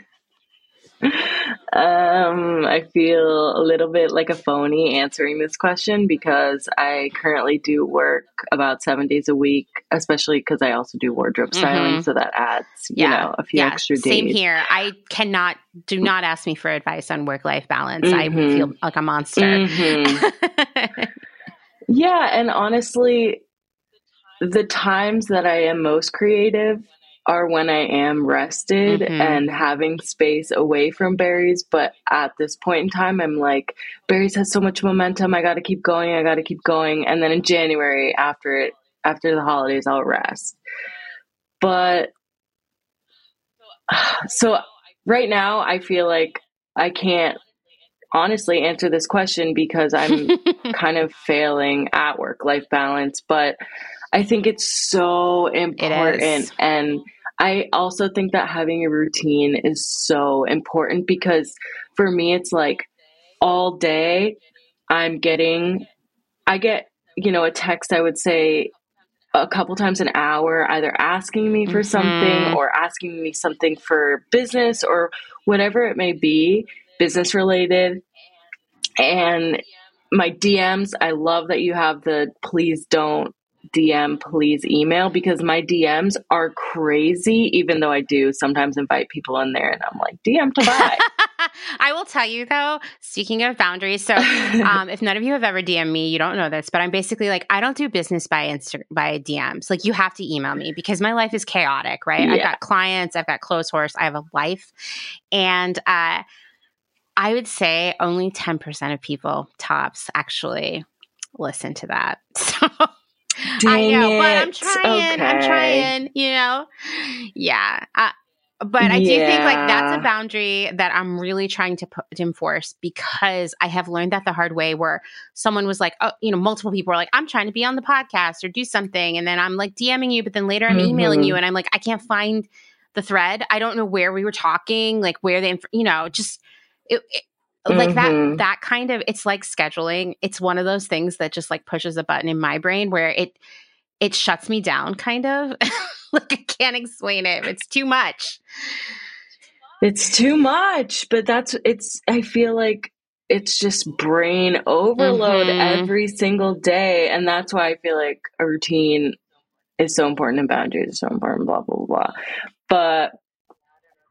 Um, 1.78 2.66
I 2.66 2.86
feel 2.91 3.56
a 3.56 3.62
little 3.62 3.91
bit 3.91 4.10
like 4.10 4.32
a 4.32 4.36
phony 4.36 4.95
answering 4.99 5.38
this 5.38 5.56
question 5.56 6.08
because 6.08 6.68
I 6.76 7.12
currently 7.14 7.60
do 7.60 7.86
work 7.86 8.26
about 8.52 8.82
seven 8.82 9.06
days 9.06 9.28
a 9.28 9.36
week, 9.36 9.68
especially 9.91 10.40
because 10.40 10.64
I 10.64 10.72
also 10.72 10.98
do 10.98 11.14
wardrobe 11.14 11.54
styling. 11.54 11.94
Mm-hmm. 11.94 12.02
So 12.02 12.16
that 12.16 12.32
adds, 12.34 12.66
you 12.90 13.04
yeah. 13.04 13.10
know, 13.10 13.36
a 13.38 13.44
few 13.44 13.60
yeah. 13.60 13.68
extra 13.68 13.95
days. 13.95 14.06
Same 14.06 14.26
here. 14.26 14.64
I 14.68 14.94
cannot, 15.10 15.58
do 15.86 15.99
not 15.99 16.24
ask 16.24 16.48
me 16.48 16.56
for 16.56 16.72
advice 16.72 17.12
on 17.12 17.26
work 17.26 17.45
life 17.45 17.68
balance. 17.68 18.08
Mm-hmm. 18.08 18.40
I 18.40 18.56
feel 18.58 18.74
like 18.82 18.95
a 18.95 19.02
monster. 19.04 19.41
Mm-hmm. 19.41 21.04
yeah. 21.90 22.30
And 22.32 22.49
honestly, 22.49 23.41
the 24.41 24.64
times 24.64 25.28
that 25.28 25.45
I 25.45 25.66
am 25.66 25.84
most 25.84 26.12
creative 26.12 26.82
are 27.28 27.45
when 27.45 27.70
I 27.70 27.86
am 27.88 28.26
rested 28.26 29.02
mm-hmm. 29.02 29.22
and 29.22 29.52
having 29.52 29.99
space 29.99 30.52
away 30.52 30.91
from 30.91 31.18
BERRIEZ. 31.18 31.66
But 31.70 31.94
at 32.10 32.32
this 32.40 32.56
point 32.56 32.84
in 32.84 32.90
time, 32.90 33.20
I'm 33.20 33.36
like, 33.36 33.76
BERRIEZ 34.08 34.36
has 34.36 34.52
so 34.52 34.62
much 34.62 34.82
momentum. 34.82 35.34
I 35.34 35.41
got 35.41 35.56
to 35.56 35.62
keep 35.62 35.84
going. 35.84 36.14
I 36.14 36.24
got 36.24 36.36
to 36.36 36.44
keep 36.44 36.64
going. 36.64 37.06
And 37.06 37.22
then 37.22 37.34
in 37.34 37.41
January, 37.41 38.16
after 38.16 38.58
it, 38.58 38.74
after 39.04 39.36
the 39.36 39.41
holidays, 39.41 39.88
I'll 39.88 40.04
rest. 40.04 40.58
But 41.60 42.10
so 44.28 44.58
right 45.06 45.30
now, 45.30 45.60
I 45.60 45.80
feel 45.80 46.08
like 46.08 46.40
I 46.78 46.91
can't 46.91 47.38
honestly 48.14 48.64
answer 48.64 48.90
this 48.90 49.06
question 49.06 49.54
because 49.54 49.94
I'm 49.94 50.30
kind 50.74 50.98
of 50.98 51.14
failing 51.14 51.90
at 51.91 52.18
work 52.18 52.45
life 52.45 52.70
balance. 52.70 53.22
But 53.28 53.58
I 54.14 54.24
think 54.24 54.48
it's 54.48 54.90
so 54.90 55.48
important. 55.48 56.45
It 56.45 56.52
and 56.58 57.02
I 57.39 57.69
also 57.72 58.09
think 58.09 58.31
that 58.31 58.49
having 58.49 58.84
a 58.84 58.89
routine 58.89 59.55
is 59.64 59.88
so 59.88 60.43
important 60.45 61.05
because 61.05 61.53
for 61.95 62.09
me, 62.09 62.34
it's 62.34 62.51
like 62.51 62.85
all 63.41 63.77
day 63.77 64.38
I'm 64.89 65.19
getting, 65.19 65.85
I 66.47 66.57
get, 66.57 66.88
you 67.15 67.31
know, 67.31 67.43
a 67.43 67.51
text, 67.51 67.93
I 67.93 68.01
would 68.01 68.18
say 68.18 68.72
a 69.34 69.47
couple 69.47 69.76
times 69.76 70.01
an 70.01 70.09
hour, 70.15 70.69
either 70.69 70.93
asking 70.97 71.51
me 71.51 71.65
for 71.65 71.81
mm-hmm. 71.81 71.81
something 71.84 72.53
or 72.57 72.76
asking 72.76 73.22
me 73.22 73.34
something 73.34 73.76
for 73.76 74.23
business 74.31 74.84
or 74.84 75.11
whatever 75.45 75.85
it 75.85 75.97
may 75.97 76.14
be, 76.14 76.65
business 76.97 77.35
related. 77.35 78.01
And 78.97 79.61
my 80.11 80.31
DMs, 80.31 80.93
I 80.99 81.11
love 81.11 81.49
that 81.49 81.61
you 81.61 81.73
have 81.73 82.01
the 82.01 82.31
please 82.41 82.85
don't 82.89 83.35
DM, 83.76 84.19
please 84.19 84.65
email 84.65 85.10
because 85.10 85.41
my 85.41 85.61
DMs 85.61 86.15
are 86.30 86.49
crazy, 86.52 87.49
even 87.53 87.80
though 87.80 87.91
I 87.91 88.02
do 88.02 88.34
sometimes 88.34 88.77
invite 88.77 89.10
people 89.10 89.39
in 89.39 89.53
there 89.53 89.69
and 89.69 89.81
I'm 89.91 89.99
like, 89.99 90.22
DM 90.23 90.53
to 90.53 90.65
buy. 90.65 90.98
I 91.80 91.94
will 91.94 92.06
tell 92.06 92.26
you 92.26 92.45
though, 92.45 92.80
speaking 92.99 93.44
of 93.44 93.57
boundaries, 93.57 94.06
so 94.06 94.15
um, 94.15 94.89
if 94.89 95.02
none 95.02 95.18
of 95.18 95.23
you 95.23 95.34
have 95.34 95.44
ever 95.44 95.61
DM'd 95.61 95.91
me, 95.91 96.10
you 96.10 96.18
don't 96.18 96.38
know 96.38 96.49
this, 96.49 96.69
but 96.69 96.81
I'm 96.81 96.91
basically 96.91 97.30
like, 97.30 97.45
I 97.49 97.60
don't 97.60 97.77
do 97.77 97.89
business 97.89 98.27
by 98.27 98.48
Insta 98.48 98.81
by 98.91 99.19
DMs. 99.19 99.69
Like 99.69 99.85
you 99.85 99.94
have 99.94 100.14
to 100.15 100.23
email 100.23 100.56
me 100.56 100.73
because 100.76 101.02
my 101.02 101.14
life 101.14 101.34
is 101.34 101.45
chaotic, 101.45 102.06
right? 102.06 102.27
Yeah. 102.27 102.34
I've 102.34 102.44
got 102.44 102.60
clients, 102.60 103.15
I've 103.15 103.27
got 103.27 103.41
Clotheshorse, 103.41 103.94
I 103.98 104.06
have 104.06 104.15
a 104.15 104.23
life. 104.34 104.72
And 105.31 105.77
uh, 105.88 106.23
I 107.18 107.34
would 107.34 107.48
say 107.48 107.95
only 107.99 108.31
10% 108.31 108.94
of 108.94 109.02
people 109.02 109.49
tops 109.57 110.10
actually 110.14 110.85
listen 111.38 111.73
to 111.76 111.88
that. 111.88 112.19
So 112.38 112.68
Dang 113.59 113.72
I 113.72 113.91
know, 113.91 114.11
it. 114.11 114.19
but 114.19 114.38
I'm 114.38 114.51
trying. 114.51 115.14
Okay. 115.14 115.23
I'm 115.23 115.41
trying. 115.41 116.09
You 116.14 116.31
know, 116.31 116.65
yeah. 117.35 117.85
Uh, 117.95 118.11
but 118.59 118.84
I 118.91 118.95
yeah. 118.97 119.19
do 119.19 119.26
think 119.26 119.43
like 119.43 119.68
that's 119.68 119.97
a 119.97 120.01
boundary 120.01 120.72
that 120.73 120.91
I'm 120.93 121.19
really 121.19 121.47
trying 121.47 121.76
to, 121.77 121.85
put, 121.85 122.05
to 122.15 122.23
enforce 122.23 122.73
because 122.81 123.53
I 123.61 123.68
have 123.68 123.88
learned 123.88 124.14
that 124.14 124.26
the 124.26 124.34
hard 124.34 124.53
way. 124.53 124.73
Where 124.73 125.01
someone 125.34 125.68
was 125.68 125.80
like, 125.80 125.93
oh, 126.01 126.11
you 126.22 126.31
know, 126.31 126.38
multiple 126.38 126.72
people 126.72 126.93
are 126.93 126.97
like, 126.97 127.09
I'm 127.14 127.27
trying 127.27 127.45
to 127.45 127.51
be 127.51 127.64
on 127.64 127.76
the 127.76 127.81
podcast 127.81 128.43
or 128.43 128.49
do 128.49 128.64
something, 128.64 129.18
and 129.18 129.27
then 129.27 129.39
I'm 129.39 129.55
like 129.55 129.76
DMing 129.76 130.11
you, 130.11 130.23
but 130.23 130.34
then 130.34 130.47
later 130.47 130.68
I'm 130.68 130.77
mm-hmm. 130.77 130.89
emailing 130.89 131.23
you, 131.23 131.35
and 131.35 131.45
I'm 131.45 131.53
like, 131.53 131.68
I 131.73 131.77
can't 131.77 132.01
find 132.01 132.47
the 132.95 133.01
thread. 133.03 133.43
I 133.51 133.59
don't 133.59 133.77
know 133.77 133.85
where 133.85 134.11
we 134.11 134.23
were 134.23 134.31
talking, 134.31 135.01
like 135.01 135.18
where 135.22 135.39
the, 135.39 135.59
you 135.72 135.84
know, 135.84 136.09
just 136.09 136.41
it, 136.88 137.01
it 137.11 137.23
like 137.76 137.89
mm-hmm. 137.89 138.30
that 138.31 138.38
that 138.38 138.61
kind 138.61 138.91
of 138.91 139.02
it's 139.07 139.26
like 139.26 139.44
scheduling 139.44 140.15
it's 140.22 140.39
one 140.39 140.57
of 140.57 140.65
those 140.65 140.88
things 140.88 141.18
that 141.18 141.31
just 141.31 141.49
like 141.52 141.65
pushes 141.65 141.98
a 141.98 142.03
button 142.03 142.30
in 142.30 142.39
my 142.39 142.57
brain 142.57 142.89
where 142.89 143.10
it 143.10 143.38
it 143.99 144.14
shuts 144.14 144.49
me 144.49 144.61
down 144.61 144.95
kind 144.95 145.26
of 145.26 145.52
like 146.14 146.34
i 146.34 146.45
can't 146.48 146.76
explain 146.76 147.26
it 147.26 147.45
it's 147.45 147.68
too 147.68 147.85
much 147.85 148.39
it's 149.81 150.15
too 150.15 150.38
much 150.38 151.07
but 151.10 151.26
that's 151.26 151.56
it's 151.65 152.02
i 152.07 152.22
feel 152.22 152.56
like 152.56 152.91
it's 153.30 153.60
just 153.60 153.85
brain 153.98 154.57
overload 154.65 155.48
Mhm. 155.48 155.81
every 155.81 156.07
single 156.07 156.56
day. 156.56 157.10
And 157.10 157.27
that's 157.27 157.53
why 157.53 157.69
I 157.69 157.76
feel 157.76 157.98
like 157.98 158.22
a 158.39 158.45
routine 158.45 159.15
is 159.77 159.95
so 159.95 160.07
important 160.07 160.39
and 160.39 160.48
boundaries 160.48 161.03
are 161.03 161.07
so 161.10 161.14
important, 161.14 161.45
blah, 161.48 161.61
blah, 161.61 161.85
blah. 161.85 162.11
But 162.69 163.11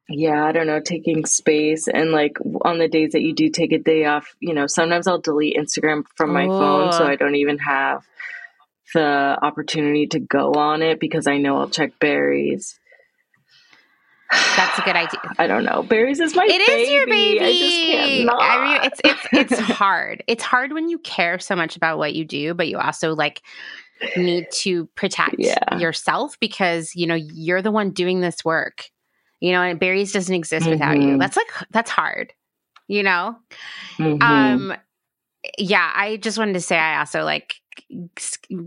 yeah, 0.08 0.44
I 0.44 0.52
don't 0.52 0.66
know, 0.66 0.80
taking 0.80 1.24
space 1.26 1.88
and 1.88 2.12
like 2.12 2.38
on 2.62 2.78
the 2.78 2.88
days 2.88 3.12
that 3.12 3.22
you 3.22 3.32
do 3.34 3.48
take 3.48 3.72
a 3.72 3.78
day 3.78 4.04
off, 4.04 4.34
you 4.40 4.54
know, 4.54 4.66
sometimes 4.66 5.06
I'll 5.06 5.18
delete 5.20 5.56
Instagram 5.56 6.04
from 6.14 6.32
my 6.32 6.46
phone 6.46 6.92
so. 6.92 7.04
I 7.06 7.16
don't 7.16 7.34
even 7.34 7.58
have 7.58 8.04
the 8.94 9.36
opportunity 9.42 10.06
to 10.08 10.20
go 10.20 10.52
on 10.54 10.82
it 10.82 11.00
because 11.00 11.26
I 11.26 11.38
know 11.38 11.58
I'll 11.58 11.68
check 11.68 11.98
BERRIEZ. 11.98 12.78
That's 14.56 14.78
a 14.78 14.82
good 14.82 14.96
idea. 14.96 15.20
I 15.38 15.46
don't 15.46 15.64
know. 15.64 15.82
BERRIEZ 15.82 16.20
is 16.20 16.34
my 16.36 16.44
It 16.48 16.66
baby. 16.66 16.82
is 16.82 16.90
your 16.90 17.06
baby. 17.06 17.40
I 17.40 17.52
just 17.52 17.76
can't 17.76 18.24
not. 18.26 18.42
I 18.42 18.64
mean, 18.64 18.80
it's 18.84 19.00
it's 19.32 19.50
it's 19.52 19.60
hard. 19.72 20.22
It's 20.26 20.42
hard 20.42 20.72
when 20.72 20.88
you 20.88 20.98
care 20.98 21.38
so 21.38 21.54
much 21.56 21.76
about 21.76 21.98
what 21.98 22.14
you 22.14 22.24
do, 22.24 22.54
but 22.54 22.68
you 22.68 22.78
also 22.78 23.14
like 23.14 23.42
need 24.16 24.46
to 24.52 24.86
protect 24.94 25.36
Yeah. 25.38 25.78
yourself 25.78 26.38
because 26.40 26.94
you 26.94 27.06
know 27.06 27.14
you're 27.14 27.62
the 27.62 27.70
one 27.70 27.90
doing 27.90 28.20
this 28.20 28.44
work. 28.44 28.84
You 29.40 29.52
know, 29.52 29.62
and 29.62 29.78
BERRIEZ 29.78 30.12
doesn't 30.12 30.34
exist 30.34 30.68
without 30.68 30.96
you. 31.00 31.08
Mhm. 31.16 31.18
That's 31.20 31.36
like 31.36 31.46
that's 31.70 31.90
hard. 31.90 32.32
You 32.88 33.02
know. 33.02 33.36
Mhm. 33.98 34.22
Um. 34.22 34.76
Yeah, 35.58 35.92
I 35.94 36.16
just 36.16 36.38
wanted 36.38 36.54
to 36.54 36.60
say 36.60 36.76
I 36.78 36.98
also 36.98 37.22
like 37.22 37.54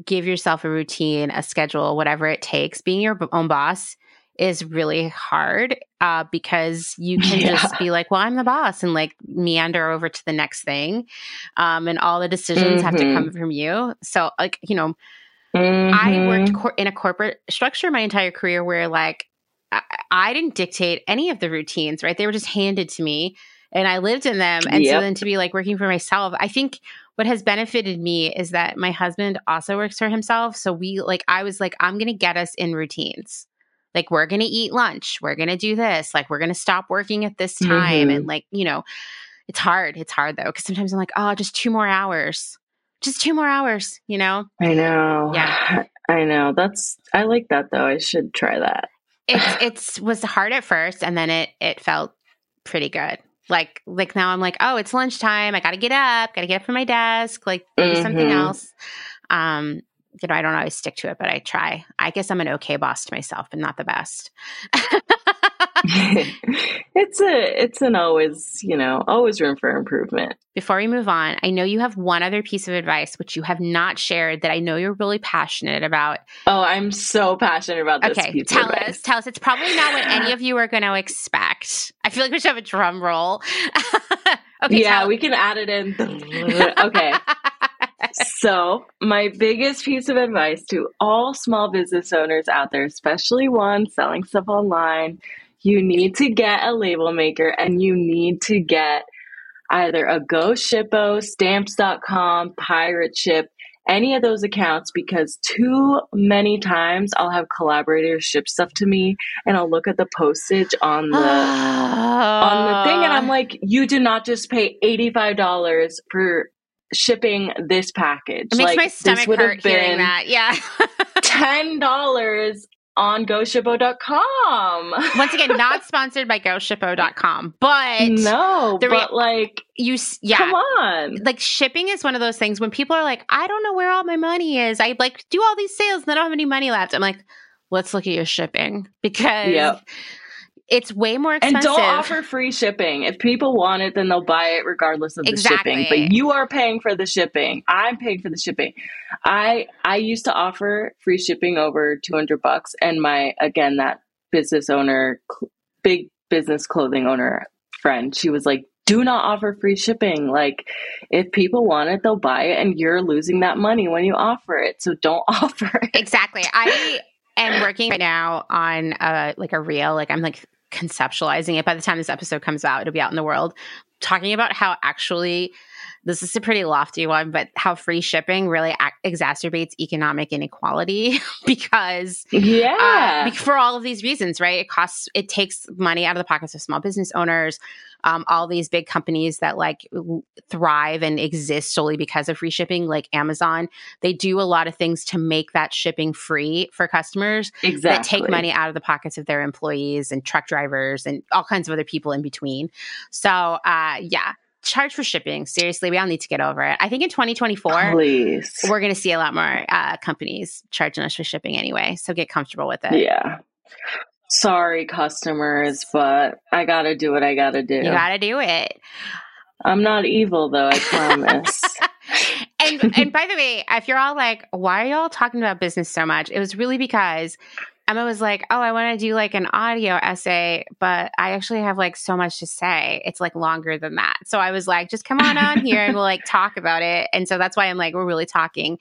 give 0.05 0.25
yourself 0.25 0.63
a 0.63 0.69
routine, 0.69 1.31
a 1.31 1.43
schedule, 1.43 1.95
whatever 1.97 2.27
it 2.27 2.41
takes. 2.41 2.81
Being 2.81 3.01
your 3.01 3.17
own 3.33 3.47
boss 3.47 3.97
is 4.37 4.63
really 4.63 5.09
hard 5.09 5.75
uh, 5.99 6.23
because 6.31 6.95
you 6.97 7.17
can 7.19 7.39
Yeah. 7.41 7.57
just 7.57 7.77
be 7.79 7.91
like, 7.91 8.09
well, 8.11 8.21
I'm 8.21 8.35
the 8.35 8.45
boss 8.45 8.83
and 8.83 8.93
like 8.93 9.15
meander 9.27 9.89
over 9.89 10.07
to 10.07 10.25
the 10.25 10.31
next 10.31 10.63
thing. 10.63 11.05
Um, 11.57 11.89
and 11.89 11.99
all 11.99 12.21
the 12.21 12.29
decisions 12.29 12.81
have 12.81 12.95
to 12.95 13.03
Mhm. 13.03 13.13
come 13.13 13.31
from 13.31 13.51
you. 13.51 13.93
So, 14.01 14.29
like, 14.39 14.57
you 14.61 14.75
know, 14.75 14.95
I 15.53 16.25
worked 16.27 16.53
Mhm. 16.53 16.55
cor- 16.55 16.73
in 16.77 16.87
a 16.87 16.91
corporate 16.93 17.41
structure 17.49 17.91
my 17.91 17.99
entire 17.99 18.31
career 18.31 18.63
where 18.63 18.87
like 18.87 19.25
I-, 19.71 19.81
I 20.11 20.33
didn't 20.33 20.55
dictate 20.55 21.03
any 21.07 21.29
of 21.29 21.39
the 21.39 21.49
routines, 21.49 22.03
right? 22.03 22.17
They 22.17 22.25
were 22.25 22.31
just 22.31 22.47
handed 22.47 22.89
to 22.89 23.03
me 23.03 23.35
and 23.71 23.87
I 23.87 23.99
lived 23.99 24.25
in 24.25 24.37
them. 24.39 24.63
And 24.69 24.85
so 24.85 24.99
then 24.99 25.13
to 25.15 25.25
be 25.25 25.37
like 25.37 25.53
working 25.53 25.77
for 25.77 25.87
myself, 25.87 26.33
I 26.39 26.47
think 26.47 26.79
what 27.15 27.27
has 27.27 27.43
benefited 27.43 27.99
me 27.99 28.33
is 28.33 28.51
that 28.51 28.77
my 28.77 28.91
husband 28.91 29.39
also 29.47 29.77
works 29.77 29.97
for 29.97 30.09
himself. 30.09 30.55
So 30.55 30.73
we 30.73 31.01
like, 31.01 31.23
I 31.27 31.43
was 31.43 31.59
like, 31.59 31.75
I'm 31.79 31.95
going 31.95 32.07
to 32.07 32.13
get 32.13 32.37
us 32.37 32.55
in 32.55 32.73
routines. 32.73 33.45
Like, 33.93 34.11
we're 34.11 34.27
going 34.27 34.41
to 34.41 34.45
eat 34.45 34.71
lunch. 34.71 35.17
We're 35.21 35.35
going 35.35 35.49
to 35.49 35.57
do 35.57 35.75
this. 35.75 36.13
Like, 36.13 36.29
we're 36.29 36.39
going 36.39 36.49
to 36.49 36.55
stop 36.55 36.85
working 36.89 37.25
at 37.25 37.37
this 37.37 37.55
time. 37.55 38.09
Mhm. 38.09 38.15
And 38.15 38.27
like, 38.27 38.45
you 38.51 38.63
know, 38.63 38.83
it's 39.47 39.59
hard. 39.59 39.97
It's 39.97 40.11
hard 40.11 40.37
though. 40.37 40.51
Cause 40.51 40.63
sometimes 40.63 40.93
I'm 40.93 40.99
like, 40.99 41.11
oh, 41.17 41.33
just 41.35 41.55
two 41.55 41.71
more 41.71 41.87
hours. 41.87 42.57
Just 43.01 43.21
two 43.21 43.33
more 43.33 43.47
hours, 43.47 43.99
you 44.07 44.17
know? 44.17 44.45
I 44.61 44.73
know. 44.73 45.31
Yeah. 45.33 45.83
I 46.09 46.23
know. 46.25 46.53
That's 46.55 46.97
I 47.13 47.23
like 47.23 47.47
that 47.49 47.65
though. 47.71 47.85
I 47.85 47.97
should 47.97 48.33
try 48.33 48.59
that. 48.59 48.89
It's 49.29 49.63
it's 49.63 49.99
was 50.01 50.21
hard 50.23 50.51
at 50.53 50.63
first 50.63 51.03
and 51.03 51.17
then 51.17 51.29
it 51.29 51.49
it 51.61 51.79
felt 51.79 52.13
pretty 52.63 52.89
good. 52.89 53.17
Like 53.49 53.81
like 53.87 54.15
now 54.15 54.29
i'm 54.29 54.39
like 54.39 54.57
oh 54.59 54.75
it's 54.77 54.93
lunchtime. 54.93 55.55
I 55.55 55.59
gotta 55.59 55.77
get 55.77 55.91
up 55.91 56.33
gotta 56.35 56.47
get 56.47 56.61
up 56.61 56.65
from 56.65 56.75
my 56.75 56.83
desk 56.85 57.45
like 57.47 57.65
do 57.77 57.95
something 57.95 58.27
Mhm. 58.27 58.31
else. 58.31 58.73
Um 59.29 59.81
you 60.21 60.27
know 60.27 60.33
i 60.35 60.41
don't 60.41 60.55
always 60.55 60.75
stick 60.75 60.95
to 60.97 61.09
it 61.09 61.17
but 61.19 61.29
i 61.29 61.39
try. 61.39 61.85
I 61.97 62.09
guess 62.11 62.29
i'm 62.31 62.41
an 62.41 62.47
okay 62.49 62.75
boss 62.77 63.05
to 63.05 63.13
myself 63.13 63.47
but 63.51 63.59
not 63.59 63.77
the 63.77 63.83
best 63.85 64.31
it's 66.95 67.21
a 67.21 67.63
it's 67.63 67.81
an 67.81 67.95
always, 67.95 68.59
you 68.63 68.75
know, 68.77 69.03
always 69.07 69.39
room 69.41 69.55
for 69.55 69.69
improvement. 69.75 70.33
before 70.55 70.77
we 70.77 70.87
move 70.87 71.07
on 71.07 71.37
i 71.43 71.49
know 71.49 71.63
you 71.63 71.79
have 71.79 71.95
one 71.95 72.21
other 72.23 72.43
piece 72.43 72.67
of 72.67 72.73
advice 72.73 73.17
which 73.17 73.35
you 73.35 73.41
have 73.43 73.59
not 73.59 73.97
shared 73.97 74.41
that 74.41 74.51
i 74.51 74.59
know 74.59 74.75
you're 74.75 74.93
really 74.93 75.19
passionate 75.19 75.83
about 75.83 76.19
Oh, 76.47 76.61
I'm 76.61 76.91
so 76.91 77.37
passionate 77.37 77.81
about 77.81 78.01
this 78.01 78.17
okay 78.17 78.43
tell 78.43 78.69
us 78.71 79.01
tell 79.01 79.17
us 79.17 79.27
it's 79.27 79.39
probably 79.39 79.73
not 79.75 79.93
what 79.93 80.07
any 80.07 80.31
of 80.33 80.41
you 80.41 80.57
are 80.57 80.67
going 80.67 80.83
to 80.83 80.95
expect 80.95 81.91
i 82.03 82.09
feel 82.09 82.23
like 82.23 82.31
we 82.31 82.39
should 82.39 82.49
have 82.49 82.57
a 82.57 82.61
drum 82.61 83.01
roll 83.01 83.41
okay 84.63 84.81
yeah, 84.81 85.05
we 85.07 85.17
can 85.17 85.33
add 85.33 85.57
it 85.57 85.69
in. 85.69 85.95
okay. 86.79 87.13
So, 88.39 88.85
my 89.01 89.29
biggest 89.37 89.85
piece 89.85 90.09
of 90.09 90.17
advice 90.17 90.63
to 90.65 90.89
all 90.99 91.33
small 91.33 91.69
business 91.71 92.11
owners 92.13 92.47
out 92.47 92.71
there, 92.71 92.85
especially 92.85 93.47
ones 93.49 93.93
selling 93.93 94.23
stuff 94.23 94.45
online, 94.47 95.19
you 95.61 95.81
need 95.81 96.15
to 96.15 96.29
get 96.29 96.63
a 96.63 96.73
label 96.73 97.11
maker 97.11 97.49
and 97.49 97.81
you 97.81 97.95
need 97.95 98.41
to 98.43 98.59
get 98.59 99.03
either 99.71 100.05
a 100.05 100.19
Go 100.19 100.51
Shippo, 100.51 101.23
stamps.com, 101.23 102.53
Pirate 102.55 103.15
Ship, 103.15 103.49
any 103.87 104.15
of 104.15 104.21
those 104.21 104.43
accounts 104.43 104.91
because 104.93 105.37
too 105.43 106.01
many 106.13 106.59
times 106.59 107.11
I'll 107.17 107.31
have 107.31 107.47
collaborators 107.55 108.23
ship 108.23 108.47
stuff 108.47 108.71
to 108.75 108.85
me 108.85 109.15
and 109.45 109.57
I'll 109.57 109.69
look 109.69 109.87
at 109.87 109.97
the 109.97 110.07
postage 110.15 110.75
on 110.81 111.09
the 111.09 111.17
on 111.17 112.67
the 112.67 112.89
thing 112.89 113.03
and 113.03 113.13
I'm 113.13 113.25
ah. 113.25 113.33
like, 113.33 113.57
you 113.61 113.87
did 113.87 114.01
not 114.01 114.25
just 114.25 114.49
pay 114.49 114.77
$85 114.83 115.91
for 116.11 116.49
shipping 116.93 117.51
this 117.67 117.91
package. 117.91 118.47
It 118.51 118.57
makes 118.57 118.69
like, 118.69 118.77
my 118.77 118.87
stomach 118.87 119.39
hurt 119.39 119.63
hearing 119.63 119.97
that. 119.97 120.27
Yeah. 120.27 120.55
$10 121.17 122.55
on 122.99 123.25
goshippo.com. 123.25 124.91
Once 125.17 125.33
again, 125.33 125.55
not 125.57 125.85
sponsored 125.85 126.27
by 126.27 126.37
GoShippo.com, 126.37 127.55
but 127.59 128.09
no, 128.09 128.77
the 128.81 128.89
but 128.89 129.13
like, 129.13 129.63
you, 129.77 129.97
yeah. 130.21 130.37
come 130.37 130.53
on. 130.53 131.15
Like 131.23 131.39
shipping 131.39 131.87
is 131.87 132.03
one 132.03 132.13
of 132.13 132.21
those 132.21 132.37
things 132.37 132.59
when 132.59 132.71
people 132.71 132.95
are 132.95 133.03
like, 133.03 133.23
I 133.29 133.47
don't 133.47 133.63
know 133.63 133.73
where 133.73 133.89
all 133.89 134.03
my 134.03 134.17
money 134.17 134.59
is. 134.59 134.81
I 134.81 134.95
like 134.99 135.23
do 135.29 135.41
all 135.41 135.55
these 135.55 135.75
sales 135.75 136.03
and 136.03 136.11
I 136.11 136.15
don't 136.15 136.25
have 136.25 136.33
any 136.33 136.45
money 136.45 136.71
left. 136.71 136.93
I'm 136.93 137.01
like, 137.01 137.23
let's 137.71 137.93
look 137.93 138.05
at 138.05 138.13
your 138.13 138.25
shipping 138.25 138.89
because 139.01 139.47
Yep. 139.47 139.87
It's 140.69 140.93
way 140.93 141.17
more 141.17 141.35
expensive. 141.35 141.55
And 141.55 141.63
don't 141.63 141.81
offer 141.81 142.21
free 142.21 142.51
shipping. 142.51 143.03
If 143.03 143.19
people 143.19 143.55
want 143.55 143.81
it, 143.81 143.95
then 143.95 144.07
they'll 144.09 144.23
buy 144.23 144.57
it 144.59 144.65
regardless 144.65 145.17
of 145.17 145.25
the 145.25 145.31
Exactly. 145.31 145.85
shipping. 145.85 146.05
But 146.07 146.13
you 146.13 146.31
are 146.31 146.47
paying 146.47 146.79
for 146.79 146.95
the 146.95 147.05
shipping. 147.05 147.63
I'm 147.67 147.97
paying 147.97 148.21
for 148.21 148.29
the 148.29 148.37
shipping. 148.37 148.73
I 149.25 149.67
I 149.83 149.97
used 149.97 150.25
to 150.25 150.33
offer 150.33 150.93
free 151.03 151.17
shipping 151.17 151.57
over 151.57 151.97
200 151.97 152.41
bucks 152.41 152.73
and 152.81 153.01
my 153.01 153.33
again 153.41 153.77
that 153.77 154.01
business 154.31 154.69
owner 154.69 155.19
cl- 155.31 155.51
big 155.83 156.09
business 156.29 156.67
clothing 156.67 157.07
owner 157.07 157.45
friend, 157.81 158.15
she 158.15 158.29
was 158.29 158.45
like, 158.45 158.65
"Do 158.85 159.03
not 159.03 159.23
offer 159.23 159.57
free 159.59 159.75
shipping. 159.75 160.27
Like 160.27 160.67
if 161.09 161.31
people 161.31 161.65
want 161.65 161.89
it, 161.89 162.01
they'll 162.03 162.19
buy 162.19 162.43
it 162.43 162.59
and 162.59 162.77
you're 162.77 163.01
losing 163.01 163.39
that 163.39 163.57
money 163.57 163.87
when 163.87 164.03
you 164.03 164.13
offer 164.13 164.57
it. 164.57 164.81
So 164.81 164.93
don't 165.01 165.23
offer 165.27 165.69
it." 165.81 165.89
exactly. 165.95 166.43
I 166.53 166.99
am 167.37 167.61
working 167.61 167.89
right 167.89 167.99
now 167.99 168.45
on 168.49 168.93
uh 168.93 169.33
like 169.37 169.53
a 169.53 169.59
reel. 169.61 169.95
Like 169.95 170.11
I'm 170.11 170.21
like 170.21 170.45
conceptualizing 170.71 171.57
it. 171.57 171.65
By 171.65 171.73
the 171.73 171.81
time 171.81 171.97
this 171.97 172.09
episode 172.09 172.41
comes 172.41 172.65
out, 172.65 172.81
it'll 172.81 172.93
be 172.93 173.01
out 173.01 173.11
in 173.11 173.15
the 173.15 173.23
world. 173.23 173.53
Talking 173.99 174.33
about 174.33 174.53
how 174.53 174.77
actually 174.81 175.51
this 176.05 176.23
is 176.23 176.35
a 176.35 176.41
pretty 176.41 176.63
lofty 176.65 177.05
one, 177.07 177.31
but 177.31 177.49
how 177.55 177.75
free 177.75 178.01
shipping 178.01 178.47
really 178.47 178.71
ac- 178.81 178.93
exacerbates 179.15 179.73
economic 179.79 180.31
inequality 180.31 181.19
because 181.45 182.25
Yeah. 182.31 183.25
uh, 183.27 183.31
for 183.31 183.57
all 183.57 183.75
of 183.75 183.83
these 183.83 184.03
reasons, 184.03 184.39
right? 184.39 184.59
It 184.59 184.69
costs, 184.69 185.09
it 185.13 185.29
takes 185.29 185.65
money 185.77 186.05
out 186.05 186.15
of 186.15 186.19
the 186.19 186.25
pockets 186.25 186.55
of 186.55 186.61
small 186.61 186.79
business 186.79 187.11
owners. 187.13 187.59
Um, 188.05 188.23
all 188.27 188.47
these 188.47 188.69
big 188.69 188.87
companies 188.87 189.39
that 189.39 189.57
like 189.57 189.85
thrive 190.49 191.03
and 191.03 191.19
exist 191.19 191.73
solely 191.73 191.97
because 191.97 192.29
of 192.29 192.37
free 192.37 192.49
shipping, 192.49 192.87
like 192.87 193.09
Amazon, 193.11 193.67
they 193.99 194.13
do 194.13 194.39
a 194.39 194.43
lot 194.43 194.67
of 194.67 194.75
things 194.75 195.03
to 195.05 195.17
make 195.17 195.51
that 195.51 195.73
shipping 195.73 196.13
free 196.13 196.69
for 196.71 196.87
customers 196.87 197.51
exactly. 197.61 197.81
that 197.97 198.03
take 198.03 198.29
money 198.29 198.51
out 198.53 198.69
of 198.69 198.73
the 198.73 198.79
pockets 198.79 199.17
of 199.17 199.25
their 199.25 199.41
employees 199.41 200.13
and 200.13 200.23
truck 200.23 200.47
drivers 200.47 201.05
and 201.05 201.23
all 201.33 201.43
kinds 201.43 201.67
of 201.67 201.73
other 201.73 201.83
people 201.83 202.13
in 202.13 202.21
between. 202.21 202.69
So, 203.09 203.29
uh, 203.29 203.97
yeah, 204.01 204.33
charge 204.63 204.93
for 204.93 205.03
shipping. 205.03 205.45
Seriously, 205.45 205.89
we 205.89 205.97
all 205.97 206.07
need 206.07 206.21
to 206.21 206.27
get 206.27 206.41
over 206.41 206.61
it. 206.63 206.77
I 206.79 206.89
think 206.89 207.03
in 207.03 207.09
2024, 207.09 207.91
Please. 207.91 208.59
we're 208.69 208.79
going 208.79 208.93
to 208.93 208.99
see 208.99 209.11
a 209.11 209.17
lot 209.17 209.33
more 209.33 209.65
uh, 209.69 209.97
companies 209.97 210.63
charging 210.71 211.03
us 211.03 211.15
for 211.15 211.23
shipping 211.23 211.57
anyway. 211.57 211.95
So 211.95 212.13
get 212.13 212.29
comfortable 212.29 212.67
with 212.67 212.83
it. 212.83 212.99
Yeah. 212.99 213.39
Sorry, 214.29 214.85
customers, 214.85 215.85
but 215.91 216.39
I 216.51 216.65
gotta 216.65 216.95
do 216.95 217.11
what 217.11 217.23
I 217.23 217.33
gotta 217.33 217.63
do. 217.63 217.75
You 217.75 217.83
got 217.83 218.09
to 218.09 218.19
do 218.19 218.39
it. 218.39 218.79
I'm 219.65 219.81
not 219.81 220.05
evil, 220.05 220.49
though, 220.49 220.69
I 220.69 220.77
promise. 220.77 221.63
and 222.59 222.97
and 222.97 223.11
by 223.11 223.25
the 223.27 223.35
way, 223.35 223.65
if 223.69 223.87
you're 223.87 223.97
all 223.97 224.15
like, 224.15 224.45
why 224.51 224.85
are 224.85 224.87
y'all 224.87 225.09
talking 225.09 225.41
about 225.41 225.59
business 225.59 225.89
so 225.89 226.05
much? 226.05 226.29
It 226.29 226.39
was 226.39 226.55
really 226.55 226.77
because 226.77 227.37
Emma 227.89 228.05
was 228.05 228.21
like, 228.21 228.45
oh, 228.51 228.59
I 228.59 228.71
want 228.71 228.99
to 228.99 229.03
do 229.03 229.15
like 229.15 229.33
an 229.33 229.47
audio 229.47 229.95
essay, 229.95 230.63
but 230.77 231.11
I 231.17 231.31
actually 231.31 231.61
have 231.61 231.79
like 231.79 231.95
so 231.95 232.15
much 232.15 232.37
to 232.37 232.45
say. 232.45 233.01
It's 233.03 233.19
like 233.19 233.33
longer 233.33 233.79
than 233.79 233.95
that. 233.95 234.17
So 234.27 234.37
I 234.37 234.51
was 234.51 234.67
like, 234.67 234.91
just 234.91 235.05
come 235.05 235.19
on 235.19 235.39
on 235.39 235.59
here 235.65 235.79
and 235.79 235.95
we'll 235.95 236.03
like 236.03 236.23
talk 236.23 236.55
about 236.55 236.83
it. 236.83 237.09
And 237.13 237.27
so 237.27 237.39
that's 237.39 237.57
why 237.57 237.65
I'm 237.65 237.77
like, 237.77 237.95
we're 237.95 238.05
really 238.05 238.27
talking 238.27 238.77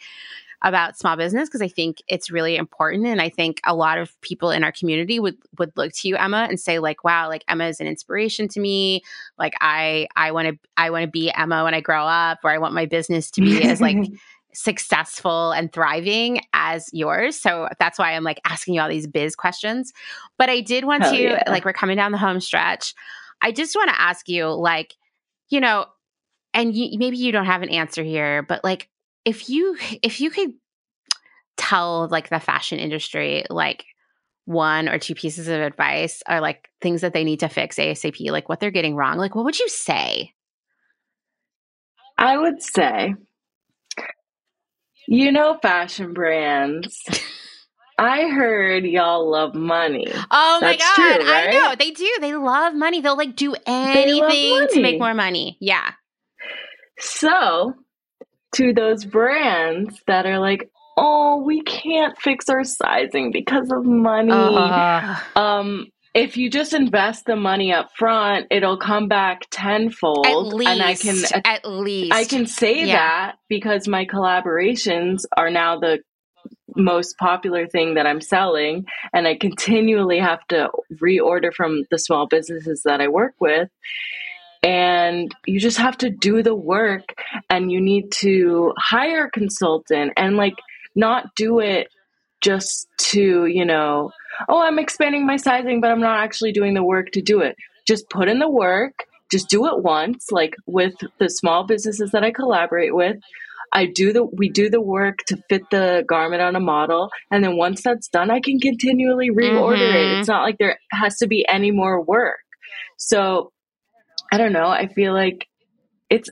about 0.60 0.98
small 0.98 1.16
business 1.16 1.48
because 1.48 1.62
I 1.62 1.68
think 1.68 2.02
it's 2.06 2.30
really 2.30 2.56
important. 2.56 3.06
And 3.06 3.22
I 3.22 3.30
think 3.30 3.62
a 3.64 3.74
lot 3.74 3.96
of 3.96 4.20
people 4.20 4.50
in 4.50 4.62
our 4.62 4.72
community 4.72 5.18
would 5.20 5.38
would 5.58 5.72
look 5.76 5.92
to 5.94 6.08
you, 6.08 6.16
Emma, 6.16 6.46
and 6.46 6.60
say, 6.60 6.78
like, 6.78 7.02
wow, 7.02 7.28
like 7.28 7.44
Emma 7.48 7.66
is 7.66 7.80
an 7.80 7.86
inspiration 7.86 8.46
to 8.48 8.60
me. 8.60 9.02
Like 9.38 9.54
I 9.60 10.08
I 10.16 10.32
want 10.32 10.48
to 10.48 10.58
I 10.76 10.90
want 10.90 11.04
to 11.04 11.10
be 11.10 11.30
Emma 11.30 11.64
when 11.64 11.72
I 11.72 11.80
grow 11.80 12.04
up, 12.04 12.40
or 12.44 12.50
I 12.50 12.58
want 12.58 12.74
my 12.74 12.84
business 12.84 13.30
to 13.32 13.40
be 13.40 13.62
as 13.62 13.80
like 13.80 13.96
successful 14.58 15.52
and 15.52 15.72
thriving 15.72 16.40
as 16.52 16.90
yours. 16.92 17.36
So 17.36 17.68
that's 17.78 17.98
why 17.98 18.12
I'm 18.12 18.24
like 18.24 18.40
asking 18.44 18.74
you 18.74 18.80
all 18.80 18.88
these 18.88 19.06
biz 19.06 19.36
questions. 19.36 19.92
But 20.36 20.50
I 20.50 20.60
did 20.60 20.84
want 20.84 21.04
Hell 21.04 21.12
to, 21.12 21.22
yeah. 21.22 21.44
like, 21.46 21.64
we're 21.64 21.72
coming 21.72 21.96
down 21.96 22.10
the 22.10 22.18
home 22.18 22.40
stretch. 22.40 22.92
I 23.40 23.52
just 23.52 23.76
want 23.76 23.90
to 23.90 24.00
ask 24.00 24.28
you, 24.28 24.46
like, 24.46 24.96
you 25.48 25.60
know, 25.60 25.86
and 26.52 26.74
you, 26.74 26.98
maybe 26.98 27.18
you 27.18 27.30
don't 27.30 27.44
have 27.44 27.62
an 27.62 27.68
answer 27.68 28.02
here, 28.02 28.42
but 28.42 28.64
like, 28.64 28.88
if 29.24 29.48
you 29.48 29.76
if 30.02 30.20
you 30.20 30.30
could 30.30 30.54
tell 31.56 32.08
like 32.08 32.28
the 32.30 32.40
fashion 32.40 32.78
industry 32.78 33.44
like 33.50 33.84
one 34.46 34.88
or 34.88 34.98
two 34.98 35.14
pieces 35.14 35.48
of 35.48 35.60
advice 35.60 36.22
or 36.28 36.40
like 36.40 36.70
things 36.80 37.02
that 37.02 37.12
they 37.12 37.24
need 37.24 37.40
to 37.40 37.48
fix 37.48 37.76
ASAP, 37.76 38.30
like 38.30 38.48
what 38.48 38.58
they're 38.58 38.70
getting 38.70 38.96
wrong, 38.96 39.18
like 39.18 39.34
what 39.34 39.44
would 39.44 39.58
you 39.58 39.68
say? 39.68 40.32
I 42.16 42.36
would 42.38 42.62
say, 42.62 43.14
you 45.08 45.32
know, 45.32 45.58
fashion 45.62 46.12
brands. 46.12 47.02
I 47.98 48.28
heard 48.28 48.84
y'all 48.84 49.28
love 49.28 49.54
money. 49.54 50.06
Oh 50.30 50.58
my 50.60 50.76
god, 50.76 50.94
true, 50.94 51.26
I 51.26 51.50
know 51.50 51.74
they 51.76 51.90
do. 51.90 52.08
They 52.20 52.34
love 52.34 52.74
money. 52.74 53.00
They'll 53.00 53.16
like 53.16 53.34
do 53.34 53.56
anything 53.66 54.68
to 54.68 54.82
make 54.82 55.00
more 55.00 55.14
money. 55.14 55.56
Yeah. 55.60 55.92
So, 56.98 57.74
to 58.56 58.72
those 58.74 59.06
brands 59.06 59.98
that 60.06 60.26
are 60.26 60.38
like, 60.38 60.70
oh, 60.98 61.42
we 61.42 61.62
can't 61.62 62.16
fix 62.18 62.50
our 62.50 62.64
sizing 62.64 63.32
because 63.32 63.72
of 63.72 63.86
money. 63.86 64.30
Ugh. 64.30 65.22
Um, 65.34 65.86
if 66.14 66.36
you 66.36 66.50
just 66.50 66.72
invest 66.72 67.26
the 67.26 67.36
money 67.36 67.72
up 67.72 67.90
front, 67.96 68.46
it'll 68.50 68.78
come 68.78 69.08
back 69.08 69.42
tenfold. 69.50 70.26
at 70.26 70.38
least, 70.38 70.70
and 70.70 70.82
I 70.82 70.94
can 70.94 71.42
at 71.44 71.64
least, 71.64 72.12
I 72.12 72.24
can 72.24 72.46
say 72.46 72.84
Yeah. 72.84 72.96
that 72.96 73.36
because 73.48 73.86
my 73.86 74.04
collaborations 74.06 75.22
are 75.36 75.50
now 75.50 75.78
the 75.78 76.00
most 76.76 77.16
popular 77.18 77.66
thing 77.66 77.94
that 77.94 78.06
I'm 78.06 78.20
selling, 78.20 78.86
and 79.12 79.26
I 79.26 79.36
continually 79.36 80.18
have 80.18 80.46
to 80.48 80.70
reorder 80.94 81.52
from 81.52 81.84
the 81.90 81.98
small 81.98 82.26
businesses 82.26 82.82
that 82.84 83.00
I 83.00 83.08
work 83.08 83.34
with. 83.40 83.68
And 84.62 85.32
you 85.46 85.60
just 85.60 85.78
have 85.78 85.96
to 85.98 86.10
do 86.10 86.42
the 86.42 86.54
work, 86.54 87.14
and 87.48 87.70
you 87.70 87.80
need 87.80 88.10
to 88.20 88.72
hire 88.76 89.26
a 89.26 89.30
consultant 89.30 90.12
and 90.16 90.36
like 90.36 90.54
not 90.94 91.34
do 91.36 91.60
it 91.60 91.88
just 92.40 92.88
to, 92.98 93.46
you 93.46 93.64
know, 93.64 94.10
oh, 94.48 94.62
I'm 94.62 94.78
expanding 94.78 95.26
my 95.26 95.36
sizing, 95.36 95.80
but 95.80 95.90
I'm 95.90 96.00
not 96.00 96.20
actually 96.20 96.52
doing 96.52 96.74
the 96.74 96.84
work 96.84 97.10
to 97.12 97.22
do 97.22 97.40
it. 97.40 97.56
Just 97.86 98.08
put 98.10 98.28
in 98.28 98.38
the 98.38 98.48
work, 98.50 99.04
just 99.30 99.48
do 99.48 99.66
it 99.66 99.82
once, 99.82 100.26
like 100.30 100.54
with 100.66 100.94
the 101.18 101.28
small 101.30 101.64
businesses 101.66 102.10
that 102.12 102.24
I 102.24 102.30
collaborate 102.30 102.94
with. 102.94 103.16
I 103.72 103.84
do 103.84 104.12
the 104.14 104.24
we 104.24 104.48
do 104.48 104.70
the 104.70 104.80
work 104.80 105.18
to 105.26 105.36
fit 105.50 105.62
the 105.70 106.02
garment 106.08 106.40
on 106.40 106.56
a 106.56 106.60
model, 106.60 107.10
and 107.30 107.44
then 107.44 107.56
once 107.56 107.82
that's 107.82 108.08
done, 108.08 108.30
I 108.30 108.40
can 108.40 108.58
continually 108.60 109.30
reorder 109.30 109.76
Mhm. 109.76 109.94
it. 109.94 110.18
It's 110.20 110.28
not 110.28 110.42
like 110.42 110.56
there 110.58 110.78
has 110.90 111.18
to 111.18 111.26
be 111.26 111.46
any 111.46 111.70
more 111.70 112.02
work. 112.02 112.38
So 112.96 113.52
I 114.32 114.38
don't 114.38 114.52
know. 114.52 114.68
I 114.68 114.86
feel 114.88 115.12
like 115.12 115.46
it's 116.08 116.30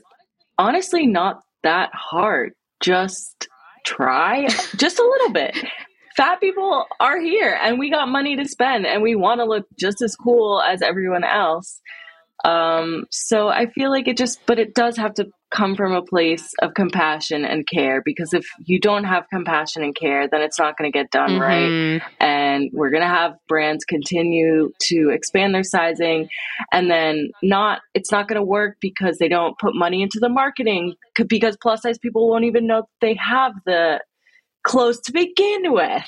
honestly 0.57 1.05
not 1.05 1.41
that 1.63 1.89
hard. 1.93 2.53
Just 2.79 3.47
try 3.85 4.47
just 4.75 4.99
a 4.99 5.03
little 5.03 5.31
bit. 5.31 5.55
Fat 6.17 6.41
people 6.41 6.85
are 6.99 7.19
here 7.21 7.57
and 7.61 7.77
we 7.77 7.91
got 7.91 8.09
money 8.09 8.35
to 8.35 8.45
spend 8.45 8.87
and 8.87 9.03
we 9.03 9.15
want 9.15 9.39
to 9.39 9.45
look 9.45 9.67
just 9.79 10.01
as 10.01 10.15
cool 10.15 10.61
as 10.61 10.81
everyone 10.81 11.23
else. 11.23 11.79
Um, 12.43 13.05
so 13.11 13.47
I 13.49 13.67
feel 13.67 13.89
like 13.91 14.07
it 14.07 14.17
just, 14.17 14.39
but 14.47 14.59
it 14.59 14.73
does 14.75 14.97
have 14.97 15.13
to 15.15 15.27
come 15.49 15.75
from 15.75 15.93
a 15.93 16.01
place 16.01 16.53
of 16.61 16.73
compassion 16.73 17.45
and 17.45 17.65
care 17.67 18.01
because 18.03 18.33
if 18.33 18.45
you 18.65 18.79
don't 18.79 19.05
have 19.05 19.25
compassion 19.31 19.81
and 19.83 19.95
care, 19.95 20.27
then 20.27 20.41
it's 20.41 20.59
not 20.59 20.77
going 20.77 20.91
to 20.91 20.97
get 20.97 21.09
done 21.09 21.39
right 21.39 21.69
Mhm. 21.69 22.01
and 22.19 22.69
we're 22.73 22.89
going 22.89 23.01
to 23.01 23.07
have 23.07 23.35
brands 23.47 23.85
continue 23.85 24.71
to 24.81 25.09
expand 25.09 25.55
their 25.55 25.63
sizing 25.63 26.27
and 26.73 26.91
then 26.91 27.29
not 27.41 27.79
it's 27.93 28.11
not 28.11 28.27
going 28.27 28.35
to 28.39 28.43
work 28.43 28.75
because 28.81 29.19
they 29.19 29.29
don't 29.29 29.57
put 29.57 29.73
money 29.73 30.01
into 30.01 30.19
the 30.19 30.29
marketing 30.29 30.95
because 31.15 31.55
plus 31.61 31.81
size 31.83 31.97
people 31.97 32.29
won't 32.29 32.43
even 32.43 32.67
know 32.67 32.83
they 33.01 33.13
have 33.15 33.53
the 33.65 34.01
clothes 34.67 34.99
to 35.01 35.11
begin 35.11 35.71
with 35.73 36.03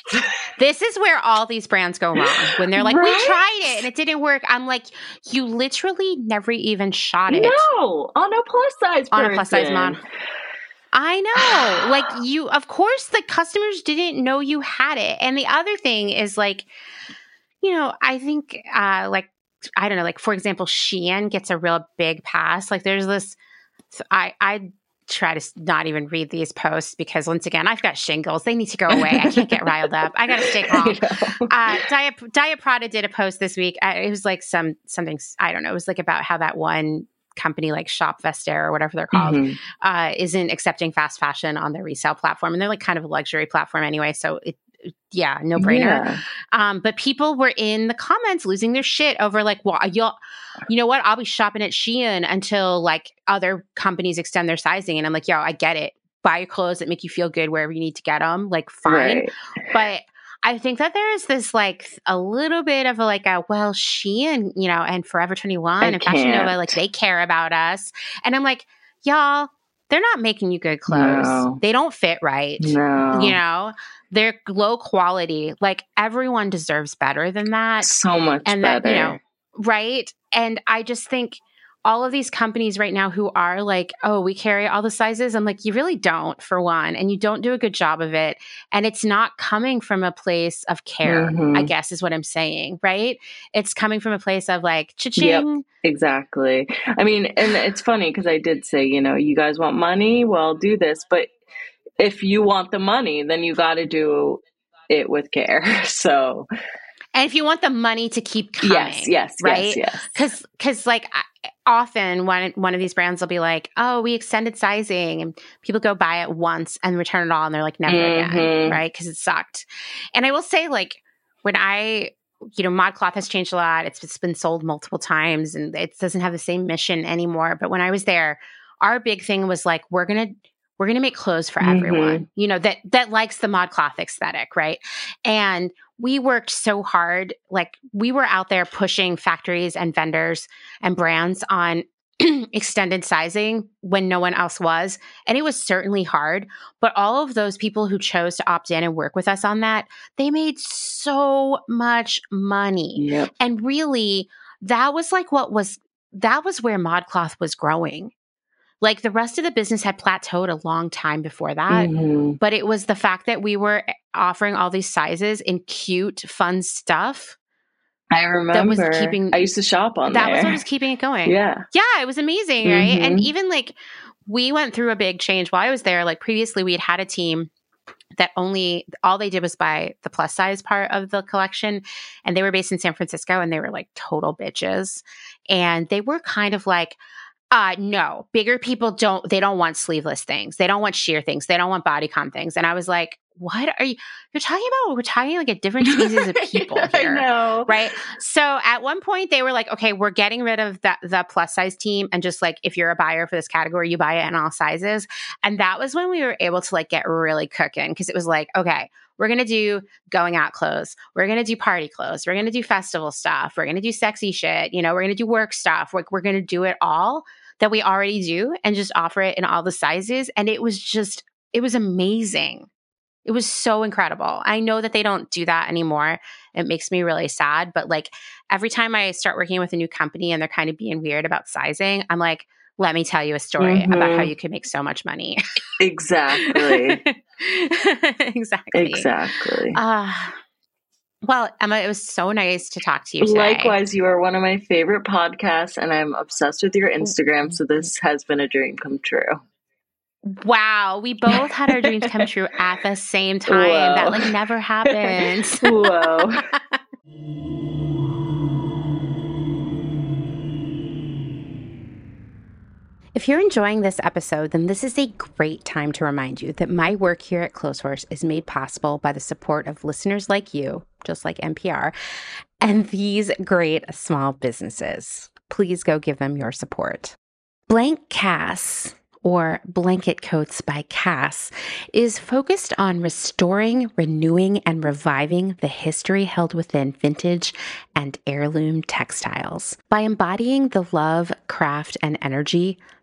This 0.59 0.81
is 0.81 0.97
where 0.99 1.19
all 1.19 1.45
these 1.45 1.67
brands 1.67 1.97
go 1.97 2.13
wrong 2.13 2.27
when 2.57 2.69
they're 2.69 2.83
like, 2.83 2.95
"We 2.95 3.25
tried 3.25 3.59
it 3.63 3.77
and 3.77 3.87
it 3.87 3.95
didn't 3.95 4.19
work." 4.19 4.43
I'm 4.47 4.67
like, 4.67 4.85
"You 5.31 5.45
literally 5.45 6.17
never 6.17 6.51
even 6.51 6.91
shot 6.91 7.33
it." 7.33 7.43
no 7.43 8.11
on 8.15 8.33
a 8.33 8.43
plus 8.43 8.73
size 8.79 9.07
on 9.11 9.25
a 9.25 9.33
plus 9.33 9.49
size 9.49 9.61
person. 9.61 9.73
model. 9.73 9.99
I 10.91 11.21
know. 11.21 11.89
like 11.91 12.05
you 12.23 12.49
of 12.49 12.67
course 12.67 13.07
the 13.07 13.23
customers 13.27 13.81
didn't 13.81 14.23
know 14.23 14.39
you 14.39 14.61
had 14.61 14.97
it. 14.97 15.17
And 15.21 15.37
the 15.37 15.47
other 15.47 15.77
thing 15.77 16.09
is 16.09 16.37
like 16.37 16.65
you 17.61 17.71
know, 17.71 17.93
I 18.01 18.19
think 18.19 18.57
uh 18.73 19.07
like 19.09 19.29
I 19.75 19.89
don't 19.89 19.97
know, 19.97 20.03
like 20.03 20.19
for 20.19 20.33
example, 20.33 20.65
Shein 20.65 21.29
gets 21.29 21.49
a 21.49 21.57
real 21.57 21.85
big 21.97 22.23
pass. 22.23 22.71
Like 22.71 22.83
there's 22.83 23.07
this 23.07 23.35
I 24.11 24.33
I 24.39 24.71
try 25.09 25.37
to 25.37 25.51
not 25.57 25.87
even 25.87 26.07
read 26.07 26.29
these 26.29 26.51
posts 26.51 26.95
because 26.95 27.27
once 27.27 27.45
again, 27.45 27.67
I've 27.67 27.81
got 27.81 27.97
shingles. 27.97 28.43
They 28.43 28.55
need 28.55 28.67
to 28.67 28.77
go 28.77 28.87
away. 28.87 29.19
I 29.21 29.29
can't 29.31 29.49
get 29.49 29.63
riled 29.65 29.93
up. 29.93 30.13
I 30.15 30.27
got 30.27 30.37
to 30.39 30.43
stay 30.45 30.63
calm 30.63 30.95
uh, 31.51 31.77
Diet, 31.89 32.15
Diet 32.31 32.59
Prada 32.59 32.87
did 32.87 33.05
a 33.05 33.09
post 33.09 33.39
this 33.39 33.57
week. 33.57 33.77
Uh, 33.81 33.93
it 33.95 34.09
was 34.09 34.25
like 34.25 34.43
some 34.43 34.75
something 34.85 35.19
I 35.39 35.51
don't 35.51 35.63
know. 35.63 35.71
It 35.71 35.73
was 35.73 35.87
like 35.87 35.99
about 35.99 36.23
how 36.23 36.37
that 36.37 36.55
one 36.57 37.07
company 37.35 37.71
like 37.71 37.87
Shop 37.87 38.21
Vestiaire 38.21 38.65
or 38.65 38.71
whatever 38.71 38.91
they're 38.95 39.07
called 39.07 39.35
Mhm. 39.35 39.55
uh, 39.81 40.13
isn't 40.17 40.49
accepting 40.51 40.91
fast 40.91 41.19
fashion 41.19 41.55
on 41.57 41.71
their 41.73 41.83
resale 41.83 42.15
platform, 42.15 42.53
and 42.53 42.61
they're 42.61 42.69
like 42.69 42.81
kind 42.81 42.99
of 42.99 43.05
a 43.05 43.07
luxury 43.07 43.45
platform 43.45 43.83
anyway. 43.83 44.11
So 44.13 44.39
it, 44.43 44.57
yeah, 45.11 45.39
no 45.43 45.57
brainer. 45.57 46.05
Yeah. 46.05 46.19
Um, 46.51 46.79
but 46.79 46.95
people 46.97 47.35
were 47.35 47.53
in 47.57 47.87
the 47.87 47.93
comments 47.93 48.45
losing 48.45 48.73
their 48.73 48.83
shit 48.83 49.17
over 49.19 49.43
like, 49.43 49.59
well, 49.65 49.79
you'll, 49.91 50.13
you 50.69 50.77
know 50.77 50.85
what? 50.85 51.01
I'll 51.03 51.15
be 51.15 51.23
shopping 51.25 51.61
at 51.61 51.71
Shein 51.71 52.25
until 52.29 52.81
like 52.81 53.11
other 53.27 53.65
companies 53.75 54.17
extend 54.17 54.47
their 54.47 54.57
sizing, 54.57 54.97
and 54.97 55.05
I'm 55.07 55.13
like, 55.13 55.27
yo, 55.27 55.37
I 55.37 55.51
get 55.51 55.75
it. 55.77 55.93
Buy 56.21 56.39
your 56.39 56.47
clothes 56.47 56.79
that 56.79 56.89
make 56.89 57.03
you 57.03 57.09
feel 57.09 57.29
good 57.29 57.49
wherever 57.49 57.71
you 57.71 57.79
need 57.79 57.95
to 57.95 58.01
get 58.01 58.19
them. 58.19 58.49
Like, 58.49 58.69
fine 58.69 58.93
Right. 59.19 59.31
but 59.73 60.01
I 60.43 60.57
think 60.57 60.79
that 60.79 60.93
there 60.93 61.13
is 61.13 61.25
this 61.25 61.53
like 61.53 61.99
a 62.05 62.17
little 62.17 62.63
bit 62.63 62.85
of 62.85 62.99
a 62.99 63.05
like 63.05 63.25
a 63.25 63.43
well, 63.49 63.73
Shein 63.73 64.51
you 64.55 64.67
know, 64.67 64.81
and 64.81 65.05
Forever 65.05 65.35
Twenty 65.35 65.57
One 65.57 65.83
I 65.83 65.87
and 65.87 66.03
Fashion 66.03 66.31
Nova, 66.31 66.55
like 66.57 66.71
they 66.71 66.87
care 66.87 67.21
about 67.21 67.51
us, 67.51 67.91
and 68.23 68.35
I'm 68.35 68.43
like, 68.43 68.65
y'all, 69.03 69.49
they're 69.89 70.01
not 70.01 70.21
making 70.21 70.51
you 70.51 70.59
good 70.59 70.81
clothes. 70.81 71.25
No. 71.25 71.59
They 71.61 71.71
don't 71.71 71.93
fit 71.93 72.19
right. 72.21 72.59
No. 72.61 73.19
You 73.21 73.31
know, 73.31 73.73
they're 74.11 74.39
low 74.47 74.77
quality. 74.77 75.53
Like 75.59 75.83
everyone 75.97 76.49
deserves 76.49 76.95
better 76.95 77.31
than 77.31 77.51
that, 77.51 77.85
so 77.85 78.19
much 78.19 78.43
and 78.45 78.61
better. 78.61 78.81
that 78.81 78.89
you 78.89 78.95
know, 78.95 79.19
right? 79.57 80.11
And 80.31 80.61
I 80.67 80.83
just 80.83 81.07
think 81.07 81.37
all 81.85 82.03
of 82.03 82.11
these 82.11 82.29
companies 82.29 82.77
right 82.77 82.93
now 82.93 83.09
who 83.09 83.31
are 83.35 83.63
like, 83.63 83.93
oh, 84.03 84.19
we 84.19 84.35
carry 84.35 84.67
all 84.67 84.81
the 84.81 84.91
sizes. 84.91 85.33
I'm 85.33 85.45
like, 85.45 85.63
you 85.63 85.71
really 85.73 85.95
don't, 85.95 86.41
for 86.41 86.61
one, 86.61 86.95
and 86.95 87.09
you 87.09 87.17
don't 87.17 87.41
do 87.41 87.53
a 87.53 87.57
good 87.57 87.73
job 87.73 88.01
of 88.01 88.13
it. 88.13 88.37
And 88.71 88.85
it's 88.85 89.05
not 89.05 89.37
coming 89.37 89.79
from 89.79 90.03
a 90.03 90.11
place 90.11 90.63
of 90.65 90.83
care, 90.83 91.29
Mhm. 91.31 91.57
I 91.57 91.63
guess 91.63 91.91
is 91.93 92.01
what 92.01 92.11
I'm 92.11 92.23
saying, 92.23 92.79
right? 92.83 93.17
It's 93.53 93.73
coming 93.73 94.01
from 94.01 94.11
a 94.11 94.19
place 94.19 94.49
of 94.49 94.61
like, 94.61 94.93
cha-ching. 94.97 95.63
Exactly. 95.83 96.67
I 96.85 97.03
mean, 97.05 97.25
and 97.27 97.53
it's 97.53 97.79
funny 97.81 98.09
because 98.09 98.27
I 98.27 98.39
did 98.39 98.65
say, 98.65 98.83
you 98.85 98.99
know, 99.01 99.15
you 99.15 99.35
guys 99.35 99.57
want 99.57 99.77
money? 99.77 100.25
Well, 100.25 100.55
do 100.55 100.77
this. 100.77 100.99
But 101.09 101.29
if 101.97 102.23
you 102.23 102.43
want 102.43 102.71
the 102.71 102.79
money, 102.79 103.23
then 103.23 103.43
you 103.43 103.55
got 103.55 103.75
to 103.75 103.85
do 103.85 104.41
it 104.89 105.09
with 105.09 105.31
care. 105.31 105.63
So, 105.85 106.47
And 107.13 107.25
if 107.25 107.33
you 107.33 107.43
want 107.45 107.61
the 107.61 107.69
money 107.69 108.09
to 108.09 108.21
keep 108.21 108.53
coming, 108.53 108.73
yes, 108.73 109.07
yes, 109.07 109.35
right? 109.43 109.75
yes, 109.75 109.77
yes. 109.77 110.09
because 110.13 110.45
because 110.57 110.85
like 110.85 111.05
I- 111.13 111.23
often 111.69 112.25
one 112.25 112.51
one 112.55 112.73
of 112.73 112.79
these 112.79 112.93
brands 112.95 113.21
will 113.21 113.27
be 113.27 113.39
like 113.39 113.69
oh 113.77 114.01
we 114.01 114.13
extended 114.15 114.57
sizing 114.57 115.21
and 115.21 115.37
people 115.61 115.79
go 115.79 115.93
buy 115.93 116.23
it 116.23 116.31
once 116.31 116.77
and 116.83 116.97
return 116.97 117.27
it 117.27 117.31
all 117.31 117.45
and 117.45 117.53
they're 117.53 117.61
like 117.63 117.79
never 117.79 117.95
again 117.95 118.29
Mhm. 118.31 118.71
right? 118.71 118.91
Because 118.91 119.07
it 119.07 119.15
sucked. 119.15 119.65
And 120.15 120.25
i 120.25 120.31
will 120.31 120.41
say 120.41 120.67
like 120.67 120.95
when 121.43 121.55
i 121.55 122.09
you 122.55 122.63
know 122.63 122.69
modcloth 122.71 123.13
has 123.13 123.27
changed 123.27 123.53
a 123.53 123.57
lot. 123.57 123.85
It's, 123.85 124.03
it's 124.03 124.17
been 124.17 124.33
sold 124.33 124.63
multiple 124.63 124.97
times 124.99 125.55
and 125.55 125.75
it 125.75 125.97
doesn't 125.99 126.21
have 126.21 126.31
the 126.31 126.39
same 126.39 126.65
mission 126.65 127.05
anymore. 127.05 127.55
But 127.59 127.69
when 127.69 127.81
i 127.81 127.91
was 127.91 128.03
there 128.05 128.39
our 128.81 128.99
big 128.99 129.21
thing 129.23 129.45
was 129.47 129.65
like 129.65 129.83
we're 129.91 130.05
gonna 130.05 130.27
we're 130.79 130.87
gonna 130.87 130.99
make 130.99 131.15
clothes 131.15 131.49
for 131.49 131.59
Mhm. 131.59 131.75
everyone 131.77 132.29
you 132.35 132.47
know 132.47 132.57
that 132.59 132.77
that 132.85 133.09
likes 133.11 133.37
the 133.39 133.47
modcloth 133.47 133.99
aesthetic 133.99 134.55
right 134.55 134.79
and 135.25 135.71
we 135.99 136.17
worked 136.17 136.49
so 136.49 136.81
hard 136.81 137.33
like 137.51 137.77
we 137.93 138.11
were 138.11 138.25
out 138.25 138.49
there 138.49 138.65
pushing 138.65 139.17
factories 139.17 139.75
and 139.75 139.93
vendors 139.93 140.47
and 140.81 140.95
brands 140.95 141.43
on 141.49 141.83
extended 142.53 143.03
sizing 143.05 143.67
when 143.79 144.09
no 144.09 144.19
one 144.19 144.33
else 144.33 144.59
was. 144.59 144.99
And 145.25 145.37
it 145.37 145.41
was 145.41 145.55
certainly 145.61 146.03
hard. 146.03 146.47
But 146.81 146.91
all 146.97 147.23
of 147.23 147.33
those 147.33 147.55
people 147.55 147.87
who 147.87 147.97
chose 147.97 148.35
to 148.35 148.49
opt 148.49 148.71
in 148.71 148.83
and 148.83 148.93
work 148.93 149.15
with 149.15 149.29
us 149.29 149.45
on 149.45 149.61
that, 149.61 149.87
they 150.17 150.29
made 150.29 150.59
so 150.59 151.59
much 151.69 152.19
money. 152.29 152.95
Yep. 153.03 153.29
And 153.39 153.61
really, 153.61 154.27
that 154.61 154.93
was 154.93 155.13
like 155.13 155.31
what 155.31 155.53
was, 155.53 155.79
that 156.11 156.43
was 156.43 156.61
where 156.61 156.77
ModCloth 156.77 157.39
was 157.39 157.55
growing. 157.55 158.11
Like 158.81 159.01
the 159.01 159.11
rest 159.11 159.37
of 159.37 159.43
the 159.43 159.51
business 159.51 159.83
had 159.83 159.99
plateaued 159.99 160.49
a 160.49 160.65
long 160.67 160.89
time 160.89 161.21
before 161.21 161.53
that. 161.53 161.89
Mhm. 161.89 162.39
But 162.39 162.53
it 162.53 162.65
was 162.65 162.85
the 162.85 162.95
fact 162.95 163.25
that 163.25 163.41
we 163.41 163.57
were 163.57 163.83
offering 164.13 164.55
all 164.55 164.69
these 164.69 164.87
sizes 164.89 165.41
in 165.41 165.59
cute, 165.59 166.21
fun 166.21 166.61
stuff. 166.61 167.37
I 168.11 168.23
remember 168.23 168.53
That 168.75 168.87
was 168.89 168.97
keeping- 168.99 169.31
I 169.33 169.37
used 169.37 169.55
to 169.55 169.61
shop 169.61 169.97
on 169.97 170.13
that 170.13 170.25
there. 170.27 170.35
was 170.35 170.43
what 170.45 170.51
was 170.53 170.63
keeping 170.63 170.91
it 170.93 170.99
going. 170.99 171.29
yeah. 171.29 171.63
Yeah, 171.73 172.01
it 172.01 172.07
was 172.07 172.17
amazing, 172.17 172.67
right? 172.71 172.99
And 173.01 173.19
Mhm. 173.19 173.23
even 173.23 173.49
like 173.49 173.73
we 174.27 174.51
went 174.51 174.73
through 174.73 174.91
a 174.91 174.95
big 174.95 175.19
change 175.19 175.49
while 175.51 175.61
I 175.67 175.69
was 175.71 175.81
there. 175.83 176.05
Like 176.05 176.19
previously, 176.19 176.63
we 176.63 176.71
had 176.71 176.81
had 176.81 176.99
a 176.99 177.05
team 177.05 177.49
that 178.17 178.31
only 178.37 178.85
all 179.03 179.17
they 179.17 179.29
did 179.29 179.41
was 179.43 179.55
buy 179.55 179.93
the 180.03 180.09
plus 180.09 180.33
size 180.33 180.61
part 180.61 180.89
of 180.91 181.09
the 181.11 181.21
collection, 181.21 181.81
and 182.25 182.35
they 182.35 182.41
were 182.43 182.51
based 182.51 182.71
in 182.71 182.79
San 182.79 182.93
Francisco, 182.93 183.41
and 183.41 183.51
they 183.53 183.59
were 183.59 183.69
like 183.71 183.89
total 183.93 184.35
bitches, 184.35 185.03
and 185.49 185.87
they 185.89 185.99
were 186.01 186.19
kind 186.19 186.53
of 186.53 186.65
like. 186.65 186.95
Uh 187.51 187.75
no, 187.79 188.27
bigger 188.31 188.59
people 188.59 188.91
don't 188.91 189.27
they 189.29 189.39
don't 189.39 189.57
want 189.57 189.75
sleeveless 189.75 190.23
things. 190.23 190.57
They 190.57 190.67
don't 190.67 190.81
want 190.81 190.95
sheer 190.95 191.21
things. 191.21 191.47
They 191.47 191.57
don't 191.57 191.69
want 191.69 191.83
bodycon 191.85 192.31
things. 192.31 192.55
And 192.55 192.65
I 192.65 192.73
was 192.73 192.87
like, 192.87 193.17
what 193.39 193.73
are 193.79 193.85
you 193.85 193.95
you're 194.33 194.41
talking 194.41 194.67
about? 194.85 194.95
We're 194.95 195.01
talking 195.01 195.37
like 195.37 195.49
a 195.49 195.55
different 195.55 195.87
species 195.87 196.27
of 196.27 196.35
people 196.35 196.77
here 196.93 197.11
I 197.17 197.21
know. 197.21 197.65
right 197.67 197.91
so 198.19 198.59
at 198.63 198.83
one 198.83 199.01
point 199.01 199.31
they 199.31 199.41
were 199.41 199.53
like 199.53 199.69
okay 199.69 199.93
we're 199.93 200.11
getting 200.11 200.43
rid 200.43 200.59
of 200.59 200.79
that 200.81 200.99
the 201.01 201.25
plus 201.29 201.55
size 201.55 201.75
team 201.75 202.09
and 202.11 202.21
just 202.21 202.41
like 202.41 202.59
if 202.63 202.77
you're 202.77 202.91
a 202.91 202.95
buyer 202.95 203.25
for 203.25 203.35
this 203.35 203.47
category 203.47 203.89
you 203.89 203.97
buy 203.97 204.21
it 204.21 204.27
in 204.27 204.35
all 204.35 204.51
sizes 204.51 205.07
and 205.41 205.59
that 205.59 205.79
was 205.79 205.95
when 205.95 206.09
we 206.09 206.21
were 206.21 206.37
able 206.39 206.61
to 206.61 206.75
like 206.75 206.89
get 206.89 207.07
really 207.07 207.47
cooking 207.47 207.91
because 207.91 208.09
it 208.09 208.15
was 208.15 208.27
like 208.27 208.49
okay 208.55 208.91
we're 209.17 209.27
going 209.27 209.39
to 209.39 209.45
do 209.45 209.81
going 210.09 210.35
out 210.35 210.53
clothes 210.53 210.95
we're 211.15 211.25
going 211.25 211.37
to 211.39 211.43
do 211.43 211.55
party 211.55 211.87
clothes 211.87 212.27
we're 212.27 212.33
going 212.33 212.45
to 212.45 212.51
do 212.51 212.63
festival 212.63 213.11
stuff 213.11 213.53
we're 213.57 213.65
going 213.65 213.75
to 213.75 213.81
do 213.81 213.91
sexy 213.91 214.31
shit 214.31 214.73
you 214.73 214.81
know 214.81 214.93
we're 214.93 215.01
going 215.01 215.15
to 215.15 215.15
do 215.15 215.27
work 215.27 215.53
stuff 215.53 215.93
like 215.93 216.11
we're 216.11 216.21
going 216.21 216.35
to 216.35 216.41
do 216.41 216.63
it 216.63 216.77
all 216.81 217.23
that 217.59 217.71
we 217.71 217.81
already 217.81 218.21
do 218.21 218.55
and 218.63 218.75
just 218.75 218.91
offer 218.95 219.21
it 219.21 219.37
in 219.37 219.45
all 219.45 219.63
the 219.63 219.71
sizes 219.71 220.29
and 220.37 220.49
it 220.49 220.61
was 220.61 220.79
just 220.79 221.23
it 221.53 221.61
was 221.61 221.75
amazing 221.75 222.67
it 223.25 223.31
was 223.31 223.45
so 223.45 223.83
incredible. 223.83 224.41
I 224.45 224.59
know 224.59 224.81
that 224.81 224.91
they 224.93 225.03
don't 225.03 225.29
do 225.29 225.45
that 225.45 225.69
anymore. 225.69 226.19
It 226.55 226.65
makes 226.65 226.89
me 226.89 227.03
really 227.03 227.27
sad. 227.27 227.73
But 227.75 227.87
like 227.89 228.09
every 228.49 228.69
time 228.69 228.95
I 228.95 229.11
start 229.11 229.35
working 229.35 229.59
with 229.59 229.71
a 229.73 229.75
new 229.75 229.89
company 229.89 230.31
and 230.31 230.41
they're 230.41 230.47
kind 230.47 230.67
of 230.69 230.77
being 230.77 231.01
weird 231.01 231.25
about 231.25 231.47
sizing, 231.47 232.05
I'm 232.09 232.17
like, 232.17 232.45
let 232.79 232.95
me 232.95 233.03
tell 233.03 233.23
you 233.23 233.35
a 233.35 233.39
story 233.39 233.83
about 233.83 233.99
how 234.01 234.19
Mhm. 234.23 234.29
you 234.29 234.35
can 234.35 234.49
make 234.49 234.65
so 234.65 234.81
much 234.81 235.05
money. 235.05 235.37
Exactly. 235.81 237.03
exactly. 238.19 238.85
exactly. 238.89 239.73
Ah. 239.75 240.33
Well, 241.21 241.49
Emma, 241.59 241.77
it 241.77 241.87
was 241.87 242.01
so 242.01 242.31
nice 242.31 242.69
to 242.69 242.79
talk 242.79 243.03
to 243.07 243.17
you 243.17 243.25
today. 243.25 243.39
Likewise, 243.39 243.93
you 243.93 244.05
are 244.05 244.21
one 244.21 244.35
of 244.35 244.41
my 244.41 244.57
favorite 244.57 245.03
podcasts, 245.03 245.77
and 245.77 245.91
I'm 245.91 246.13
obsessed 246.15 246.63
with 246.63 246.75
your 246.75 246.91
oh, 246.91 246.97
Instagram. 246.97 247.53
So 247.53 247.65
this 247.65 247.97
has 248.01 248.23
been 248.23 248.39
a 248.39 248.47
dream 248.47 248.77
come 248.77 248.99
true. 248.99 249.41
Wow, 250.45 250.99
we 251.01 251.13
both 251.13 251.51
had 251.51 251.71
our 251.71 251.81
dreams 251.81 252.05
come 252.07 252.25
true 252.27 252.47
at 252.57 252.81
the 252.83 252.95
same 252.95 253.39
time. 253.39 253.69
Whoa. 253.69 253.95
That 253.95 254.11
like 254.11 254.31
never 254.31 254.59
happens. 254.61 255.59
Whoa. 255.59 256.31
If 263.15 263.27
you're 263.27 263.39
enjoying 263.39 263.81
this 263.81 263.99
episode, 264.03 264.51
then 264.51 264.67
this 264.67 264.83
is 264.83 264.97
a 264.97 265.07
great 265.07 265.65
time 265.65 265.91
to 265.93 266.05
remind 266.05 266.43
you 266.43 266.53
that 266.53 266.69
my 266.69 266.95
work 266.95 267.23
here 267.23 267.41
at 267.41 267.53
Clotheshorse 267.53 268.05
is 268.11 268.23
made 268.23 268.45
possible 268.45 268.99
by 268.99 269.11
the 269.13 269.19
support 269.19 269.65
of 269.65 269.83
listeners 269.83 270.29
like 270.29 270.53
you, 270.53 270.83
just 271.03 271.25
like 271.25 271.37
NPR, 271.39 271.91
and 272.61 272.87
these 272.89 273.31
great 273.43 273.83
small 273.91 274.33
businesses. 274.33 275.31
Please 275.49 275.83
go 275.83 275.97
give 275.97 276.19
them 276.19 276.37
your 276.37 276.51
support. 276.51 277.15
Blank 277.67 278.09
Cass, 278.09 278.93
or 279.23 279.59
Blanket 279.65 280.21
Coats 280.21 280.61
by 280.61 280.83
Cass, 280.89 281.49
is 281.91 282.19
focused 282.19 282.73
on 282.77 283.01
restoring, 283.01 283.89
renewing, 283.97 284.59
and 284.59 284.83
reviving 284.83 285.57
the 285.61 285.67
history 285.67 286.25
held 286.25 286.53
within 286.53 286.91
vintage 286.91 287.55
and 287.95 288.19
heirloom 288.27 288.83
textiles. 288.83 289.77
By 289.89 290.01
embodying 290.01 290.67
the 290.69 290.85
love, 290.91 291.31
craft, 291.47 291.97
and 292.03 292.19
energy 292.21 292.77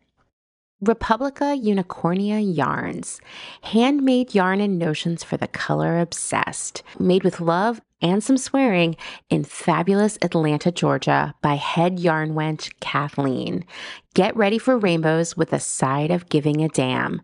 Republica 0.81 1.57
Unicornia 1.57 2.39
Yarns, 2.55 3.21
handmade 3.61 4.35
yarn 4.35 4.59
and 4.59 4.77
notions 4.77 5.23
for 5.23 5.37
the 5.37 5.47
color 5.47 5.99
obsessed, 5.99 6.83
made 6.99 7.23
with 7.23 7.39
love 7.39 7.81
and 8.01 8.23
some 8.23 8.37
swearing 8.37 8.95
in 9.29 9.43
fabulous 9.43 10.17
Atlanta, 10.21 10.71
Georgia 10.71 11.33
by 11.41 11.55
head 11.55 11.99
yarn 11.99 12.33
wench 12.33 12.71
Kathleen. 12.81 13.65
Get 14.15 14.37
ready 14.37 14.57
for 14.57 14.77
rainbows 14.77 15.35
with 15.35 15.51
a 15.51 15.59
side 15.59 16.09
of 16.09 16.29
giving 16.29 16.63
a 16.63 16.69
damn. 16.69 17.21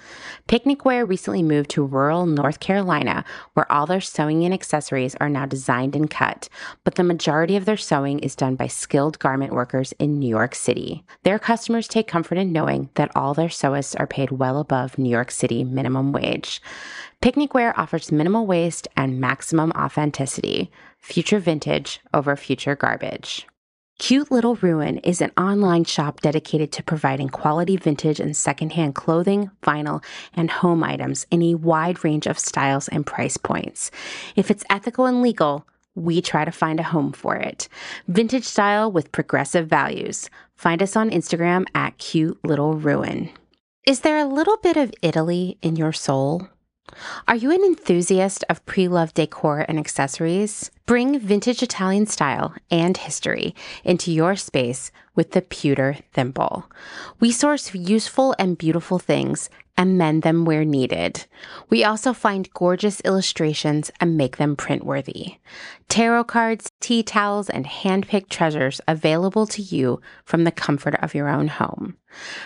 Picnic 0.46 0.86
Wear 0.86 1.08
recently 1.08 1.42
moved 1.42 1.72
to 1.72 1.84
rural 1.84 2.28
North 2.28 2.60
Carolina, 2.60 3.26
where 3.56 3.72
all 3.72 3.88
their 3.88 4.02
sewing 4.02 4.46
and 4.46 4.54
accessories 4.54 5.16
are 5.16 5.30
now 5.30 5.48
designed 5.48 5.96
and 5.96 6.08
cut, 6.10 6.50
but 6.84 6.96
the 6.96 7.04
majority 7.04 7.56
of 7.56 7.66
their 7.66 7.78
sewing 7.78 8.20
is 8.20 8.36
done 8.36 8.56
by 8.56 8.68
skilled 8.68 9.18
garment 9.18 9.54
workers 9.54 9.92
in 9.94 10.20
New 10.20 10.30
York 10.30 10.54
City. 10.54 11.04
Their 11.24 11.40
customers 11.48 11.88
take 11.88 12.10
comfort 12.10 12.38
in 12.38 12.52
knowing 12.52 12.90
that 12.96 13.10
all 13.16 13.34
their 13.34 13.48
sewists 13.48 13.98
are 13.98 14.06
paid 14.06 14.32
well 14.32 14.60
above 14.60 14.98
New 14.98 15.10
York 15.10 15.32
City 15.32 15.64
minimum 15.64 16.12
wage. 16.12 16.62
Picnic 17.22 17.54
Wear 17.54 17.74
offers 17.80 18.12
minimal 18.12 18.46
waste 18.46 18.86
and 18.98 19.22
maximum 19.22 19.72
authenticity. 19.72 20.70
Future 21.00 21.40
vintage 21.40 22.02
over 22.14 22.36
future 22.36 22.76
garbage. 22.76 23.48
Cute 23.98 24.30
Little 24.30 24.56
Ruin 24.56 24.98
is 24.98 25.22
an 25.22 25.32
online 25.38 25.86
shop 25.86 26.20
dedicated 26.20 26.74
to 26.74 26.84
providing 26.84 27.30
quality 27.30 27.78
vintage 27.78 28.20
and 28.20 28.36
secondhand 28.36 28.96
clothing, 28.96 29.50
vinyl, 29.64 30.04
and 30.34 30.52
home 30.52 30.84
items 30.84 31.26
in 31.32 31.42
a 31.42 31.56
wide 31.56 32.04
range 32.04 32.28
of 32.28 32.38
styles 32.38 32.90
and 32.90 33.06
price 33.06 33.38
points. 33.38 33.90
If 34.36 34.52
it's 34.52 34.66
ethical 34.70 35.06
and 35.06 35.22
legal, 35.22 35.66
we 35.98 36.22
try 36.22 36.46
to 36.46 36.52
find 36.52 36.80
a 36.80 36.84
home 36.84 37.12
for 37.12 37.36
it. 37.36 37.68
Vintage 38.08 38.46
style 38.46 38.92
with 38.92 39.12
progressive 39.12 39.68
values. 39.68 40.30
Find 40.56 40.82
us 40.82 40.96
on 40.96 41.10
Instagram 41.10 41.66
at 41.74 41.98
Cute 41.98 42.40
Little 42.44 42.76
Ruin. 42.76 43.30
Is 43.86 44.02
there 44.02 44.20
a 44.20 44.26
little 44.26 44.58
bit 44.58 44.78
of 44.78 44.94
Italy 45.02 45.58
in 45.62 45.76
your 45.76 45.94
soul? 45.94 46.50
Are 47.28 47.36
you 47.36 47.52
an 47.52 47.64
enthusiast 47.64 48.46
of 48.50 48.66
pre 48.66 48.88
loved 48.88 49.16
decor 49.16 49.66
and 49.68 49.78
accessories? 49.80 50.72
Bring 50.86 51.20
vintage 51.20 51.62
Italian 51.62 52.06
style 52.06 52.54
and 52.72 52.96
history 52.96 53.56
into 53.84 54.12
your 54.12 54.36
space 54.36 54.92
with 55.16 55.32
the 55.32 55.42
Pewter 55.42 55.98
Thimble. 56.14 56.70
We 57.20 57.32
source 57.32 57.74
useful 57.74 58.36
and 58.40 58.58
beautiful 58.58 59.00
things 59.00 59.50
and 59.78 59.98
mend 59.98 60.24
them 60.24 60.44
where 60.44 60.66
needed. 60.66 61.26
We 61.70 61.84
also 61.84 62.12
find 62.12 62.52
gorgeous 62.54 63.00
illustrations 63.02 63.92
and 64.02 64.18
make 64.18 64.38
them 64.38 64.56
print 64.56 64.84
worthy. 64.84 65.36
Tarot 65.88 66.26
cards, 66.26 66.72
tea 66.80 67.04
towels, 67.04 67.50
and 67.50 67.68
hand-picked 67.68 68.32
treasures 68.32 68.82
available 68.88 69.46
to 69.48 69.62
you 69.62 70.02
from 70.26 70.44
the 70.44 70.52
comfort 70.52 70.96
of 70.96 71.14
your 71.14 71.30
own 71.30 71.48
home. 71.48 71.96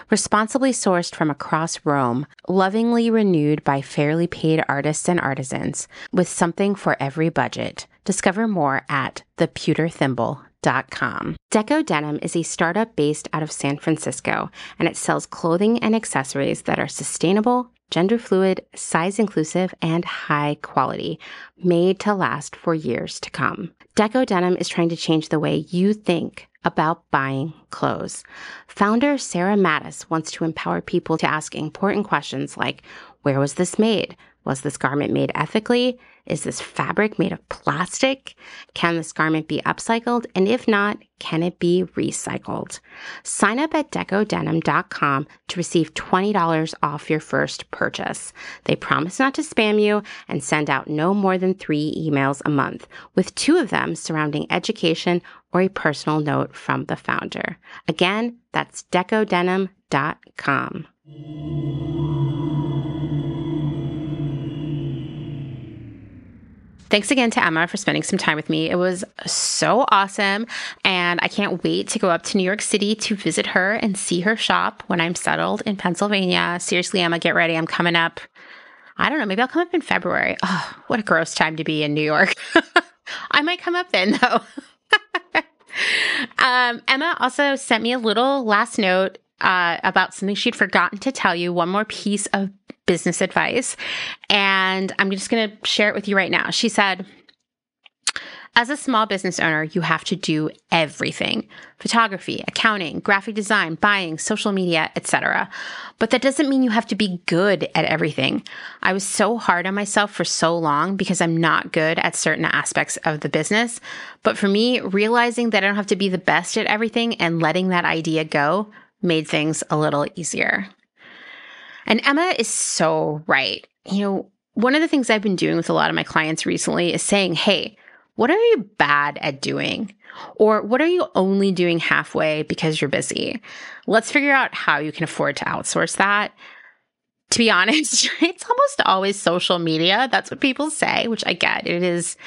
Responsibly 0.10 0.72
sourced 0.72 1.16
from 1.16 1.32
across 1.32 1.86
Rome, 1.86 2.28
lovingly 2.48 3.10
renewed 3.10 3.64
by 3.64 3.82
fairly 3.82 4.28
paid 4.28 4.64
artists 4.68 5.08
and 5.08 5.20
artisans, 5.20 5.88
with 6.12 6.28
something 6.28 6.76
for 6.76 6.98
every 7.00 7.30
budget. 7.30 7.88
Discover 8.04 8.48
more 8.48 8.84
at 8.90 9.24
thepewterthimble.com. 9.38 10.51
Deco 10.64 11.86
Denim 11.86 12.20
is 12.22 12.36
a 12.36 12.44
startup 12.44 12.96
based 12.96 13.28
out 13.34 13.42
of 13.42 13.52
San 13.52 13.78
Francisco, 13.78 14.52
and 14.78 14.88
it 14.88 14.96
sells 14.96 15.26
clothing 15.26 15.80
and 15.80 15.96
accessories 15.96 16.64
that 16.64 16.78
are 16.78 16.88
sustainable, 16.88 17.72
gender 17.90 18.20
fluid, 18.20 18.64
size 18.76 19.18
inclusive, 19.18 19.74
and 19.82 20.06
high 20.06 20.58
quality, 20.62 21.20
made 21.64 22.00
to 22.00 22.14
last 22.14 22.56
for 22.56 22.76
years 22.76 23.20
to 23.22 23.32
come. 23.32 23.74
Deco 23.96 24.24
Denim 24.26 24.56
is 24.58 24.70
trying 24.70 24.90
to 24.90 24.96
change 24.96 25.30
the 25.30 25.40
way 25.40 25.66
you 25.70 25.94
think 25.94 26.48
about 26.64 27.10
buying 27.10 27.54
clothes. 27.72 28.24
Founder 28.68 29.18
Sarah 29.18 29.56
Mattis 29.56 30.10
wants 30.12 30.32
to 30.32 30.44
empower 30.44 30.80
people 30.80 31.18
to 31.18 31.28
ask 31.28 31.56
important 31.56 32.06
questions 32.06 32.56
like 32.56 32.84
Where 33.24 33.40
was 33.40 33.56
this 33.56 33.80
made? 33.80 34.16
Was 34.46 34.62
this 34.62 34.78
garment 34.78 35.12
made 35.12 35.32
ethically? 35.34 36.00
Is 36.26 36.44
this 36.44 36.62
fabric 36.62 37.18
made 37.20 37.32
of 37.32 37.48
plastic? 37.50 38.36
Can 38.74 38.96
this 38.96 39.12
garment 39.12 39.48
be 39.48 39.62
upcycled? 39.66 40.26
And 40.36 40.48
if 40.48 40.68
not, 40.68 40.98
can 41.20 41.44
it 41.44 41.60
be 41.60 41.84
recycled? 41.96 42.80
Sign 43.24 43.60
up 43.60 43.76
at 43.76 43.92
decodenim.com 43.92 45.28
to 45.48 45.58
receive 45.58 45.94
$20 45.94 46.74
off 46.82 47.10
your 47.10 47.20
first 47.20 47.70
purchase. 47.72 48.34
They 48.66 48.76
promise 48.76 49.20
not 49.20 49.34
to 49.36 49.42
spam 49.42 49.82
you 49.82 50.04
and 50.28 50.44
send 50.44 50.70
out 50.70 50.88
no 50.88 51.14
more 51.14 51.38
than 51.38 51.54
three 51.54 51.94
emails 51.98 52.42
a 52.46 52.50
month, 52.50 52.88
with 53.16 53.36
two 53.36 53.58
of 53.58 53.70
them 53.70 53.96
surrounding 53.96 54.52
education 54.52 55.22
or 55.54 55.62
a 55.62 55.70
personal 55.70 56.20
note 56.20 56.56
from 56.56 56.86
the 56.86 56.96
founder. 56.96 57.58
Again, 57.88 58.38
that's 58.52 58.84
decodenim.com. 58.92 60.88
Thanks 66.92 67.10
again 67.10 67.32
to 67.32 67.46
Emma 67.46 67.68
for 67.68 67.78
spending 67.78 68.04
some 68.04 68.20
time 68.20 68.36
with 68.36 68.50
me. 68.50 68.70
It 68.70 68.76
was 68.76 69.06
so 69.26 69.86
awesome. 69.92 70.46
And 70.84 71.22
I 71.24 71.30
can't 71.30 71.64
wait 71.64 71.88
to 71.88 72.00
go 72.00 72.10
up 72.10 72.24
to 72.24 72.38
New 72.38 72.44
York 72.44 72.62
City 72.62 72.96
to 72.96 73.16
visit 73.16 73.48
her 73.48 73.76
and 73.76 73.98
see 73.98 74.20
her 74.20 74.36
shop 74.36 74.84
when 74.88 75.00
I'm 75.00 75.16
settled 75.16 75.62
in 75.66 75.78
Pennsylvania. 75.78 76.58
Seriously, 76.60 77.00
Emma, 77.00 77.18
get 77.18 77.34
ready. 77.34 77.56
I'm 77.56 77.66
coming 77.66 77.96
up. 77.96 78.20
I 78.98 79.08
don't 79.08 79.20
know. 79.20 79.26
Maybe 79.26 79.42
I'll 79.42 79.48
come 79.48 79.62
up 79.62 79.74
in 79.74 79.80
February. 79.80 80.36
Oh, 80.44 80.84
what 80.88 81.00
a 81.00 81.04
gross 81.04 81.34
time 81.34 81.56
to 81.56 81.64
be 81.64 81.82
in 81.82 81.94
New 81.94 82.02
York. 82.02 82.34
I 83.32 83.42
might 83.42 83.62
come 83.62 83.76
up 83.76 83.90
then, 83.94 84.20
though. 84.22 84.42
um, 86.40 86.82
Emma 86.90 87.16
also 87.22 87.56
sent 87.56 87.84
me 87.84 87.94
a 87.94 88.00
little 88.00 88.44
last 88.44 88.78
note 88.78 89.18
uh, 89.40 89.78
about 89.86 90.14
something 90.14 90.36
she'd 90.36 90.58
forgotten 90.58 91.00
to 91.00 91.12
tell 91.12 91.36
you. 91.36 91.54
One 91.54 91.70
more 91.70 91.86
piece 91.86 92.26
of 92.28 92.50
business 92.86 93.22
advice. 93.22 93.78
And 94.30 94.94
I'm 95.00 95.12
just 95.12 95.30
going 95.30 95.50
to 95.50 95.58
share 95.66 95.90
it 95.90 95.96
with 95.96 96.08
you 96.08 96.16
right 96.16 96.32
now. 96.32 96.50
She 96.50 96.70
said, 96.70 97.06
as 98.54 98.70
a 98.70 98.76
small 98.76 99.06
business 99.06 99.40
owner, 99.40 99.64
you 99.64 99.80
have 99.80 100.04
to 100.06 100.16
do 100.16 100.50
everything 100.72 101.48
photography, 101.78 102.44
accounting, 102.48 103.00
graphic 103.00 103.34
design, 103.34 103.76
buying, 103.76 104.18
social 104.18 104.52
media, 104.52 104.92
etc. 104.96 105.50
But 105.98 106.12
that 106.12 106.22
doesn't 106.22 106.50
mean 106.50 106.62
you 106.62 106.70
have 106.70 106.86
to 106.88 106.96
be 106.96 107.22
good 107.26 107.70
at 107.74 107.86
everything. 107.86 108.44
I 108.84 108.94
was 108.94 109.04
so 109.04 109.38
hard 109.38 109.66
on 109.66 109.74
myself 109.74 110.12
for 110.12 110.26
so 110.26 110.56
long 110.56 110.96
because 110.96 111.22
I'm 111.22 111.38
not 111.38 111.72
good 111.72 111.98
at 111.98 112.16
certain 112.16 112.46
aspects 112.46 112.98
of 112.98 113.22
the 113.22 113.30
business. 113.30 113.80
But 114.22 114.38
for 114.38 114.48
me, 114.48 114.80
realizing 114.82 115.52
that 115.52 115.64
I 115.64 115.68
don't 115.68 115.76
have 115.76 115.88
to 115.88 115.96
be 115.96 116.10
the 116.10 116.18
best 116.18 116.58
at 116.58 116.68
everything 116.68 117.16
and 117.16 117.42
letting 117.42 117.70
that 117.70 117.86
idea 117.86 118.26
go 118.26 118.70
made 119.02 119.28
things 119.28 119.64
a 119.72 119.78
little 119.78 120.06
easier. 120.16 120.68
And 121.86 122.02
Emma 122.06 122.34
is 122.38 122.48
so 122.48 123.24
right. 123.28 123.68
You 123.92 124.02
know, 124.02 124.32
one 124.54 124.76
of 124.76 124.82
the 124.82 124.88
things 124.88 125.10
I've 125.10 125.22
been 125.22 125.36
doing 125.36 125.58
with 125.58 125.70
a 125.70 125.74
lot 125.74 125.90
of 125.90 125.96
my 125.96 126.04
clients 126.04 126.46
recently 126.46 126.94
is 126.94 127.02
saying, 127.02 127.36
hey, 127.36 127.78
what 128.16 128.30
are 128.30 128.38
you 128.38 128.70
bad 128.78 129.18
at 129.22 129.42
doing? 129.42 129.94
Or 130.36 130.62
what 130.62 130.82
are 130.82 130.88
you 130.88 131.08
only 131.16 131.52
doing 131.52 131.80
halfway 131.80 132.44
because 132.44 132.82
you're 132.82 132.90
busy? 132.90 133.42
Let's 133.88 134.12
figure 134.12 134.34
out 134.34 134.54
how 134.54 134.80
you 134.80 134.92
can 134.92 135.04
afford 135.04 135.38
to 135.38 135.46
outsource 135.46 135.98
that. 135.98 136.34
To 137.32 137.38
be 137.40 137.50
honest, 137.52 138.10
it's 138.22 138.44
almost 138.44 138.82
always 138.86 139.18
social 139.18 139.58
media. 139.60 140.10
That's 140.12 140.30
what 140.30 140.42
people 140.42 140.70
say, 140.70 141.08
which 141.08 141.24
I 141.26 141.34
get. 141.34 141.66
It 141.66 141.84
is 141.84 142.18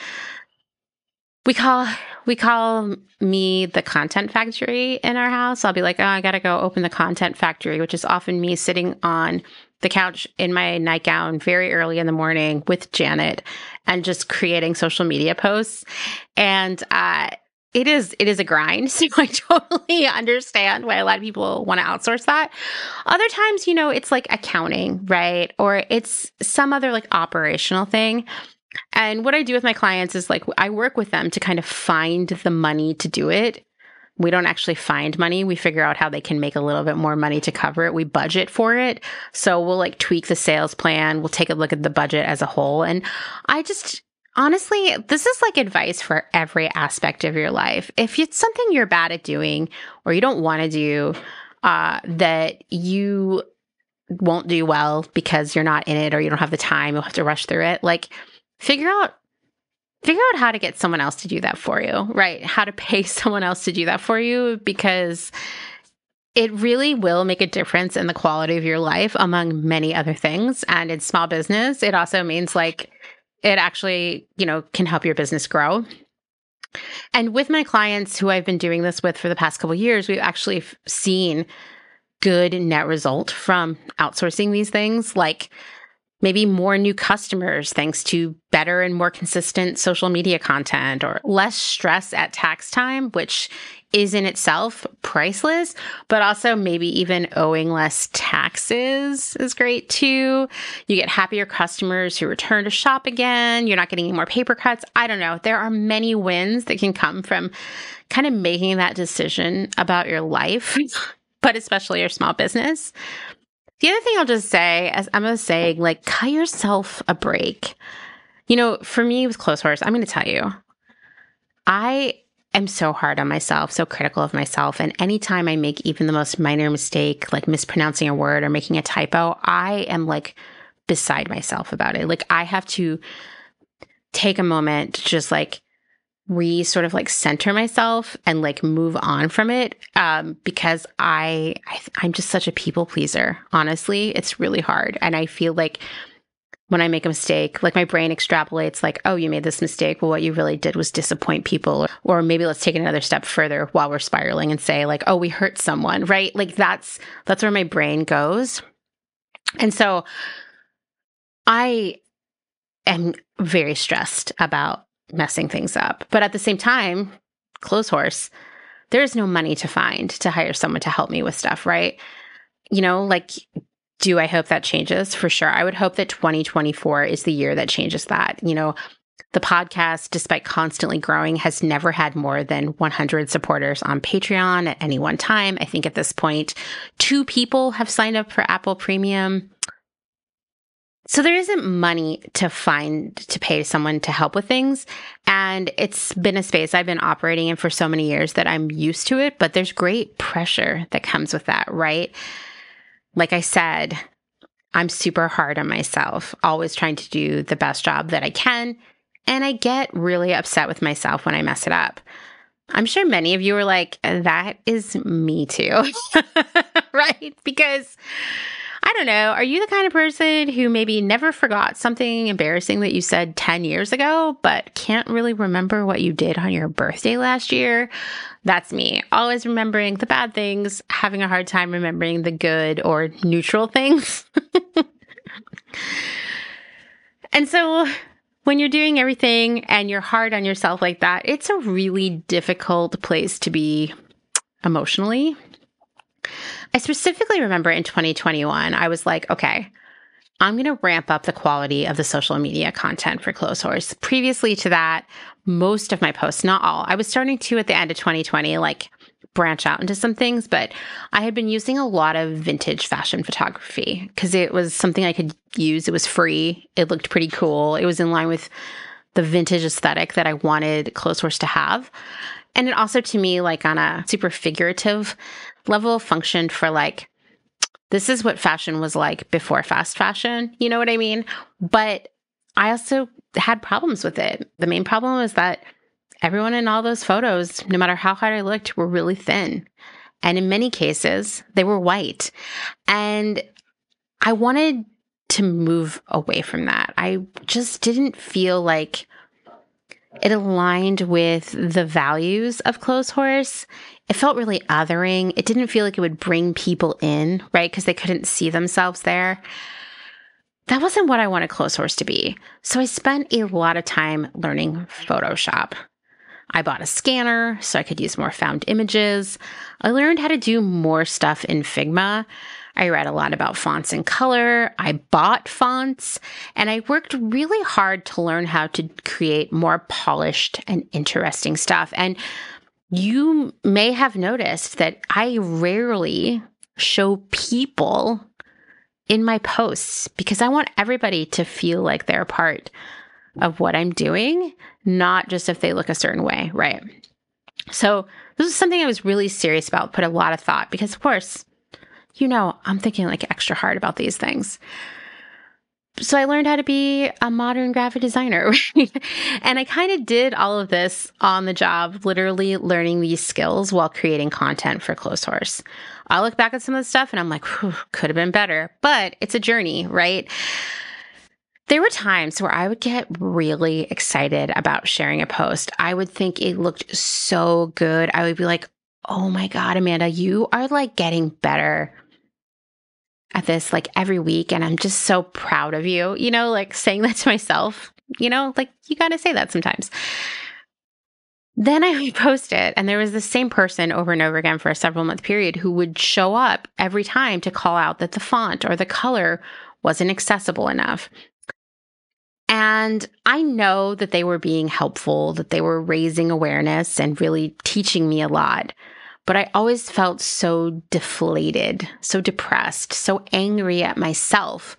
we 1.47 1.55
call 1.55 1.87
we 2.27 2.37
call 2.37 2.97
me 3.21 3.67
the 3.67 3.83
content 3.83 4.33
factory 4.33 4.95
in 4.95 5.17
our 5.17 5.29
house. 5.29 5.65
I'll 5.65 5.73
be 5.73 5.83
like, 5.83 6.01
oh, 6.01 6.05
I 6.05 6.21
gotta 6.21 6.41
go 6.41 6.61
open 6.61 6.83
the 6.83 6.91
content 6.91 7.37
factory, 7.37 7.81
which 7.81 7.95
is 7.95 8.05
often 8.05 8.41
me 8.41 8.57
sitting 8.57 8.97
on 9.03 9.43
the 9.83 9.89
couch 9.91 10.27
in 10.39 10.55
my 10.55 10.79
nightgown 10.79 11.39
very 11.39 11.75
early 11.75 11.99
in 11.99 12.07
the 12.07 12.13
morning 12.13 12.63
with 12.67 12.91
Janet 12.93 13.43
and 13.87 14.05
just 14.05 14.29
creating 14.31 14.75
social 14.75 15.05
media 15.05 15.35
posts. 15.35 15.85
And 16.37 16.83
uh, 16.91 17.29
it 17.75 17.89
is 17.89 18.17
it 18.19 18.29
is 18.29 18.39
a 18.39 18.45
grind. 18.45 18.91
So 18.95 19.07
I 19.19 19.27
totally 19.27 20.07
understand 20.07 20.87
why 20.87 20.97
a 20.97 21.05
lot 21.05 21.17
of 21.17 21.23
people 21.23 21.65
want 21.65 21.81
to 21.81 21.87
outsource 21.87 22.25
that. 22.25 22.51
Other 23.05 23.29
times, 23.29 23.67
you 23.67 23.75
know, 23.75 23.91
it's 23.91 24.11
like 24.11 24.27
accounting, 24.31 25.05
right? 25.07 25.53
Or 25.59 25.83
it's 25.91 26.31
some 26.41 26.73
other 26.73 26.93
like 26.93 27.07
operational 27.13 27.85
thing. 27.85 28.25
And 28.93 29.25
what 29.25 29.35
I 29.35 29.43
do 29.43 29.55
with 29.55 29.65
my 29.65 29.73
clients 29.73 30.15
is 30.15 30.31
like 30.31 30.45
I 30.59 30.71
work 30.71 30.97
with 30.97 31.11
them 31.11 31.31
to 31.31 31.41
kind 31.41 31.59
of 31.59 31.65
find 31.65 32.29
the 32.29 32.51
money 32.51 32.95
to 32.95 33.09
do 33.09 33.31
it 33.31 33.65
we 34.17 34.31
don't 34.31 34.47
actually 34.47 34.77
find 34.77 35.19
money. 35.19 35.43
We 35.43 35.57
figure 35.57 35.83
out 35.83 35.97
how 35.97 36.09
they 36.09 36.21
can 36.21 36.39
make 36.39 36.55
a 36.55 36.61
little 36.61 36.85
bit 36.85 36.97
more 36.97 37.17
money 37.17 37.41
to 37.41 37.53
cover 37.53 37.85
it. 37.85 37.95
We 37.95 38.05
budget 38.05 38.49
for 38.49 38.77
it. 38.77 39.03
So 39.33 39.61
we'll 39.61 39.77
like 39.77 39.99
tweak 39.99 40.29
the 40.29 40.37
sales 40.37 40.75
plan. 40.75 41.21
We'll 41.21 41.29
take 41.29 41.51
a 41.51 41.55
look 41.55 41.73
at 41.73 41.83
the 41.83 41.91
budget 41.91 42.25
as 42.25 42.41
a 42.41 42.47
whole. 42.47 42.85
And 42.85 43.03
I 43.47 43.63
just, 43.63 44.03
honestly, 44.37 44.97
this 45.09 45.27
is 45.27 45.43
like 45.43 45.57
advice 45.57 46.01
for 46.01 46.25
every 46.33 46.69
aspect 46.75 47.25
of 47.25 47.35
your 47.35 47.51
life. 47.51 47.91
If 47.97 48.19
it's 48.19 48.37
something 48.37 48.67
you're 48.71 48.87
bad 48.87 49.11
at 49.11 49.25
doing 49.25 49.69
or 50.05 50.13
you 50.13 50.21
don't 50.21 50.43
want 50.43 50.63
to 50.63 50.69
do, 50.69 51.15
uh, 51.65 51.99
that 52.05 52.63
you 52.71 53.43
won't 54.11 54.47
do 54.47 54.65
well 54.65 55.05
because 55.15 55.55
you're 55.55 55.65
not 55.65 55.89
in 55.89 55.97
it 55.97 56.15
or 56.15 56.21
you 56.21 56.29
don't 56.29 56.39
have 56.39 56.51
the 56.51 56.57
time, 56.57 56.95
you'll 56.95 57.03
have 57.03 57.15
to 57.15 57.25
rush 57.25 57.47
through 57.47 57.65
it. 57.65 57.83
Like, 57.83 58.11
figure 58.59 58.89
out 58.89 59.15
figure 60.05 60.23
out 60.33 60.39
how 60.39 60.53
to 60.53 60.59
get 60.59 60.79
someone 60.79 61.01
else 61.01 61.17
to 61.17 61.29
do 61.29 61.41
that 61.41 61.57
for 61.57 61.81
you, 61.81 62.03
right? 62.15 62.45
How 62.45 62.65
to 62.65 62.73
pay 62.73 63.03
someone 63.05 63.43
else 63.43 63.65
to 63.65 63.73
do 63.73 63.87
that 63.87 64.01
for 64.01 64.21
you 64.21 64.61
because 64.65 65.33
it 66.35 66.53
really 66.53 66.95
will 66.95 67.25
make 67.25 67.41
a 67.41 67.47
difference 67.47 67.97
in 67.97 68.07
the 68.07 68.15
quality 68.15 68.57
of 68.57 68.65
your 68.65 68.81
life 68.81 69.15
among 69.19 69.67
many 69.67 69.95
other 69.95 70.15
things. 70.15 70.65
And 70.65 70.91
in 70.91 71.01
small 71.01 71.27
business, 71.27 71.83
it 71.83 71.95
also 71.95 72.23
means 72.25 72.57
like 72.57 72.91
it 73.43 73.59
actually, 73.59 74.27
you 74.37 74.45
know, 74.45 74.63
can 74.73 74.87
help 74.87 75.05
your 75.05 75.15
business 75.15 75.47
grow. 75.47 75.85
And 77.13 77.33
with 77.33 77.51
my 77.51 77.63
clients 77.63 78.19
who 78.19 78.31
I've 78.31 78.45
been 78.45 78.59
doing 78.59 78.83
this 78.83 79.03
with 79.03 79.17
for 79.17 79.29
the 79.29 79.37
past 79.37 79.61
couple 79.61 79.77
years, 79.77 80.09
we've 80.09 80.19
actually 80.19 80.65
seen 80.87 81.47
good 82.21 82.55
net 82.55 82.87
result 82.87 83.31
from 83.31 83.77
outsourcing 84.01 84.51
these 84.51 84.71
things 84.71 85.15
like 85.15 85.51
maybe 86.25 86.47
more 86.47 86.79
new 86.79 86.95
customers 86.95 87.71
thanks 87.75 88.03
to 88.03 88.35
better 88.51 88.81
and 88.81 88.95
more 88.95 89.11
consistent 89.11 89.79
social 89.79 90.09
media 90.09 90.39
content 90.39 91.05
or 91.05 91.21
less 91.23 91.55
stress 91.55 92.15
at 92.15 92.33
tax 92.33 92.71
time, 92.71 93.11
which 93.11 93.51
is 93.93 94.15
in 94.15 94.25
itself 94.25 94.87
priceless, 95.03 95.75
but 96.09 96.23
also 96.23 96.57
maybe 96.57 96.89
even 96.99 97.29
owing 97.37 97.69
less 97.71 98.09
taxes 98.15 99.37
is 99.37 99.53
great 99.53 99.91
too. 99.91 100.49
You 100.87 100.97
get 100.97 101.11
happier 101.11 101.45
customers 101.45 102.17
who 102.17 102.27
return 102.27 102.65
to 102.65 102.71
shop 102.71 103.07
again. 103.07 103.67
You're 103.67 103.77
not 103.77 103.91
getting 103.91 104.07
any 104.07 104.17
more 104.17 104.25
paper 104.25 104.55
cuts. 104.55 104.83
I 104.97 105.07
don't 105.07 105.21
know. 105.21 105.39
There 105.43 105.59
are 105.59 105.71
many 105.71 106.15
wins 106.15 106.65
that 106.65 106.79
can 106.79 106.95
come 106.95 107.23
from 107.23 107.51
kind 108.09 108.27
of 108.27 108.33
making 108.33 108.79
that 108.79 108.97
decision 108.97 109.69
about 109.77 110.09
your 110.09 110.23
life, 110.23 110.79
but 111.43 111.55
especially 111.55 112.01
your 112.01 112.09
small 112.09 112.33
business. 112.33 112.95
The 113.81 113.89
other 113.89 114.01
thing 114.01 114.15
I'll 114.19 114.25
just 114.25 114.49
say, 114.49 114.91
as 114.91 115.09
Emma's 115.13 115.41
saying, 115.41 115.79
like, 115.79 116.05
cut 116.05 116.31
yourself 116.31 117.03
a 117.09 117.15
break. 117.15 117.75
You 118.47 118.57
know, 118.57 118.79
for 118.83 119.05
me 119.05 119.27
with 119.27 119.39
Clotheshorse, 119.39 119.83
I'm 119.85 119.93
going 119.93 120.05
to 120.05 120.11
tell 120.11 120.27
you, 120.27 120.53
I 121.67 122.21
am 122.55 122.67
so 122.67 122.93
hard 122.93 123.19
on 123.19 123.29
myself, 123.29 123.73
so 123.73 123.85
critical 123.85 124.23
of 124.23 124.33
myself. 124.33 124.81
And 124.81 124.95
anytime 125.01 125.49
I 125.49 125.57
make 125.57 125.81
even 125.81 126.07
the 126.07 126.13
most 126.13 126.39
minor 126.39 126.71
mistake, 126.71 127.33
like 127.33 127.49
mispronouncing 127.49 128.09
a 128.09 128.15
word 128.15 128.45
or 128.45 128.49
making 128.49 128.79
a 128.79 128.83
typo, 128.83 129.39
I 129.43 129.87
am 129.89 130.07
like 130.07 130.37
beside 130.87 131.29
myself 131.29 131.73
about 131.73 131.97
it. 131.97 132.07
Like, 132.07 132.25
I 132.31 132.45
have 132.45 132.67
to 132.67 133.01
take 134.13 134.39
a 134.39 134.45
moment 134.45 134.95
to 134.95 135.05
just 135.05 135.33
like 135.33 135.61
re 136.29 136.63
sort 136.63 136.85
of 136.85 136.95
like 136.95 137.09
center 137.09 137.53
myself 137.53 138.17
and 138.25 138.41
like 138.41 138.63
move 138.63 138.97
on 139.03 139.29
from 139.29 139.51
it 139.51 139.77
um, 139.95 140.37
because 140.45 140.87
I, 140.99 141.55
I 141.67 141.81
i'm 141.99 142.13
just 142.13 142.31
such 142.31 142.49
a 142.49 142.53
people 142.53 142.87
pleaser 142.87 143.39
honestly. 143.53 144.11
It's 144.11 144.41
really 144.41 144.61
hard. 144.61 144.97
And 145.01 145.15
i 145.15 145.27
feel 145.27 145.53
like 145.53 145.81
when 146.69 146.81
i 146.81 146.89
make 146.89 147.05
a 147.05 147.09
mistake 147.11 147.63
like 147.63 147.75
my 147.75 147.85
brain 147.85 148.11
extrapolates 148.11 148.83
like 148.83 149.03
oh 149.05 149.17
you 149.17 149.29
made 149.29 149.45
this 149.45 149.61
mistake. 149.61 150.01
Well 150.01 150.09
what 150.09 150.23
you 150.23 150.33
really 150.33 150.57
did 150.57 150.77
was 150.77 150.91
disappoint 150.91 151.45
people. 151.45 151.83
Or, 152.05 152.19
or 152.19 152.23
maybe 152.23 152.47
let's 152.47 152.61
take 152.61 152.77
another 152.77 153.03
step 153.03 153.27
further 153.27 153.69
while 153.73 153.91
we're 153.91 153.99
spiraling 153.99 154.51
and 154.51 154.61
say 154.61 154.87
like 154.87 155.05
oh 155.07 155.17
we 155.17 155.29
hurt 155.29 155.59
someone 155.59 156.07
right? 156.07 156.35
Like 156.35 156.57
that's 156.57 156.99
that's 157.27 157.43
where 157.43 157.53
my 157.53 157.65
brain 157.65 158.05
goes. 158.05 158.63
And 159.59 159.75
so 159.75 160.05
i 161.47 161.97
am 162.87 163.13
very 163.39 163.75
stressed 163.75 164.33
about 164.39 164.87
messing 165.13 165.49
things 165.49 165.77
up. 165.77 166.05
But 166.11 166.23
at 166.23 166.33
the 166.33 166.39
same 166.39 166.59
time, 166.59 167.13
close 167.61 167.91
Clotheshorse, 167.91 168.31
there 168.91 169.03
is 169.03 169.17
no 169.17 169.27
money 169.27 169.55
to 169.57 169.69
find 169.69 170.11
to 170.11 170.31
hire 170.31 170.53
someone 170.53 170.81
to 170.83 170.91
help 170.91 171.11
me 171.11 171.23
with 171.23 171.35
stuff, 171.35 171.67
right? 171.67 171.99
You 172.71 172.83
know, 172.83 173.05
like, 173.05 173.33
do 174.01 174.19
I 174.19 174.27
hope 174.27 174.47
that 174.49 174.63
changes? 174.63 175.15
For 175.15 175.29
sure. 175.29 175.49
I 175.49 175.65
would 175.65 175.75
hope 175.75 175.97
that 175.97 176.09
2024 176.09 177.05
is 177.05 177.23
the 177.23 177.33
year 177.33 177.55
that 177.55 177.69
changes 177.69 178.07
that. 178.07 178.39
You 178.43 178.55
know, 178.55 178.75
the 179.33 179.41
podcast, 179.41 180.11
despite 180.11 180.45
constantly 180.45 180.99
growing, 180.99 181.37
has 181.37 181.63
never 181.63 181.91
had 181.91 182.15
more 182.15 182.45
than 182.45 182.69
100 182.69 183.31
supporters 183.31 183.83
on 183.83 184.01
Patreon 184.01 184.69
at 184.69 184.77
any 184.81 184.99
one 184.99 185.17
time. 185.17 185.59
I 185.61 185.65
think 185.65 185.87
at 185.87 185.95
this 185.95 186.13
point, 186.13 186.55
two 186.99 187.25
people 187.25 187.73
have 187.73 187.91
signed 187.91 188.17
up 188.17 188.31
for 188.31 188.45
Apple 188.49 188.77
Premium. 188.77 189.51
So 191.07 191.23
there 191.23 191.37
isn't 191.37 191.65
money 191.65 192.23
to 192.35 192.49
find 192.49 193.15
to 193.17 193.39
pay 193.39 193.63
someone 193.63 194.01
to 194.01 194.13
help 194.13 194.35
with 194.35 194.47
things. 194.47 194.87
And 195.27 195.71
it's 195.77 196.15
been 196.15 196.39
a 196.39 196.43
space 196.43 196.75
I've 196.75 196.87
been 196.87 197.03
operating 197.03 197.49
in 197.49 197.57
for 197.57 197.69
so 197.69 197.89
many 197.89 198.09
years 198.09 198.35
that 198.35 198.47
I'm 198.47 198.71
used 198.71 199.07
to 199.09 199.19
it, 199.19 199.39
but 199.39 199.53
there's 199.53 199.73
great 199.73 200.17
pressure 200.17 200.87
that 200.91 201.03
comes 201.03 201.35
with 201.35 201.45
that, 201.45 201.69
right? 201.71 202.15
Like 203.15 203.35
I 203.35 203.41
said, 203.41 203.99
I'm 204.73 204.89
super 204.89 205.29
hard 205.29 205.59
on 205.59 205.69
myself, 205.69 206.35
always 206.43 206.75
trying 206.75 206.97
to 206.97 207.11
do 207.11 207.43
the 207.43 207.57
best 207.57 207.85
job 207.85 208.11
that 208.11 208.23
I 208.23 208.31
can. 208.31 208.77
And 209.27 209.45
I 209.45 209.53
get 209.53 209.93
really 209.93 210.35
upset 210.35 210.69
with 210.69 210.83
myself 210.83 211.27
when 211.27 211.35
I 211.35 211.43
mess 211.43 211.67
it 211.67 211.73
up. 211.73 212.01
I'm 212.71 212.87
sure 212.87 213.07
many 213.07 213.35
of 213.35 213.43
you 213.43 213.57
are 213.57 213.65
like, 213.65 213.99
that 214.03 214.59
is 214.65 214.97
me 215.05 215.45
too, 215.47 215.85
right? 216.93 217.37
Because 217.45 217.97
I 218.87 218.93
don't 218.93 219.07
know. 219.07 219.31
Are 219.31 219.43
you 219.43 219.61
the 219.61 219.67
kind 219.67 219.87
of 219.87 219.95
person 219.95 220.47
who 220.51 220.69
maybe 220.69 221.01
never 221.01 221.33
forgot 221.33 221.79
something 221.79 222.27
embarrassing 222.27 222.81
that 222.81 222.93
you 222.93 223.01
said 223.01 223.35
10 223.35 223.65
years 223.65 223.93
ago, 223.95 224.37
but 224.43 224.75
can't 224.75 225.09
really 225.09 225.33
remember 225.33 225.87
what 225.87 226.03
you 226.03 226.13
did 226.13 226.37
on 226.37 226.53
your 226.53 226.69
birthday 226.69 227.17
last 227.17 227.51
year? 227.51 227.89
That's 228.45 228.75
me. 228.75 229.03
Always 229.11 229.47
remembering 229.47 229.95
the 229.95 230.05
bad 230.05 230.35
things, 230.35 230.83
having 230.91 231.23
a 231.23 231.29
hard 231.29 231.47
time 231.47 231.73
remembering 231.73 232.23
the 232.23 232.31
good 232.31 232.83
or 232.85 233.09
neutral 233.25 233.69
things. 233.69 234.27
and 237.33 237.49
so 237.49 237.87
when 238.43 238.59
you're 238.59 238.69
doing 238.69 239.01
everything 239.01 239.65
and 239.65 239.89
you're 239.89 240.03
hard 240.03 240.35
on 240.35 240.45
yourself 240.45 240.83
like 240.83 241.01
that, 241.01 241.23
it's 241.25 241.49
a 241.49 241.57
really 241.57 242.11
difficult 242.29 243.01
place 243.01 243.39
to 243.39 243.51
be 243.51 243.95
emotionally 244.63 245.37
I 246.73 246.79
specifically 246.79 247.41
remember 247.41 247.71
in 247.71 247.83
2021, 247.83 248.75
I 248.75 248.89
was 248.89 249.07
like, 249.07 249.29
okay, 249.31 249.71
I'm 250.41 250.55
going 250.55 250.65
to 250.65 250.79
ramp 250.83 251.11
up 251.11 251.25
the 251.25 251.33
quality 251.33 251.87
of 251.87 251.97
the 251.97 252.05
social 252.05 252.39
media 252.39 252.73
content 252.73 253.23
for 253.23 253.33
Clotheshorse. 253.33 254.01
Previously 254.01 254.57
to 254.57 254.69
that, 254.69 255.07
most 255.47 255.93
of 255.93 256.03
my 256.03 256.13
posts, 256.13 256.45
not 256.45 256.63
all, 256.63 256.85
I 256.89 256.97
was 256.97 257.07
starting 257.07 257.39
to 257.39 257.59
at 257.59 257.67
the 257.67 257.77
end 257.77 257.91
of 257.91 257.97
2020, 257.97 258.59
like 258.59 258.91
branch 259.35 259.67
out 259.67 259.81
into 259.81 259.95
some 259.95 260.15
things, 260.15 260.49
but 260.49 260.73
I 261.13 261.23
had 261.23 261.35
been 261.35 261.49
using 261.49 261.79
a 261.79 261.87
lot 261.87 262.17
of 262.17 262.33
vintage 262.33 262.87
fashion 262.87 263.23
photography 263.23 264.05
because 264.09 264.35
it 264.35 264.53
was 264.53 264.75
something 264.75 265.05
I 265.05 265.13
could 265.13 265.35
use. 265.57 265.89
It 265.89 265.93
was 265.93 266.07
free. 266.07 266.69
It 266.77 266.89
looked 266.89 267.11
pretty 267.11 267.29
cool. 267.29 267.77
It 267.77 267.85
was 267.85 268.01
in 268.01 268.11
line 268.11 268.29
with 268.29 268.49
the 269.15 269.23
vintage 269.23 269.65
aesthetic 269.65 270.15
that 270.15 270.27
I 270.27 270.35
wanted 270.35 270.93
Clotheshorse 270.95 271.39
to 271.39 271.47
have. 271.47 271.91
And 272.57 272.69
it 272.69 272.77
also, 272.77 273.01
to 273.01 273.19
me, 273.19 273.41
like 273.41 273.65
on 273.65 273.79
a 273.79 274.05
super 274.07 274.31
figurative 274.31 275.17
level, 275.67 275.99
functioned 275.99 276.53
for 276.53 276.71
like, 276.71 277.09
this 277.91 278.09
is 278.09 278.25
what 278.25 278.39
fashion 278.39 278.81
was 278.81 278.97
like 278.97 279.31
before 279.31 279.63
fast 279.63 279.97
fashion. 279.97 280.55
You 280.59 280.69
know 280.69 280.79
what 280.79 280.91
I 280.91 280.97
mean? 280.97 281.25
But 281.61 282.09
I 282.57 282.71
also 282.71 283.09
had 283.37 283.63
problems 283.63 284.05
with 284.05 284.19
it. 284.19 284.51
The 284.59 284.67
main 284.67 284.85
problem 284.85 285.17
was 285.19 285.35
that 285.35 285.63
everyone 286.23 286.55
in 286.55 286.69
all 286.69 286.83
those 286.83 287.05
photos, 287.05 287.67
no 287.69 287.79
matter 287.79 287.95
how 287.95 288.15
hard 288.15 288.33
I 288.33 288.41
looked, 288.41 288.77
were 288.77 288.87
really 288.87 289.15
thin. 289.15 289.67
And 290.23 290.39
in 290.39 290.49
many 290.49 290.71
cases, 290.71 291.43
they 291.55 291.65
were 291.65 291.79
white. 291.79 292.31
And 292.89 293.43
I 294.21 294.33
wanted 294.33 294.85
to 295.31 295.43
move 295.43 296.01
away 296.09 296.43
from 296.43 296.65
that. 296.67 296.95
I 296.97 297.19
just 297.47 297.81
didn't 297.81 298.17
feel 298.17 298.63
like 298.63 299.07
it 300.23 300.33
aligned 300.33 301.03
with 301.03 301.53
the 301.53 301.85
values 301.85 302.61
of 302.61 302.81
Clotheshorse. 302.81 303.67
It 304.09 304.17
felt 304.17 304.37
really 304.37 304.61
othering. 304.69 305.33
It 305.37 305.47
didn't 305.47 305.69
feel 305.69 305.85
like 305.85 305.99
it 305.99 306.01
would 306.01 306.21
bring 306.21 306.55
people 306.55 306.99
in, 307.01 307.43
right? 307.53 307.71
Because 307.71 307.85
they 307.85 307.95
couldn't 307.95 308.27
see 308.27 308.51
themselves 308.51 309.03
there. 309.03 309.43
That 310.69 310.81
wasn't 310.81 311.09
what 311.09 311.21
I 311.21 311.29
wanted 311.29 311.51
Clotheshorse 311.51 311.97
to 311.97 312.05
be. 312.05 312.37
So 312.63 312.81
I 312.81 312.87
spent 312.87 313.33
a 313.33 313.45
lot 313.45 313.77
of 313.77 313.85
time 313.85 314.29
learning 314.35 314.87
Photoshop. 314.87 315.73
I 316.51 316.63
bought 316.63 316.83
a 316.83 316.87
scanner 316.87 317.59
so 317.61 317.79
I 317.79 317.83
could 317.83 318.01
use 318.01 318.17
more 318.17 318.31
found 318.31 318.65
images. 318.67 319.39
I 319.81 319.91
learned 319.91 320.21
how 320.21 320.29
to 320.29 320.37
do 320.37 320.61
more 320.61 321.05
stuff 321.05 321.45
in 321.45 321.63
Figma. 321.63 322.25
I 322.77 322.89
read 322.89 323.07
a 323.07 323.13
lot 323.13 323.33
about 323.33 323.57
fonts 323.57 323.93
and 323.93 324.05
color. 324.05 324.75
I 324.79 324.93
bought 324.93 325.49
fonts 325.49 326.19
and 326.57 326.69
I 326.69 326.81
worked 326.89 327.15
really 327.15 327.63
hard 327.65 328.05
to 328.07 328.23
learn 328.23 328.47
how 328.47 328.67
to 328.69 328.89
create 329.05 329.53
more 329.53 329.81
polished 329.89 330.61
and 330.67 330.89
interesting 330.93 331.57
stuff. 331.57 331.93
And 331.97 332.17
you 332.91 333.55
may 333.63 333.93
have 333.93 334.17
noticed 334.17 334.79
that 334.79 334.99
I 335.11 335.39
rarely 335.39 336.43
show 336.77 337.17
people 337.31 338.21
in 339.09 339.25
my 339.25 339.39
posts 339.39 340.09
because 340.09 340.43
I 340.43 340.49
want 340.49 340.71
everybody 340.77 341.27
to 341.27 341.45
feel 341.45 341.83
like 341.83 342.07
they're 342.07 342.23
a 342.23 342.27
part 342.27 342.71
of 343.41 343.61
what 343.61 343.75
I'm 343.75 343.91
doing, 343.91 344.53
not 344.85 345.29
just 345.29 345.49
if 345.49 345.61
they 345.61 345.73
look 345.73 345.89
a 345.89 345.95
certain 345.95 346.23
way, 346.23 346.51
right? 346.55 346.83
So, 347.71 348.07
this 348.37 348.49
is 348.49 348.55
something 348.57 348.81
I 348.81 348.87
was 348.87 349.05
really 349.05 349.29
serious 349.29 349.69
about, 349.69 349.93
put 349.93 350.05
a 350.05 350.09
lot 350.09 350.33
of 350.33 350.41
thought 350.41 350.71
because, 350.71 350.93
of 350.93 351.01
course, 351.01 351.45
you 352.15 352.29
know, 352.29 352.57
I'm 352.65 352.79
thinking 352.79 353.07
like 353.07 353.31
extra 353.31 353.57
hard 353.57 353.77
about 353.77 353.97
these 353.97 354.17
things. 354.17 354.59
So 356.01 356.19
I 356.19 356.25
learned 356.25 356.49
how 356.49 356.57
to 356.57 356.65
be 356.65 357.11
a 357.23 357.31
modern 357.31 357.71
graphic 357.71 358.03
designer. 358.03 358.53
and 359.43 359.59
I 359.59 359.65
kind 359.65 359.93
of 359.93 360.05
did 360.05 360.35
all 360.35 360.59
of 360.59 360.69
this 360.69 361.13
on 361.21 361.45
the 361.45 361.55
job, 361.55 362.05
literally 362.05 362.57
learning 362.57 363.01
these 363.01 363.25
skills 363.25 363.73
while 363.73 363.89
creating 363.89 364.31
content 364.31 364.83
for 364.83 364.97
Clotheshorse. 364.97 365.63
I 366.09 366.21
look 366.21 366.37
back 366.37 366.53
at 366.53 366.63
some 366.63 366.75
of 366.75 366.81
the 366.81 366.89
stuff 366.89 367.13
and 367.13 367.21
I'm 367.21 367.29
like, 367.29 367.43
could 367.43 368.11
have 368.11 368.17
been 368.17 368.33
better, 368.33 368.73
but 368.81 369.15
it's 369.21 369.37
a 369.37 369.41
journey, 369.41 369.87
right? 369.87 370.29
There 371.69 371.81
were 371.81 371.89
times 371.91 372.43
where 372.43 372.53
I 372.53 372.69
would 372.69 372.81
get 372.81 373.07
really 373.21 373.83
excited 373.83 374.53
about 374.55 374.89
sharing 374.89 375.23
a 375.23 375.27
post. 375.27 375.71
I 375.79 375.95
would 375.95 376.11
think 376.11 376.43
it 376.43 376.59
looked 376.59 376.95
so 376.95 377.73
good. 377.77 378.11
I 378.13 378.25
would 378.25 378.37
be 378.37 378.45
like, 378.45 378.69
oh 379.09 379.31
my 379.31 379.47
God, 379.47 379.77
Amanda, 379.77 380.09
you 380.09 380.49
are 380.53 380.67
like 380.69 380.97
getting 380.97 381.29
better 381.29 381.93
at 383.35 383.47
this 383.47 383.73
like 383.73 383.89
every 383.97 384.19
week. 384.19 384.53
And 384.53 384.65
I'm 384.65 384.77
just 384.77 385.03
so 385.03 385.23
proud 385.23 385.75
of 385.75 385.87
you, 385.87 386.15
you 386.17 386.31
know, 386.31 386.51
like 386.51 386.73
saying 386.73 387.03
that 387.03 387.17
to 387.17 387.29
myself, 387.29 387.93
you 388.19 388.31
know, 388.31 388.55
like 388.57 388.71
you 388.87 388.97
got 388.97 389.09
to 389.09 389.19
say 389.19 389.33
that 389.33 389.53
sometimes. 389.53 389.91
Then 391.57 391.85
I 391.85 391.93
would 392.03 392.15
post 392.15 392.53
it, 392.53 392.75
and 392.77 392.89
there 392.89 392.99
was 392.99 393.13
the 393.13 393.21
same 393.21 393.51
person 393.51 393.93
over 393.93 394.13
and 394.13 394.23
over 394.23 394.37
again 394.37 394.59
for 394.59 394.71
a 394.71 394.75
several 394.75 395.05
month 395.05 395.23
period 395.23 395.57
who 395.57 395.71
would 395.73 395.99
show 395.99 396.35
up 396.35 396.69
every 396.79 397.05
time 397.05 397.41
to 397.43 397.51
call 397.51 397.77
out 397.77 397.99
that 397.99 398.13
the 398.13 398.21
font 398.21 398.65
or 398.65 398.77
the 398.77 398.87
color 398.87 399.41
wasn't 399.83 400.11
accessible 400.11 400.69
enough. 400.69 401.11
And 402.49 403.09
I 403.27 403.43
know 403.43 403.95
that 403.95 404.11
they 404.11 404.23
were 404.23 404.39
being 404.39 404.69
helpful, 404.69 405.33
that 405.35 405.51
they 405.51 405.61
were 405.61 405.81
raising 405.81 406.31
awareness 406.31 407.01
and 407.01 407.21
really 407.21 407.57
teaching 407.65 408.09
me 408.09 408.21
a 408.21 408.29
lot. 408.29 408.73
But 409.27 409.37
I 409.37 409.51
always 409.55 409.91
felt 409.91 410.21
so 410.21 410.83
deflated, 410.91 411.89
so 412.01 412.21
depressed, 412.21 412.93
so 412.93 413.25
angry 413.33 413.83
at 413.83 413.97
myself 413.97 414.77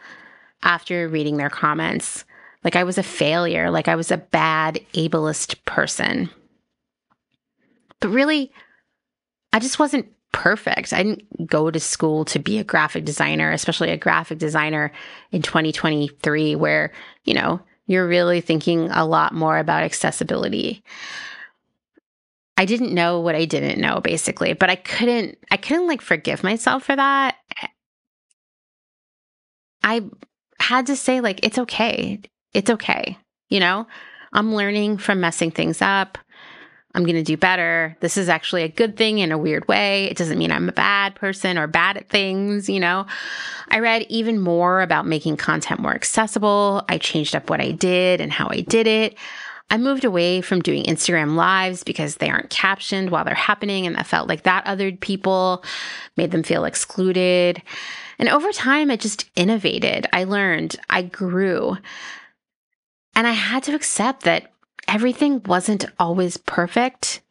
after 0.61 1.07
reading 1.07 1.38
their 1.38 1.49
comments. 1.49 2.26
Like 2.63 2.76
I 2.76 2.84
was 2.84 2.97
a 2.97 3.03
failure, 3.03 3.72
like 3.72 3.88
I 3.88 3.95
was 3.95 4.11
a 4.11 4.17
bad 4.17 4.80
ableist 4.93 5.63
person. 5.65 6.30
But 7.99 8.09
really, 8.09 8.51
I 9.53 9.59
just 9.59 9.80
wasn't 9.80 10.11
perfect. 10.31 10.91
I 10.91 11.01
didn't 11.01 11.47
go 11.47 11.72
to 11.72 11.80
school 11.80 12.26
to 12.26 12.39
be 12.39 12.57
a 12.57 12.63
graphic 12.63 13.05
designer, 13.05 13.51
especially 13.51 13.89
a 13.89 13.97
graphic 13.97 14.38
designer 14.38 14.91
in 15.31 15.41
2023, 15.41 16.55
where, 16.55 16.91
you 17.23 17.34
know, 17.34 17.61
you're 17.88 18.07
really 18.07 18.41
thinking 18.41 18.89
a 18.91 19.05
lot 19.05 19.34
more 19.34 19.57
about 19.57 19.84
accessibility. 19.84 20.84
I 22.57 22.65
didn't 22.65 22.94
know 22.94 23.19
what 23.19 23.36
I 23.36 23.45
didn't 23.45 23.82
know 23.82 23.99
basically, 23.99 24.53
but 24.53 24.69
I 24.69 24.76
couldn't 24.76 25.38
I 25.52 25.57
couldn't 25.57 25.88
like 25.88 26.02
forgive 26.02 26.44
myself 26.44 26.84
for 26.84 26.95
that. 26.95 27.36
I 29.84 30.02
had 30.60 30.88
to 30.88 30.95
say 30.95 31.22
like 31.22 31.45
it's 31.45 31.60
okay. 31.60 32.22
It's 32.53 32.69
okay. 32.69 33.18
You 33.49 33.60
know? 33.60 33.88
I'm 34.34 34.53
learning 34.53 34.98
from 34.98 35.22
messing 35.22 35.52
things 35.52 35.82
up. 35.82 36.18
I'm 36.94 37.03
going 37.03 37.15
to 37.15 37.23
do 37.23 37.36
better. 37.36 37.95
This 37.99 38.15
is 38.15 38.30
actually 38.30 38.64
a 38.64 38.69
good 38.69 38.95
thing 38.95 39.19
in 39.19 39.34
a 39.34 39.38
weird 39.38 39.68
way. 39.68 40.06
It 40.06 40.15
doesn't 40.15 40.38
mean 40.38 40.52
I'm 40.52 40.69
a 40.69 40.73
bad 40.73 41.15
person 41.15 41.57
or 41.57 41.68
bad 41.68 41.98
at 41.98 42.10
things, 42.10 42.69
you 42.69 42.80
know. 42.80 43.06
I 43.69 43.80
read 43.80 44.06
even 44.10 44.40
more 44.40 44.82
about 44.82 45.06
making 45.06 45.36
content 45.36 45.82
more 45.82 45.94
accessible. 45.94 46.84
I 46.88 46.98
changed 46.98 47.36
up 47.36 47.49
what 47.49 47.60
I 47.60 47.72
did 47.72 48.22
and 48.22 48.32
how 48.32 48.48
I 48.49 48.61
did 48.61 48.88
it. 48.88 49.18
I 49.70 49.78
moved 49.78 50.06
away 50.06 50.42
from 50.42 50.62
doing 50.62 50.84
Instagram 50.84 51.36
lives 51.36 51.84
because 51.84 52.18
they 52.18 52.30
aren't 52.30 52.50
captioned 52.50 53.10
while 53.10 53.26
they're 53.26 53.34
happening. 53.34 53.88
And 53.88 53.98
I 53.98 54.04
felt 54.04 54.30
like 54.30 54.44
that 54.44 54.66
othered 54.66 55.00
people, 55.00 55.64
made 56.16 56.32
them 56.32 56.44
feel 56.44 56.66
excluded. 56.66 57.62
And 58.20 58.30
over 58.30 58.52
time, 58.52 58.92
I 58.92 58.96
just 58.96 59.30
innovated. 59.36 60.08
I 60.14 60.24
learned, 60.24 60.76
I 60.90 61.02
grew. 61.02 61.78
And 63.16 63.26
I 63.26 63.32
had 63.32 63.64
to 63.64 63.76
accept 63.76 64.24
that 64.24 64.52
everything 64.88 65.42
wasn't 65.46 65.86
always 66.00 66.38
perfect. 66.38 67.22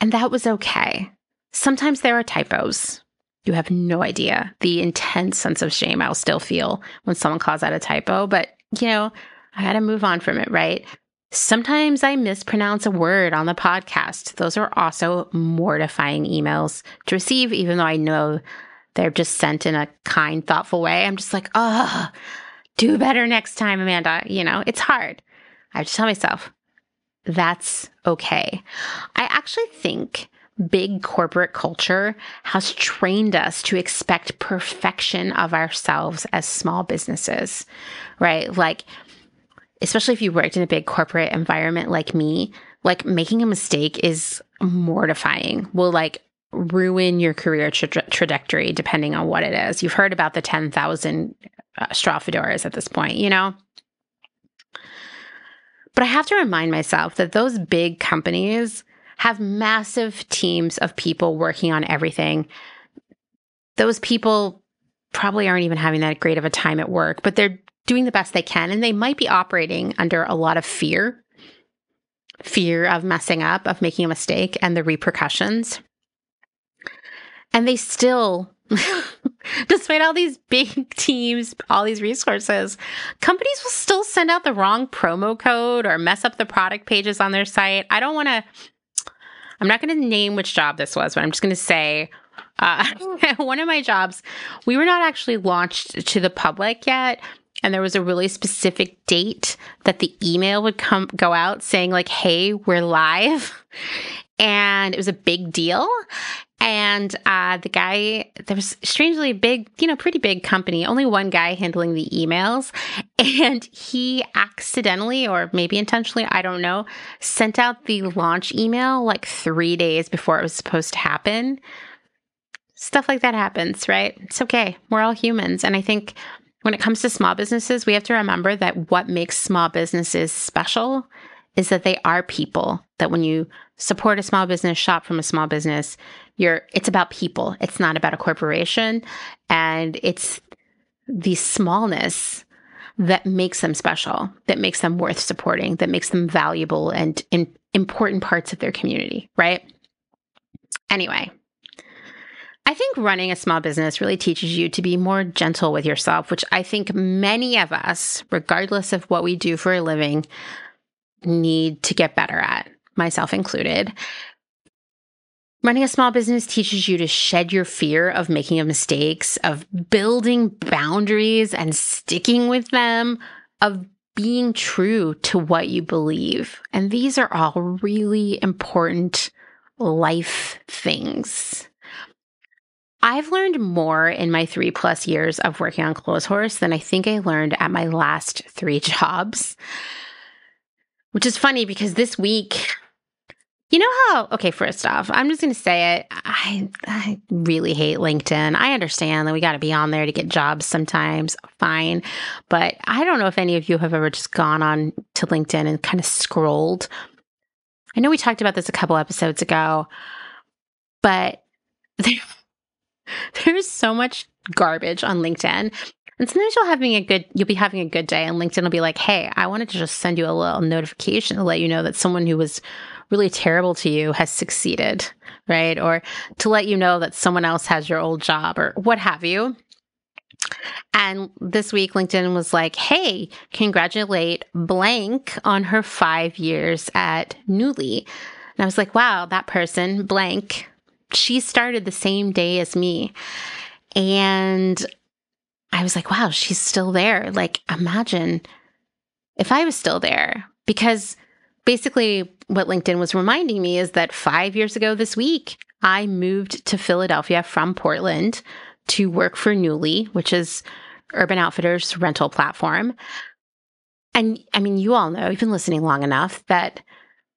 And 0.00 0.12
that 0.12 0.30
was 0.30 0.46
okay. 0.46 1.10
Sometimes 1.52 2.00
there 2.00 2.18
are 2.18 2.22
typos. 2.22 3.02
You 3.44 3.52
have 3.52 3.70
no 3.70 4.02
idea 4.02 4.54
the 4.60 4.80
intense 4.80 5.38
sense 5.38 5.62
of 5.62 5.72
shame 5.72 6.00
I'll 6.00 6.14
still 6.14 6.40
feel 6.40 6.82
when 7.04 7.16
someone 7.16 7.38
calls 7.38 7.62
out 7.62 7.72
a 7.72 7.78
typo, 7.78 8.26
but 8.26 8.50
you 8.78 8.86
know, 8.86 9.12
I 9.56 9.62
got 9.62 9.72
to 9.72 9.80
move 9.80 10.04
on 10.04 10.20
from 10.20 10.38
it, 10.38 10.50
right? 10.50 10.86
Sometimes 11.32 12.02
I 12.02 12.16
mispronounce 12.16 12.86
a 12.86 12.90
word 12.90 13.32
on 13.32 13.46
the 13.46 13.54
podcast. 13.54 14.34
Those 14.34 14.56
are 14.56 14.72
also 14.76 15.28
mortifying 15.32 16.24
emails 16.24 16.82
to 17.06 17.14
receive, 17.14 17.52
even 17.52 17.78
though 17.78 17.84
I 17.84 17.96
know 17.96 18.40
they're 18.94 19.12
just 19.12 19.36
sent 19.36 19.64
in 19.64 19.76
a 19.76 19.88
kind, 20.04 20.44
thoughtful 20.44 20.82
way. 20.82 21.06
I'm 21.06 21.16
just 21.16 21.32
like, 21.32 21.48
oh, 21.54 22.08
do 22.76 22.98
better 22.98 23.28
next 23.28 23.54
time, 23.54 23.80
Amanda. 23.80 24.24
You 24.26 24.42
know, 24.42 24.64
it's 24.66 24.80
hard. 24.80 25.22
I 25.72 25.78
have 25.78 25.86
to 25.86 25.94
tell 25.94 26.06
myself, 26.06 26.52
that's 27.24 27.88
okay. 28.04 28.60
I 29.14 29.22
actually 29.30 29.68
think 29.72 30.28
big 30.68 31.02
corporate 31.02 31.52
culture 31.52 32.16
has 32.42 32.72
trained 32.72 33.36
us 33.36 33.62
to 33.62 33.76
expect 33.76 34.38
perfection 34.40 35.30
of 35.32 35.54
ourselves 35.54 36.26
as 36.32 36.44
small 36.44 36.82
businesses, 36.82 37.66
right? 38.18 38.54
Like, 38.56 38.84
especially 39.82 40.14
if 40.14 40.22
you 40.22 40.32
worked 40.32 40.56
in 40.56 40.62
a 40.62 40.66
big 40.66 40.86
corporate 40.86 41.32
environment 41.32 41.90
like 41.90 42.14
me, 42.14 42.52
like 42.84 43.04
making 43.04 43.42
a 43.42 43.46
mistake 43.46 43.98
is 44.04 44.42
mortifying. 44.60 45.68
Will 45.72 45.92
like 45.92 46.22
ruin 46.52 47.20
your 47.20 47.34
career 47.34 47.70
tra- 47.70 48.10
trajectory 48.10 48.72
depending 48.72 49.14
on 49.14 49.26
what 49.26 49.42
it 49.42 49.54
is. 49.54 49.82
You've 49.82 49.92
heard 49.92 50.12
about 50.12 50.34
the 50.34 50.42
10,000 50.42 51.34
uh, 51.78 51.92
straw 51.92 52.18
fedoras 52.18 52.66
at 52.66 52.72
this 52.72 52.88
point, 52.88 53.16
you 53.16 53.30
know? 53.30 53.54
But 55.94 56.04
I 56.04 56.06
have 56.06 56.26
to 56.26 56.36
remind 56.36 56.70
myself 56.70 57.16
that 57.16 57.32
those 57.32 57.58
big 57.58 58.00
companies 58.00 58.84
have 59.16 59.38
massive 59.38 60.28
teams 60.28 60.78
of 60.78 60.96
people 60.96 61.36
working 61.36 61.72
on 61.72 61.84
everything. 61.84 62.48
Those 63.76 63.98
people 64.00 64.62
probably 65.12 65.48
aren't 65.48 65.64
even 65.64 65.78
having 65.78 66.00
that 66.00 66.20
great 66.20 66.38
of 66.38 66.44
a 66.44 66.50
time 66.50 66.80
at 66.80 66.88
work, 66.88 67.22
but 67.22 67.36
they're 67.36 67.58
doing 67.86 68.04
the 68.04 68.12
best 68.12 68.32
they 68.32 68.42
can. 68.42 68.70
And 68.70 68.82
they 68.82 68.92
might 68.92 69.16
be 69.16 69.28
operating 69.28 69.94
under 69.98 70.24
a 70.24 70.34
lot 70.34 70.56
of 70.56 70.64
fear 70.64 71.24
fear 72.42 72.86
of 72.86 73.04
messing 73.04 73.42
up, 73.42 73.66
of 73.66 73.82
making 73.82 74.04
a 74.04 74.08
mistake, 74.08 74.56
and 74.62 74.76
the 74.76 74.84
repercussions. 74.84 75.80
And 77.52 77.66
they 77.66 77.76
still, 77.76 78.50
despite 79.68 80.00
all 80.00 80.14
these 80.14 80.38
big 80.48 80.90
teams, 80.96 81.54
all 81.68 81.84
these 81.84 82.02
resources, 82.02 82.78
companies 83.20 83.60
will 83.62 83.70
still 83.70 84.04
send 84.04 84.30
out 84.30 84.44
the 84.44 84.54
wrong 84.54 84.86
promo 84.86 85.38
code 85.38 85.86
or 85.86 85.98
mess 85.98 86.24
up 86.24 86.36
the 86.36 86.46
product 86.46 86.86
pages 86.86 87.20
on 87.20 87.32
their 87.32 87.44
site. 87.44 87.86
I 87.90 88.00
don't 88.00 88.14
want 88.14 88.28
to, 88.28 88.44
I'm 89.60 89.68
not 89.68 89.80
going 89.80 89.94
to 90.00 90.06
name 90.06 90.36
which 90.36 90.54
job 90.54 90.76
this 90.76 90.94
was, 90.96 91.14
but 91.14 91.22
I'm 91.22 91.32
just 91.32 91.42
going 91.42 91.50
to 91.50 91.56
say 91.56 92.10
uh, 92.60 92.84
one 93.36 93.58
of 93.58 93.66
my 93.66 93.82
jobs, 93.82 94.22
we 94.66 94.76
were 94.76 94.84
not 94.84 95.02
actually 95.02 95.36
launched 95.36 96.06
to 96.06 96.20
the 96.20 96.30
public 96.30 96.86
yet, 96.86 97.20
and 97.62 97.74
there 97.74 97.80
was 97.80 97.94
a 97.94 98.02
really 98.02 98.28
specific 98.28 99.04
date 99.06 99.56
that 99.84 99.98
the 99.98 100.14
email 100.22 100.62
would 100.62 100.78
come 100.78 101.08
go 101.16 101.32
out 101.32 101.62
saying 101.62 101.90
like 101.90 102.08
hey 102.08 102.54
we're 102.54 102.82
live. 102.82 103.64
And 104.42 104.94
it 104.94 104.96
was 104.96 105.06
a 105.06 105.12
big 105.12 105.52
deal. 105.52 105.86
And 106.60 107.14
uh, 107.26 107.58
the 107.58 107.68
guy 107.68 108.30
there 108.46 108.56
was 108.56 108.74
strangely 108.82 109.30
a 109.30 109.34
big 109.34 109.70
you 109.78 109.86
know 109.86 109.96
pretty 109.96 110.18
big 110.18 110.42
company 110.42 110.86
only 110.86 111.04
one 111.04 111.28
guy 111.28 111.52
handling 111.52 111.94
the 111.94 112.08
emails. 112.10 112.72
And 113.18 113.62
he 113.70 114.24
accidentally 114.34 115.28
or 115.28 115.50
maybe 115.52 115.76
intentionally 115.76 116.26
i 116.30 116.40
don't 116.40 116.62
know 116.62 116.86
sent 117.20 117.58
out 117.58 117.84
the 117.84 118.00
launch 118.02 118.54
email 118.54 119.04
like 119.04 119.26
three 119.26 119.76
days 119.76 120.08
before 120.08 120.38
it 120.38 120.42
was 120.42 120.54
supposed 120.54 120.94
to 120.94 120.98
happen. 120.98 121.60
Stuff 122.74 123.08
like 123.08 123.20
that 123.20 123.34
happens 123.34 123.88
right? 123.88 124.16
It's 124.22 124.40
okay. 124.40 124.78
We're 124.88 125.02
all 125.02 125.12
humans. 125.12 125.64
And 125.64 125.76
i 125.76 125.82
think 125.82 126.14
when 126.62 126.74
it 126.74 126.80
comes 126.80 127.00
to 127.02 127.10
small 127.10 127.34
businesses, 127.34 127.86
we 127.86 127.94
have 127.94 128.04
to 128.04 128.14
remember 128.14 128.54
that 128.56 128.90
what 128.90 129.08
makes 129.08 129.38
small 129.38 129.68
businesses 129.68 130.30
special 130.32 131.06
is 131.56 131.68
that 131.70 131.84
they 131.84 131.98
are 132.04 132.22
people. 132.22 132.84
That 132.98 133.10
when 133.10 133.24
you 133.24 133.46
support 133.76 134.18
a 134.18 134.22
small 134.22 134.46
business, 134.46 134.78
shop 134.78 135.04
from 135.04 135.18
a 135.18 135.24
small 135.24 135.46
business, 135.46 135.96
you're 136.36 136.62
it's 136.72 136.88
about 136.88 137.10
people. 137.10 137.56
It's 137.60 137.80
not 137.80 137.96
about 137.96 138.14
a 138.14 138.18
corporation. 138.18 139.02
And 139.48 139.98
it's 140.02 140.40
the 141.08 141.34
smallness 141.34 142.44
that 142.98 143.24
makes 143.24 143.62
them 143.62 143.74
special, 143.74 144.30
that 144.46 144.58
makes 144.58 144.82
them 144.82 144.98
worth 144.98 145.18
supporting, 145.18 145.76
that 145.76 145.88
makes 145.88 146.10
them 146.10 146.28
valuable 146.28 146.90
and 146.90 147.22
in 147.30 147.50
important 147.72 148.22
parts 148.22 148.52
of 148.52 148.58
their 148.58 148.72
community, 148.72 149.30
right? 149.36 149.62
Anyway, 150.90 151.30
I 152.70 152.74
think 152.74 152.96
running 152.98 153.32
a 153.32 153.36
small 153.36 153.60
business 153.60 154.00
really 154.00 154.16
teaches 154.16 154.56
you 154.56 154.68
to 154.68 154.80
be 154.80 154.96
more 154.96 155.24
gentle 155.24 155.72
with 155.72 155.84
yourself, 155.84 156.30
which 156.30 156.44
I 156.52 156.62
think 156.62 156.94
many 156.94 157.58
of 157.58 157.72
us, 157.72 158.22
regardless 158.30 158.92
of 158.92 159.02
what 159.06 159.24
we 159.24 159.34
do 159.34 159.56
for 159.56 159.74
a 159.74 159.80
living, 159.80 160.24
need 161.24 161.82
to 161.82 161.94
get 161.94 162.14
better 162.14 162.38
at, 162.38 162.70
myself 162.94 163.34
included. 163.34 163.92
Running 165.64 165.82
a 165.82 165.88
small 165.88 166.12
business 166.12 166.46
teaches 166.46 166.86
you 166.86 166.96
to 166.98 167.08
shed 167.08 167.52
your 167.52 167.64
fear 167.64 168.08
of 168.08 168.28
making 168.28 168.64
mistakes, 168.68 169.36
of 169.38 169.66
building 169.90 170.50
boundaries 170.50 171.52
and 171.52 171.74
sticking 171.74 172.46
with 172.46 172.68
them, 172.68 173.18
of 173.60 173.84
being 174.14 174.52
true 174.52 175.14
to 175.22 175.40
what 175.40 175.66
you 175.66 175.82
believe. 175.82 176.60
And 176.72 176.92
these 176.92 177.18
are 177.18 177.34
all 177.34 177.80
really 177.82 178.38
important 178.40 179.32
life 179.76 180.60
things. 180.68 181.66
I've 183.02 183.32
learned 183.32 183.58
more 183.60 184.08
in 184.08 184.30
my 184.30 184.46
three 184.46 184.70
plus 184.70 185.06
years 185.06 185.38
of 185.40 185.60
working 185.60 185.84
on 185.84 185.94
Clotheshorse 185.94 186.58
than 186.58 186.72
I 186.72 186.78
think 186.78 187.06
I 187.06 187.20
learned 187.20 187.56
at 187.60 187.70
my 187.70 187.86
last 187.86 188.42
three 188.48 188.80
jobs. 188.80 189.56
Which 191.12 191.26
is 191.26 191.36
funny 191.36 191.64
because 191.64 191.94
this 191.94 192.16
week 192.16 192.68
you 193.70 193.78
know 193.78 193.90
how, 194.08 194.28
okay, 194.32 194.50
first 194.50 194.84
off, 194.84 195.10
I'm 195.12 195.28
just 195.28 195.40
going 195.40 195.54
to 195.54 195.58
say 195.58 195.94
it. 195.96 196.06
I, 196.10 196.68
I 196.88 197.20
really 197.30 197.72
hate 197.72 197.98
LinkedIn. 197.98 198.56
I 198.56 198.74
understand 198.74 199.28
that 199.28 199.32
we 199.32 199.40
got 199.40 199.52
to 199.52 199.60
be 199.60 199.72
on 199.72 199.92
there 199.92 200.06
to 200.06 200.12
get 200.12 200.28
jobs 200.28 200.66
sometimes, 200.66 201.36
fine. 201.58 202.02
But 202.48 202.74
I 202.84 203.04
don't 203.04 203.20
know 203.20 203.28
if 203.28 203.38
any 203.38 203.56
of 203.56 203.68
you 203.68 203.78
have 203.78 203.94
ever 203.94 204.10
just 204.10 204.32
gone 204.32 204.62
on 204.62 204.92
to 205.14 205.26
LinkedIn 205.26 205.68
and 205.68 205.80
kind 205.80 206.00
of 206.00 206.06
scrolled. 206.06 206.88
I 207.96 208.00
know 208.00 208.10
we 208.10 208.18
talked 208.18 208.40
about 208.40 208.56
this 208.56 208.68
a 208.68 208.72
couple 208.72 208.96
episodes 208.96 209.40
ago, 209.40 209.86
but 211.00 211.44
there, 211.98 212.14
there's 213.44 213.68
so 213.68 213.94
much 213.94 214.28
garbage 214.54 215.04
on 215.04 215.18
LinkedIn. 215.18 215.72
And 216.18 216.28
sometimes 216.28 216.54
you'll 216.54 216.66
having 216.66 216.94
a 216.94 217.00
good 217.00 217.24
you'll 217.34 217.46
be 217.46 217.54
having 217.54 217.80
a 217.80 217.88
good 217.88 218.06
day 218.06 218.24
and 218.24 218.36
LinkedIn 218.36 218.62
will 218.62 218.70
be 218.70 218.82
like, 218.82 218.98
"Hey, 218.98 219.32
I 219.36 219.46
wanted 219.46 219.70
to 219.70 219.78
just 219.78 219.98
send 219.98 220.18
you 220.18 220.26
a 220.26 220.32
little 220.32 220.60
notification 220.60 221.38
to 221.38 221.42
let 221.42 221.60
you 221.60 221.68
know 221.68 221.82
that 221.82 221.96
someone 221.96 222.26
who 222.26 222.36
was 222.36 222.60
really 223.10 223.30
terrible 223.30 223.74
to 223.76 223.88
you 223.88 224.12
has 224.12 224.30
succeeded, 224.30 225.10
right? 225.48 225.78
Or 225.78 226.02
to 226.38 226.48
let 226.48 226.66
you 226.66 226.76
know 226.76 226.98
that 227.00 227.14
someone 227.14 227.44
else 227.44 227.66
has 227.66 227.88
your 227.88 227.98
old 227.98 228.22
job 228.22 228.58
or 228.58 228.72
what 228.76 228.98
have 228.98 229.24
you. 229.24 229.56
And 230.94 231.30
this 231.40 231.72
week, 231.72 231.92
LinkedIn 231.92 232.34
was 232.34 232.52
like, 232.52 232.76
hey, 232.76 233.28
congratulate 233.52 234.44
blank 234.54 235.38
on 235.44 235.64
her 235.64 235.82
five 235.82 236.38
years 236.38 236.90
at 236.94 237.36
Nuuly. 237.48 238.06
And 238.56 238.64
I 238.64 238.64
was 238.64 238.78
like, 238.78 238.94
wow, 238.94 239.26
that 239.26 239.46
person, 239.46 240.06
blank, 240.06 240.69
she 241.14 241.40
started 241.40 241.84
the 241.84 241.92
same 241.92 242.32
day 242.32 242.60
as 242.60 242.76
me. 242.76 243.12
And 243.96 244.84
I 245.72 245.82
was 245.82 245.96
like, 245.96 246.10
wow, 246.10 246.30
she's 246.30 246.58
still 246.58 246.92
there. 246.92 247.30
Like, 247.32 247.60
imagine 247.70 248.40
if 249.36 249.52
I 249.52 249.64
was 249.64 249.76
still 249.76 250.00
there 250.00 250.44
because 250.66 251.16
basically 251.64 252.30
what 252.48 252.66
LinkedIn 252.66 252.98
was 252.98 253.14
reminding 253.14 253.62
me 253.62 253.78
is 253.78 253.92
that 253.92 254.12
five 254.12 254.56
years 254.56 254.76
ago 254.76 254.94
this 254.94 255.16
week, 255.16 255.58
I 255.82 256.06
moved 256.06 256.64
to 256.66 256.78
Philadelphia 256.78 257.42
from 257.42 257.74
Portland 257.74 258.42
to 258.88 259.10
work 259.10 259.36
for 259.36 259.54
Nuuly, 259.54 260.08
which 260.08 260.32
is 260.32 260.62
Urban 261.14 261.38
Outfitters 261.38 261.96
rental 261.96 262.28
platform. 262.28 262.94
And 264.14 264.40
I 264.52 264.60
mean, 264.60 264.78
you 264.78 264.94
all 264.94 265.10
know, 265.10 265.30
you've 265.30 265.40
been 265.40 265.52
listening 265.52 265.82
long 265.82 266.02
enough 266.02 266.44
that 266.48 266.82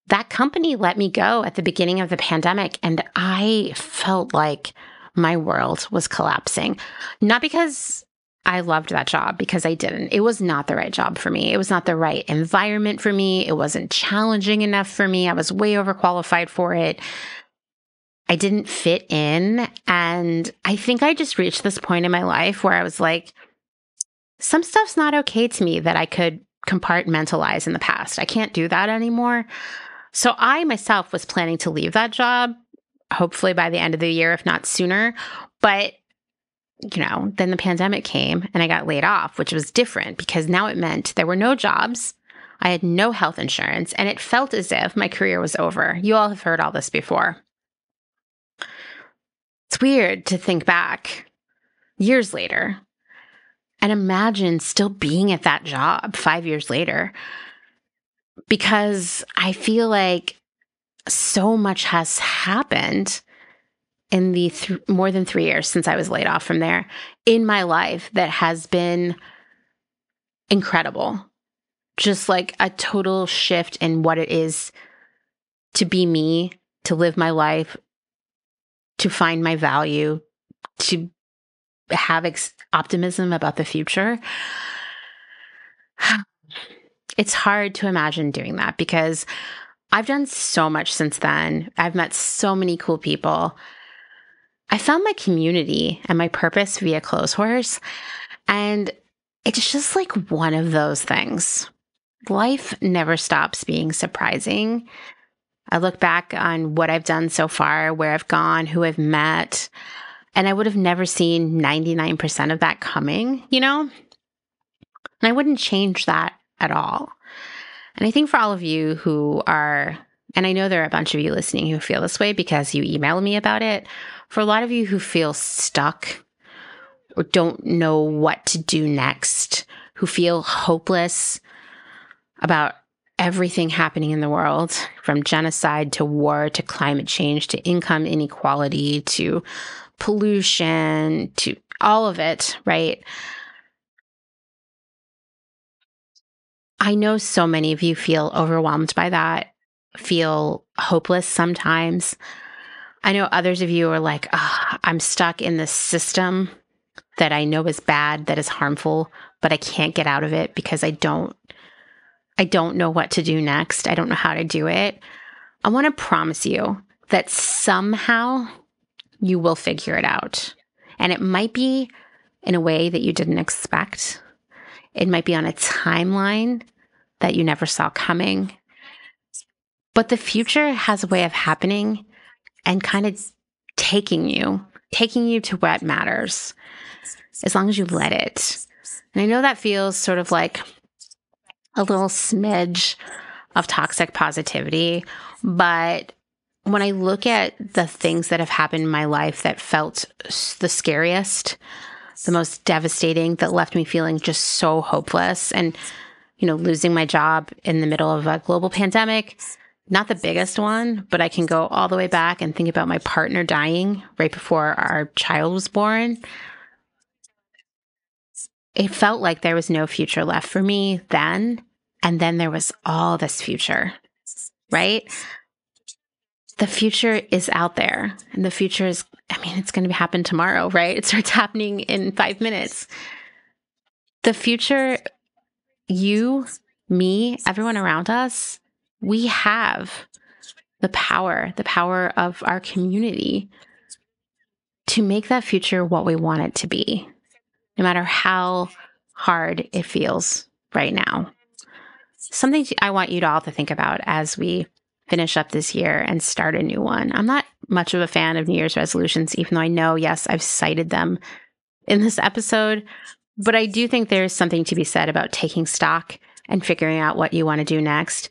that 0.07 0.29
company 0.29 0.75
let 0.75 0.97
me 0.97 1.09
go 1.09 1.43
at 1.43 1.55
the 1.55 1.63
beginning 1.63 2.01
of 2.01 2.09
the 2.09 2.17
pandemic. 2.17 2.77
And 2.83 3.03
I 3.15 3.73
felt 3.75 4.33
like 4.33 4.73
my 5.15 5.37
world 5.37 5.87
was 5.91 6.07
collapsing. 6.07 6.77
Not 7.21 7.41
because 7.41 8.03
I 8.45 8.59
loved 8.59 8.89
that 8.89 9.07
job 9.07 9.37
because 9.37 9.65
I 9.65 9.73
didn't. 9.73 10.09
It 10.09 10.19
was 10.19 10.41
not 10.41 10.67
the 10.67 10.75
right 10.75 10.91
job 10.91 11.17
for 11.17 11.29
me. 11.29 11.53
It 11.53 11.57
was 11.57 11.69
not 11.69 11.85
the 11.85 11.95
right 11.95 12.25
environment 12.25 12.99
for 12.99 13.13
me. 13.13 13.47
It 13.47 13.55
wasn't 13.55 13.91
challenging 13.91 14.61
enough 14.61 14.89
for 14.89 15.07
me. 15.07 15.29
I 15.29 15.33
was 15.33 15.51
way 15.51 15.73
overqualified 15.73 16.49
for 16.49 16.73
it. 16.73 16.99
I 18.27 18.35
didn't 18.35 18.67
fit 18.67 19.05
in. 19.09 19.67
And 19.87 20.51
I 20.65 20.75
think 20.75 21.03
I 21.03 21.13
just 21.13 21.37
reached 21.37 21.63
this 21.63 21.77
point 21.77 22.05
in 22.05 22.11
my 22.11 22.23
life 22.23 22.63
where 22.63 22.73
I 22.73 22.83
was 22.83 22.99
like, 22.99 23.33
some 24.39 24.63
stuff's 24.63 24.97
not 24.97 25.13
okay 25.13 25.47
to 25.47 25.63
me 25.63 25.79
that 25.79 25.95
I 25.95 26.05
could 26.05 26.41
compartmentalize 26.67 27.65
in 27.67 27.73
the 27.73 27.79
past. 27.79 28.19
I 28.19 28.25
can't 28.25 28.53
do 28.53 28.67
that 28.67 28.89
anymore. 28.89 29.45
So 30.13 30.35
I 30.37 30.63
myself 30.63 31.11
was 31.11 31.25
planning 31.25 31.57
to 31.59 31.71
leave 31.71 31.93
that 31.93 32.11
job, 32.11 32.53
hopefully 33.11 33.53
by 33.53 33.69
the 33.69 33.79
end 33.79 33.93
of 33.93 33.99
the 33.99 34.09
year, 34.09 34.31
if 34.31 34.45
not 34.45 34.65
sooner. 34.65 35.15
But 35.61 35.93
you 36.81 37.01
know, 37.01 37.31
then 37.37 37.49
the 37.49 37.57
pandemic 37.57 38.03
came 38.03 38.47
and 38.53 38.61
I 38.61 38.67
got 38.67 38.87
laid 38.87 39.03
off, 39.03 39.37
which 39.37 39.53
was 39.53 39.71
different 39.71 40.17
because 40.17 40.47
now 40.47 40.67
it 40.67 40.77
meant 40.77 41.13
there 41.15 41.27
were 41.27 41.35
no 41.35 41.55
jobs. 41.55 42.13
I 42.59 42.69
had 42.69 42.83
no 42.83 43.11
health 43.11 43.39
insurance 43.39 43.93
and 43.93 44.09
it 44.09 44.19
felt 44.19 44.53
as 44.53 44.71
if 44.71 44.95
my 44.95 45.07
career 45.07 45.39
was 45.39 45.55
over. 45.55 45.97
You 46.01 46.15
all 46.15 46.29
have 46.29 46.41
heard 46.41 46.59
all 46.59 46.71
this 46.71 46.89
before. 46.89 47.37
It's 49.69 49.81
weird 49.81 50.25
to 50.27 50.37
think 50.37 50.65
back 50.65 51.31
years 51.97 52.33
later 52.33 52.77
and 53.81 53.91
imagine 53.91 54.59
still 54.59 54.89
being 54.89 55.31
at 55.31 55.43
that 55.43 55.63
job 55.63 56.15
five 56.15 56.45
years 56.45 56.69
later 56.69 57.13
because 58.47 59.23
I 59.35 59.51
feel 59.53 59.89
like 59.89 60.39
so 61.07 61.57
much 61.57 61.83
has 61.85 62.19
happened 62.19 63.21
in 64.11 64.31
the 64.31 64.49
th- 64.49 64.79
more 64.87 65.11
than 65.11 65.25
three 65.25 65.45
years 65.45 65.67
since 65.67 65.87
I 65.87 65.95
was 65.95 66.09
laid 66.09 66.27
off 66.27 66.43
from 66.43 66.59
there 66.59 66.87
in 67.25 67.45
my 67.45 67.63
life 67.63 68.09
that 68.13 68.29
has 68.29 68.67
been 68.67 69.15
incredible. 70.49 71.25
Just 71.97 72.29
like 72.29 72.55
a 72.59 72.69
total 72.69 73.25
shift 73.27 73.77
in 73.77 74.03
what 74.03 74.17
it 74.17 74.29
is 74.29 74.71
to 75.75 75.85
be 75.85 76.05
me, 76.05 76.51
to 76.85 76.95
live 76.95 77.17
my 77.17 77.31
life, 77.31 77.75
to 78.99 79.09
find 79.09 79.43
my 79.43 79.55
value, 79.55 80.21
to 80.79 81.09
have 81.89 82.25
ex- 82.25 82.53
optimism 82.71 83.33
about 83.33 83.55
the 83.55 83.65
future. 83.65 84.19
It's 87.17 87.33
hard 87.33 87.75
to 87.75 87.87
imagine 87.87 88.31
doing 88.31 88.55
that 88.57 88.77
because 88.77 89.25
I've 89.91 90.07
done 90.07 90.25
so 90.25 90.69
much 90.69 90.91
since 90.91 91.19
then. 91.19 91.71
I've 91.77 91.95
met 91.95 92.13
so 92.13 92.55
many 92.55 92.77
cool 92.77 92.97
people. 92.97 93.55
I 94.69 94.77
found 94.79 95.03
my 95.03 95.13
community 95.13 96.01
and 96.05 96.17
my 96.17 96.29
purpose 96.29 96.79
via 96.79 96.99
Close 96.99 97.35
Clotheshorse. 97.35 97.79
And 98.47 98.91
it's 99.45 99.71
just 99.71 99.95
like 99.95 100.13
one 100.31 100.53
of 100.53 100.71
those 100.71 101.03
things. 101.03 101.69
Life 102.29 102.73
never 102.81 103.17
stops 103.17 103.63
being 103.63 103.91
surprising. 103.91 104.87
I 105.69 105.77
look 105.77 105.99
back 105.99 106.33
on 106.35 106.75
what 106.75 106.89
I've 106.89 107.03
done 107.03 107.29
so 107.29 107.47
far, 107.47 107.93
where 107.93 108.13
I've 108.13 108.27
gone, 108.27 108.65
who 108.65 108.83
I've 108.83 108.97
met, 108.97 109.69
and 110.35 110.47
I 110.47 110.53
would 110.53 110.65
have 110.65 110.75
never 110.75 111.05
seen 111.05 111.61
99% 111.61 112.51
of 112.51 112.59
that 112.61 112.79
coming, 112.79 113.43
you 113.49 113.59
know? 113.59 113.81
And 113.81 113.89
I 115.21 115.31
wouldn't 115.31 115.59
change 115.59 116.05
that 116.05 116.33
at 116.63 116.71
all. 116.71 117.09
And 117.95 118.07
I 118.07 118.11
think 118.11 118.29
for 118.29 118.37
all 118.37 118.53
of 118.53 118.63
you 118.63 118.95
who 118.95 119.43
are, 119.45 119.97
and 120.33 120.47
I 120.47 120.53
know 120.53 120.69
there 120.69 120.81
are 120.81 120.87
a 120.87 120.89
bunch 120.89 121.13
of 121.13 121.19
you 121.21 121.31
listening 121.31 121.67
who 121.67 121.79
feel 121.79 122.01
this 122.01 122.19
way 122.19 122.33
because 122.33 122.73
you 122.73 122.81
email 122.83 123.19
me 123.21 123.35
about 123.35 123.61
it, 123.61 123.85
for 124.29 124.39
a 124.39 124.45
lot 124.45 124.63
of 124.63 124.71
you 124.71 124.85
who 124.85 124.99
feel 124.99 125.33
stuck 125.33 126.23
or 127.15 127.23
don't 127.23 127.63
know 127.65 127.99
what 127.99 128.43
to 128.47 128.57
do 128.57 128.87
next, 128.87 129.65
who 129.95 130.07
feel 130.07 130.41
hopeless 130.41 131.39
about 132.41 132.75
everything 133.19 133.69
happening 133.69 134.09
in 134.11 134.21
the 134.21 134.29
world 134.29 134.75
from 135.03 135.23
genocide 135.23 135.93
to 135.93 136.03
war 136.03 136.49
to 136.49 136.63
climate 136.63 137.07
change 137.07 137.47
to 137.47 137.59
income 137.59 138.07
inequality 138.07 139.01
to 139.01 139.43
pollution 139.99 141.31
to 141.35 141.55
all 141.79 142.07
of 142.07 142.19
it, 142.19 142.57
right? 142.65 143.03
I 146.83 146.95
know 146.95 147.17
so 147.17 147.47
many 147.47 147.71
of 147.71 147.81
you 147.81 147.95
feel 147.95 148.29
overwhelmed 148.35 148.93
by 148.93 149.09
that, 149.09 149.53
feel 149.95 150.65
hopeless 150.77 151.25
sometimes. 151.25 152.17
I 153.05 153.13
know 153.13 153.23
others 153.31 153.61
of 153.61 153.69
you 153.69 153.89
are 153.91 154.01
like, 154.01 154.27
oh, 154.33 154.77
I'm 154.83 154.99
stuck 154.99 155.41
in 155.41 155.55
this 155.55 155.71
system 155.71 156.49
that 157.19 157.31
I 157.31 157.45
know 157.45 157.63
is 157.67 157.79
bad, 157.79 158.25
that 158.25 158.37
is 158.37 158.49
harmful, 158.49 159.09
but 159.39 159.53
I 159.53 159.57
can't 159.57 159.95
get 159.95 160.07
out 160.07 160.25
of 160.25 160.33
it 160.33 160.55
because 160.55 160.83
I 160.83 160.91
don't 160.91 161.33
I 162.37 162.43
don't 162.43 162.75
know 162.75 162.89
what 162.89 163.11
to 163.11 163.23
do 163.23 163.41
next. 163.41 163.87
I 163.87 163.95
don't 163.95 164.09
know 164.09 164.15
how 164.15 164.33
to 164.33 164.43
do 164.43 164.67
it. 164.67 164.99
I 165.63 165.69
want 165.69 165.85
to 165.85 165.91
promise 165.91 166.45
you 166.45 166.81
that 167.11 167.29
somehow 167.29 168.49
you 169.21 169.39
will 169.39 169.55
figure 169.55 169.95
it 169.95 170.03
out. 170.03 170.53
And 170.99 171.13
it 171.13 171.21
might 171.21 171.53
be 171.53 171.89
in 172.41 172.55
a 172.55 172.59
way 172.59 172.89
that 172.89 173.03
you 173.03 173.13
didn't 173.13 173.37
expect. 173.37 174.21
It 174.93 175.07
might 175.07 175.23
be 175.23 175.35
on 175.35 175.45
a 175.45 175.53
timeline 175.53 176.63
that 177.23 177.35
you 177.35 177.43
never 177.43 177.65
saw 177.65 177.89
coming. 177.89 178.51
But 179.93 180.09
the 180.09 180.17
future 180.17 180.73
has 180.73 181.03
a 181.03 181.07
way 181.07 181.23
of 181.23 181.31
happening 181.31 182.05
and 182.65 182.83
kind 182.83 183.05
of 183.05 183.17
taking 183.77 184.27
you, 184.27 184.65
taking 184.91 185.25
you 185.25 185.39
to 185.39 185.55
what 185.55 185.81
matters, 185.81 186.53
as 187.45 187.55
long 187.55 187.69
as 187.69 187.77
you 187.77 187.85
let 187.85 188.11
it. 188.11 188.57
And 189.13 189.21
I 189.21 189.25
know 189.25 189.41
that 189.41 189.57
feels 189.57 189.95
sort 189.95 190.19
of 190.19 190.31
like 190.31 190.59
a 191.77 191.83
little 191.83 192.09
smidge 192.09 192.97
of 193.55 193.67
toxic 193.67 194.13
positivity, 194.13 195.05
but 195.43 196.11
when 196.63 196.81
I 196.81 196.91
look 196.91 197.25
at 197.25 197.55
the 197.73 197.87
things 197.87 198.27
that 198.27 198.41
have 198.41 198.49
happened 198.49 198.83
in 198.83 198.89
my 198.89 199.05
life 199.05 199.43
that 199.43 199.61
felt 199.61 200.03
the 200.59 200.67
scariest, 200.67 201.55
the 202.25 202.33
most 202.33 202.65
devastating, 202.65 203.35
that 203.35 203.53
left 203.53 203.75
me 203.75 203.85
feeling 203.85 204.19
just 204.19 204.43
so 204.43 204.81
hopeless 204.81 205.53
and, 205.53 205.77
you 206.43 206.47
know, 206.47 206.55
losing 206.55 206.93
my 206.93 207.05
job 207.05 207.51
in 207.63 207.79
the 207.79 207.87
middle 207.87 208.11
of 208.11 208.27
a 208.27 208.41
global 208.45 208.69
pandemic, 208.69 209.39
not 209.89 210.09
the 210.09 210.15
biggest 210.15 210.59
one, 210.59 211.07
but 211.09 211.21
I 211.21 211.29
can 211.29 211.45
go 211.45 211.67
all 211.67 211.87
the 211.87 211.95
way 211.95 212.07
back 212.07 212.41
and 212.41 212.53
think 212.53 212.67
about 212.67 212.89
my 212.89 212.97
partner 212.97 213.45
dying 213.45 214.03
right 214.17 214.29
before 214.29 214.77
our 214.77 215.09
child 215.15 215.53
was 215.53 215.69
born. 215.69 216.17
It 218.75 218.93
felt 218.93 219.21
like 219.21 219.39
there 219.39 219.55
was 219.55 219.69
no 219.69 219.87
future 219.87 220.25
left 220.25 220.49
for 220.49 220.61
me 220.61 220.99
then. 221.11 221.63
And 222.03 222.19
then 222.19 222.35
there 222.35 222.51
was 222.51 222.73
all 222.83 223.17
this 223.17 223.41
future, 223.41 223.93
right? 224.69 225.09
the 226.57 226.67
future 226.67 227.21
is 227.31 227.49
out 227.53 227.77
there 227.77 228.15
and 228.33 228.45
the 228.45 228.51
future 228.51 228.85
is 228.85 229.05
i 229.31 229.37
mean 229.39 229.57
it's 229.57 229.71
going 229.71 229.87
to 229.87 229.91
happen 229.91 230.23
tomorrow 230.23 230.69
right 230.69 230.95
it 230.95 231.03
starts 231.03 231.29
happening 231.41 231.79
in 231.79 232.11
5 232.11 232.41
minutes 232.41 232.87
the 234.21 234.35
future 234.35 234.99
you 235.87 236.45
me 236.89 237.37
everyone 237.47 237.77
around 237.77 238.09
us 238.09 238.59
we 239.01 239.27
have 239.27 239.91
the 240.81 240.89
power 240.89 241.53
the 241.55 241.63
power 241.63 242.11
of 242.17 242.41
our 242.45 242.59
community 242.59 243.49
to 244.85 245.01
make 245.01 245.27
that 245.29 245.43
future 245.43 245.83
what 245.83 246.05
we 246.05 246.15
want 246.15 246.41
it 246.41 246.55
to 246.55 246.67
be 246.67 247.07
no 247.77 247.83
matter 247.83 248.03
how 248.03 248.69
hard 249.13 249.67
it 249.71 249.83
feels 249.83 250.45
right 250.73 250.93
now 250.93 251.31
something 252.17 252.65
i 252.81 252.91
want 252.91 253.11
you 253.11 253.19
to 253.19 253.27
all 253.27 253.41
to 253.41 253.51
think 253.51 253.71
about 253.71 253.99
as 254.03 254.37
we 254.37 254.67
finish 255.09 255.37
up 255.37 255.51
this 255.51 255.75
year 255.75 255.99
and 255.99 256.23
start 256.23 256.55
a 256.55 256.63
new 256.63 256.81
one. 256.81 257.11
I'm 257.13 257.25
not 257.25 257.45
much 257.67 257.93
of 257.93 258.01
a 258.01 258.07
fan 258.07 258.37
of 258.37 258.47
New 258.47 258.55
Year's 258.55 258.77
resolutions, 258.77 259.35
even 259.35 259.55
though 259.55 259.61
I 259.61 259.67
know, 259.67 259.95
yes, 259.95 260.27
I've 260.27 260.41
cited 260.41 260.89
them 260.89 261.19
in 261.87 262.01
this 262.01 262.19
episode. 262.19 262.83
But 263.37 263.55
I 263.55 263.65
do 263.65 263.87
think 263.87 264.09
there's 264.09 264.33
something 264.33 264.63
to 264.65 264.75
be 264.75 264.83
said 264.83 265.09
about 265.09 265.31
taking 265.31 265.65
stock 265.65 266.19
and 266.47 266.65
figuring 266.65 266.99
out 266.99 267.17
what 267.17 267.33
you 267.33 267.45
want 267.45 267.59
to 267.59 267.65
do 267.65 267.81
next 267.81 268.29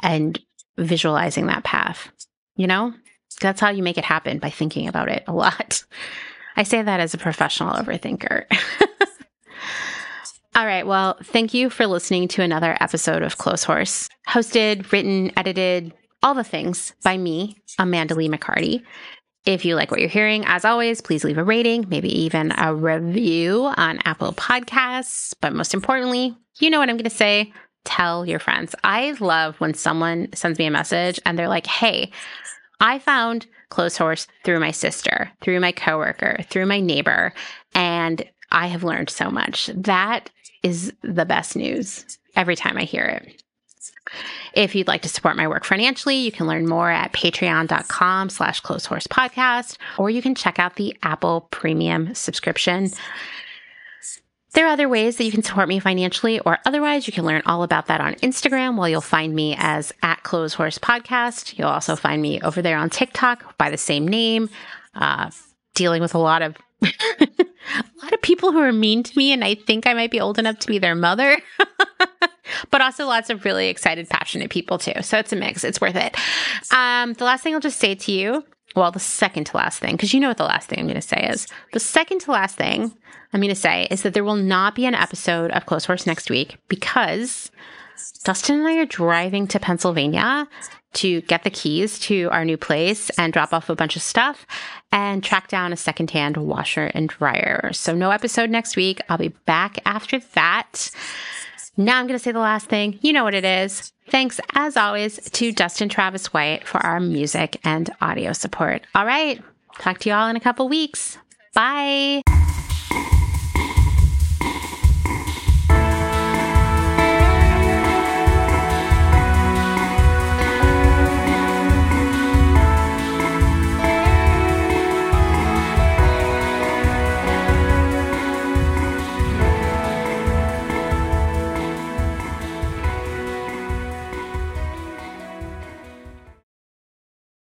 and 0.00 0.38
visualizing 0.76 1.46
that 1.46 1.64
path. 1.64 2.10
You 2.56 2.66
know, 2.66 2.92
that's 3.40 3.60
how 3.60 3.70
you 3.70 3.82
make 3.82 3.98
it 3.98 4.04
happen 4.04 4.38
by 4.38 4.50
thinking 4.50 4.88
about 4.88 5.08
it 5.08 5.24
a 5.26 5.32
lot. 5.32 5.84
I 6.56 6.62
say 6.62 6.82
that 6.82 7.00
as 7.00 7.14
a 7.14 7.18
professional 7.18 7.74
overthinker. 7.74 8.44
All 10.56 10.64
right. 10.64 10.86
Well, 10.86 11.18
thank 11.20 11.52
you 11.52 11.68
for 11.68 11.84
listening 11.84 12.28
to 12.28 12.42
another 12.42 12.76
episode 12.78 13.24
of 13.24 13.38
Clotheshorse, 13.38 14.08
hosted, 14.28 14.92
written, 14.92 15.32
edited, 15.36 15.92
all 16.22 16.34
the 16.34 16.44
things 16.44 16.94
by 17.02 17.18
me, 17.18 17.56
Amanda 17.78 18.14
Lee 18.14 18.28
McCarty. 18.28 18.82
If 19.44 19.66
you 19.66 19.76
like 19.76 19.90
what 19.90 20.00
you're 20.00 20.08
hearing, 20.08 20.44
as 20.46 20.64
always, 20.64 21.02
please 21.02 21.22
leave 21.22 21.36
a 21.36 21.44
rating, 21.44 21.86
maybe 21.88 22.08
even 22.22 22.52
a 22.56 22.74
review 22.74 23.70
on 23.76 23.98
Apple 24.04 24.32
Podcasts. 24.32 25.34
But 25.38 25.52
most 25.52 25.74
importantly, 25.74 26.34
you 26.60 26.70
know 26.70 26.78
what 26.78 26.88
I'm 26.88 26.96
going 26.96 27.04
to 27.04 27.10
say 27.10 27.52
tell 27.84 28.24
your 28.24 28.38
friends. 28.38 28.74
I 28.82 29.12
love 29.20 29.60
when 29.60 29.74
someone 29.74 30.32
sends 30.32 30.58
me 30.58 30.64
a 30.64 30.70
message 30.70 31.20
and 31.26 31.38
they're 31.38 31.48
like, 31.48 31.66
hey, 31.66 32.10
I 32.80 32.98
found 32.98 33.46
Clotheshorse 33.70 34.26
through 34.44 34.60
my 34.60 34.70
sister, 34.70 35.30
through 35.42 35.60
my 35.60 35.72
coworker, 35.72 36.38
through 36.48 36.64
my 36.64 36.80
neighbor, 36.80 37.34
and 37.74 38.24
I 38.50 38.68
have 38.68 38.84
learned 38.84 39.10
so 39.10 39.30
much. 39.30 39.70
That 39.74 40.30
is 40.62 40.92
the 41.02 41.26
best 41.26 41.54
news 41.54 42.18
every 42.34 42.56
time 42.56 42.78
I 42.78 42.84
hear 42.84 43.04
it. 43.04 43.42
If 44.52 44.74
you'd 44.74 44.88
like 44.88 45.02
to 45.02 45.08
support 45.08 45.36
my 45.36 45.48
work 45.48 45.64
financially, 45.64 46.16
you 46.16 46.32
can 46.32 46.46
learn 46.46 46.66
more 46.66 46.90
at 46.90 47.12
patreon.com 47.12 48.30
slash 48.30 48.62
clotheshorse 48.62 49.08
podcast, 49.08 49.76
or 49.98 50.10
you 50.10 50.22
can 50.22 50.34
check 50.34 50.58
out 50.58 50.76
the 50.76 50.96
Apple 51.02 51.48
premium 51.50 52.14
subscription. 52.14 52.90
There 54.54 54.66
are 54.66 54.72
other 54.72 54.88
ways 54.88 55.16
that 55.16 55.24
you 55.24 55.32
can 55.32 55.42
support 55.42 55.68
me 55.68 55.80
financially 55.80 56.38
or 56.40 56.58
otherwise. 56.64 57.08
You 57.08 57.12
can 57.12 57.24
learn 57.24 57.42
all 57.44 57.64
about 57.64 57.86
that 57.86 58.00
on 58.00 58.14
Instagram, 58.16 58.78
where 58.78 58.88
you'll 58.88 59.00
find 59.00 59.34
me 59.34 59.56
as 59.58 59.92
at 60.02 60.22
Clotheshorse 60.22 60.78
Podcast. 60.78 61.58
You'll 61.58 61.68
also 61.68 61.96
find 61.96 62.22
me 62.22 62.40
over 62.40 62.62
there 62.62 62.78
on 62.78 62.88
TikTok 62.88 63.58
by 63.58 63.70
the 63.70 63.76
same 63.76 64.06
name, 64.06 64.48
uh, 64.94 65.30
dealing 65.74 66.00
with 66.02 66.14
a 66.14 66.18
lot 66.18 66.40
of 66.40 66.56
a 66.82 68.02
lot 68.02 68.12
of 68.12 68.22
people 68.22 68.52
who 68.52 68.60
are 68.60 68.72
mean 68.72 69.02
to 69.02 69.18
me, 69.18 69.32
and 69.32 69.42
I 69.44 69.56
think 69.56 69.86
I 69.86 69.94
might 69.94 70.10
be 70.10 70.20
old 70.20 70.38
enough 70.38 70.60
to 70.60 70.68
be 70.68 70.78
their 70.78 70.94
mother. 70.94 71.36
but 72.70 72.80
also 72.80 73.06
lots 73.06 73.30
of 73.30 73.44
really 73.44 73.68
excited, 73.68 74.08
passionate 74.08 74.50
people 74.50 74.78
too. 74.78 75.02
So 75.02 75.18
it's 75.18 75.32
a 75.32 75.36
mix. 75.36 75.64
It's 75.64 75.80
worth 75.80 75.96
it. 75.96 76.16
Um, 76.72 77.14
the 77.14 77.24
last 77.24 77.42
thing 77.42 77.54
I'll 77.54 77.60
just 77.60 77.80
say 77.80 77.94
to 77.94 78.12
you, 78.12 78.44
well, 78.76 78.90
the 78.90 79.00
second 79.00 79.44
to 79.46 79.56
last 79.56 79.78
thing, 79.78 79.92
because 79.92 80.12
you 80.12 80.20
know 80.20 80.28
what 80.28 80.36
the 80.36 80.44
last 80.44 80.68
thing 80.68 80.78
I'm 80.78 80.86
going 80.86 80.96
to 80.96 81.00
say 81.00 81.28
is. 81.30 81.46
The 81.72 81.80
second 81.80 82.20
to 82.22 82.32
last 82.32 82.56
thing 82.56 82.92
I'm 83.32 83.40
going 83.40 83.48
to 83.48 83.54
say 83.54 83.86
is 83.90 84.02
that 84.02 84.14
there 84.14 84.24
will 84.24 84.36
not 84.36 84.74
be 84.74 84.86
an 84.86 84.94
episode 84.94 85.50
of 85.52 85.66
Clotheshorse 85.66 86.06
next 86.06 86.30
week 86.30 86.56
because 86.68 87.50
Dustin 88.24 88.58
and 88.58 88.68
I 88.68 88.76
are 88.78 88.86
driving 88.86 89.46
to 89.48 89.60
Pennsylvania 89.60 90.48
to 90.94 91.20
get 91.22 91.42
the 91.42 91.50
keys 91.50 91.98
to 92.00 92.28
our 92.30 92.44
new 92.44 92.56
place 92.56 93.10
and 93.18 93.32
drop 93.32 93.52
off 93.52 93.68
a 93.68 93.74
bunch 93.74 93.96
of 93.96 94.02
stuff 94.02 94.46
and 94.92 95.22
track 95.22 95.48
down 95.48 95.72
a 95.72 95.76
secondhand 95.76 96.36
washer 96.36 96.90
and 96.94 97.08
dryer. 97.08 97.70
So, 97.72 97.94
no 97.94 98.10
episode 98.10 98.50
next 98.50 98.76
week. 98.76 99.00
I'll 99.08 99.18
be 99.18 99.28
back 99.28 99.78
after 99.84 100.20
that. 100.34 100.90
Now 101.76 101.98
I'm 101.98 102.06
going 102.06 102.18
to 102.18 102.22
say 102.22 102.32
the 102.32 102.38
last 102.38 102.66
thing. 102.68 102.98
You 103.02 103.12
know 103.12 103.24
what 103.24 103.34
it 103.34 103.44
is. 103.44 103.92
Thanks, 104.08 104.40
as 104.54 104.76
always, 104.76 105.18
to 105.30 105.52
Dustin 105.52 105.88
Travis 105.88 106.32
White 106.32 106.66
for 106.66 106.78
our 106.78 107.00
music 107.00 107.58
and 107.64 107.90
audio 108.00 108.32
support. 108.32 108.82
All 108.94 109.06
right. 109.06 109.42
Talk 109.78 109.98
to 110.00 110.08
you 110.08 110.14
all 110.14 110.28
in 110.28 110.36
a 110.36 110.40
couple 110.40 110.68
weeks. 110.68 111.18
Bye. 111.54 112.22